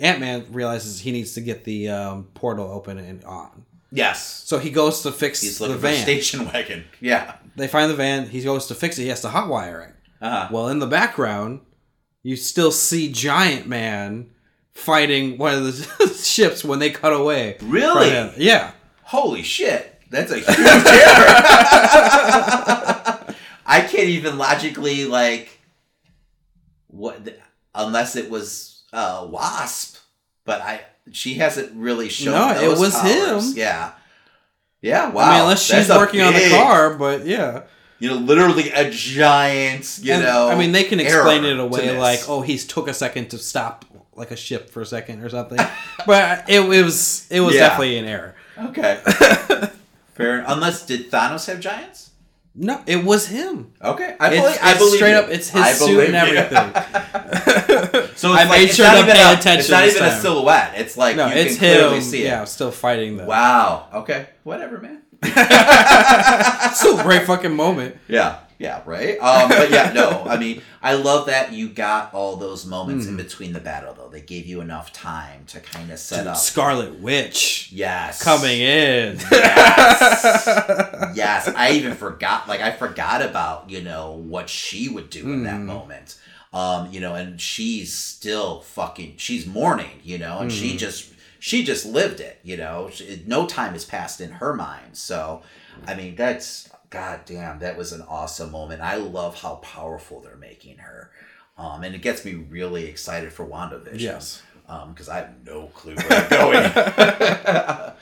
Ant 0.00 0.20
Man 0.20 0.46
realizes 0.52 1.00
he 1.00 1.12
needs 1.12 1.34
to 1.34 1.40
get 1.40 1.64
the 1.64 1.88
um, 1.88 2.24
portal 2.34 2.70
open 2.70 2.98
and 2.98 3.24
on. 3.24 3.64
Yes. 3.92 4.42
So 4.46 4.58
he 4.58 4.70
goes 4.70 5.02
to 5.02 5.12
fix 5.12 5.40
He's 5.40 5.58
the 5.58 5.76
van. 5.76 5.96
station 6.02 6.46
wagon. 6.46 6.84
Yeah. 7.00 7.36
They 7.56 7.66
find 7.66 7.90
the 7.90 7.96
van. 7.96 8.28
He 8.28 8.42
goes 8.42 8.66
to 8.68 8.74
fix 8.74 8.98
it. 8.98 9.02
He 9.02 9.08
has 9.08 9.22
to 9.22 9.28
hotwire 9.28 9.88
it. 9.88 9.94
Uh-huh. 10.22 10.48
Well, 10.52 10.68
in 10.68 10.78
the 10.78 10.86
background, 10.86 11.60
you 12.22 12.36
still 12.36 12.70
see 12.70 13.10
Giant 13.10 13.66
Man 13.66 14.30
fighting 14.72 15.38
one 15.38 15.54
of 15.54 15.64
the 15.64 16.08
ships 16.22 16.64
when 16.64 16.78
they 16.78 16.90
cut 16.90 17.12
away. 17.12 17.56
Really? 17.62 18.30
Yeah. 18.36 18.72
Holy 19.02 19.42
shit. 19.42 20.00
That's 20.10 20.30
a 20.30 20.36
huge 20.36 20.48
error. 20.48 20.56
I 23.66 23.80
can't 23.88 24.08
even 24.08 24.38
logically 24.38 25.04
like 25.04 25.59
what 26.90 27.24
the- 27.24 27.34
unless 27.74 28.16
it 28.16 28.30
was 28.30 28.82
uh 28.92 29.26
Wasp, 29.30 29.96
but 30.44 30.60
I 30.60 30.80
she 31.12 31.34
hasn't 31.34 31.72
really 31.74 32.08
shown 32.08 32.34
No, 32.34 32.60
it 32.60 32.78
was 32.78 32.94
powers. 32.94 33.50
him. 33.52 33.56
Yeah. 33.58 33.92
Yeah, 34.82 35.10
wow. 35.10 35.22
I 35.24 35.32
mean, 35.34 35.40
unless 35.42 35.62
she's 35.62 35.88
That's 35.88 35.98
working 36.00 36.22
on 36.22 36.32
the 36.32 36.48
car, 36.50 36.94
but 36.94 37.26
yeah. 37.26 37.62
You 37.98 38.08
know, 38.08 38.14
literally 38.16 38.70
a 38.70 38.88
giant, 38.90 39.98
you 40.02 40.14
And, 40.14 40.22
know. 40.22 40.48
I 40.48 40.54
mean, 40.56 40.72
they 40.72 40.84
can 40.84 41.00
explain 41.00 41.44
it 41.44 41.58
away 41.58 41.98
like, 41.98 42.20
oh, 42.28 42.40
he's 42.40 42.66
took 42.66 42.88
a 42.88 42.94
second 42.94 43.28
to 43.30 43.38
stop 43.38 43.84
like 44.14 44.30
a 44.30 44.36
ship 44.36 44.70
for 44.70 44.80
a 44.80 44.86
second 44.86 45.22
or 45.22 45.28
something. 45.28 45.58
but 46.06 46.48
it, 46.48 46.60
it 46.60 46.82
was 46.84 47.26
it 47.30 47.40
was 47.40 47.54
Yeah. 47.54 47.68
definitely 47.68 47.98
an 47.98 48.06
error. 48.06 48.34
Okay. 48.58 49.00
Fair. 50.14 50.44
Unless 50.46 50.86
did 50.86 51.10
Thanos 51.10 51.46
have 51.46 51.60
giants? 51.60 52.09
No, 52.54 52.82
it 52.86 53.04
was 53.04 53.26
him. 53.28 53.72
Okay, 53.80 54.16
I 54.18 54.28
It's, 54.32 54.40
believe. 54.42 54.58
I 54.60 54.74
believe 54.78 54.94
straight 54.96 55.10
you. 55.12 55.16
up. 55.16 55.28
It's 55.30 55.48
his 55.50 55.62
I 55.62 55.72
suit 55.72 56.06
and 56.06 56.16
everything. 56.16 58.06
So 58.16 58.32
I 58.32 58.42
it's 58.42 58.50
made 58.50 58.64
it's 58.64 58.74
sure 58.74 58.86
to 58.86 59.04
pay 59.10 59.22
a, 59.22 59.32
attention 59.32 59.60
It's 59.60 59.70
not 59.70 59.86
even 59.86 60.02
a 60.02 60.20
silhouette. 60.20 60.72
It's 60.76 60.96
like 60.98 61.16
no, 61.16 61.26
you 61.28 61.32
it's 61.36 61.56
him. 61.56 62.00
see 62.02 62.22
it. 62.22 62.26
Yeah, 62.26 62.40
I'm 62.40 62.46
still 62.46 62.70
fighting 62.70 63.16
them. 63.16 63.26
Wow. 63.26 63.88
Okay. 63.94 64.26
Whatever, 64.42 64.78
man. 64.78 65.00
it's 65.22 66.84
a 66.84 67.02
great 67.02 67.22
fucking 67.26 67.54
moment. 67.54 67.96
Yeah. 68.08 68.40
Yeah. 68.60 68.82
Right. 68.84 69.18
Um. 69.18 69.48
But 69.48 69.70
yeah. 69.70 69.90
No. 69.92 70.22
I 70.28 70.36
mean, 70.36 70.60
I 70.82 70.92
love 70.94 71.26
that 71.26 71.52
you 71.54 71.68
got 71.70 72.12
all 72.14 72.36
those 72.36 72.66
moments 72.66 73.06
Hmm. 73.06 73.12
in 73.12 73.16
between 73.16 73.52
the 73.54 73.58
battle, 73.60 73.94
though. 73.94 74.08
They 74.10 74.20
gave 74.20 74.44
you 74.46 74.60
enough 74.60 74.92
time 74.92 75.44
to 75.48 75.60
kind 75.60 75.90
of 75.90 75.98
set 75.98 76.26
up. 76.26 76.36
Scarlet 76.36 77.00
Witch 77.00 77.70
Yes. 77.72 78.22
coming 78.22 78.60
in. 78.60 79.18
Yes. 79.30 81.16
yes. 81.16 81.48
I 81.56 81.70
even 81.78 81.94
forgot. 81.94 82.48
Like 82.48 82.60
I 82.60 82.70
forgot 82.72 83.22
about 83.22 83.70
you 83.70 83.80
know 83.82 84.12
what 84.12 84.48
she 84.48 84.88
would 84.88 85.10
do 85.10 85.32
in 85.32 85.44
that 85.44 85.56
Hmm. 85.56 85.66
moment. 85.66 86.16
Um. 86.52 86.90
You 86.92 87.00
know, 87.00 87.14
and 87.14 87.40
she's 87.40 87.94
still 87.96 88.60
fucking. 88.60 89.14
She's 89.16 89.46
mourning. 89.46 90.00
You 90.04 90.18
know, 90.18 90.38
and 90.40 90.50
Hmm. 90.52 90.56
she 90.58 90.76
just 90.76 91.06
she 91.38 91.64
just 91.64 91.86
lived 91.86 92.20
it. 92.20 92.38
You 92.44 92.58
know, 92.58 92.90
no 93.26 93.46
time 93.46 93.72
has 93.72 93.84
passed 93.86 94.20
in 94.20 94.32
her 94.32 94.52
mind. 94.52 94.98
So, 94.98 95.40
I 95.86 95.94
mean, 95.94 96.14
that's 96.16 96.68
god 96.90 97.20
damn. 97.24 97.58
That 97.60 97.76
was 97.78 97.92
an 97.92 98.02
awesome 98.02 98.50
moment. 98.50 98.80
I 98.82 98.96
love 98.96 99.40
how 99.40 99.56
powerful 99.56 100.20
they're 100.20 100.36
making 100.36 100.78
her. 100.78 101.10
Um, 101.56 101.82
and 101.84 101.94
it 101.94 102.02
gets 102.02 102.24
me 102.24 102.34
really 102.34 102.86
excited 102.86 103.32
for 103.32 103.46
WandaVision. 103.46 104.00
Yes. 104.00 104.42
because 104.88 105.08
I 105.08 105.16
have 105.16 105.30
no 105.44 105.66
clue 105.74 105.94
where 105.96 106.06
I'm 106.10 106.28
going. 106.30 107.92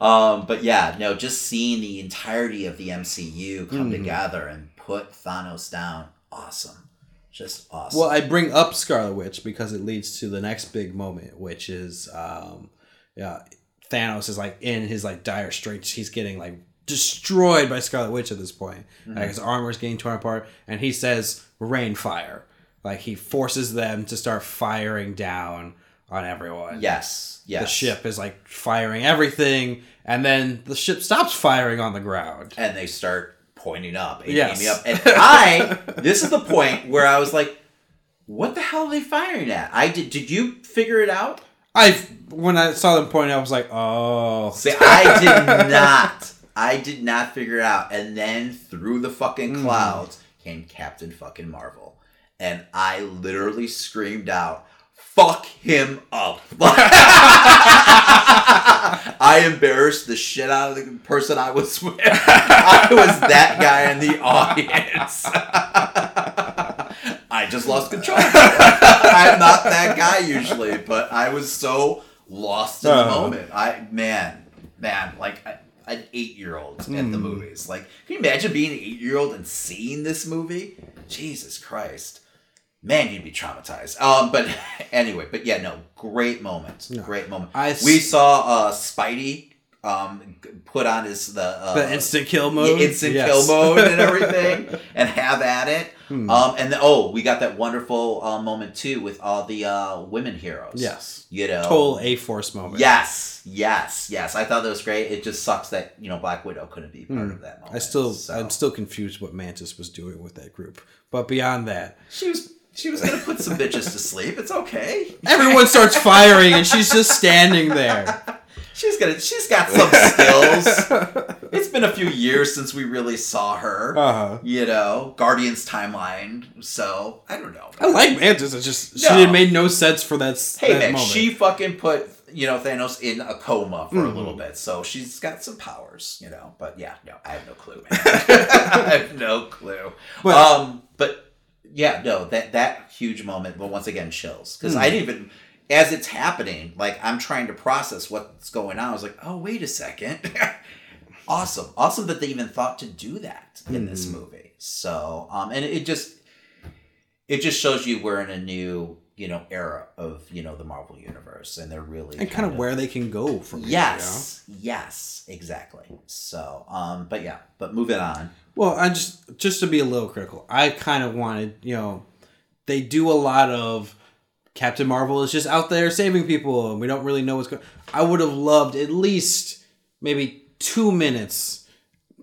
um, 0.00 0.46
but 0.46 0.62
yeah, 0.62 0.96
no, 0.98 1.14
just 1.14 1.42
seeing 1.42 1.80
the 1.80 2.00
entirety 2.00 2.66
of 2.66 2.78
the 2.78 2.88
MCU 2.88 3.66
come 3.68 3.90
Mhm. 3.90 3.98
together 3.98 4.46
and 4.48 4.74
put 4.76 5.12
Thanos 5.12 5.70
down, 5.70 6.08
awesome, 6.32 6.88
just 7.30 7.66
awesome. 7.70 8.00
Well, 8.00 8.08
I 8.10 8.20
bring 8.22 8.52
up 8.52 8.74
Scarlet 8.74 9.12
Witch 9.14 9.44
because 9.44 9.72
it 9.72 9.84
leads 9.84 10.18
to 10.20 10.28
the 10.28 10.40
next 10.40 10.66
big 10.72 10.94
moment, 10.94 11.38
which 11.38 11.68
is, 11.68 12.08
um, 12.14 12.70
yeah, 13.14 13.42
Thanos 13.90 14.28
is 14.28 14.38
like 14.38 14.56
in 14.60 14.88
his 14.88 15.04
like 15.04 15.22
dire 15.22 15.50
straits. 15.50 15.90
He's 15.92 16.08
getting 16.10 16.38
like 16.38 16.58
destroyed 16.86 17.68
by 17.68 17.80
Scarlet 17.80 18.10
Witch 18.10 18.32
at 18.32 18.38
this 18.38 18.52
point. 18.52 18.84
Mm-hmm. 19.06 19.18
Like 19.18 19.28
his 19.28 19.38
armor's 19.38 19.78
getting 19.78 19.98
torn 19.98 20.14
apart, 20.16 20.48
and 20.66 20.80
he 20.80 20.92
says, 20.92 21.44
"Rain 21.58 21.94
fire!" 21.94 22.44
Like 22.84 23.00
he 23.00 23.14
forces 23.14 23.74
them 23.74 24.04
to 24.06 24.16
start 24.16 24.42
firing 24.42 25.14
down 25.14 25.74
on 26.08 26.24
everyone. 26.24 26.80
yes, 26.80 27.42
yes, 27.46 27.62
The 27.62 27.68
ship 27.68 28.06
is 28.06 28.16
like 28.16 28.46
firing 28.46 29.04
everything, 29.04 29.82
and 30.04 30.24
then 30.24 30.62
the 30.64 30.76
ship 30.76 31.02
stops 31.02 31.32
firing 31.32 31.80
on 31.80 31.92
the 31.94 32.00
ground. 32.00 32.54
and 32.56 32.76
they 32.76 32.86
start 32.86 33.36
pointing 33.56 33.96
up, 33.96 34.22
and 34.22 34.32
Yes. 34.32 34.60
aiming 34.60 34.72
up, 34.72 34.82
and 34.86 35.00
I. 35.16 35.78
this 36.00 36.22
is 36.22 36.30
the 36.30 36.38
point 36.40 36.88
where 36.88 37.06
I 37.06 37.18
was 37.18 37.32
like, 37.32 37.58
"What 38.26 38.54
the 38.54 38.60
hell 38.60 38.86
are 38.86 38.90
they 38.90 39.00
firing 39.00 39.50
at?" 39.50 39.70
I 39.74 39.88
did. 39.88 40.10
Did 40.10 40.30
you 40.30 40.62
figure 40.62 41.00
it 41.00 41.10
out? 41.10 41.40
I 41.74 41.90
when 42.30 42.56
I 42.56 42.72
saw 42.72 42.94
them 42.96 43.08
point, 43.08 43.30
I 43.32 43.38
was 43.38 43.50
like, 43.50 43.66
"Oh, 43.72 44.52
See, 44.54 44.72
I 44.80 45.18
did 45.20 45.70
not. 45.70 46.32
I 46.56 46.78
did 46.78 47.02
not 47.04 47.34
figure 47.34 47.58
it 47.58 47.62
out. 47.64 47.92
And 47.92 48.16
then 48.16 48.52
through 48.52 49.00
the 49.00 49.10
fucking 49.10 49.62
clouds 49.62 50.22
came 50.42 50.64
Captain 50.64 51.10
fucking 51.10 51.50
Marvel. 51.50 51.96
And 52.40 52.64
I 52.72 53.00
literally 53.00 53.68
screamed 53.68 54.28
out, 54.30 54.66
fuck 54.94 55.44
him 55.46 56.00
up. 56.12 56.40
I 59.18 59.42
embarrassed 59.52 60.06
the 60.06 60.16
shit 60.16 60.50
out 60.50 60.70
of 60.70 60.84
the 60.84 60.92
person 61.04 61.38
I 61.38 61.50
was 61.50 61.82
with. 61.82 61.98
I 62.02 62.88
was 62.90 63.20
that 63.20 63.58
guy 63.60 63.90
in 63.92 63.98
the 64.00 64.20
audience. 64.20 65.24
I 67.30 67.46
just 67.50 67.66
lost 67.68 67.90
control. 67.90 68.16
I'm 68.18 69.38
not 69.38 69.64
that 69.64 69.96
guy 69.96 70.18
usually, 70.26 70.78
but 70.78 71.12
I 71.12 71.28
was 71.32 71.52
so 71.52 72.02
lost 72.28 72.84
in 72.84 72.90
the 72.90 72.96
Uh. 73.02 73.06
moment. 73.20 73.50
I 73.52 73.86
man, 73.90 74.46
man, 74.78 75.14
like 75.18 75.46
I, 75.46 75.58
an 75.86 76.04
eight 76.12 76.36
year 76.36 76.56
old 76.56 76.80
at 76.80 76.86
Hmm. 76.86 77.12
the 77.12 77.18
movies. 77.18 77.68
Like, 77.68 77.82
can 78.06 78.14
you 78.14 78.18
imagine 78.18 78.52
being 78.52 78.72
an 78.72 78.78
eight 78.78 79.00
year 79.00 79.16
old 79.18 79.34
and 79.34 79.46
seeing 79.46 80.02
this 80.02 80.26
movie? 80.26 80.76
Jesus 81.08 81.58
Christ. 81.58 82.20
Man, 82.82 83.12
you'd 83.12 83.24
be 83.24 83.32
traumatized. 83.32 84.00
Um, 84.00 84.30
but 84.30 84.48
anyway, 84.92 85.26
but 85.30 85.44
yeah, 85.46 85.60
no, 85.62 85.78
great 85.96 86.42
moment. 86.42 86.88
Great 87.04 87.28
moment. 87.28 87.50
I 87.54 87.70
s- 87.70 87.84
we 87.84 87.98
saw 87.98 88.40
uh 88.68 88.72
Spidey 88.72 89.52
um 89.84 90.36
put 90.64 90.86
on 90.86 91.04
his 91.04 91.34
the 91.34 91.42
uh, 91.42 91.74
the 91.74 91.92
instant 91.92 92.26
kill 92.26 92.50
mode, 92.50 92.80
instant 92.80 93.14
Yes. 93.14 93.28
kill 93.28 93.46
mode 93.46 93.78
and 93.78 94.00
everything, 94.00 94.78
and 94.94 95.08
have 95.08 95.40
at 95.42 95.68
it. 95.68 95.92
Hmm. 96.08 96.30
Um, 96.30 96.54
and 96.58 96.72
the, 96.72 96.78
oh, 96.80 97.10
we 97.10 97.22
got 97.22 97.40
that 97.40 97.58
wonderful 97.58 98.22
uh, 98.22 98.40
moment 98.40 98.76
too 98.76 99.00
with 99.00 99.20
all 99.20 99.42
the 99.44 99.64
uh, 99.64 100.00
women 100.02 100.36
heroes. 100.38 100.74
Yes. 100.76 101.26
you 101.30 101.48
know, 101.48 101.62
Total 101.64 101.98
A 102.00 102.14
Force 102.16 102.54
moment. 102.54 102.78
Yes, 102.78 103.35
yes, 103.46 104.08
yes. 104.10 104.34
I 104.34 104.44
thought 104.44 104.62
that 104.64 104.68
was 104.68 104.82
great. 104.82 105.10
It 105.12 105.22
just 105.22 105.42
sucks 105.42 105.70
that 105.70 105.94
you 106.00 106.08
know 106.08 106.18
Black 106.18 106.44
Widow 106.44 106.66
couldn't 106.66 106.92
be 106.92 107.04
part 107.04 107.30
of 107.30 107.40
that 107.42 107.60
moment. 107.60 107.74
I 107.76 107.78
still, 107.78 108.12
so. 108.12 108.34
I'm 108.34 108.50
still 108.50 108.70
confused 108.70 109.20
what 109.20 109.32
Mantis 109.32 109.78
was 109.78 109.88
doing 109.88 110.22
with 110.22 110.34
that 110.34 110.52
group. 110.52 110.80
But 111.10 111.28
beyond 111.28 111.68
that, 111.68 111.96
She 112.10 112.28
was 112.28 112.52
she 112.74 112.90
was 112.90 113.00
gonna 113.00 113.18
put 113.22 113.38
some 113.40 113.56
bitches 113.56 113.84
to 113.92 113.98
sleep. 113.98 114.38
It's 114.38 114.50
okay. 114.50 115.14
everyone 115.26 115.66
starts 115.66 115.96
firing, 115.96 116.52
and 116.52 116.66
she's 116.66 116.90
just 116.92 117.12
standing 117.12 117.68
there. 117.70 118.22
She's 118.74 118.98
gonna 118.98 119.18
she's 119.18 119.48
got 119.48 119.70
some 119.70 119.88
skills. 119.90 121.32
It's 121.52 121.68
been 121.68 121.84
a 121.84 121.92
few 121.92 122.08
years 122.08 122.54
since 122.54 122.74
we 122.74 122.84
really 122.84 123.16
saw 123.16 123.56
her. 123.56 123.96
Uh-huh. 123.96 124.38
You 124.42 124.66
know, 124.66 125.14
Guardians 125.16 125.64
timeline. 125.66 126.62
So 126.62 127.22
I 127.26 127.38
don't 127.38 127.54
know. 127.54 127.70
I 127.80 127.86
like 127.86 128.20
Mantis. 128.20 128.52
It's 128.52 128.66
just 128.66 129.02
No. 129.02 129.08
she 129.16 129.22
it 129.22 129.30
made 129.30 129.50
no 129.52 129.68
sense 129.68 130.02
for 130.02 130.18
that. 130.18 130.36
Hey 130.60 130.74
that 130.74 130.78
man, 130.78 130.92
moment. 130.92 131.08
she 131.10 131.30
fucking 131.32 131.76
put 131.76 132.10
you 132.36 132.46
know 132.46 132.58
Thanos 132.58 133.00
in 133.00 133.20
a 133.20 133.34
coma 133.34 133.88
for 133.90 133.96
a 134.04 134.08
Mm-hmm. 134.08 134.16
little 134.18 134.34
bit, 134.36 134.56
so 134.56 134.82
she's 134.82 135.18
got 135.20 135.42
some 135.42 135.56
powers, 135.56 136.18
you 136.22 136.28
know. 136.30 136.54
But 136.58 136.78
yeah, 136.78 136.94
no, 137.06 137.14
I 137.24 137.30
have 137.30 137.46
no 137.46 137.54
clue, 137.54 137.76
man. 137.82 137.86
I 138.04 138.98
have 138.98 139.18
no 139.18 139.46
clue. 139.46 139.92
But- 140.22 140.36
um, 140.36 140.82
but 140.98 141.32
yeah, 141.72 142.02
no, 142.04 142.26
that 142.26 142.52
that 142.52 142.90
huge 142.90 143.24
moment, 143.24 143.56
but 143.58 143.68
once 143.68 143.86
again, 143.86 144.10
chills 144.10 144.56
because 144.56 144.74
Hmm. 144.74 144.80
I 144.80 144.90
didn't 144.90 145.02
even 145.08 145.30
as 145.70 145.92
it's 145.92 146.06
happening, 146.08 146.74
like 146.76 146.98
I'm 147.02 147.18
trying 147.18 147.46
to 147.48 147.52
process 147.52 148.10
what's 148.10 148.50
going 148.50 148.78
on. 148.78 148.88
I 148.90 148.92
was 148.92 149.02
like, 149.02 149.18
oh 149.22 149.36
wait 149.38 149.62
a 149.62 149.66
second, 149.66 150.18
awesome, 151.28 151.66
awesome 151.76 152.06
that 152.06 152.20
they 152.20 152.28
even 152.28 152.48
thought 152.48 152.78
to 152.80 152.86
do 152.86 153.18
that 153.20 153.62
in 153.68 153.86
this 153.86 154.06
Hmm. 154.06 154.12
movie. 154.18 154.52
So, 154.58 155.26
um, 155.30 155.50
and 155.52 155.64
it 155.64 155.84
just 155.86 156.12
it 157.28 157.40
just 157.40 157.60
shows 157.60 157.86
you 157.86 158.02
we're 158.02 158.20
in 158.20 158.30
a 158.30 158.38
new 158.38 158.98
you 159.16 159.28
know 159.28 159.42
era 159.50 159.86
of 159.96 160.30
you 160.30 160.42
know 160.42 160.56
the 160.56 160.64
Marvel 160.64 160.98
universe, 160.98 161.58
and 161.58 161.70
they're 161.72 161.80
really 161.80 162.18
and 162.18 162.30
kind 162.30 162.46
of 162.46 162.56
where 162.56 162.74
they 162.74 162.86
can 162.86 163.10
go 163.10 163.38
from 163.40 163.60
here, 163.60 163.70
Yes, 163.70 164.44
yes, 164.60 165.24
exactly. 165.28 165.86
So, 166.06 166.64
um, 166.68 167.06
but 167.08 167.22
yeah, 167.22 167.38
but 167.58 167.74
moving 167.74 167.98
on. 167.98 168.30
Well, 168.54 168.74
I 168.76 168.88
just 168.90 169.36
just 169.38 169.60
to 169.60 169.66
be 169.66 169.80
a 169.80 169.84
little 169.84 170.08
critical, 170.08 170.46
I 170.48 170.70
kind 170.70 171.02
of 171.02 171.14
wanted 171.14 171.56
you 171.62 171.74
know 171.74 172.04
they 172.66 172.82
do 172.82 173.10
a 173.10 173.14
lot 173.14 173.50
of 173.50 173.94
Captain 174.54 174.86
Marvel 174.86 175.22
is 175.22 175.32
just 175.32 175.46
out 175.46 175.70
there 175.70 175.90
saving 175.90 176.26
people, 176.26 176.72
and 176.72 176.80
we 176.80 176.86
don't 176.86 177.04
really 177.04 177.22
know 177.22 177.36
what's 177.36 177.48
going. 177.48 177.62
I 177.92 178.02
would 178.02 178.20
have 178.20 178.32
loved 178.32 178.76
at 178.76 178.90
least 178.90 179.64
maybe 180.00 180.44
two 180.58 180.92
minutes 180.92 181.68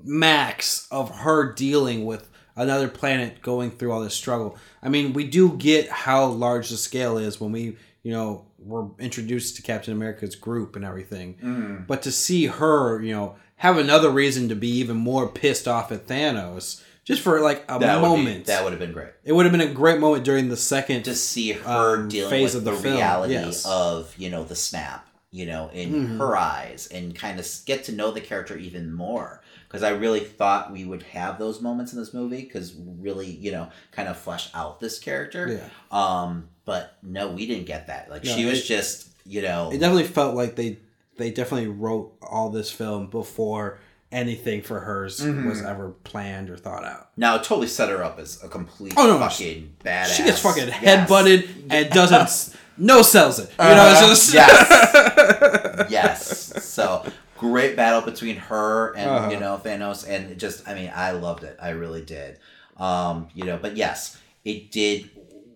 max 0.04 0.88
of 0.92 1.10
her 1.20 1.54
dealing 1.54 2.06
with 2.06 2.30
another 2.56 2.88
planet 2.88 3.42
going 3.42 3.72
through 3.72 3.92
all 3.92 4.02
this 4.02 4.14
struggle. 4.16 4.58
I 4.82 4.90
mean, 4.90 5.14
we 5.14 5.26
do 5.26 5.54
get 5.58 5.90
how 5.90 6.26
large 6.26 6.70
the 6.70 6.78
scale 6.78 7.18
is 7.18 7.40
when 7.42 7.52
we, 7.52 7.78
you 8.04 8.12
know, 8.12 8.46
we're 8.60 8.86
introduced 9.00 9.56
to 9.58 9.62
Captain 9.62 9.94
America's 9.94 10.36
group 10.36 10.76
and 10.76 10.86
everything. 10.86 11.36
Mm. 11.44 11.88
But 11.88 12.02
to 12.04 12.12
see 12.12 12.46
her, 12.48 13.02
you 13.02 13.14
know, 13.14 13.36
have 13.58 13.78
another 13.78 14.10
reason 14.10 14.50
to 14.50 14.56
be 14.56 14.70
even 14.78 14.98
more 14.98 15.28
pissed 15.28 15.68
off 15.68 15.92
at 15.92 16.08
Thanos, 16.08 16.82
just 17.06 17.22
for 17.22 17.40
like 17.42 17.64
a 17.70 17.80
That 17.80 18.02
would 18.02 18.08
be- 18.08 18.16
moment, 18.18 18.46
that 18.46 18.64
would 18.64 18.72
have 18.74 18.80
been 18.80 18.94
great. 18.94 19.10
it 19.24 19.34
would 19.34 19.46
have 19.46 19.52
been 19.52 19.62
a 19.62 19.74
great 19.74 20.00
moment 20.00 20.24
during 20.24 20.50
the 20.50 20.58
second. 20.58 21.04
to 21.04 21.16
see 21.16 21.52
her 21.54 21.96
um, 21.98 22.10
dealing 22.10 22.30
phase 22.30 22.56
with 22.56 22.66
of 22.68 22.82
the, 22.82 22.82
the 22.82 22.94
reality 22.96 23.34
yes. 23.34 23.66
of 23.66 24.14
you 24.18 24.30
know 24.30 24.44
the 24.44 24.56
snap 24.56 25.08
you 25.32 25.46
know 25.46 25.70
in 25.74 25.92
Mhm. 25.94 26.18
her 26.20 26.38
eyes 26.38 26.88
and 26.88 27.14
kind 27.16 27.40
of 27.40 27.48
get 27.66 27.84
to 27.86 27.92
know 27.92 28.12
the 28.12 28.22
character 28.22 28.56
even 28.58 28.94
more 28.94 29.42
because 29.74 29.84
i 29.84 29.90
really 29.90 30.20
thought 30.22 30.72
we 30.72 30.86
would 30.86 31.02
have 31.04 31.38
those 31.40 31.60
moments 31.62 31.92
in 31.94 32.00
this 32.00 32.14
movie 32.14 32.44
because 32.44 32.74
really 33.00 33.26
you 33.28 33.52
know 33.52 33.68
kind 33.92 34.08
of 34.08 34.16
flesh 34.18 34.50
out 34.54 34.80
this 34.80 35.00
character 35.00 35.60
yeah, 35.60 35.70
um 35.92 36.48
but 36.66 36.96
no 37.04 37.30
we 37.30 37.46
didn't 37.48 37.66
get 37.66 37.88
that 37.88 38.10
like 38.10 38.24
she 38.24 38.46
was 38.46 38.60
it- 38.60 38.66
just 38.66 39.10
you 39.26 39.42
know 39.42 39.70
it 39.72 39.80
definitely 39.80 40.04
felt 40.06 40.36
like 40.36 40.56
they 40.56 40.78
they 41.18 41.32
definitely 41.32 41.68
wrote 41.68 42.14
all 42.22 42.50
this 42.50 42.70
film 42.72 43.08
before 43.08 43.80
anything 44.12 44.62
for 44.62 44.80
hers 44.80 45.20
Mhm. 45.22 45.48
was 45.50 45.64
ever 45.64 45.90
planned 46.04 46.50
or 46.52 46.58
thought 46.58 46.86
out. 46.86 47.10
now 47.18 47.36
it 47.36 47.44
totally 47.44 47.66
set 47.68 47.90
her 47.90 48.04
up 48.04 48.20
as 48.20 48.44
a 48.44 48.48
complete 48.48 48.94
Oh, 48.96 49.08
no, 49.08 49.18
fucking 49.18 49.76
badass 49.84 50.16
She 50.18 50.24
gets 50.24 50.40
fucking 50.40 50.68
Yes. 50.68 50.76
head 50.76 51.08
butted 51.08 51.50
and 51.72 51.90
doesn't 51.90 52.56
no 52.78 53.02
sells 53.02 53.40
it. 53.40 53.50
You 53.60 53.66
know, 53.66 53.72
Uh-huh. 53.74 54.12
it's 54.12 54.32
just 54.32 54.34
Yes. 54.36 55.88
yes. 55.90 56.64
So 56.64 57.06
great 57.50 57.76
battle 57.76 58.02
between 58.02 58.38
her 58.50 58.94
and 58.96 59.10
Uh-huh. 59.10 59.30
you 59.32 59.40
know 59.40 59.60
Thanos, 59.64 60.08
and 60.08 60.38
just 60.40 60.58
I 60.68 60.74
mean 60.74 60.92
I 61.08 61.12
loved 61.12 61.44
it. 61.44 61.56
I 61.62 61.70
really 61.84 62.04
did. 62.18 62.32
Um, 62.78 63.28
you 63.38 63.44
know, 63.46 63.58
but 63.66 63.76
yes, 63.78 64.18
it 64.46 64.72
did. 64.72 65.10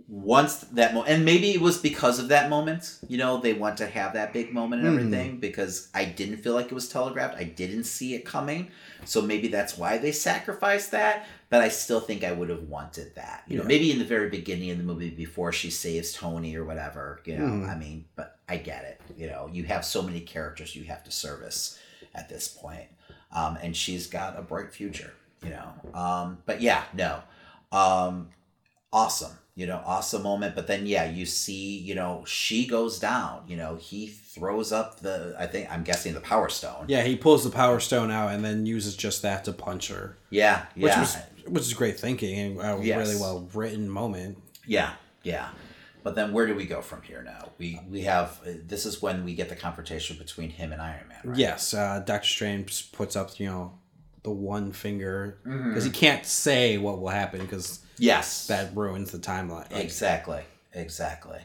Once 0.10 0.60
that 0.80 0.94
moment, 0.94 1.14
and 1.14 1.26
maybe 1.26 1.52
it 1.52 1.60
was 1.60 1.78
because 1.80 2.18
of 2.18 2.30
that 2.30 2.50
moment. 2.50 2.98
You 3.10 3.18
know, 3.18 3.42
they 3.42 3.52
want 3.52 3.76
to 3.80 3.88
have 3.88 4.14
that 4.14 4.32
big 4.32 4.54
moment 4.54 4.82
and 4.82 4.90
Mhm. 4.90 4.98
everything 5.00 5.40
because 5.42 5.90
I 5.94 6.06
didn't 6.06 6.38
feel 6.38 6.54
like 6.54 6.68
it 6.68 6.74
was 6.74 6.88
telegraphed. 6.88 7.36
I 7.36 7.44
didn't 7.44 7.84
see 7.84 8.16
it 8.16 8.24
coming, 8.24 8.70
so 9.04 9.22
maybe 9.22 9.50
that's 9.50 9.78
why 9.78 9.98
they 9.98 10.14
sacrificed 10.14 10.92
that. 10.92 11.26
But 11.50 11.62
I 11.62 11.68
still 11.68 12.00
think 12.00 12.24
I 12.24 12.32
would 12.32 12.48
have 12.50 12.64
wanted 12.70 13.16
that. 13.16 13.44
You 13.50 13.58
know, 13.58 13.64
Yeah. 13.64 13.68
maybe 13.68 13.92
in 13.92 14.00
the 14.00 14.06
very 14.06 14.30
beginning 14.30 14.72
of 14.72 14.78
the 14.78 14.86
movie 14.86 15.10
before 15.10 15.52
she 15.52 15.70
saves 15.70 16.14
Tony 16.14 16.56
or 16.56 16.64
whatever. 16.64 17.20
You 17.26 17.38
know, 17.40 17.44
Mhm. 17.44 17.70
I 17.70 17.76
mean, 17.76 18.06
but 18.16 18.37
I 18.50 18.58
get 18.58 18.84
it. 18.86 19.02
You 19.18 19.28
know, 19.28 19.50
you 19.52 19.64
have 19.66 19.84
so 19.86 20.02
many 20.02 20.20
characters 20.22 20.76
you 20.76 20.84
have 20.86 21.04
to 21.04 21.12
service 21.12 21.80
at 22.16 22.30
this 22.30 22.48
point. 22.48 22.88
Um, 23.32 23.58
and 23.62 23.76
she's 23.76 24.08
got 24.08 24.40
a 24.40 24.42
bright 24.42 24.72
future, 24.72 25.14
you 25.44 25.50
know. 25.50 25.74
Um, 26.00 26.38
but 26.46 26.62
yeah, 26.62 26.84
no. 26.94 27.22
Um, 27.74 28.30
awesome, 28.94 29.38
you 29.56 29.68
know, 29.68 29.82
awesome 29.86 30.24
moment. 30.24 30.56
But 30.56 30.68
then, 30.68 30.86
yeah, 30.86 31.10
you 31.10 31.26
see, 31.26 31.78
you 31.78 31.94
know, 31.94 32.24
she 32.26 32.66
goes 32.66 33.00
down, 33.00 33.44
you 33.48 33.58
know, 33.58 33.76
he 33.76 34.08
throws 34.08 34.72
up 34.72 35.02
the, 35.02 35.36
I 35.38 35.46
think, 35.46 35.70
I'm 35.70 35.84
guessing 35.84 36.14
the 36.14 36.22
power 36.22 36.48
stone. 36.48 36.86
yeah, 36.88 37.04
he 37.04 37.18
pulls 37.18 37.44
the 37.44 37.50
power 37.50 37.80
stone 37.82 38.12
out 38.12 38.32
and 38.32 38.46
then 38.46 38.66
uses 38.66 38.96
just 38.96 39.22
that 39.24 39.44
to 39.46 39.52
punch 39.52 39.90
her, 39.90 40.18
Yeah, 40.30 40.66
which 40.76 40.94
yeah. 40.94 41.00
was 41.02 41.18
which 41.48 41.64
is 41.64 41.74
great 41.74 41.98
thinking 42.00 42.58
and 42.60 42.82
a 42.82 42.86
Yes. 42.86 42.98
really 43.08 43.20
well 43.20 43.48
written 43.54 43.90
moment. 43.90 44.38
Yeah, 44.66 44.92
yeah. 45.24 45.50
But 46.08 46.16
then 46.16 46.32
where 46.32 46.48
do 46.48 46.56
we 46.56 46.66
go 46.66 46.82
from 46.82 47.02
here 47.02 47.22
now? 47.22 47.50
We 47.58 47.82
we 47.90 48.04
have 48.04 48.40
this 48.46 48.86
is 48.86 49.02
when 49.02 49.26
we 49.26 49.36
get 49.36 49.50
the 49.50 49.58
confrontation 49.58 50.18
between 50.18 50.50
him 50.52 50.72
and 50.72 50.82
Iron 50.82 51.06
Man. 51.10 51.20
Right? 51.26 51.38
Yes, 51.38 51.74
uh, 51.74 52.00
Doctor 52.06 52.30
Strange 52.30 52.94
puts 52.94 53.18
up 53.18 53.38
you 53.42 53.48
know 53.48 53.74
the 54.24 54.32
one 54.32 54.72
finger 54.72 55.38
Mm-hmm. 55.46 55.68
because 55.70 55.84
he 55.84 55.92
can't 55.92 56.26
say 56.26 56.78
what 56.78 57.02
will 57.02 57.10
happen 57.10 57.42
because 57.42 57.82
Yes. 57.98 58.48
that 58.48 58.74
ruins 58.74 59.12
the 59.12 59.18
timeline. 59.20 59.70
Like, 59.70 59.84
Exactly. 59.84 60.44
Exactly. 60.74 61.40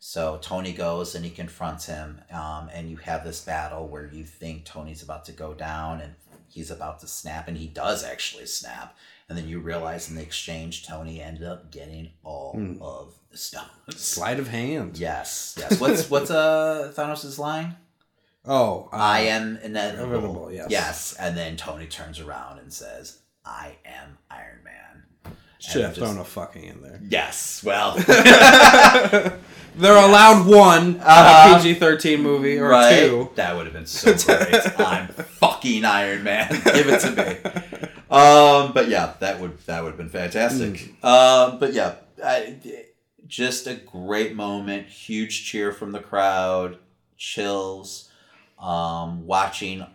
So 0.00 0.38
Tony 0.42 0.72
goes 0.72 1.14
and 1.14 1.24
he 1.24 1.30
confronts 1.30 1.86
him, 1.86 2.20
um, 2.32 2.70
and 2.74 2.90
you 2.90 2.96
have 2.96 3.22
this 3.22 3.40
battle 3.44 3.86
where 3.86 4.06
you 4.12 4.24
think 4.24 4.64
Tony's 4.64 5.02
about 5.04 5.26
to 5.26 5.32
go 5.32 5.54
down 5.54 6.00
and 6.00 6.14
he's 6.48 6.72
about 6.72 6.98
to 7.00 7.06
snap, 7.06 7.46
and 7.46 7.56
he 7.56 7.68
does 7.68 8.02
actually 8.04 8.46
snap, 8.46 8.96
and 9.28 9.38
then 9.38 9.46
you 9.46 9.60
realize 9.60 10.08
in 10.10 10.16
the 10.16 10.22
exchange 10.22 10.84
Tony 10.86 11.20
ended 11.20 11.44
up 11.44 11.70
getting 11.70 12.10
all 12.24 12.54
Hmm. 12.54 12.82
of 12.82 13.14
the 13.30 13.36
stones. 13.38 13.68
Sleight 13.96 14.38
of 14.38 14.48
hand. 14.48 14.98
Yes. 14.98 15.56
Yes. 15.58 15.80
What's 15.80 16.08
what's 16.10 16.30
uh 16.30 16.92
Thanos' 16.96 17.38
line? 17.38 17.76
Oh, 18.44 18.88
uh, 18.92 18.96
I 18.96 19.20
am 19.20 19.58
inevitable. 19.62 20.04
inevitable, 20.10 20.52
yes. 20.52 20.66
Yes. 20.70 21.16
And 21.18 21.36
then 21.36 21.56
Tony 21.56 21.86
turns 21.86 22.18
around 22.20 22.58
and 22.60 22.72
says, 22.72 23.18
"I 23.44 23.76
am 23.84 24.18
Iron 24.30 24.60
Man." 24.64 25.34
Should 25.60 25.82
have 25.82 25.94
just- 25.94 26.00
thrown 26.06 26.18
a 26.18 26.24
fucking 26.24 26.62
in 26.64 26.82
there. 26.82 27.00
Yes. 27.08 27.62
Well. 27.64 27.96
They're 29.76 29.94
allowed 29.96 30.46
one 30.46 30.98
Uh-huh. 31.00 31.58
PG 31.58 31.74
thirteen 31.74 32.22
movie 32.22 32.58
or 32.58 32.68
right? 32.68 32.98
two. 33.00 33.30
That 33.36 33.54
would 33.56 33.66
have 33.66 33.72
been 33.74 33.86
so 33.86 34.12
great. 34.14 34.54
I'm 34.80 35.08
fucking 35.08 35.84
Iron 35.84 36.24
Man. 36.24 36.48
Give 36.50 36.88
it 36.88 37.00
to 37.00 37.10
me. 37.12 37.88
Um, 38.10 38.72
but 38.72 38.88
yeah, 38.88 39.14
that 39.20 39.38
would 39.40 39.58
that 39.66 39.82
would 39.82 39.90
have 39.90 39.98
been 39.98 40.08
fantastic. 40.08 40.94
Um, 41.04 41.58
but 41.60 41.74
yeah, 41.74 41.94
I, 42.24 42.56
just 43.28 43.66
a 43.66 43.74
great 43.74 44.34
moment. 44.34 44.86
Huge 44.88 45.44
cheer 45.44 45.72
from 45.72 45.92
the 45.92 46.00
crowd. 46.00 46.78
Chills. 47.16 48.10
Um, 48.58 49.26
watching 49.26 49.86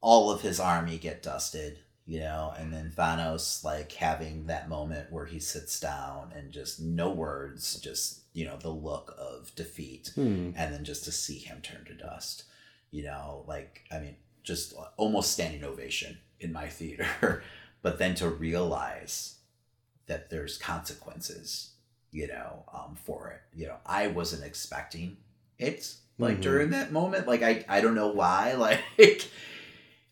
all 0.00 0.30
of 0.30 0.42
his 0.42 0.60
army 0.60 0.98
get 0.98 1.22
dusted. 1.22 1.78
You 2.06 2.20
know, 2.20 2.52
and 2.58 2.72
then 2.72 2.92
Thanos 2.96 3.62
like 3.62 3.92
having 3.92 4.46
that 4.46 4.68
moment 4.68 5.12
where 5.12 5.26
he 5.26 5.38
sits 5.38 5.78
down 5.78 6.32
and 6.34 6.50
just 6.50 6.80
no 6.80 7.10
words, 7.10 7.78
just 7.78 8.22
you 8.32 8.44
know 8.44 8.56
the 8.56 8.70
look 8.70 9.14
of 9.18 9.52
defeat 9.54 10.10
Hmm. 10.14 10.50
and 10.56 10.72
then 10.74 10.84
just 10.84 11.04
to 11.04 11.12
see 11.12 11.38
him 11.38 11.60
turn 11.62 11.84
to 11.86 11.94
dust 11.94 12.44
you 12.92 13.02
know 13.02 13.44
like 13.48 13.82
i 13.90 13.98
mean 13.98 14.14
just 14.44 14.72
almost 14.96 15.32
standing 15.32 15.64
ovation 15.64 16.18
in 16.38 16.52
my 16.52 16.68
theater 16.78 17.42
but 17.82 17.98
then 17.98 18.14
to 18.16 18.28
realize 18.28 19.38
that 20.06 20.30
there's 20.30 20.58
consequences 20.58 21.69
you 22.12 22.26
know 22.28 22.64
um, 22.72 22.96
for 23.04 23.30
it 23.30 23.40
you 23.58 23.66
know 23.66 23.76
i 23.86 24.06
wasn't 24.08 24.42
expecting 24.44 25.16
it 25.58 25.94
like 26.18 26.38
Mhm. 26.38 26.42
during 26.42 26.70
that 26.70 26.92
moment 26.92 27.26
like 27.26 27.42
i 27.42 27.64
i 27.68 27.80
don't 27.80 27.94
know 27.94 28.08
why 28.08 28.52
like 28.98 29.28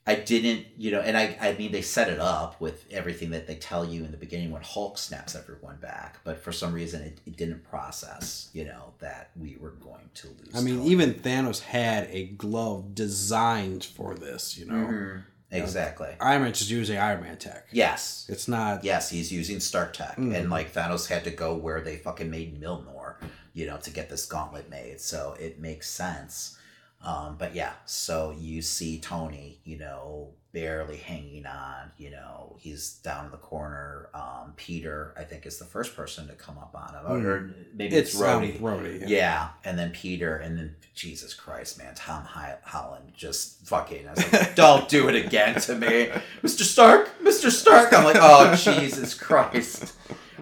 I 0.07 0.15
didn't, 0.15 0.66
you 0.79 0.91
know, 0.91 1.01
and 1.03 1.19
I, 1.19 1.37
I 1.39 1.53
mean, 1.59 1.70
they 1.70 1.83
set 1.83 2.09
it 2.09 2.19
up 2.19 2.59
with 2.62 2.87
everything 2.91 3.29
that 3.33 3.47
they 3.47 3.57
tell 3.57 3.85
you 3.85 4.07
in 4.07 4.11
the 4.11 4.16
beginning 4.16 4.51
when 4.51 4.62
Hulk 4.62 4.97
snaps 4.97 5.37
everyone 5.37 5.77
back, 5.83 6.20
but 6.25 6.43
for 6.43 6.51
some 6.51 6.73
reason 6.73 7.03
it, 7.03 7.20
it 7.27 7.37
didn't 7.37 7.62
process, 7.62 8.49
you 8.55 8.65
know, 8.65 8.95
that 9.01 9.29
we 9.37 9.59
were 9.61 9.73
going 9.73 10.09
to 10.15 10.29
lose. 10.29 10.55
I 10.55 10.62
mean, 10.62 10.81
even 10.85 11.12
Thanos 11.12 11.61
had 11.61 12.09
a 12.11 12.25
glove 12.25 12.95
designed 12.95 13.85
for 13.85 14.15
this. 14.15 14.57
You 14.57 14.65
know, 14.65 14.73
Mhm. 14.87 15.25
Exactly. 15.51 16.11
Iron 16.20 16.43
Man's 16.43 16.59
just 16.59 16.70
using 16.70 16.99
Iron 16.99 17.23
Man 17.23 17.37
tech. 17.39 17.66
Yes, 17.73 18.27
It's 18.29 18.49
not. 18.49 18.85
yes, 18.85 19.09
he's 19.09 19.33
using 19.33 19.61
Stark 19.61 19.95
Tech, 19.95 20.16
Mhm. 20.19 20.35
and 20.37 20.51
like 20.51 20.75
Thanos 20.75 21.09
had 21.09 21.25
to 21.25 21.31
go 21.31 21.55
where 21.55 21.81
they 21.81 21.97
fucking 21.97 22.31
made 22.31 22.61
Mjolnir, 22.61 23.15
you 23.55 23.66
know, 23.66 23.79
to 23.79 23.91
get 23.91 24.11
this 24.11 24.27
gauntlet 24.27 24.69
made. 24.69 25.01
So 25.01 25.35
it 25.41 25.59
makes 25.59 25.89
sense. 25.89 26.57
Um, 27.05 27.37
but 27.39 27.55
yeah, 27.55 27.73
so 27.87 28.35
you 28.37 28.61
see 28.61 28.99
Tony, 28.99 29.61
you 29.65 29.79
know, 29.79 30.31
barely 30.53 30.97
hanging 30.97 31.47
on. 31.47 31.93
You 31.97 32.11
know, 32.11 32.57
he's 32.59 32.95
down 32.95 33.27
in 33.27 33.31
the 33.31 33.37
corner. 33.37 34.09
Um, 34.12 34.53
Peter, 34.57 35.15
I 35.16 35.23
think, 35.23 35.47
is 35.47 35.59
the 35.59 35.65
first 35.65 35.95
person 35.95 36.27
to 36.27 36.33
come 36.35 36.59
up 36.59 36.75
on 36.75 36.95
him, 36.95 37.23
or 37.25 37.55
maybe 37.73 37.95
it's, 37.95 38.15
It's 38.15 38.20
um, 38.20 38.43
Rhodey. 38.43 38.61
Rhodey. 38.61 39.05
Yeah. 39.09 39.51
and 39.65 39.79
then 39.79 39.91
Peter, 39.93 40.37
and 40.37 40.59
then 40.59 40.75
Jesus 40.95 41.35
Christ, 41.35 41.79
man, 41.79 41.95
Tom 41.95 42.25
Holland 42.25 43.12
just 43.16 43.65
fucking. 43.66 44.09
I 44.09 44.11
was 44.15 44.33
like, 44.33 44.55
don't 44.57 44.89
do 44.89 45.09
it 45.09 45.15
again 45.15 45.61
to 45.61 45.77
me, 45.77 46.11
Mr. 46.43 46.62
Stark, 46.62 47.16
Mr. 47.23 47.51
Stark. 47.51 47.93
I'm 47.93 48.03
like, 48.05 48.16
oh 48.19 48.57
Jesus 48.57 49.15
Christ. 49.15 49.93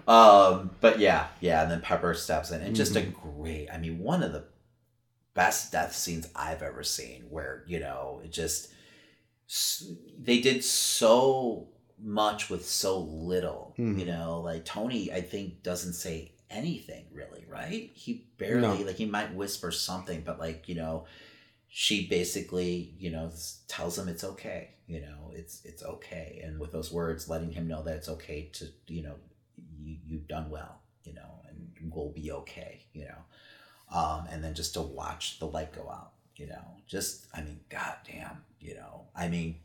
Um, 0.09 0.70
but 0.81 1.01
yeah, 1.01 1.27
yeah, 1.41 1.62
and 1.62 1.70
then 1.70 1.81
Pepper 1.83 2.15
steps 2.15 2.51
in, 2.51 2.62
and 2.62 2.74
just 2.77 2.97
a 2.97 3.03
great. 3.03 3.69
I 3.70 3.77
mean, 3.78 3.99
one 3.99 4.23
of 4.23 4.33
the 4.33 4.45
best 5.37 5.71
death 5.71 5.95
scenes 5.95 6.27
I've 6.35 6.63
ever 6.63 6.83
seen, 6.83 7.27
where 7.31 7.63
you 7.69 7.79
know 7.79 8.21
it 8.25 8.33
just 8.33 8.73
they 10.19 10.41
did 10.41 10.65
so 10.65 11.69
much 11.99 12.51
with 12.51 12.67
so 12.67 12.99
little. 13.01 13.75
Mhm. 13.79 13.99
You 14.01 14.07
know, 14.07 14.41
like 14.41 14.65
Tony, 14.65 15.13
I 15.13 15.21
think 15.21 15.63
doesn't 15.63 15.93
say 15.95 16.33
anything 16.51 17.07
really, 17.13 17.45
right? 17.49 17.91
He 17.95 18.27
barely 18.39 18.79
No. 18.81 18.85
like 18.87 18.97
he 18.97 19.07
might 19.07 19.35
whisper 19.35 19.71
something, 19.71 20.23
but 20.23 20.39
like 20.41 20.69
you 20.69 20.75
know, 20.75 21.07
she 21.69 22.07
basically 22.09 22.95
you 22.99 23.11
know 23.11 23.31
tells 23.69 23.99
him 23.99 24.09
it's 24.09 24.25
okay. 24.25 24.71
You 24.89 25.01
know, 25.01 25.33
it's 25.35 25.65
it's 25.65 25.83
okay, 25.83 26.41
and 26.45 26.59
with 26.61 26.73
those 26.73 26.93
words, 26.93 27.29
letting 27.29 27.53
him 27.53 27.67
know 27.69 27.83
that 27.83 27.97
it's 27.97 28.09
okay 28.09 28.51
to 28.55 28.69
you 28.89 29.03
know 29.03 29.17
you 29.79 29.99
you've 30.07 30.29
done 30.29 30.51
well. 30.51 30.81
You 31.05 31.15
know, 31.15 31.43
and 31.49 31.93
we'll 31.95 32.11
be 32.11 32.33
okay. 32.33 32.87
You 32.93 33.05
know 33.07 33.23
um, 33.93 34.27
and 34.31 34.43
then 34.43 34.55
just 34.55 34.75
to 34.75 34.83
watch 34.83 35.39
the 35.39 35.47
light 35.47 35.73
go 35.75 35.89
out, 35.91 36.13
you 36.37 36.47
know, 36.47 36.63
just 36.87 37.27
I 37.35 37.43
mean, 37.43 37.61
goddamn, 37.71 38.45
you 38.61 38.75
know, 38.75 39.07
I 39.15 39.29
mean, 39.29 39.57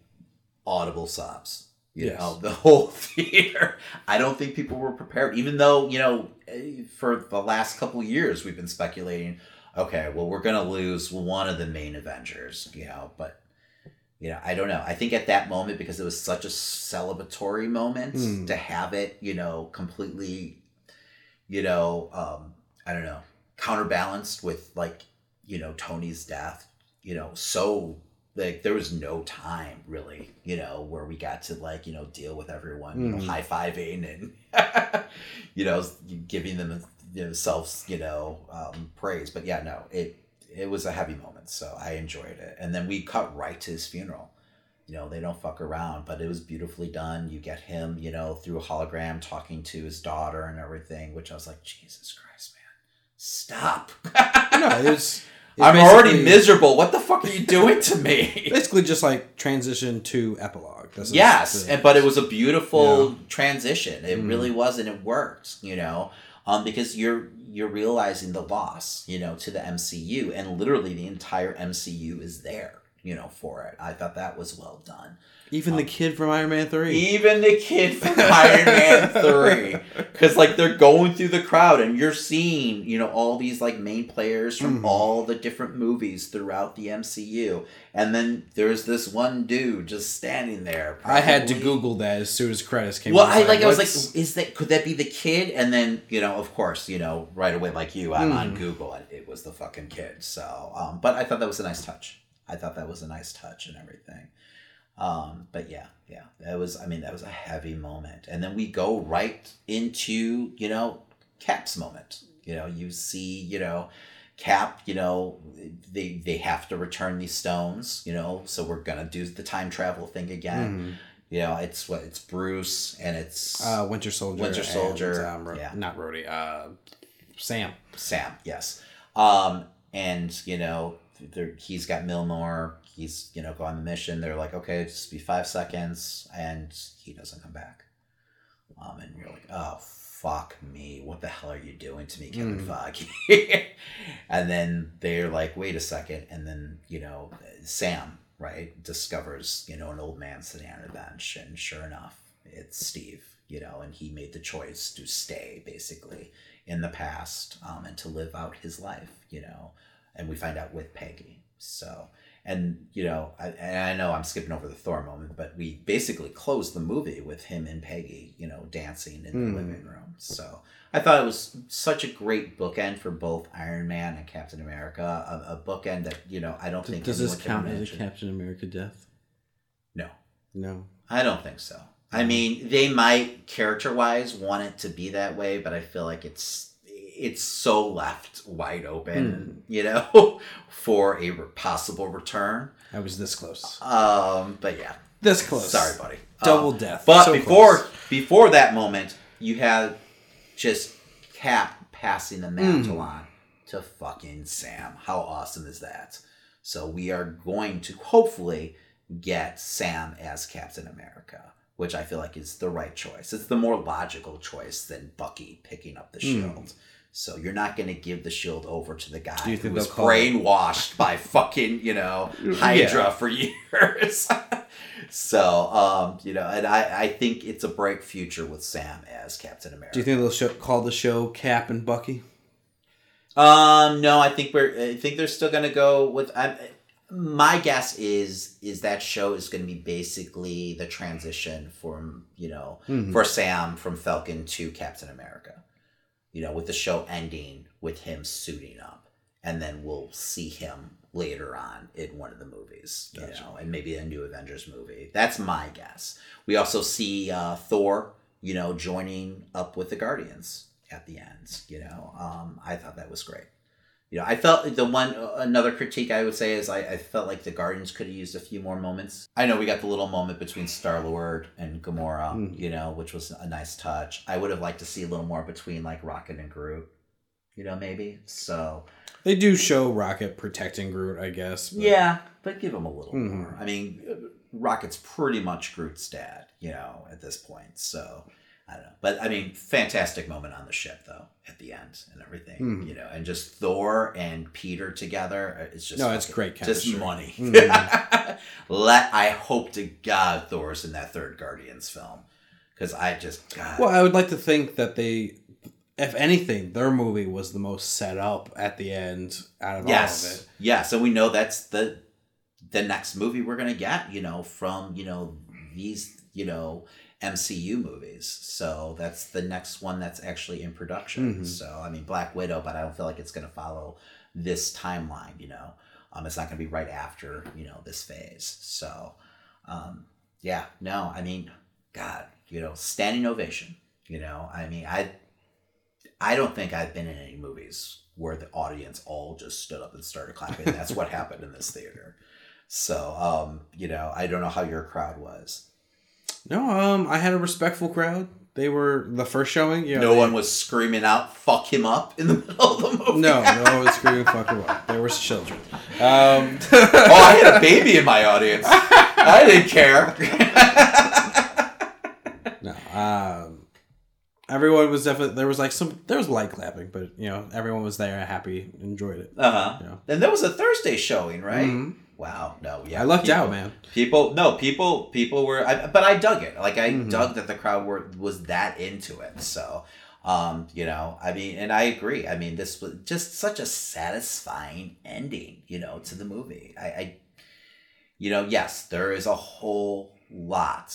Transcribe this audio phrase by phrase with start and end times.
[0.66, 2.20] audible sobs, you Yes.
[2.20, 3.78] know, the whole theater.
[4.08, 8.02] I don't think people were prepared, even though you know, eh, for the last couple
[8.04, 9.40] years we've been speculating,
[9.78, 13.40] okay, well, we're gonna lose one of the main Avengers, you know, but
[14.20, 14.84] you know, I don't know.
[14.86, 18.46] I think at that moment, because it was such a celebratory moment Hmm.
[18.46, 20.60] to have it, you know, completely,
[21.48, 22.54] you know, um,
[22.86, 23.20] I don't know,
[23.62, 25.04] counterbalanced with like,
[25.46, 26.68] you know, Tony's death,
[27.04, 27.98] you know, so
[28.36, 32.06] like there was no time really, you know, where we got to like, you know,
[32.06, 33.28] deal with everyone, you know, Mhm.
[33.28, 34.34] high fiving and,
[35.56, 35.86] you know,
[36.28, 36.84] giving them
[37.14, 39.30] themselves, you know, um, praise.
[39.30, 40.18] But yeah, no, it
[40.54, 42.58] it was a heavy moment, so I enjoyed it.
[42.60, 44.32] And then we cut right to his funeral.
[44.88, 47.30] You know, they don't fuck around, but it was beautifully done.
[47.30, 51.32] You get him, you know, through a hologram talking to his daughter and everything, which
[51.32, 52.61] I was like, Jesus Christ, man,
[53.22, 53.92] stop.
[54.54, 55.24] No, it was.
[55.58, 56.76] it I'm already miserable.
[56.76, 58.48] What the fuck are you doing to me?
[58.50, 60.90] Basically, just like transition to epilogue.
[60.96, 64.04] That's yes, and, but it was a beautiful transition.
[64.06, 64.28] It Mm.
[64.28, 65.58] really was, and it worked.
[65.62, 66.12] You know,
[66.48, 71.06] um, because you're you're realizing the loss, you know, to the MCU, and literally the
[71.06, 73.76] entire MCU is there, you know, for it.
[73.80, 75.18] I thought that was well done.
[75.54, 76.96] even the kid from Iron Man three.
[76.98, 79.76] Even the kid from Iron Man three,
[80.14, 83.78] because like they're going through the crowd, and you're seeing, you know, all these like
[83.78, 84.86] main players from Mhm.
[84.86, 90.64] all the different movies throughout the MCU, and then there's this one dude just standing
[90.64, 91.00] there.
[91.04, 93.14] I had to Google that as soon as credits came.
[93.14, 93.26] well.
[93.28, 93.62] I like.
[93.62, 95.50] I was like, is that could that be the kid?
[95.50, 98.58] And then you know, of course, you know, right away, like you, I'm on Mm.
[98.60, 100.24] Google, and it was the fucking kid.
[100.24, 102.21] So, um, but I thought that was a nice touch.
[102.52, 104.28] I thought that was a nice touch and everything.
[104.98, 106.78] Um, but yeah, yeah, that was.
[106.80, 111.02] I mean, that was a heavy moment, and then we go right into you know
[111.40, 112.24] Cap's moment.
[112.44, 113.90] You know, you see, you know.
[114.38, 115.38] Cap, you know,
[115.92, 119.70] they they have to return these stones, you know, so we're gonna do the time
[119.70, 120.80] travel thing again.
[120.80, 120.96] Mhm.
[121.30, 124.42] You know, it's what it's Bruce and it's uh, Winter Soldier.
[124.42, 125.72] Winter and, Soldier, um, Ro- yeah.
[125.76, 126.28] not Rhodey.
[126.28, 126.70] Uh,
[127.38, 127.74] Sam.
[127.96, 128.32] Sam.
[128.44, 128.82] Yes,
[129.16, 130.96] um, and you know,
[131.58, 132.74] he's got Mjolnir.
[132.84, 134.22] He's you know go on the mission.
[134.22, 136.74] They're like, okay, just be five seconds, and
[137.04, 137.86] he doesn't come back.
[138.82, 142.30] Um, and you're like, oh fuck me, what the hell are you doing to me,
[142.30, 142.68] Kevin Mm.
[142.68, 143.66] Feige?
[144.30, 147.32] and then they're like, wait a second, and then you know,
[147.64, 152.20] Sam right discovers you know an old man sitting on a bench, and sure enough,
[152.46, 153.24] it's Steve.
[153.48, 156.32] You know, and he made the choice to stay basically
[156.66, 159.72] in the past um, and to live out his life, you know.
[160.16, 161.44] And we find out with Peggy.
[161.58, 162.08] So,
[162.44, 165.76] and you know, I, and I know I'm skipping over the Thor moment, but we
[165.86, 169.56] basically closed the movie with him and Peggy, you know, dancing in the hmm.
[169.56, 170.16] living room.
[170.18, 170.62] So
[170.94, 175.04] I thought it was such a great bookend for both Iron Man and Captain America.
[175.04, 177.98] A, a bookend that you know I don't think Does this count as a.
[177.98, 179.06] Captain America death?
[179.96, 180.08] No.
[180.54, 180.86] No.
[181.10, 181.80] I don't think so.
[182.14, 186.04] I mean, they might character wise want it to be that way, but I feel
[186.04, 186.71] like it's
[187.22, 190.40] it's so left wide open, you know,
[190.70, 192.72] for a possible return.
[192.92, 193.80] I was this close.
[193.82, 195.70] Um, but yeah, This close.
[195.72, 196.18] sorry, buddy.
[196.44, 197.04] Double Um, death.
[197.06, 197.92] But So before close.
[198.10, 199.96] before that moment, you had
[200.56, 200.96] just
[201.34, 203.02] Cap passing the mantle Mm.
[203.02, 203.28] on
[203.68, 204.94] to fucking Sam.
[205.06, 206.20] How awesome is that?
[206.62, 208.76] So we are going to hopefully
[209.22, 213.34] get Sam as Captain America, which I feel like is the right choice.
[213.34, 216.42] It's the more logical choice than Bucky picking up the Hmm.
[216.42, 216.74] shield.
[217.14, 219.94] So you're not going to give the shield over to the guy who was they'll
[219.96, 224.30] call it- brainwashed by fucking, you know, Hydra for years.
[225.10, 229.38] so, um, you know, and I, I think it's a bright future with Sam as
[229.38, 229.94] Captain America.
[229.94, 232.24] Do you think they'll show, call the show Cap and Bucky?
[233.36, 234.78] Um, no, I think we're.
[234.92, 236.36] I think they're still gonna go with.
[236.36, 236.58] I,
[237.10, 242.50] my guess is is that show is going to be basically the transition from you
[242.50, 243.14] know Mhm.
[243.14, 245.61] for Sam from Falcon to Captain America.
[246.32, 249.10] You know, with the show ending with him suiting up,
[249.44, 253.10] and then we'll see him later on in one of the movies.
[253.14, 253.42] You Gotcha.
[253.44, 255.12] know, and maybe a new Avengers movie.
[255.14, 256.18] That's my guess.
[256.46, 258.14] We also see uh, Thor.
[258.44, 261.62] You know, joining up with the Guardians at the end.
[261.68, 263.46] You know, um, I thought that was great.
[264.12, 267.28] You know, I felt the one another critique I would say is I, I felt
[267.28, 269.30] like the Guardians could have used a few more moments.
[269.38, 272.60] I know we got the little moment between Star Lord and Gamora, Mhm.
[272.60, 274.26] you know, which was a nice touch.
[274.28, 276.92] I would have liked to see a little more between like Rocket and Groot,
[277.56, 278.20] you know, maybe.
[278.26, 278.84] So
[279.24, 281.70] They do show Rocket protecting Groot, I guess.
[281.70, 283.32] but- yeah, but give him a little Mhm.
[283.32, 283.58] more.
[283.62, 287.80] I mean, Rocket's pretty much Groot's dad, you know, at this point.
[287.80, 288.26] So
[288.72, 292.04] I don't know, but I mean, fantastic moment on the ship though at the end
[292.14, 292.88] and everything, Mhm.
[292.88, 295.58] you know, and just Thor and Peter together.
[295.60, 297.00] uh, It's just No, it's great just chemistry.
[297.00, 297.34] money.
[297.38, 298.38] Mhm.
[298.70, 302.20] Let I hope to God Thor's in that third Guardians film
[302.74, 303.80] because I just God.
[303.80, 305.36] Well, I would like to think that they,
[305.98, 309.82] if anything, their movie was the most set up at the end out of all
[309.84, 310.42] of Yes.
[310.42, 310.48] it.
[310.60, 311.98] Yes, and we know that's the
[312.70, 315.36] the next movie we're gonna get, you know, from, you know,
[315.76, 316.86] these, you know,
[317.22, 318.26] MCU movies.
[318.26, 321.42] So that's the next one that's actually in production.
[321.42, 321.46] Mhm.
[321.46, 323.98] So I mean Black Widow, but I don't feel like it's gonna follow
[324.34, 325.74] this timeline, you know.
[326.14, 328.58] Um it's not gonna be right after, you know, this phase.
[328.62, 329.14] So
[329.66, 330.06] um
[330.42, 331.52] yeah, no, I mean,
[331.94, 333.76] God, you know, standing ovation.
[334.08, 335.12] You know, I mean I
[336.20, 339.94] I don't think I've been in any movies where the audience all just stood up
[339.94, 340.66] and started clapping.
[340.66, 342.16] That's what happened in this theater.
[342.68, 345.68] So, um, you know, I don't know how your crowd was.
[346.50, 348.28] No, um, I had a respectful crowd.
[348.54, 349.86] They were the first showing.
[349.86, 352.82] You know, no they- one was screaming out "fuck him up" in the middle of
[352.82, 353.20] the movie.
[353.22, 355.60] No, no one was screaming "fuck you up." There was children.
[356.00, 358.66] Um, oh, I had a baby in my audience.
[358.68, 360.16] I didn't care.
[362.62, 363.68] no, um,
[364.50, 367.84] everyone was definitely there was like some there was light clapping, but you know everyone
[367.84, 369.32] was there, happy, enjoyed it.
[369.38, 369.78] Uh huh.
[369.82, 369.96] Yeah.
[370.14, 371.68] And there was a Thursday showing, right?
[371.68, 371.94] Mhm.
[372.22, 372.56] Wow.
[372.62, 372.84] No.
[372.88, 373.02] Yeah.
[373.02, 373.72] I lucked people- out, man.
[373.94, 376.56] People, no, people, people were, I, but I dug it.
[376.58, 377.10] Like I Mhm.
[377.10, 379.42] dug that the crowd were was that into it.
[379.42, 379.86] So,
[380.24, 382.28] um, you know, I mean, and I agree.
[382.28, 386.76] I mean, this was just such a satisfying ending, you know, to the movie.
[386.80, 387.16] I, I
[388.20, 390.88] you know, yes, there is a whole lot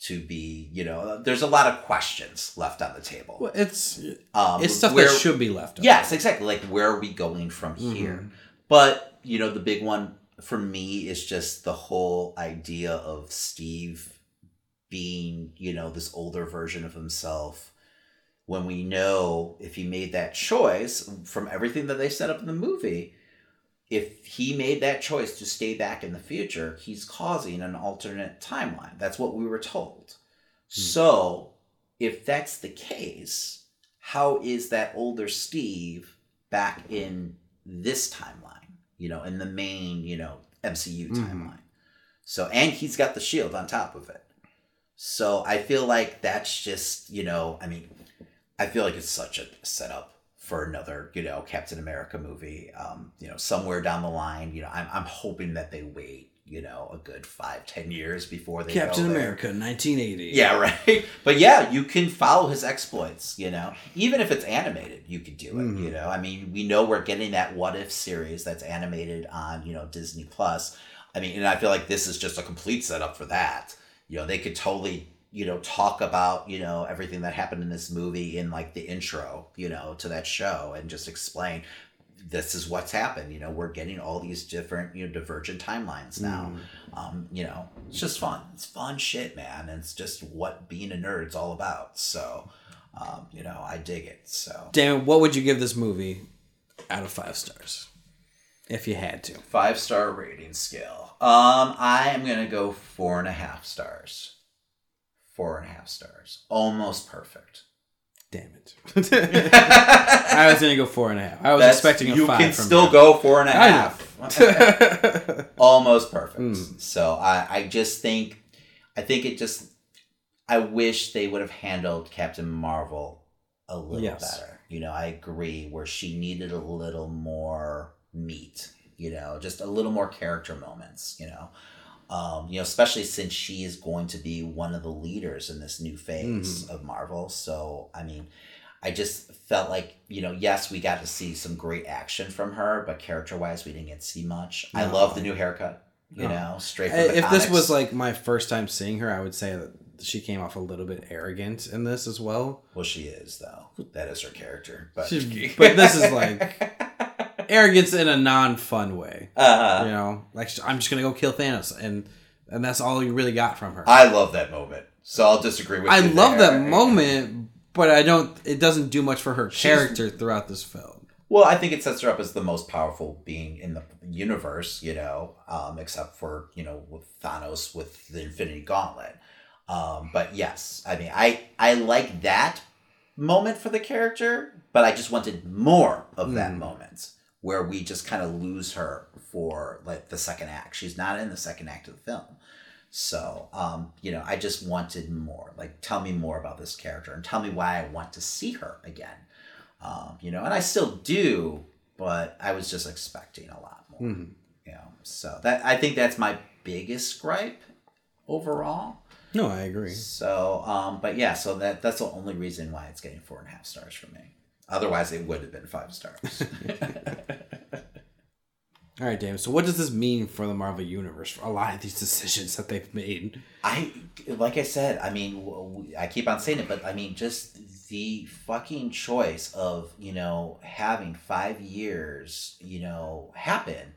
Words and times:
to 0.00 0.20
be, 0.20 0.68
you 0.72 0.84
know, 0.84 1.22
there's 1.22 1.42
a 1.42 1.46
lot 1.46 1.66
of 1.68 1.84
questions 1.84 2.52
left 2.56 2.82
on 2.82 2.92
the 2.94 3.00
table. 3.00 3.36
Well, 3.40 3.52
it's 3.54 4.00
Um, 4.34 4.62
it's 4.64 4.74
stuff 4.74 4.92
where- 4.94 5.08
that 5.08 5.16
should 5.20 5.38
be 5.38 5.48
left. 5.48 5.78
Yes, 5.80 6.10
exactly. 6.10 6.44
Like 6.46 6.64
where 6.64 6.88
are 6.90 6.98
we 7.00 7.12
going 7.12 7.50
from 7.50 7.76
here? 7.76 8.18
Mhm. 8.24 8.30
But 8.68 9.12
you 9.22 9.38
know, 9.40 9.50
the 9.50 9.60
big 9.60 9.82
one 9.82 10.14
for 10.40 10.58
me 10.58 11.08
is 11.08 11.24
just 11.24 11.64
the 11.64 11.72
whole 11.72 12.34
idea 12.36 12.92
of 12.92 13.32
Steve 13.32 14.18
being, 14.90 15.52
you 15.56 15.72
know, 15.72 15.90
this 15.90 16.12
older 16.14 16.44
version 16.44 16.84
of 16.84 16.94
himself. 16.94 17.72
When 18.44 18.66
we 18.66 18.84
know 18.84 19.56
if 19.58 19.74
he 19.74 19.84
made 19.84 20.12
that 20.12 20.34
choice 20.34 21.10
from 21.24 21.48
everything 21.50 21.88
that 21.88 21.98
they 21.98 22.08
set 22.08 22.30
up 22.30 22.38
in 22.38 22.46
the 22.46 22.52
movie, 22.52 23.14
if 23.90 24.24
he 24.24 24.56
made 24.56 24.82
that 24.82 25.02
choice 25.02 25.38
to 25.38 25.46
stay 25.46 25.74
back 25.74 26.04
in 26.04 26.12
the 26.12 26.18
future, 26.18 26.78
he's 26.80 27.04
causing 27.04 27.60
an 27.62 27.74
alternate 27.74 28.40
timeline. 28.40 28.98
That's 28.98 29.18
what 29.18 29.34
we 29.34 29.46
were 29.46 29.58
told. 29.58 30.16
Hmm. 30.74 30.80
So, 30.80 31.50
if 31.98 32.26
that's 32.26 32.58
the 32.58 32.68
case, 32.68 33.64
how 33.98 34.40
is 34.42 34.68
that 34.68 34.92
older 34.94 35.28
Steve 35.28 36.16
back 36.50 36.84
in 36.90 37.36
this 37.64 38.12
timeline? 38.12 38.65
You 38.98 39.08
know, 39.08 39.22
in 39.24 39.38
the 39.38 39.46
main, 39.46 40.02
you 40.04 40.16
know, 40.16 40.38
MCU 40.64 41.08
Mhm. 41.10 41.16
timeline. 41.16 41.58
So, 42.24 42.48
and 42.52 42.72
he's 42.72 42.96
got 42.96 43.14
the 43.14 43.20
shield 43.20 43.54
on 43.54 43.66
top 43.66 43.94
of 43.94 44.08
it. 44.10 44.22
So, 44.96 45.44
I 45.46 45.62
feel 45.62 45.86
like 45.86 46.22
that's 46.22 46.62
just, 46.62 47.10
you 47.10 47.22
know, 47.22 47.58
I 47.60 47.66
mean, 47.66 47.88
I 48.58 48.66
feel 48.66 48.84
like 48.84 48.94
it's 48.94 49.10
such 49.10 49.38
a 49.38 49.46
setup 49.62 50.14
for 50.36 50.64
another, 50.64 51.10
you 51.14 51.22
know, 51.22 51.42
Captain 51.42 51.78
America 51.78 52.18
movie. 52.18 52.72
Um, 52.72 53.12
you 53.18 53.28
know, 53.28 53.36
somewhere 53.36 53.82
down 53.82 54.02
the 54.02 54.08
line, 54.08 54.54
you 54.54 54.62
know, 54.62 54.70
I'm, 54.72 54.88
I'm 54.92 55.04
hoping 55.04 55.54
that 55.54 55.70
they 55.70 55.82
wait, 55.82 56.32
you 56.48 56.62
know, 56.62 56.88
a 56.92 56.96
good 56.98 57.26
five, 57.26 57.66
ten 57.66 57.90
years 57.90 58.24
before 58.26 58.62
they 58.62 58.72
Captain. 58.72 59.06
America, 59.06 59.48
1980. 59.48 60.24
Yeah, 60.32 60.56
right. 60.86 61.04
But 61.24 61.38
yeah, 61.38 61.70
you 61.70 61.82
can 61.84 62.08
follow 62.08 62.48
his 62.48 62.62
exploits, 62.62 63.38
you 63.38 63.50
know. 63.50 63.74
Even 63.94 64.20
if 64.20 64.30
it's 64.30 64.44
animated, 64.44 65.04
you 65.08 65.20
could 65.20 65.36
do 65.36 65.48
it, 65.58 65.62
Mhm. 65.62 65.82
you 65.84 65.90
know. 65.90 66.08
I 66.08 66.18
mean, 66.18 66.52
we 66.52 66.66
know 66.66 66.84
we're 66.84 67.02
getting 67.02 67.32
that 67.32 67.56
what 67.56 67.74
if 67.76 67.90
series 67.90 68.44
that's 68.44 68.62
animated 68.62 69.26
on, 69.32 69.66
you 69.66 69.72
know, 69.74 69.86
Disney 69.86 70.24
Plus. 70.24 70.76
I 71.14 71.20
mean, 71.20 71.36
and 71.36 71.46
I 71.46 71.56
feel 71.56 71.70
like 71.70 71.88
this 71.88 72.06
is 72.06 72.18
just 72.18 72.38
a 72.38 72.42
complete 72.42 72.84
setup 72.84 73.16
for 73.16 73.24
that. 73.26 73.74
You 74.08 74.18
know, 74.18 74.26
they 74.26 74.38
could 74.38 74.54
totally, 74.54 75.08
you 75.32 75.46
know, 75.46 75.58
talk 75.58 76.00
about, 76.00 76.48
you 76.48 76.58
know, 76.60 76.84
everything 76.84 77.22
that 77.22 77.32
happened 77.34 77.62
in 77.62 77.70
this 77.70 77.90
movie 77.90 78.38
in 78.38 78.50
like 78.50 78.72
the 78.74 78.82
intro, 78.82 79.48
you 79.56 79.68
know, 79.68 79.94
to 79.98 80.08
that 80.08 80.26
show 80.26 80.74
and 80.76 80.88
just 80.88 81.08
explain 81.08 81.62
this 82.24 82.54
is 82.54 82.68
what's 82.68 82.92
happened. 82.92 83.32
You 83.32 83.40
know, 83.40 83.50
we're 83.50 83.72
getting 83.72 84.00
all 84.00 84.20
these 84.20 84.44
different, 84.44 84.94
you 84.96 85.06
know, 85.06 85.12
divergent 85.12 85.64
timelines 85.64 86.20
now 86.20 86.52
um, 86.96 87.28
you 87.30 87.44
know, 87.44 87.68
it's 87.88 88.00
just 88.00 88.18
fun. 88.18 88.40
It's 88.54 88.64
fun 88.64 88.98
shit, 88.98 89.36
man. 89.36 89.68
And 89.68 89.78
it's 89.78 89.94
just 89.94 90.22
what 90.22 90.68
being 90.68 90.92
a 90.92 90.96
nerd's 90.96 91.34
all 91.34 91.52
about. 91.52 91.98
So, 91.98 92.50
um, 92.98 93.26
you 93.30 93.42
know, 93.42 93.62
I 93.62 93.76
dig 93.76 94.06
it. 94.06 94.22
So, 94.24 94.70
Damn 94.72 95.04
what 95.04 95.20
would 95.20 95.36
you 95.36 95.42
give 95.42 95.60
this 95.60 95.76
movie 95.76 96.22
out 96.88 97.02
of 97.02 97.10
five 97.10 97.36
stars? 97.36 97.88
If 98.68 98.88
you 98.88 98.96
had 98.96 99.22
to. 99.24 99.34
five 99.34 99.78
star 99.78 100.10
rating 100.10 100.54
scale. 100.54 101.14
Um, 101.20 101.76
I 101.78 102.10
am 102.14 102.26
gonna 102.26 102.48
go 102.48 102.72
four 102.72 103.20
and 103.20 103.28
a 103.28 103.32
half 103.32 103.64
stars. 103.64 104.36
Four 105.34 105.58
and 105.58 105.66
a 105.66 105.72
half 105.72 105.88
stars. 105.88 106.44
Almost 106.48 107.08
perfect. 107.08 107.62
Damn 108.32 108.50
it. 108.54 108.74
I 109.54 110.48
was 110.50 110.60
gonna 110.60 110.76
go 110.76 110.86
four 110.86 111.10
and 111.10 111.20
a 111.20 111.28
half. 111.28 111.44
I 111.44 111.52
was 111.54 111.60
That's- 111.60 111.76
expecting 111.76 112.10
a 112.12 112.14
you 112.16 112.26
five 112.26 112.38
can 112.40 112.52
still 112.52 112.90
go 112.90 113.14
four 113.14 113.40
and 113.40 113.48
a 113.48 113.52
half. 113.52 114.02
almost 115.58 116.10
perfect. 116.12 116.40
Mm. 116.40 116.80
So 116.80 117.14
I, 117.14 117.46
I 117.50 117.66
just 117.68 118.02
think, 118.02 118.42
I 118.96 119.02
think 119.02 119.24
it 119.24 119.38
just, 119.38 119.70
I 120.48 120.58
wish 120.58 121.12
they 121.12 121.26
would 121.28 121.40
have 121.40 121.50
handled 121.50 122.10
Captain 122.10 122.48
Marvel 122.50 123.24
a 123.68 123.78
little 123.78 124.00
Yes. 124.02 124.38
better. 124.40 124.60
You 124.68 124.80
know, 124.80 124.90
I 124.92 125.06
agree 125.06 125.68
where 125.70 125.86
she 125.86 126.18
needed 126.18 126.50
a 126.52 126.58
little 126.58 127.08
more 127.08 127.94
meat. 128.12 128.72
You 128.96 129.10
know, 129.12 129.38
just 129.40 129.60
a 129.60 129.66
little 129.66 129.92
more 129.92 130.08
character 130.08 130.54
moments. 130.56 131.16
You 131.20 131.26
know, 131.26 131.50
um, 132.10 132.46
you 132.48 132.56
know, 132.56 132.62
especially 132.62 133.04
since 133.04 133.32
she 133.32 133.64
is 133.64 133.76
going 133.76 134.06
to 134.08 134.18
be 134.18 134.42
one 134.42 134.74
of 134.74 134.82
the 134.82 134.88
leaders 134.90 135.50
in 135.50 135.60
this 135.60 135.80
new 135.80 135.96
phase 135.96 136.64
Mm-hmm. 136.64 136.74
of 136.74 136.84
Marvel. 136.84 137.28
So 137.28 137.90
I 137.94 138.02
mean. 138.02 138.26
I 138.82 138.92
just 138.92 139.32
felt 139.48 139.68
like, 139.68 139.96
you 140.06 140.20
know, 140.22 140.30
yes, 140.30 140.70
we 140.70 140.78
got 140.78 141.00
to 141.00 141.08
see 141.08 141.34
some 141.34 141.56
great 141.56 141.86
action 141.86 142.30
from 142.30 142.52
her, 142.52 142.84
but 142.86 143.00
character 143.00 143.36
wise, 143.36 143.64
we 143.64 143.72
didn't 143.72 143.88
get 143.88 144.00
to 144.00 144.06
see 144.06 144.22
much. 144.22 144.66
I 144.74 144.84
love 144.84 145.16
the 145.16 145.22
new 145.22 145.32
haircut, 145.32 145.88
you 146.12 146.24
No. 146.24 146.28
know, 146.28 146.58
straight 146.58 146.90
from 146.92 147.00
if 147.00 147.28
this 147.30 147.50
was 147.50 147.68
like 147.68 147.92
my 147.92 148.12
first 148.12 148.48
time 148.48 148.68
seeing 148.68 149.00
her, 149.00 149.10
I 149.12 149.20
would 149.22 149.34
say 149.34 149.56
that 149.56 149.72
she 150.04 150.20
came 150.20 150.40
off 150.40 150.54
a 150.54 150.60
little 150.60 150.84
bit 150.84 151.04
arrogant 151.10 151.66
in 151.66 151.82
this 151.82 152.06
as 152.06 152.20
well. 152.20 152.62
Well, 152.74 152.84
she 152.84 153.04
is, 153.04 153.38
though. 153.38 153.84
That 153.92 154.08
is 154.08 154.20
her 154.20 154.30
character. 154.30 154.92
But, 154.94 155.08
She- 155.08 155.52
but 155.58 155.74
this 155.74 155.96
is 155.96 156.12
like- 156.12 156.95
Arrogance 157.48 157.92
in 157.94 158.08
a 158.08 158.16
non-fun 158.16 158.96
way. 158.96 159.30
Uh-huh. 159.36 159.84
You 159.84 159.90
know, 159.92 160.24
like 160.34 160.48
I'm 160.64 160.76
just 160.78 160.90
gonna 160.90 161.02
go 161.02 161.12
kill 161.12 161.32
Thanos, 161.32 161.76
and 161.78 162.08
and 162.48 162.64
that's 162.64 162.80
all 162.80 163.02
you 163.02 163.12
really 163.12 163.32
got 163.32 163.58
from 163.58 163.74
her. 163.74 163.84
I 163.88 164.04
love 164.10 164.32
that 164.32 164.50
moment. 164.50 164.86
So 165.02 165.24
I'll 165.24 165.40
disagree 165.40 165.78
with 165.78 165.86
you. 165.86 165.92
I 165.96 166.00
love 166.00 166.38
there. 166.38 166.50
that 166.58 166.68
moment, 166.68 167.50
but 167.72 167.90
I 167.90 168.02
don't. 168.02 168.36
It 168.44 168.58
doesn't 168.60 168.88
do 168.88 169.02
much 169.02 169.20
for 169.22 169.34
her 169.34 169.50
She's- 169.50 169.62
character 169.76 170.10
throughout 170.10 170.48
this 170.48 170.62
film. 170.62 171.06
Well, 171.28 171.42
I 171.44 171.56
think 171.56 171.72
it 171.72 171.82
sets 171.82 172.02
her 172.02 172.10
up 172.10 172.20
as 172.20 172.32
the 172.34 172.42
most 172.42 172.68
powerful 172.68 173.20
being 173.24 173.58
in 173.58 173.74
the 173.74 173.82
universe, 174.08 174.80
you 174.80 174.94
know, 174.94 175.34
um, 175.48 175.76
except 175.76 176.14
for, 176.14 176.50
you 176.54 176.62
know, 176.62 176.84
with 176.88 177.02
Thanos 177.20 177.74
with 177.74 178.06
the 178.08 178.22
Infinity 178.22 178.60
Gauntlet. 178.60 179.16
Um, 179.68 180.10
but 180.12 180.36
yes, 180.36 180.84
I 180.86 180.94
mean, 180.96 181.10
I, 181.12 181.40
I 181.58 181.74
like 181.74 182.22
that 182.22 182.60
moment 183.16 183.58
for 183.58 183.70
the 183.70 183.80
character, 183.80 184.54
but 184.72 184.84
I 184.84 184.92
just 184.92 185.10
wanted 185.10 185.44
more 185.44 186.06
of 186.16 186.34
that 186.34 186.52
Mm. 186.52 186.58
moment 186.58 187.10
where 187.46 187.62
we 187.62 187.80
just 187.80 188.08
kind 188.08 188.20
of 188.24 188.42
lose 188.42 188.72
her 188.72 189.06
for 189.30 189.80
like 189.84 190.08
the 190.08 190.18
second 190.18 190.48
act. 190.48 190.74
She's 190.74 190.98
not 190.98 191.20
in 191.20 191.30
the 191.30 191.36
second 191.36 191.68
act 191.68 191.86
of 191.86 191.94
the 191.94 192.00
film. 192.02 192.24
So, 192.90 193.48
um, 193.52 193.92
you 194.02 194.10
know, 194.10 194.24
I 194.26 194.34
just 194.34 194.66
wanted 194.66 195.12
more. 195.12 195.52
Like, 195.56 195.80
tell 195.80 196.00
me 196.00 196.10
more 196.10 196.40
about 196.40 196.58
this 196.58 196.74
character 196.74 197.12
and 197.12 197.24
tell 197.24 197.40
me 197.40 197.50
why 197.50 197.78
I 197.78 197.86
want 197.86 198.12
to 198.14 198.20
see 198.20 198.50
her 198.54 198.78
again. 198.82 199.18
Um, 199.80 200.18
you 200.20 200.32
know, 200.32 200.42
and 200.42 200.52
I 200.52 200.58
still 200.58 200.96
do, 200.96 201.64
but 201.96 202.36
I 202.40 202.50
was 202.50 202.68
just 202.68 202.88
expecting 202.88 203.48
a 203.48 203.60
lot 203.60 203.84
more. 203.90 204.00
Mhm. 204.00 204.30
You 204.66 204.72
know, 204.72 204.88
so 205.04 205.38
that 205.44 205.64
I 205.64 205.76
think 205.76 205.94
that's 205.94 206.18
my 206.18 206.38
biggest 206.64 207.22
gripe 207.22 207.62
overall. 208.26 208.96
No, 209.34 209.46
I 209.46 209.60
agree. 209.60 209.94
So, 209.94 210.64
um, 210.66 210.98
but 211.00 211.16
yeah, 211.16 211.34
so 211.34 211.58
that 211.58 211.80
that's 211.80 212.00
the 212.00 212.10
only 212.10 212.34
reason 212.34 212.72
why 212.72 212.86
it's 212.86 213.00
getting 213.00 213.20
four 213.20 213.38
and 213.38 213.46
a 213.46 213.52
half 213.52 213.66
stars 213.66 213.94
from 213.94 214.14
me. 214.14 214.32
Otherwise, 214.68 215.12
it 215.12 215.26
would 215.26 215.40
have 215.42 215.52
been 215.52 215.66
five 215.66 215.94
stars. 215.94 216.42
All 218.98 219.06
right, 219.06 219.20
David. 219.20 219.40
So, 219.40 219.50
what 219.50 219.66
does 219.66 219.76
this 219.76 219.90
mean 219.90 220.26
for 220.26 220.46
the 220.46 220.54
Marvel 220.54 220.82
Universe? 220.82 221.30
For 221.30 221.44
a 221.44 221.50
lot 221.50 221.74
of 221.74 221.82
these 221.82 221.98
decisions 222.00 222.56
that 222.56 222.68
they've 222.68 222.92
made. 222.94 223.42
I, 223.62 223.92
like 224.26 224.56
I 224.56 224.62
said, 224.62 224.98
I 225.00 225.10
mean, 225.10 225.92
I 225.98 226.06
keep 226.06 226.26
on 226.26 226.40
saying 226.40 226.60
it, 226.60 226.68
but 226.68 226.82
I 226.82 226.94
mean, 226.94 227.14
just 227.14 227.88
the 227.88 228.24
fucking 228.24 228.90
choice 228.90 229.52
of 229.52 229.92
you 229.98 230.12
know 230.12 230.58
having 230.62 231.14
five 231.14 231.60
years, 231.60 232.56
you 232.58 232.80
know, 232.80 233.32
happen 233.34 233.94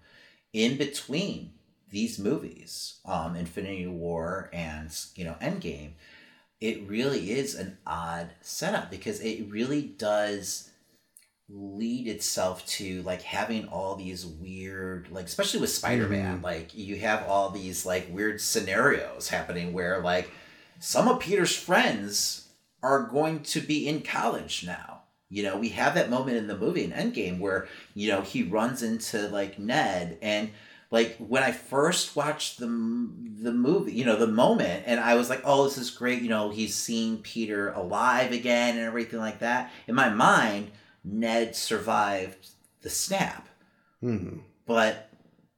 in 0.52 0.78
between 0.78 1.54
these 1.90 2.20
movies, 2.20 3.00
um, 3.06 3.38
Infinity 3.38 3.88
War 3.88 4.50
and 4.52 4.90
you 5.16 5.24
know 5.24 5.36
Endgame. 5.42 5.92
It 6.62 6.88
really 6.88 7.32
is 7.32 7.56
an 7.56 7.78
odd 7.88 8.32
setup 8.42 8.92
because 8.92 9.22
it 9.22 9.50
really 9.50 9.82
does 9.82 10.70
lead 11.48 12.08
itself 12.08 12.66
to 12.68 13.02
like 13.04 13.24
having 13.24 13.68
all 13.70 13.96
these 13.96 14.24
weird 14.24 15.08
like 15.10 15.26
especially 15.26 15.60
with 15.60 15.72
spider-man 15.72 16.36
mm-hmm. 16.36 16.44
like 16.44 16.76
you 16.76 16.96
have 16.98 17.28
all 17.28 17.50
these 17.50 17.88
like 17.88 18.08
weird 18.12 18.40
scenarios 18.40 19.30
happening 19.30 19.74
where 19.74 20.00
like 20.00 20.30
some 20.80 21.08
of 21.08 21.20
peter's 21.20 21.56
friends 21.56 22.50
are 22.82 23.04
going 23.04 23.42
to 23.42 23.60
be 23.62 23.88
in 23.88 24.02
college 24.02 24.64
now. 24.66 25.02
You 25.30 25.44
know 25.44 25.58
we 25.58 25.70
have 25.70 25.94
that 25.94 26.10
moment 26.10 26.38
in 26.38 26.48
the 26.48 26.58
movie 26.58 26.84
in 26.84 26.92
endgame 26.92 27.40
where 27.40 27.68
you 27.94 28.10
know 28.10 28.22
he 28.22 28.42
runs 28.42 28.82
into 28.82 29.28
like 29.28 29.60
ned 29.60 30.18
and 30.24 30.50
like 30.92 31.16
when 31.18 31.44
i 31.44 31.52
first 31.52 32.16
watched 32.16 32.60
the 32.60 32.66
the 32.66 33.52
movie 33.52 33.94
you 33.94 34.04
know 34.06 34.16
the 34.16 34.28
moment 34.28 34.84
and 34.86 35.00
i 35.00 35.16
was 35.16 35.30
like 35.30 35.42
oh 35.46 35.64
this 35.66 35.78
is 35.78 35.90
great 35.92 36.22
you 36.22 36.30
know 36.30 36.50
he's 36.50 36.76
seeing 36.76 37.18
peter 37.20 37.70
alive 37.72 38.32
again 38.32 38.78
and 38.78 38.86
everything 38.86 39.20
like 39.20 39.40
that 39.40 39.72
in 39.88 39.96
my 39.96 40.10
mind 40.10 40.72
ned 41.04 41.56
survived 41.56 42.50
the 42.82 42.90
snap 42.90 43.48
Hmm. 44.02 44.38
but 44.66 45.10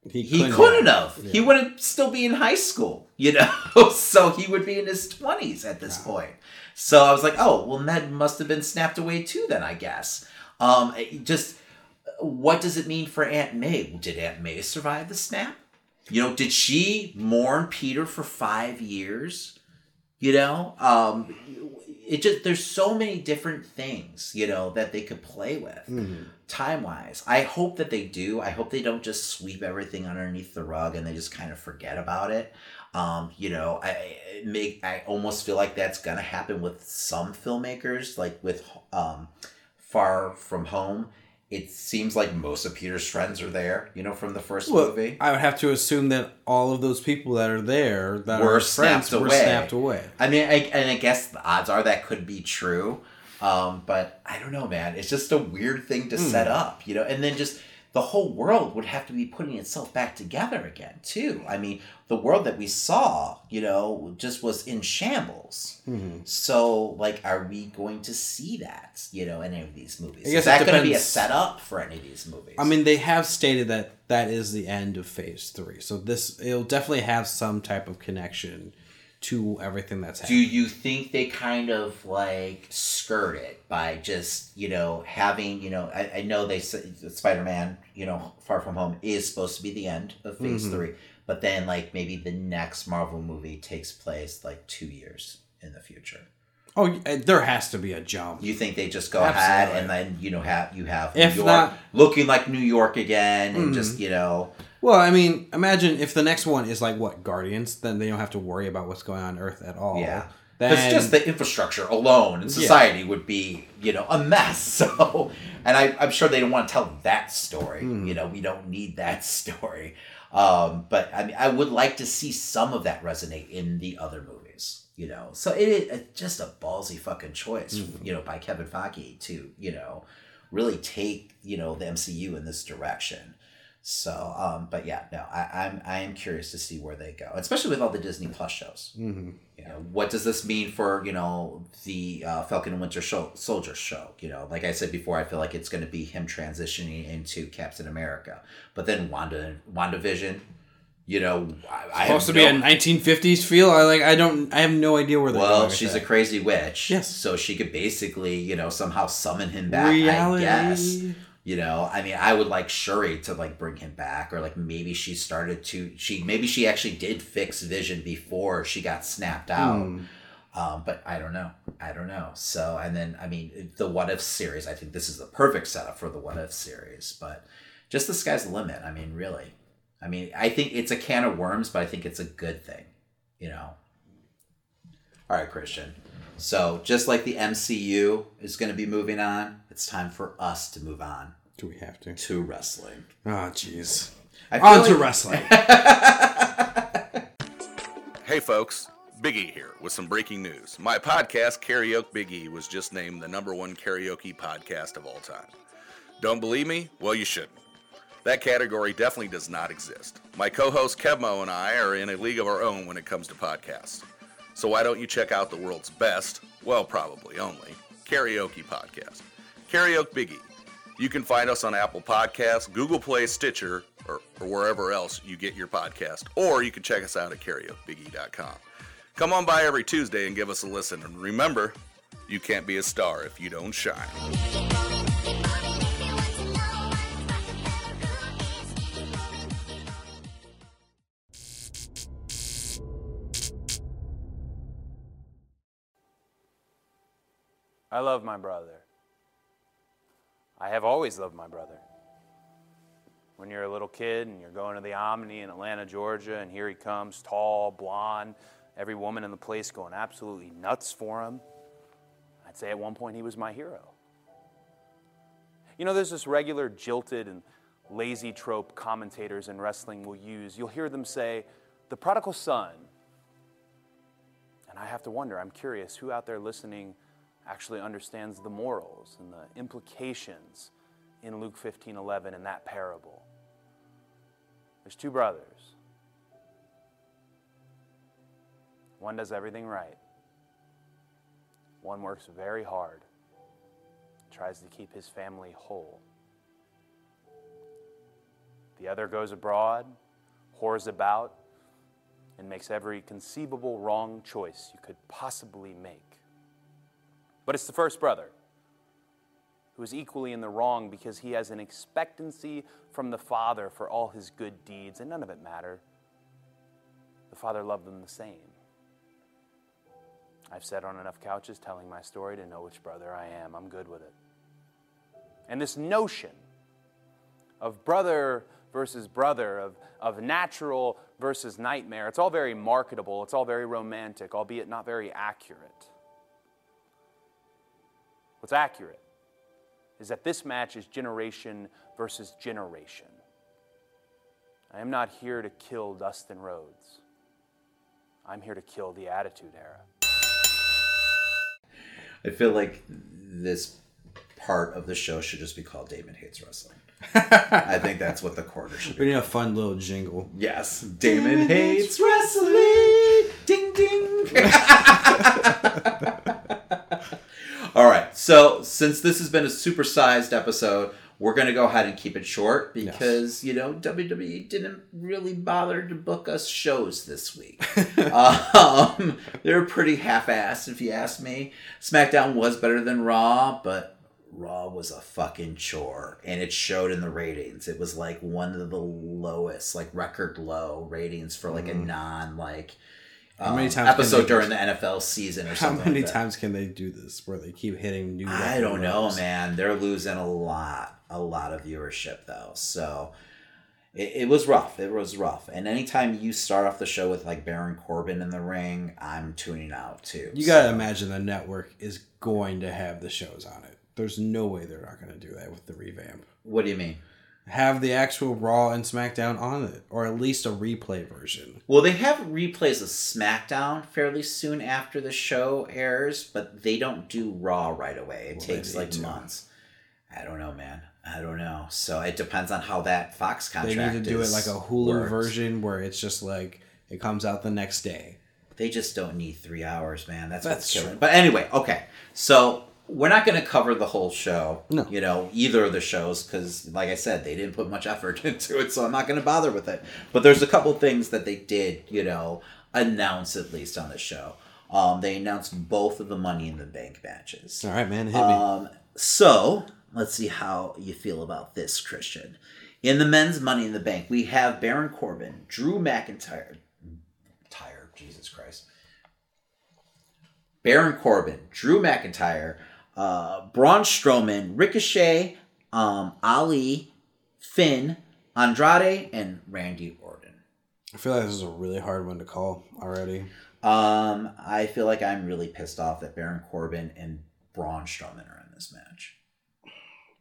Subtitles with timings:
[0.10, 1.16] He, he couldn't have.
[1.16, 1.46] He Yeah.
[1.46, 3.90] wouldn't still be in high school, you know.
[3.92, 6.32] so he would be in his twenties at this point.
[6.74, 9.46] So I was like, oh, well, Ned must have been snapped away too.
[9.48, 10.26] Then I guess.
[10.60, 11.56] Um, just
[12.24, 13.84] what does it mean for Aunt May?
[14.00, 15.56] Did Aunt May survive the snap?
[16.10, 19.58] You know, did she mourn Peter for five years?
[20.20, 21.34] You know, um,
[22.08, 26.26] it just there's so many different things you know that they could play with Mhm.
[26.48, 27.24] time wise.
[27.26, 28.42] I hope that they do.
[28.42, 31.58] I hope they don't just sweep everything underneath the rug and they just kind of
[31.60, 32.54] forget about it.
[32.94, 37.34] Um, you know, I I make I almost feel like that's gonna happen with some
[37.34, 39.28] filmmakers, like with um,
[39.78, 41.10] Far From Home.
[41.52, 44.88] It seems like most of Peter's friends are there, you know, from the first Well,
[44.88, 45.18] movie.
[45.20, 48.56] I would have to assume that all of those people that are there that Were
[48.56, 49.38] are friends snapped were away.
[49.44, 50.02] snapped away.
[50.18, 53.02] I mean, I, and I guess the odds are that could be true.
[53.42, 54.96] Um, but I don't know, man.
[54.96, 57.04] It's just a weird thing to set up, you know.
[57.04, 57.60] And then just
[57.94, 61.44] the whole world would have to be putting itself back together again, too.
[61.48, 65.82] I mean, the world that we saw, you know, just was in shambles.
[65.88, 66.26] Mhm.
[66.26, 70.28] So, like, are we going to see that, you know, in any of these movies?
[70.28, 72.56] I guess Is that going to be a setup for any of these movies?
[72.58, 76.40] I mean, they have stated that that is the end of Phase Three, so this
[76.40, 78.74] it'll definitely have some type of connection
[79.22, 80.42] to everything that's happening.
[80.42, 85.70] Do you think they kind of like skirt it by just you know having you
[85.70, 89.58] know I, I know they said Spider Man you know Far From Home is supposed
[89.58, 90.72] to be the end of Phase Mhm.
[90.72, 90.94] Three,
[91.28, 95.80] but then like maybe the next Marvel movie takes place like two years in the
[95.82, 96.22] future.
[96.78, 98.42] Oh, there has to be a jump.
[98.44, 101.44] You think they just go ahead and then you know have you have If New
[101.44, 103.74] York not- looking like New York again and Mhm.
[103.74, 107.76] just you know Well, I mean, imagine if the next one is like what Guardians,
[107.76, 110.00] then they don't have to worry about what's going on Earth at all.
[110.00, 110.24] Yeah.
[110.58, 114.58] Then Because just the infrastructure alone in society would be, you know, a mess.
[114.82, 115.32] So,
[115.66, 117.82] and I, I'm sure they don't want to tell that story.
[117.82, 118.08] Hmm.
[118.08, 119.96] You know, we don't need that story.
[120.34, 123.98] Um, but I mean, I would like to see some of that resonate in the
[124.00, 124.41] other movies.
[124.98, 128.06] You know, so it just a ballsy fucking choice, Hmm.
[128.06, 130.04] you know, by Kevin Feige to, you know,
[130.52, 133.34] really take you know the MCU in this direction.
[133.84, 137.32] So, um, but yeah, no, I, I'm I am curious to see where they go,
[137.34, 138.92] especially with all the Disney Plus shows.
[139.00, 139.34] Mhm.
[139.58, 143.32] You know, what does this mean for you know the uh, Falcon and Winter show,
[143.34, 144.12] Soldier show?
[144.20, 147.10] You know, like I said before, I feel like it's going to be him transitioning
[147.10, 148.42] into Captain America,
[148.76, 150.42] but then Wanda, WandaVision,
[151.12, 153.70] you know, I, I supposed to be no- a 1950s feel.
[153.70, 154.02] I like.
[154.02, 154.54] I don't.
[154.54, 156.04] I have no idea where well, she's that.
[156.04, 156.90] a crazy witch.
[156.90, 157.14] Yes.
[157.14, 159.92] So she could basically, you know, somehow summon him back.
[159.92, 160.46] reality.
[160.46, 161.04] I guess.
[161.44, 164.56] You know, I mean, I would like Shuri to like bring him back, or like
[164.56, 169.52] maybe she started to she maybe she actually did fix Vision before she got snapped
[169.52, 169.84] out.
[169.86, 170.04] Hmm.
[170.56, 171.52] Um, but I don't know.
[171.82, 172.30] I don't know.
[172.36, 174.66] So and then I mean the What If series.
[174.66, 177.18] I think this is the perfect setup for the What If series.
[177.20, 177.46] But
[177.90, 178.82] just the sky's the limit.
[178.86, 179.52] I mean, really.
[180.02, 182.64] I mean, I think it's a can of worms, but I think it's a good
[182.64, 182.86] thing.
[183.40, 183.70] You know.
[185.30, 185.94] All right, Christian.
[186.38, 190.72] So just like the MCU is going to be moving on, it's time for us
[190.72, 192.16] to move on Do we have to?
[192.16, 193.06] to wrestling.
[193.26, 194.10] Oh, jeez.
[194.52, 195.42] I feel On to wrestling.
[198.26, 198.88] Hey folks,
[199.22, 200.78] Big E here with some breaking news.
[200.80, 205.20] My podcast, Karaoke Big E, was just named the number one karaoke podcast of all
[205.20, 205.48] time.
[206.22, 206.88] Don't believe me?
[207.02, 207.52] Well, you shouldn't.
[208.24, 210.22] That category definitely does not exist.
[210.38, 213.06] My co host Kevmo and I are in a league of our own when it
[213.06, 214.04] comes to podcasts.
[214.54, 217.74] So why don't you check out the world's best, well, probably only,
[218.06, 219.22] karaoke podcast,
[219.72, 220.38] Karaoke Big E.
[221.00, 225.36] You can find us on Apple Podcasts, Google Play, Stitcher, or, or wherever else you
[225.36, 228.54] get your podcast, or you can check us out at karaokebiggie.com.
[229.16, 231.02] Come on by every Tuesday and give us a listen.
[231.04, 231.74] And remember,
[232.28, 234.91] you can't be a star if you don't shine.
[247.92, 248.82] I love my brother.
[250.60, 251.80] I have always loved my brother.
[253.36, 256.52] When you're a little kid and you're going to the Omni in Atlanta, Georgia, and
[256.52, 258.36] here he comes, tall, blonde,
[258.78, 261.42] every woman in the place going absolutely nuts for him.
[262.48, 263.80] I'd say at one point he was my hero.
[265.78, 267.42] You know, there's this regular jilted and
[267.90, 270.58] lazy trope commentators in wrestling will use.
[270.58, 271.46] You'll hear them say,
[271.90, 272.72] the prodigal son.
[274.70, 276.94] And I have to wonder, I'm curious, who out there listening
[277.52, 280.72] actually understands the morals and the implications
[281.22, 283.24] in Luke 15 11 in that parable?
[284.84, 285.76] There's two brothers.
[289.00, 289.98] One does everything right.
[291.82, 293.02] One works very hard,
[294.32, 296.00] tries to keep his family whole.
[298.80, 299.86] The other goes abroad,
[300.60, 301.34] whores about,
[302.38, 306.11] and makes every conceivable wrong choice you could possibly make.
[307.46, 308.30] But it's the first brother
[309.76, 313.90] who is equally in the wrong because he has an expectancy from the Father for
[313.90, 315.80] all his good deeds, and none of it matter.
[317.30, 318.52] The Father loved them the same.
[320.52, 323.56] I've sat on enough couches telling my story to know which brother I am.
[323.56, 324.14] I'm good with it.
[325.48, 326.32] And this notion
[327.62, 333.46] of brother versus brother, of, of natural versus nightmare, it's all very marketable, it's all
[333.46, 335.91] very romantic, albeit not very accurate.
[338.42, 339.00] What's accurate
[340.00, 343.06] is that this match is generation versus generation.
[344.74, 347.02] I am not here to kill Dustin Rhodes.
[348.26, 349.82] I'm here to kill the Attitude Era.
[352.26, 353.78] I feel like this
[354.38, 356.78] part of the show should just be called Damon Hates Wrestling.
[357.14, 360.32] I think that's what the quarter should We need a fun little jingle.
[360.38, 363.32] Yes, Damon Hates Wrestling.
[363.46, 364.26] Ding ding.
[367.74, 371.86] All right, so since this has been a supersized episode, we're going to go ahead
[371.86, 377.06] and keep it short because, you know, WWE didn't really bother to book us shows
[377.06, 377.64] this week.
[378.14, 381.54] um, they're pretty half assed, if you ask me.
[381.80, 383.98] SmackDown was better than Raw, but
[384.34, 387.70] Raw was a fucking chore, and it showed in the ratings.
[387.70, 392.36] It was like one of the lowest, like record low ratings for like a non
[392.36, 392.82] like Mm-hmm.
[393.42, 395.84] How many um, times can episode during the NFL season or something?
[395.84, 398.28] How many like times can they do this where they keep hitting new?
[398.28, 399.56] I don't know, man.
[399.56, 402.52] They're losing a lot, a lot of viewership though.
[402.54, 403.14] So
[403.94, 404.80] it, it was rough.
[404.80, 405.50] It was rough.
[405.52, 409.34] And anytime you start off the show with like Baron Corbin in the ring, I'm
[409.34, 410.32] tuning out too.
[410.34, 413.78] You gotta imagine the network is going to have the shows on it.
[413.96, 416.26] There's no way they're not gonna do that with the revamp.
[416.44, 416.98] What do you mean?
[417.52, 421.62] Have the actual Raw and SmackDown on it, or at least a replay version.
[421.68, 427.10] Well, they have replays of SmackDown fairly soon after the show airs, but they don't
[427.10, 428.28] do Raw right away.
[428.30, 429.02] It Well, takes like to.
[429.02, 429.48] months.
[430.16, 430.82] I don't know, man.
[431.06, 431.66] I don't know.
[431.70, 433.76] So it depends on how that Fox contract.
[433.78, 435.10] They need to do it like a Hulu worked.
[435.10, 438.18] version where it's just like it comes out the next day.
[438.58, 440.30] They just don't need three hours, man.
[440.30, 440.90] That's, That's what's killing.
[440.90, 440.98] true.
[441.00, 441.84] But anyway, okay.
[442.14, 444.64] So we're not going to cover the whole show.
[444.70, 444.86] No.
[444.90, 448.24] You know, either of the shows because, like I said, they didn't put much effort
[448.26, 449.84] into it, so I'm not going to bother with it.
[450.12, 452.42] But there's a couple things that they did, you know,
[452.74, 454.36] announce at least on the show.
[454.70, 457.64] Um, they announced both of the Money in the Bank matches.
[457.66, 458.22] All right, man, hit me.
[458.22, 462.38] Um, so let's see how you feel about this, Christian.
[462.84, 466.58] In the men's Money in the Bank, we have Baron Corbin, Drew McIntyre,
[467.50, 468.66] Tire, Jesus Christ,
[470.64, 472.58] Baron Corbin, Drew McIntyre,
[472.96, 475.38] uh, Braun Strowman, Ricochet,
[475.74, 476.94] um, Ali,
[477.40, 477.98] Finn,
[478.36, 480.34] Andrade, and Randy Orton.
[480.94, 483.26] I feel like this is a really hard one to call already.
[483.64, 487.20] Um, I feel like I'm really pissed off that Baron Corbin and
[487.54, 489.18] Braun Strowman are in this match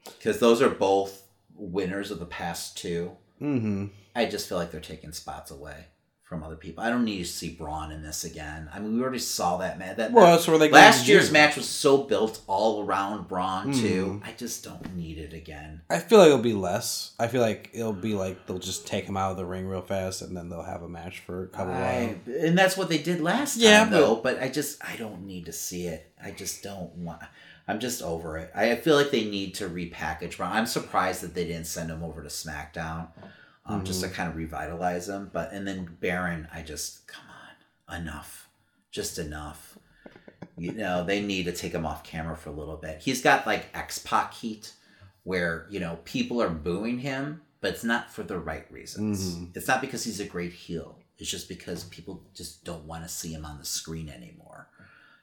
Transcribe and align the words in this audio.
because 0.05 0.39
those 0.39 0.61
are 0.61 0.69
both 0.69 1.23
winners 1.55 2.11
of 2.11 2.19
the 2.19 2.27
past 2.27 2.77
two. 2.77 3.13
Mm-hmm. 3.41 3.87
I 4.15 4.27
just 4.27 4.49
feel 4.49 4.59
like 4.59 4.71
they're 4.71 4.81
taking 4.81 5.13
spots 5.13 5.51
away 5.51 5.87
from 6.31 6.45
other 6.45 6.55
people. 6.55 6.85
I 6.85 6.91
don't 6.91 7.05
need 7.05 7.19
to 7.19 7.25
see 7.25 7.51
Braun 7.51 7.91
in 7.91 8.05
this 8.05 8.23
again. 8.23 8.71
I 8.73 8.79
mean, 8.79 8.95
we 8.95 9.03
already 9.03 9.19
saw 9.19 9.57
that 9.57 9.81
man. 9.81 9.97
That 9.97 10.13
Well, 10.13 10.27
that's 10.31 10.47
where 10.47 10.59
they 10.59 10.71
last 10.71 11.09
year's 11.09 11.27
do. 11.27 11.33
match 11.33 11.57
was 11.57 11.69
so 11.69 12.05
built 12.05 12.41
all 12.47 12.85
around 12.85 13.27
Braun 13.27 13.73
too. 13.73 14.21
Mhm. 14.23 14.29
I 14.29 14.33
just 14.35 14.63
don't 14.63 14.95
need 14.95 15.19
it 15.19 15.33
again. 15.33 15.81
I 15.91 15.99
feel 15.99 16.21
like 16.21 16.29
it'll 16.29 16.39
be 16.39 16.53
less. 16.53 17.11
I 17.19 17.27
feel 17.27 17.41
like 17.43 17.71
it'll 17.73 17.93
be 17.93 18.15
like 18.15 18.47
they'll 18.47 18.61
just 18.61 18.87
take 18.87 19.07
him 19.07 19.17
out 19.17 19.33
of 19.33 19.39
the 19.39 19.45
ring 19.45 19.67
real 19.67 19.83
fast, 19.83 20.23
and 20.23 20.37
then 20.37 20.49
they'll 20.49 20.63
have 20.63 20.83
a 20.85 20.89
match 20.89 21.19
for 21.19 21.43
a 21.43 21.49
couple 21.49 21.73
I, 21.75 22.17
of. 22.29 22.29
and 22.45 22.57
that's 22.57 22.77
what 22.77 22.89
they 22.89 22.99
did 22.99 23.21
last 23.21 23.61
time, 23.61 23.91
but- 23.91 23.99
though. 23.99 24.15
But 24.15 24.41
I 24.41 24.49
just, 24.51 24.79
I 24.85 24.95
don't 24.95 25.27
need 25.27 25.47
to 25.47 25.53
see 25.53 25.89
it. 25.89 26.13
I 26.23 26.31
just 26.31 26.63
don't 26.63 26.95
want. 26.95 27.23
I'm 27.67 27.81
just 27.81 28.03
over 28.03 28.39
it. 28.39 28.53
I 28.55 28.77
feel 28.77 28.95
like 28.95 29.11
they 29.11 29.25
need 29.25 29.57
to 29.57 29.69
repackage 29.69 30.37
Braun. 30.37 30.53
I'm 30.53 30.67
surprised 30.67 31.23
that 31.23 31.35
they 31.35 31.45
didn't 31.45 31.67
send 31.67 31.91
him 31.91 32.05
over 32.05 32.23
to 32.23 32.29
SmackDown, 32.29 33.09
um, 33.71 33.85
just 33.85 34.01
to 34.01 34.07
Mm-hmm. 34.07 34.15
kind 34.17 34.29
of 34.31 34.37
revitalize 34.37 35.09
him. 35.09 35.31
But 35.33 35.53
and 35.53 35.67
then 35.67 35.97
Baron, 36.01 36.49
I 36.53 36.63
just 36.63 37.07
come 37.07 37.25
on, 37.89 38.01
enough, 38.03 38.49
just 38.91 39.19
enough. 39.19 39.79
You 40.59 40.73
know, 40.73 41.05
they 41.05 41.23
need 41.23 41.45
to 41.47 41.53
take 41.53 41.73
him 41.73 41.87
off 41.87 42.05
camera 42.05 42.37
for 42.37 42.51
a 42.51 42.53
little 42.53 42.77
bit. 42.77 43.01
He's 43.01 43.23
got 43.23 43.47
like 43.47 43.69
X 43.73 43.99
Pac 43.99 44.35
heat, 44.35 44.73
where 45.25 45.67
you 45.71 45.81
know 45.81 45.99
people 46.05 46.43
are 46.43 46.51
booing 46.51 46.99
him, 46.99 47.41
but 47.61 47.73
it's 47.73 47.85
not 47.85 48.13
for 48.13 48.23
the 48.23 48.39
right 48.39 48.71
reasons. 48.71 49.37
It's 49.55 49.69
not 49.69 49.81
because 49.81 50.05
he's 50.05 50.21
a 50.21 50.25
great 50.27 50.53
heel. 50.53 50.99
It's 51.19 51.31
just 51.31 51.49
because 51.49 51.85
people 51.85 52.23
just 52.35 52.65
don't 52.65 52.85
want 52.85 53.03
to 53.05 53.09
see 53.09 53.33
him 53.33 53.45
on 53.45 53.59
the 53.59 53.65
screen 53.65 54.09
anymore. 54.09 54.69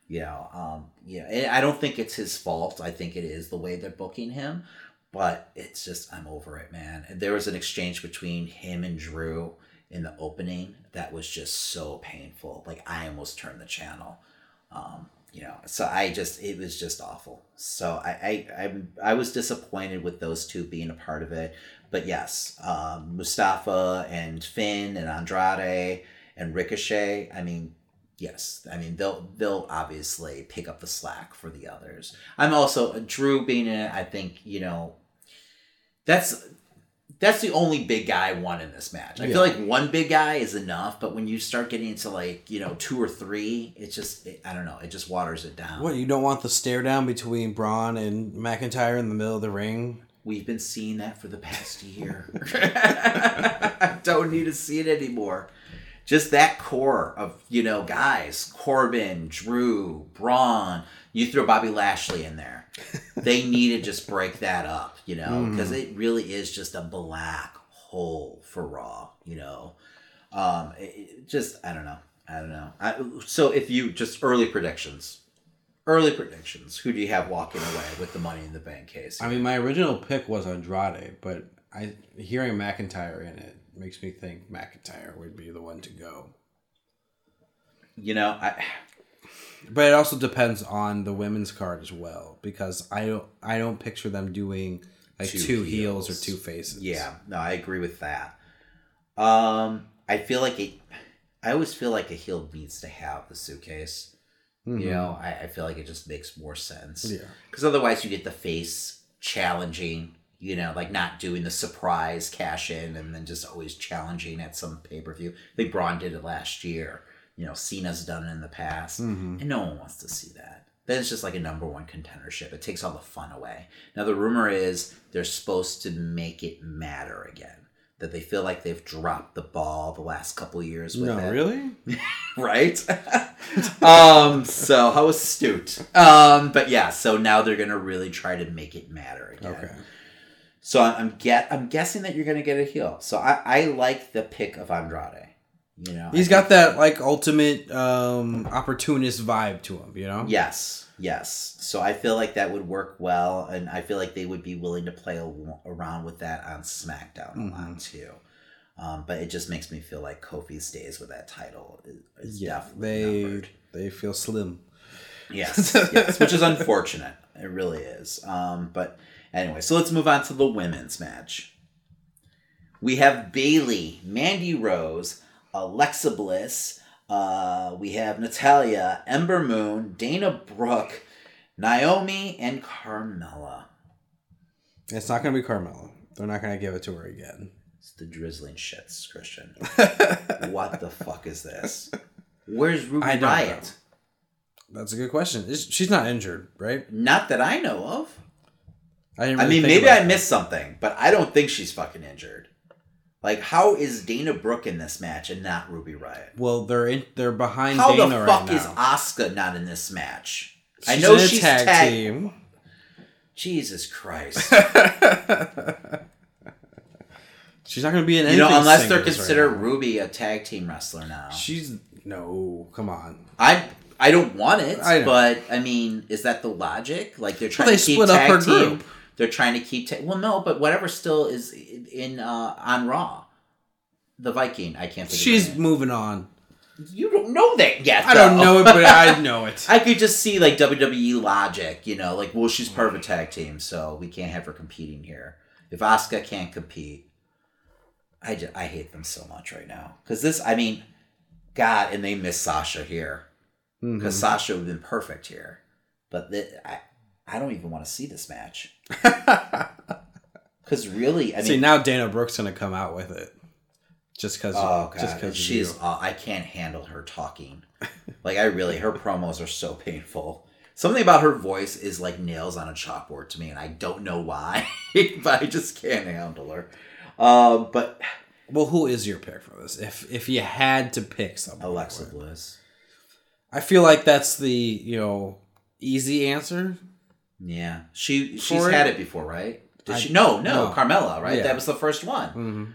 You 0.08 0.22
know, 0.22 0.48
um, 0.54 0.86
yeah, 1.06 1.28
and 1.30 1.48
I 1.48 1.60
don't 1.60 1.80
think 1.82 2.00
it's 2.00 2.14
his 2.16 2.38
fault. 2.38 2.80
I 2.82 2.92
think 2.92 3.16
it 3.16 3.26
is 3.26 3.50
the 3.50 3.58
way 3.58 3.76
they're 3.76 3.90
booking 3.90 4.32
him, 4.32 4.64
but 5.12 5.52
it's 5.56 5.86
just 5.86 6.14
I'm 6.14 6.28
over 6.28 6.58
it, 6.58 6.72
man. 6.72 7.06
There 7.10 7.34
was 7.34 7.48
an 7.48 7.56
exchange 7.56 8.02
between 8.02 8.48
him 8.48 8.84
and 8.84 9.00
Drew 9.00 9.54
in 9.90 10.04
the 10.04 10.16
opening 10.20 10.76
that 10.92 11.14
was 11.14 11.30
just 11.30 11.56
so 11.56 11.98
painful. 12.00 12.64
Like 12.68 12.88
I 12.90 13.08
almost 13.08 13.38
turned 13.38 13.62
the 13.62 13.66
channel. 13.66 14.20
Um, 14.72 15.10
you 15.34 15.42
know, 15.42 15.56
so 15.66 15.86
I 15.86 16.12
just 16.12 16.42
it 16.42 16.58
was 16.58 16.80
just 16.80 17.02
awful. 17.02 17.44
So 17.56 18.02
I 18.04 18.10
I 18.10 18.64
I, 18.64 19.12
I 19.12 19.14
was 19.14 19.32
disappointed 19.32 20.04
with 20.04 20.20
those 20.20 20.48
two 20.48 20.64
being 20.64 20.90
a 20.90 20.94
part 20.96 21.24
of 21.24 21.32
it. 21.32 21.56
But 21.90 22.06
yes, 22.06 22.60
um, 22.64 23.16
Mustafa 23.16 24.08
and 24.10 24.44
Finn 24.44 24.98
and 24.98 25.08
Andrade 25.08 26.04
and 26.36 26.54
Ricochet. 26.54 27.32
I 27.34 27.44
mean, 27.44 27.76
yes, 28.18 28.68
I 28.72 28.78
mean 28.78 28.96
they'll 28.96 29.30
they'll 29.38 29.68
obviously 29.70 30.46
pick 30.48 30.68
up 30.68 30.80
the 30.80 30.88
slack 30.88 31.34
for 31.34 31.50
the 31.50 31.68
others. 31.68 32.16
I'm 32.38 32.54
also 32.54 32.94
uh, 32.94 33.02
Drew 33.06 33.46
being 33.46 33.68
in 33.68 33.80
it. 33.80 33.94
I 33.94 34.04
think 34.04 34.42
you 34.46 34.60
know 34.60 34.96
that's 36.06 36.48
that's 37.20 37.42
the 37.42 37.52
only 37.52 37.84
big 37.84 38.08
guy 38.08 38.34
one 38.34 38.62
in 38.62 38.72
this 38.72 38.94
match. 38.94 39.20
I 39.20 39.28
feel 39.28 39.42
like 39.42 39.58
one 39.58 39.90
big 39.90 40.10
guy 40.10 40.36
is 40.36 40.54
enough, 40.54 41.00
but 41.00 41.16
when 41.16 41.28
you 41.28 41.40
start 41.40 41.70
getting 41.70 41.90
into 41.90 42.10
like 42.10 42.50
you 42.50 42.60
know 42.60 42.76
two 42.78 43.02
or 43.02 43.08
three, 43.08 43.74
it 43.76 43.88
just 43.88 44.28
it, 44.28 44.42
I 44.46 44.54
don't 44.54 44.66
know, 44.66 44.78
it 44.82 44.92
just 44.92 45.10
waters 45.10 45.46
it 45.46 45.56
down. 45.56 45.82
What 45.82 45.96
you 45.96 46.06
don't 46.06 46.24
want 46.24 46.42
the 46.42 46.50
stare 46.50 46.84
down 46.84 47.06
between 47.06 47.54
Braun 47.54 47.98
and 47.98 48.34
McIntyre 48.34 49.00
in 49.00 49.10
the 49.10 49.16
middle 49.16 49.36
of 49.36 49.42
the 49.42 49.52
ring? 49.52 50.04
We've 50.24 50.46
been 50.46 50.60
seeing 50.60 50.98
that 50.98 51.22
for 51.22 51.30
the 51.30 51.38
past 51.38 51.84
year. 51.84 52.30
I 52.54 53.98
don't 54.04 54.30
need 54.30 54.44
to 54.44 54.54
see 54.54 54.80
it 54.80 54.88
anymore. 54.88 55.50
Just 56.08 56.32
that 56.32 56.58
core 56.58 57.14
of, 57.18 57.44
you 57.50 57.62
know, 57.62 57.84
guys, 57.84 58.54
Corbin, 58.58 59.28
Drew, 59.28 60.10
Braun, 60.14 60.84
you 61.12 61.28
throw 61.28 61.46
Bobby 61.46 61.68
Lashley 61.68 62.24
in 62.24 62.38
there. 62.38 62.70
They 63.18 63.46
need 63.46 63.76
to 63.76 63.82
just 63.82 64.08
break 64.08 64.40
that 64.40 64.66
up, 64.66 64.98
you 65.06 65.18
know, 65.18 65.50
because 65.52 65.74
it 65.74 65.96
really 65.98 66.34
is 66.34 66.56
just 66.56 66.76
a 66.76 66.82
black 66.82 67.58
hole 67.70 68.42
for 68.46 68.66
Raw, 68.66 69.10
you 69.26 69.36
know. 69.36 69.74
Um, 70.32 70.72
it, 70.80 70.96
it 70.96 71.28
just, 71.28 71.64
I 71.66 71.74
don't 71.74 71.84
know. 71.84 71.98
I 72.26 72.40
don't 72.40 72.50
know. 72.50 72.72
I, 72.80 73.04
so 73.26 73.52
if 73.52 73.70
you, 73.70 73.92
just 73.92 74.24
early 74.24 74.46
predictions. 74.46 75.20
Early 75.86 76.12
predictions. 76.12 76.78
Who 76.78 76.94
do 76.94 77.00
you 77.00 77.10
have 77.10 77.28
walking 77.28 77.62
away 77.62 77.86
with 78.00 78.14
the 78.14 78.20
Money 78.20 78.46
in 78.46 78.54
the 78.54 78.60
Bank 78.60 78.88
case? 78.88 79.22
I 79.22 79.28
mean, 79.28 79.42
my 79.42 79.58
original 79.58 79.98
pick 79.98 80.30
was 80.30 80.48
Andrade, 80.48 81.18
but 81.20 81.46
I 81.74 81.96
hearing 82.18 82.54
McIntyre 82.54 83.22
in 83.22 83.40
it 83.40 83.57
makes 83.80 84.02
me 84.02 84.12
think 84.12 84.52
McIntyre 84.52 85.16
would 85.18 85.36
be 85.36 85.50
the 85.52 85.62
one 85.62 85.82
to 85.82 85.90
go. 85.90 86.30
you 87.96 88.14
know, 88.14 88.30
I, 88.42 88.64
But 89.70 89.86
it 89.86 89.94
also 89.94 90.18
depends 90.18 90.64
on 90.64 91.04
the 91.04 91.14
women's 91.14 91.52
card 91.52 91.82
as 91.82 91.92
well, 91.92 92.40
because 92.42 92.88
I 92.92 93.06
don't 93.08 93.26
I 93.42 93.58
don't 93.58 93.80
picture 93.80 94.10
them 94.10 94.32
doing 94.34 94.84
like 95.20 95.30
Two 95.30 95.40
two, 95.40 95.64
heels. 95.64 96.08
heels. 96.08 96.10
or 96.10 96.26
two 96.26 96.38
faces. 96.38 96.82
Yeah, 96.84 97.16
no, 97.28 97.38
I 97.38 97.54
agree 97.54 97.80
with 97.80 98.00
that. 98.02 98.40
Um, 99.18 99.88
I 100.08 100.20
feel 100.20 100.42
like 100.42 100.60
it. 100.60 100.74
I 101.44 101.52
always 101.52 101.74
feel 101.74 101.92
like 101.92 102.12
a 102.12 102.16
heel 102.16 102.48
needs 102.54 102.82
to 102.82 102.88
have 102.88 103.28
the 103.30 103.36
suitcase. 103.36 104.14
You 104.66 104.92
know, 104.92 105.18
I, 105.22 105.30
I 105.44 105.48
feel 105.48 105.64
like 105.64 105.78
it 105.78 105.88
just 105.88 106.10
makes 106.10 106.38
more 106.38 106.54
sense. 106.56 107.06
Mm-hmm. 107.06 107.24
Yeah. 107.24 107.30
Because 107.50 107.64
otherwise, 107.64 108.04
you 108.04 108.10
get 108.10 108.26
the 108.26 108.32
face 108.32 109.02
challenging. 109.22 110.17
You 110.40 110.56
know, 110.56 110.72
like 110.76 110.92
not 110.92 111.20
doing 111.20 111.44
the 111.44 111.50
surprise 111.50 112.30
cash 112.30 112.70
in 112.70 112.96
and 112.96 113.14
then 113.16 113.26
just 113.26 113.46
always 113.46 113.74
challenging 113.76 114.40
at 114.40 114.56
some 114.56 114.78
pay 114.84 115.02
per 115.02 115.14
view. 115.14 115.32
I 115.32 115.56
think 115.56 115.72
Braun 115.72 115.98
did 116.00 116.14
it 116.14 116.24
last 116.24 116.64
year. 116.64 117.02
You 117.36 117.46
know, 117.46 117.54
Cena's 117.54 118.06
done 118.06 118.24
it 118.24 118.32
in 118.32 118.42
the 118.42 118.48
past, 118.48 119.02
Mm-hmm. 119.02 119.38
and 119.40 119.50
no 119.50 119.60
one 119.62 119.78
wants 119.80 119.98
to 119.98 120.10
see 120.10 120.32
that. 120.38 120.68
Then 120.86 121.00
it's 121.00 121.10
just 121.10 121.24
like 121.24 121.36
a 121.36 121.40
number 121.40 121.66
one 121.68 121.86
contendership. 121.86 122.54
It 122.54 122.62
takes 122.62 122.84
all 122.84 122.94
the 122.94 123.00
fun 123.00 123.32
away. 123.32 123.68
Now 123.96 124.06
the 124.06 124.16
rumor 124.16 124.48
is 124.50 124.96
they're 125.12 125.24
supposed 125.24 125.82
to 125.84 125.92
make 125.92 126.44
it 126.44 126.62
matter 126.64 127.30
again. 127.32 127.52
That 128.00 128.12
they 128.12 128.20
feel 128.20 128.44
like 128.44 128.62
they've 128.64 128.86
dropped 128.86 129.34
the 129.34 129.42
ball 129.42 129.92
the 129.94 130.02
last 130.02 130.36
couple 130.36 130.62
years 130.62 130.96
with 130.96 131.10
No, 131.10 131.18
it 131.18 131.30
really? 131.32 131.72
right? 132.38 132.86
um, 133.82 134.46
so 134.46 134.92
how 134.92 135.08
astute. 135.10 135.80
Um, 135.96 136.52
but 136.52 136.70
yeah, 136.70 136.90
so 136.90 137.18
now 137.18 137.42
they're 137.42 137.56
gonna 137.56 137.78
really 137.78 138.10
try 138.12 138.36
to 138.36 138.50
make 138.52 138.76
it 138.76 138.90
matter 138.92 139.36
again. 139.38 139.56
Okay. 139.56 139.72
So 140.68 140.82
I'm, 140.82 140.96
I'm 140.98 141.16
get 141.18 141.48
I'm 141.50 141.70
guessing 141.70 142.02
that 142.02 142.14
you're 142.14 142.26
gonna 142.26 142.42
get 142.42 142.58
a 142.60 142.66
heel. 142.66 142.98
So 143.00 143.18
I, 143.20 143.40
I 143.46 143.66
like 143.68 144.12
the 144.12 144.22
pick 144.22 144.58
of 144.58 144.70
Andrade. 144.70 145.30
You 145.78 145.94
know, 145.94 146.10
He's 146.12 146.28
I 146.28 146.32
got 146.32 146.50
that 146.50 146.76
like 146.76 147.00
ultimate 147.00 147.72
um 147.72 148.46
opportunist 148.48 149.26
vibe 149.26 149.62
to 149.62 149.78
him, 149.78 149.94
you 149.96 150.08
know? 150.08 150.26
Yes, 150.28 150.86
yes. 151.00 151.56
So 151.62 151.80
I 151.80 151.94
feel 151.94 152.16
like 152.16 152.34
that 152.34 152.52
would 152.52 152.68
work 152.68 152.98
well, 153.00 153.46
and 153.46 153.70
I 153.70 153.82
feel 153.82 153.96
like 153.98 154.14
they 154.14 154.26
would 154.26 154.44
be 154.44 154.56
willing 154.56 154.84
to 154.86 154.92
play 154.92 155.18
al- 155.20 155.62
around 155.66 156.04
with 156.04 156.20
that 156.20 156.44
on 156.46 156.64
SmackDown 156.64 157.54
a 157.54 157.56
lot 157.56 157.80
too. 157.80 158.10
Um, 158.78 159.06
but 159.08 159.20
it 159.20 159.28
just 159.30 159.50
makes 159.50 159.72
me 159.72 159.80
feel 159.80 160.02
like 160.02 160.22
Kofi 160.22 160.62
stays 160.62 161.00
with 161.00 161.08
that 161.10 161.30
title. 161.30 161.80
is- 161.86 162.02
is 162.36 162.42
Yeah. 162.42 162.56
definitely 162.56 162.82
They 162.90 163.22
numbered. 163.24 163.50
they 163.72 163.90
feel 163.90 164.14
slim. 164.14 164.60
Yes, 165.32 165.74
yes, 165.94 166.20
which 166.20 166.34
is 166.34 166.42
unfortunate. 166.42 167.14
It 167.36 167.46
really 167.52 167.84
is. 167.84 168.20
Um, 168.26 168.72
but 168.74 169.00
anyway, 169.34 169.62
so 169.62 169.76
let's 169.76 169.92
move 169.92 170.08
on 170.08 170.24
to 170.26 170.34
the 170.34 170.48
women's 170.48 171.00
match. 171.00 171.54
We 172.82 172.98
have 172.98 173.32
Bayley, 173.32 174.02
Mandy 174.04 174.54
Rose, 174.54 175.22
Alexa 175.54 176.12
Bliss. 176.12 176.80
Uh, 177.10 177.76
we 177.80 177.94
have 177.94 178.20
Natalya, 178.20 179.04
Ember 179.08 179.44
Moon, 179.44 179.96
Dana 179.98 180.42
Brooke, 180.56 181.04
Naomi, 181.58 182.38
and 182.40 182.64
Carmella. 182.64 183.66
It's 184.90 185.10
not 185.10 185.24
gonna 185.24 185.38
be 185.38 185.44
Carmella. 185.44 185.90
They're 186.16 186.28
not 186.28 186.42
gonna 186.42 186.58
give 186.58 186.74
it 186.74 186.84
to 186.84 186.94
her 186.94 187.06
again. 187.06 187.52
It's 187.80 187.92
the 187.94 188.06
drizzling 188.06 188.56
shits, 188.56 189.10
Christian. 189.10 189.56
what 190.52 190.80
the 190.80 190.90
fuck 190.90 191.26
is 191.26 191.44
this? 191.44 191.90
Where's 192.48 192.86
Ruby 192.86 193.06
I 193.06 193.16
don't 193.18 193.30
Riott? 193.30 193.74
That's 194.70 194.94
a 194.94 194.98
good 194.98 195.12
question. 195.12 195.54
She's 195.56 195.90
not 195.90 196.08
injured, 196.08 196.50
right? 196.58 196.92
Not 196.92 197.30
that 197.30 197.42
I 197.42 197.60
know 197.60 197.84
of. 197.86 198.20
I 199.18 199.26
didn't 199.28 199.40
I 199.42 199.48
mean, 199.48 199.62
maybe 199.64 199.90
I 199.90 200.00
that. 200.00 200.08
missed 200.08 200.28
something, 200.28 200.78
but 200.80 200.96
I 201.00 201.10
don't 201.12 201.34
think 201.34 201.50
she's 201.50 201.72
fucking 201.72 202.04
injured. 202.04 202.50
Like, 203.24 203.42
how 203.42 203.76
is 203.76 204.06
Dana 204.06 204.34
Brooke 204.34 204.68
in 204.68 204.78
this 204.78 205.02
match 205.02 205.30
and 205.32 205.42
not 205.42 205.72
Ruby 205.72 205.94
Riott? 205.94 206.38
Well, 206.38 206.66
they're 206.66 206.88
in. 206.88 207.04
They're 207.16 207.32
behind 207.32 207.80
How 207.80 207.96
Dana 207.96 208.20
the 208.20 208.26
fuck 208.28 208.46
now. 208.46 208.54
is 208.54 208.62
Asuka 208.68 209.34
not 209.34 209.56
in 209.56 209.66
this 209.66 209.90
match? 209.92 210.58
I 210.88 210.98
know 211.00 211.18
she's 211.18 211.42
tag, 211.42 211.66
tag. 211.66 211.90
team. 211.92 212.34
Jesus 213.36 213.86
Christ! 213.92 214.52
She's 217.66 217.84
not 217.84 217.92
gonna 217.92 218.06
be 218.06 218.18
in 218.18 218.24
you 218.24 218.30
anything. 218.32 218.50
know, 218.50 218.60
unless 218.60 218.88
they're 218.88 219.00
singles 219.00 219.06
right 219.08 219.16
consider. 219.18 219.50
Ruby 219.50 219.98
a 220.00 220.08
tag 220.08 220.46
team 220.46 220.68
wrestler 220.70 221.06
now. 221.06 221.30
She's 221.32 221.74
no. 222.06 222.70
Come 222.72 222.88
on. 222.90 223.26
I 223.38 223.68
I 224.00 224.12
don't 224.12 224.36
want 224.36 224.62
it, 224.62 224.80
I 224.80 225.04
but 225.04 225.42
I 225.52 225.60
mean, 225.60 226.06
is 226.08 226.22
that 226.24 226.42
the 226.42 226.48
logic? 226.48 227.20
Like 227.20 227.40
they're 227.40 227.50
trying 227.50 227.68
they 227.70 227.76
to 227.78 227.84
keep 227.86 227.96
split 227.96 228.10
up 228.10 228.16
tag 228.20 228.30
her 228.32 228.40
team. 228.42 228.70
group. 228.78 228.84
They're 229.18 229.28
trying 229.28 229.54
to 229.56 229.60
keep. 229.60 229.90
Ta- 229.90 229.98
well, 230.02 230.18
no, 230.18 230.40
but 230.40 230.60
whatever 230.60 230.88
still 230.88 231.26
is 231.26 231.52
in 231.52 232.20
uh, 232.20 232.56
on 232.60 232.88
Raw. 232.88 233.26
The 234.20 234.32
Viking. 234.32 234.76
I 234.76 234.88
can't. 234.88 235.08
Think 235.10 235.12
of 235.12 235.18
She's 235.18 235.56
moving 235.56 235.92
on. 235.92 236.28
You 236.92 237.10
don't 237.10 237.34
know 237.34 237.56
that 237.58 237.86
yet. 237.86 238.06
I 238.06 238.14
don't 238.14 238.38
know 238.38 238.60
it, 238.60 238.64
but 238.64 238.86
I 238.86 239.20
know 239.22 239.46
it. 239.46 239.66
I 239.68 239.80
could 239.80 239.98
just 239.98 240.20
see 240.20 240.38
like 240.38 240.58
WWE 240.58 241.22
logic, 241.22 241.88
you 241.88 241.96
know, 241.96 242.16
like 242.16 242.34
well, 242.36 242.48
she's 242.48 242.70
part 242.70 242.88
of 242.90 242.96
a 242.96 243.00
tag 243.00 243.32
team, 243.32 243.60
so 243.60 243.96
we 244.00 244.08
can't 244.08 244.32
have 244.32 244.46
her 244.46 244.54
competing 244.54 245.04
here. 245.04 245.38
If 245.72 245.80
Asuka 245.80 246.24
can't 246.24 246.52
compete, 246.54 247.10
I 248.22 248.36
just, 248.36 248.56
I 248.56 248.66
hate 248.68 248.92
them 248.92 249.04
so 249.04 249.26
much 249.28 249.52
right 249.52 249.68
now 249.68 249.96
because 250.04 250.22
this, 250.22 250.40
I 250.46 250.54
mean, 250.56 250.84
God, 251.56 251.94
and 251.94 252.04
they 252.04 252.16
miss 252.16 252.40
Sasha 252.40 252.84
here 252.84 253.24
Mm-hmm. 253.84 254.00
because 254.00 254.18
Sasha 254.18 254.54
would 254.54 254.60
have 254.60 254.68
been 254.68 254.80
perfect 254.80 255.28
here, 255.28 255.60
but 256.10 256.32
th- 256.32 256.50
I 256.66 256.80
I 257.28 257.38
don't 257.38 257.52
even 257.52 257.70
want 257.70 257.86
to 257.86 257.92
see 257.92 258.08
this 258.08 258.28
match 258.28 258.76
because 260.64 260.88
really, 260.88 261.34
I 261.34 261.38
mean, 261.38 261.46
See 261.46 261.58
now 261.58 261.78
Dana 261.78 262.08
Brooks 262.10 262.38
gonna 262.38 262.52
come 262.52 262.74
out 262.74 262.96
with 262.96 263.12
it, 263.12 263.36
just 264.18 264.38
because. 264.38 264.56
Oh 264.58 264.92
just 264.94 265.08
god, 265.08 265.16
because 265.16 265.38
she's 265.38 265.78
uh, 265.80 265.98
I 266.00 266.14
can't 266.14 266.46
handle 266.46 266.84
her 266.86 267.02
talking. 267.04 267.64
like 268.24 268.38
I 268.38 268.44
really, 268.44 268.78
her 268.78 268.92
promos 268.92 269.44
are 269.44 269.48
so 269.48 269.74
painful. 269.74 270.46
Something 270.76 271.02
about 271.02 271.22
her 271.24 271.34
voice 271.34 271.76
is 271.76 272.00
like 272.00 272.20
nails 272.20 272.56
on 272.56 272.70
a 272.70 272.74
chalkboard 272.74 273.30
to 273.30 273.40
me, 273.40 273.50
and 273.50 273.58
I 273.58 273.68
don't 273.68 274.04
know 274.04 274.20
why, 274.22 274.68
but 275.24 275.42
I 275.42 275.46
just 275.46 275.82
can't 275.82 276.06
handle 276.06 276.52
her. 276.52 276.70
Uh, 277.18 277.58
but 277.58 278.00
Well, 278.50 278.68
who 278.68 278.86
is 278.86 279.08
your 279.08 279.18
pick 279.18 279.42
for 279.42 279.60
this? 279.62 279.78
If 279.78 280.12
if 280.12 280.30
you 280.30 280.42
had 280.42 280.94
to 280.94 281.02
pick 281.02 281.38
someone, 281.40 281.68
Alexa? 281.68 282.06
Bliss. 282.06 282.58
I 283.52 283.60
feel 283.60 283.82
like 283.82 284.04
that's 284.04 284.38
the 284.38 284.52
you 284.52 284.98
know 284.98 285.38
easy 285.80 286.28
answer. 286.28 286.78
Yeah, 287.40 287.82
she 287.94 288.38
she's 288.38 288.64
For 288.64 288.72
had 288.72 288.88
it 288.88 288.98
before, 288.98 289.26
right? 289.26 289.62
Did 289.86 289.96
I- 289.96 290.00
she? 290.00 290.14
No, 290.14 290.42
no, 290.42 290.66
no. 290.70 290.74
Carmella, 290.74 291.22
right? 291.22 291.38
Yeah. 291.38 291.44
That 291.44 291.56
was 291.56 291.66
the 291.66 291.76
first 291.76 292.04
one. 292.04 292.30
hmm 292.30 292.66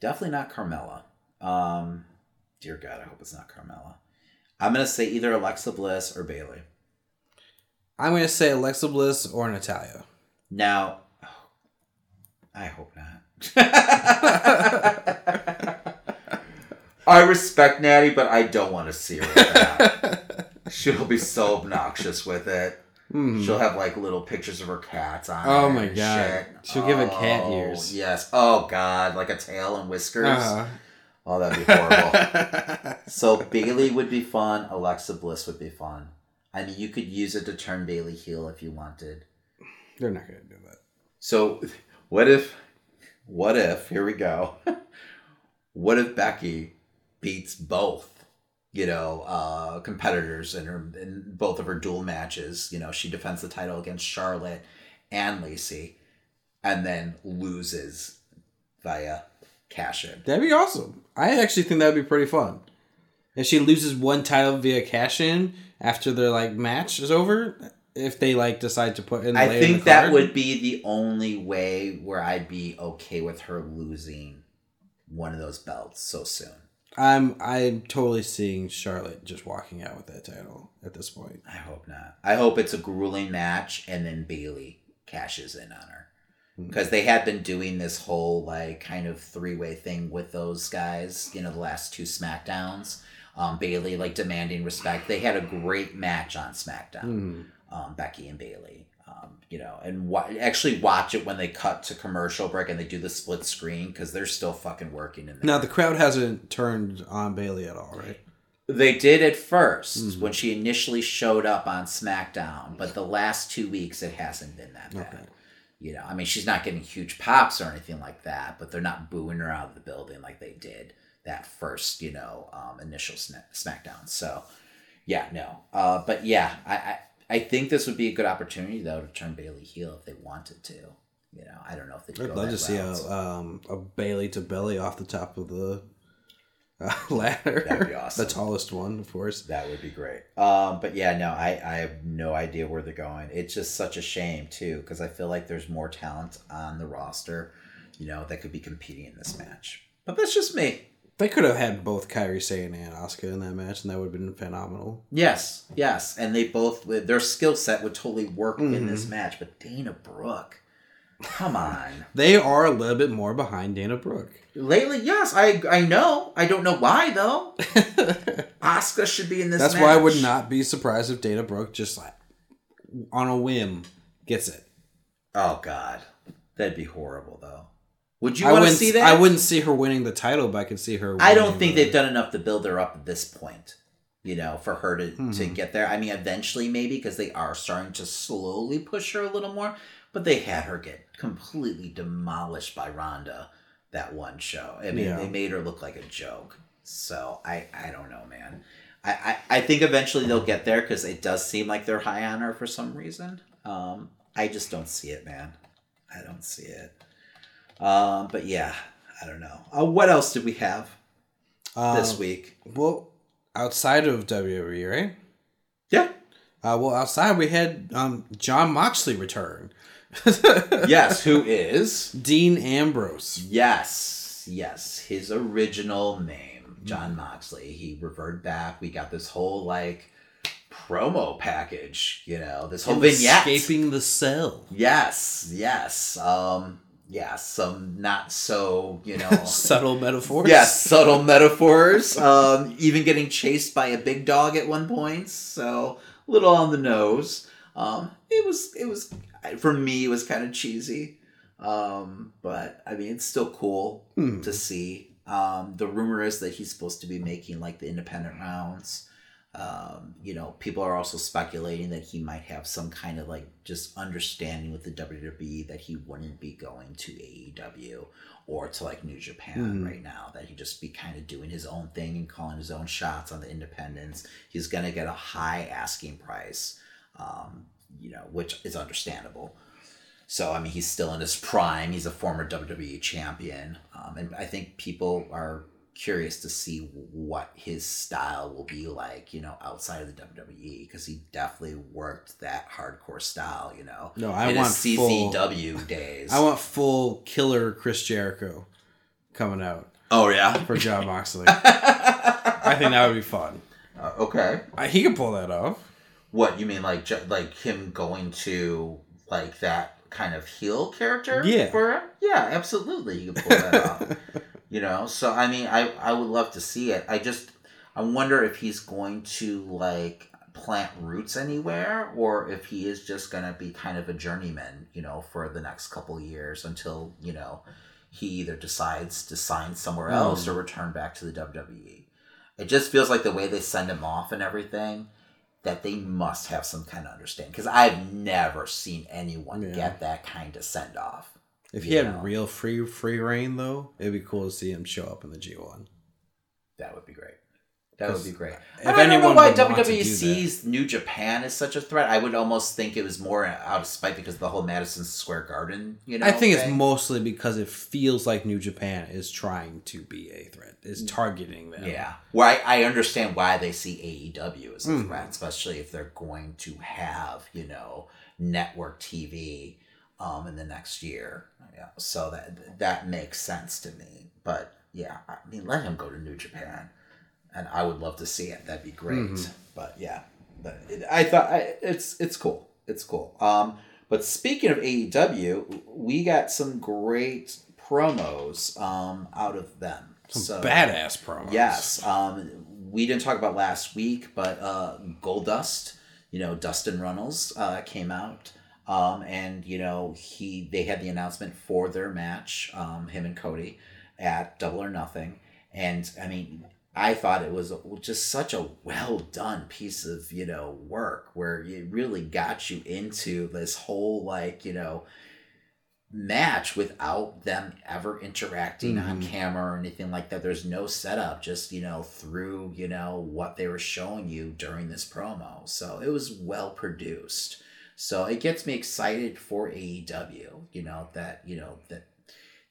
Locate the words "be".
21.04-21.18, 31.66-31.72, 34.10-34.20, 35.58-35.70, 60.42-60.52, 61.94-62.06, 70.34-70.60, 72.48-72.76, 127.96-128.06, 137.88-137.94, 139.82-139.90, 148.52-148.60, 169.28-169.40, 170.50-170.64, 176.76-176.84, 257.06-257.18, 266.40-266.52, 270.80-270.88, 288.64-288.86, 303.14-303.22, 323.58-323.70, 344.12-344.20, 347.06-347.12, 348.24-348.32, 360.02-360.28, 378.84-378.92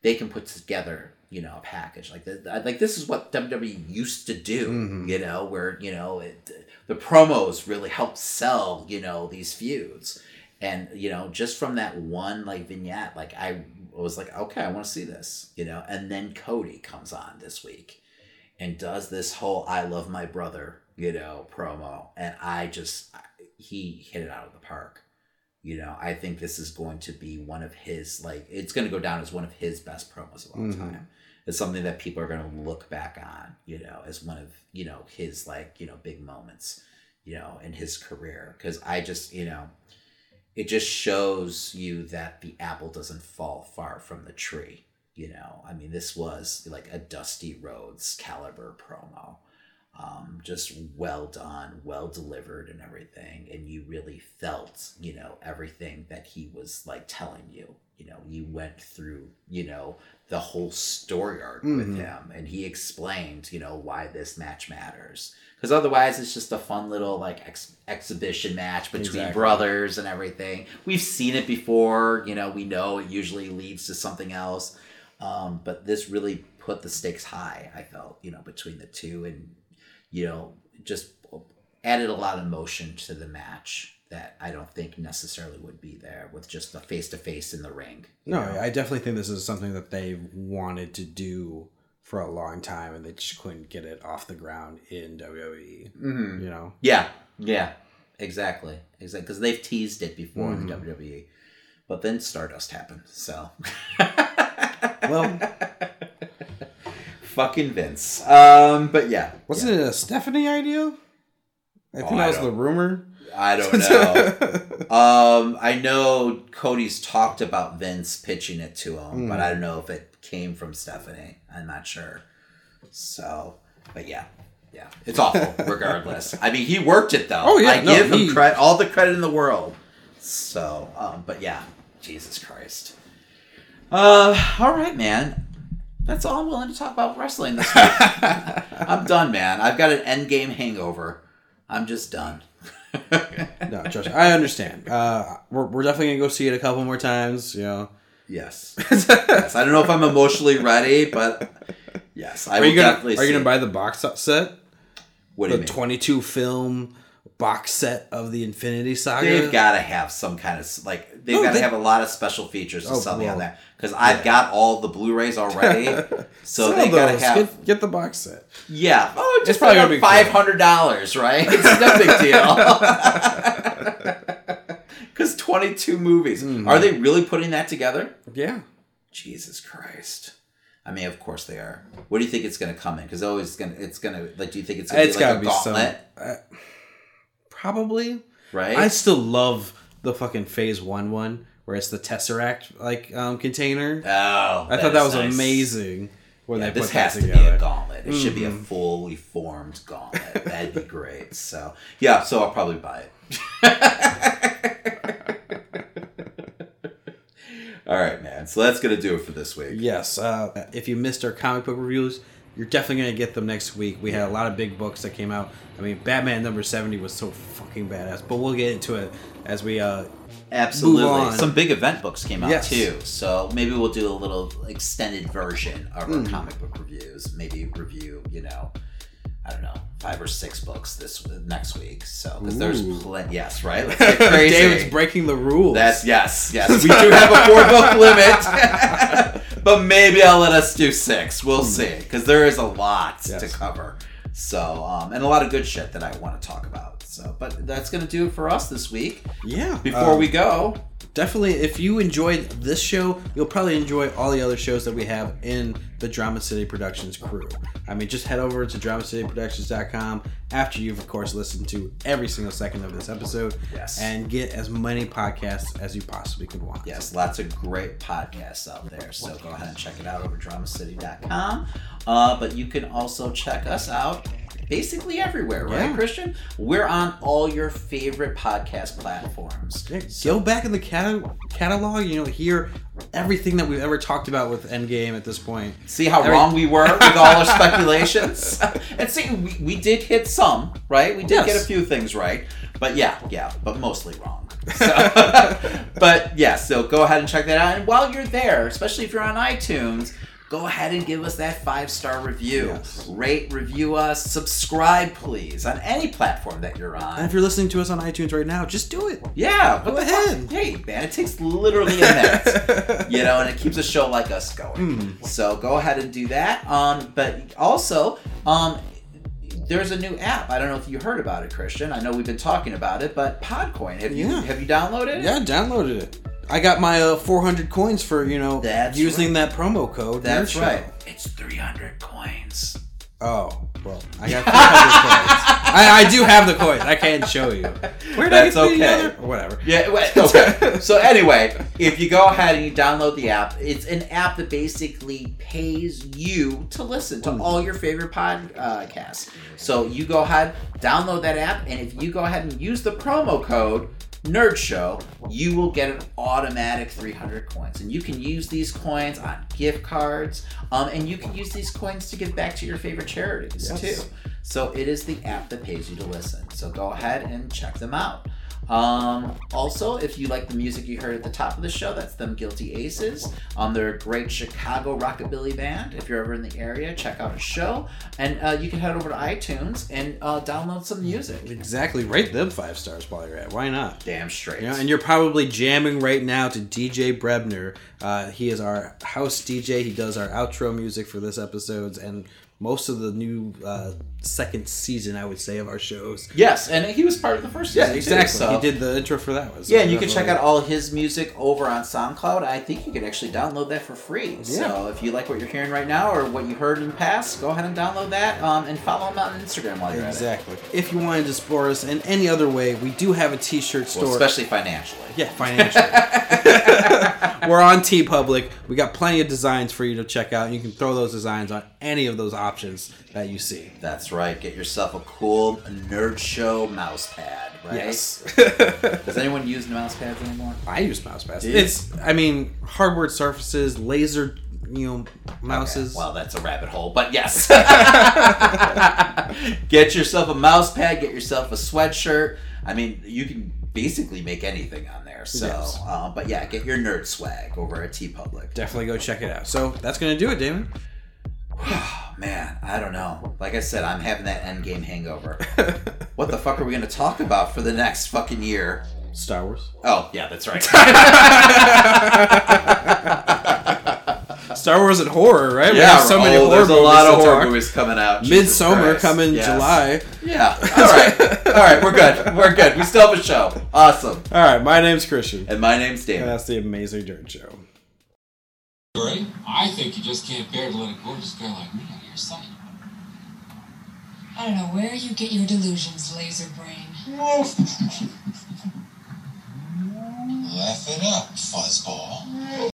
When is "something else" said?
73.94-74.76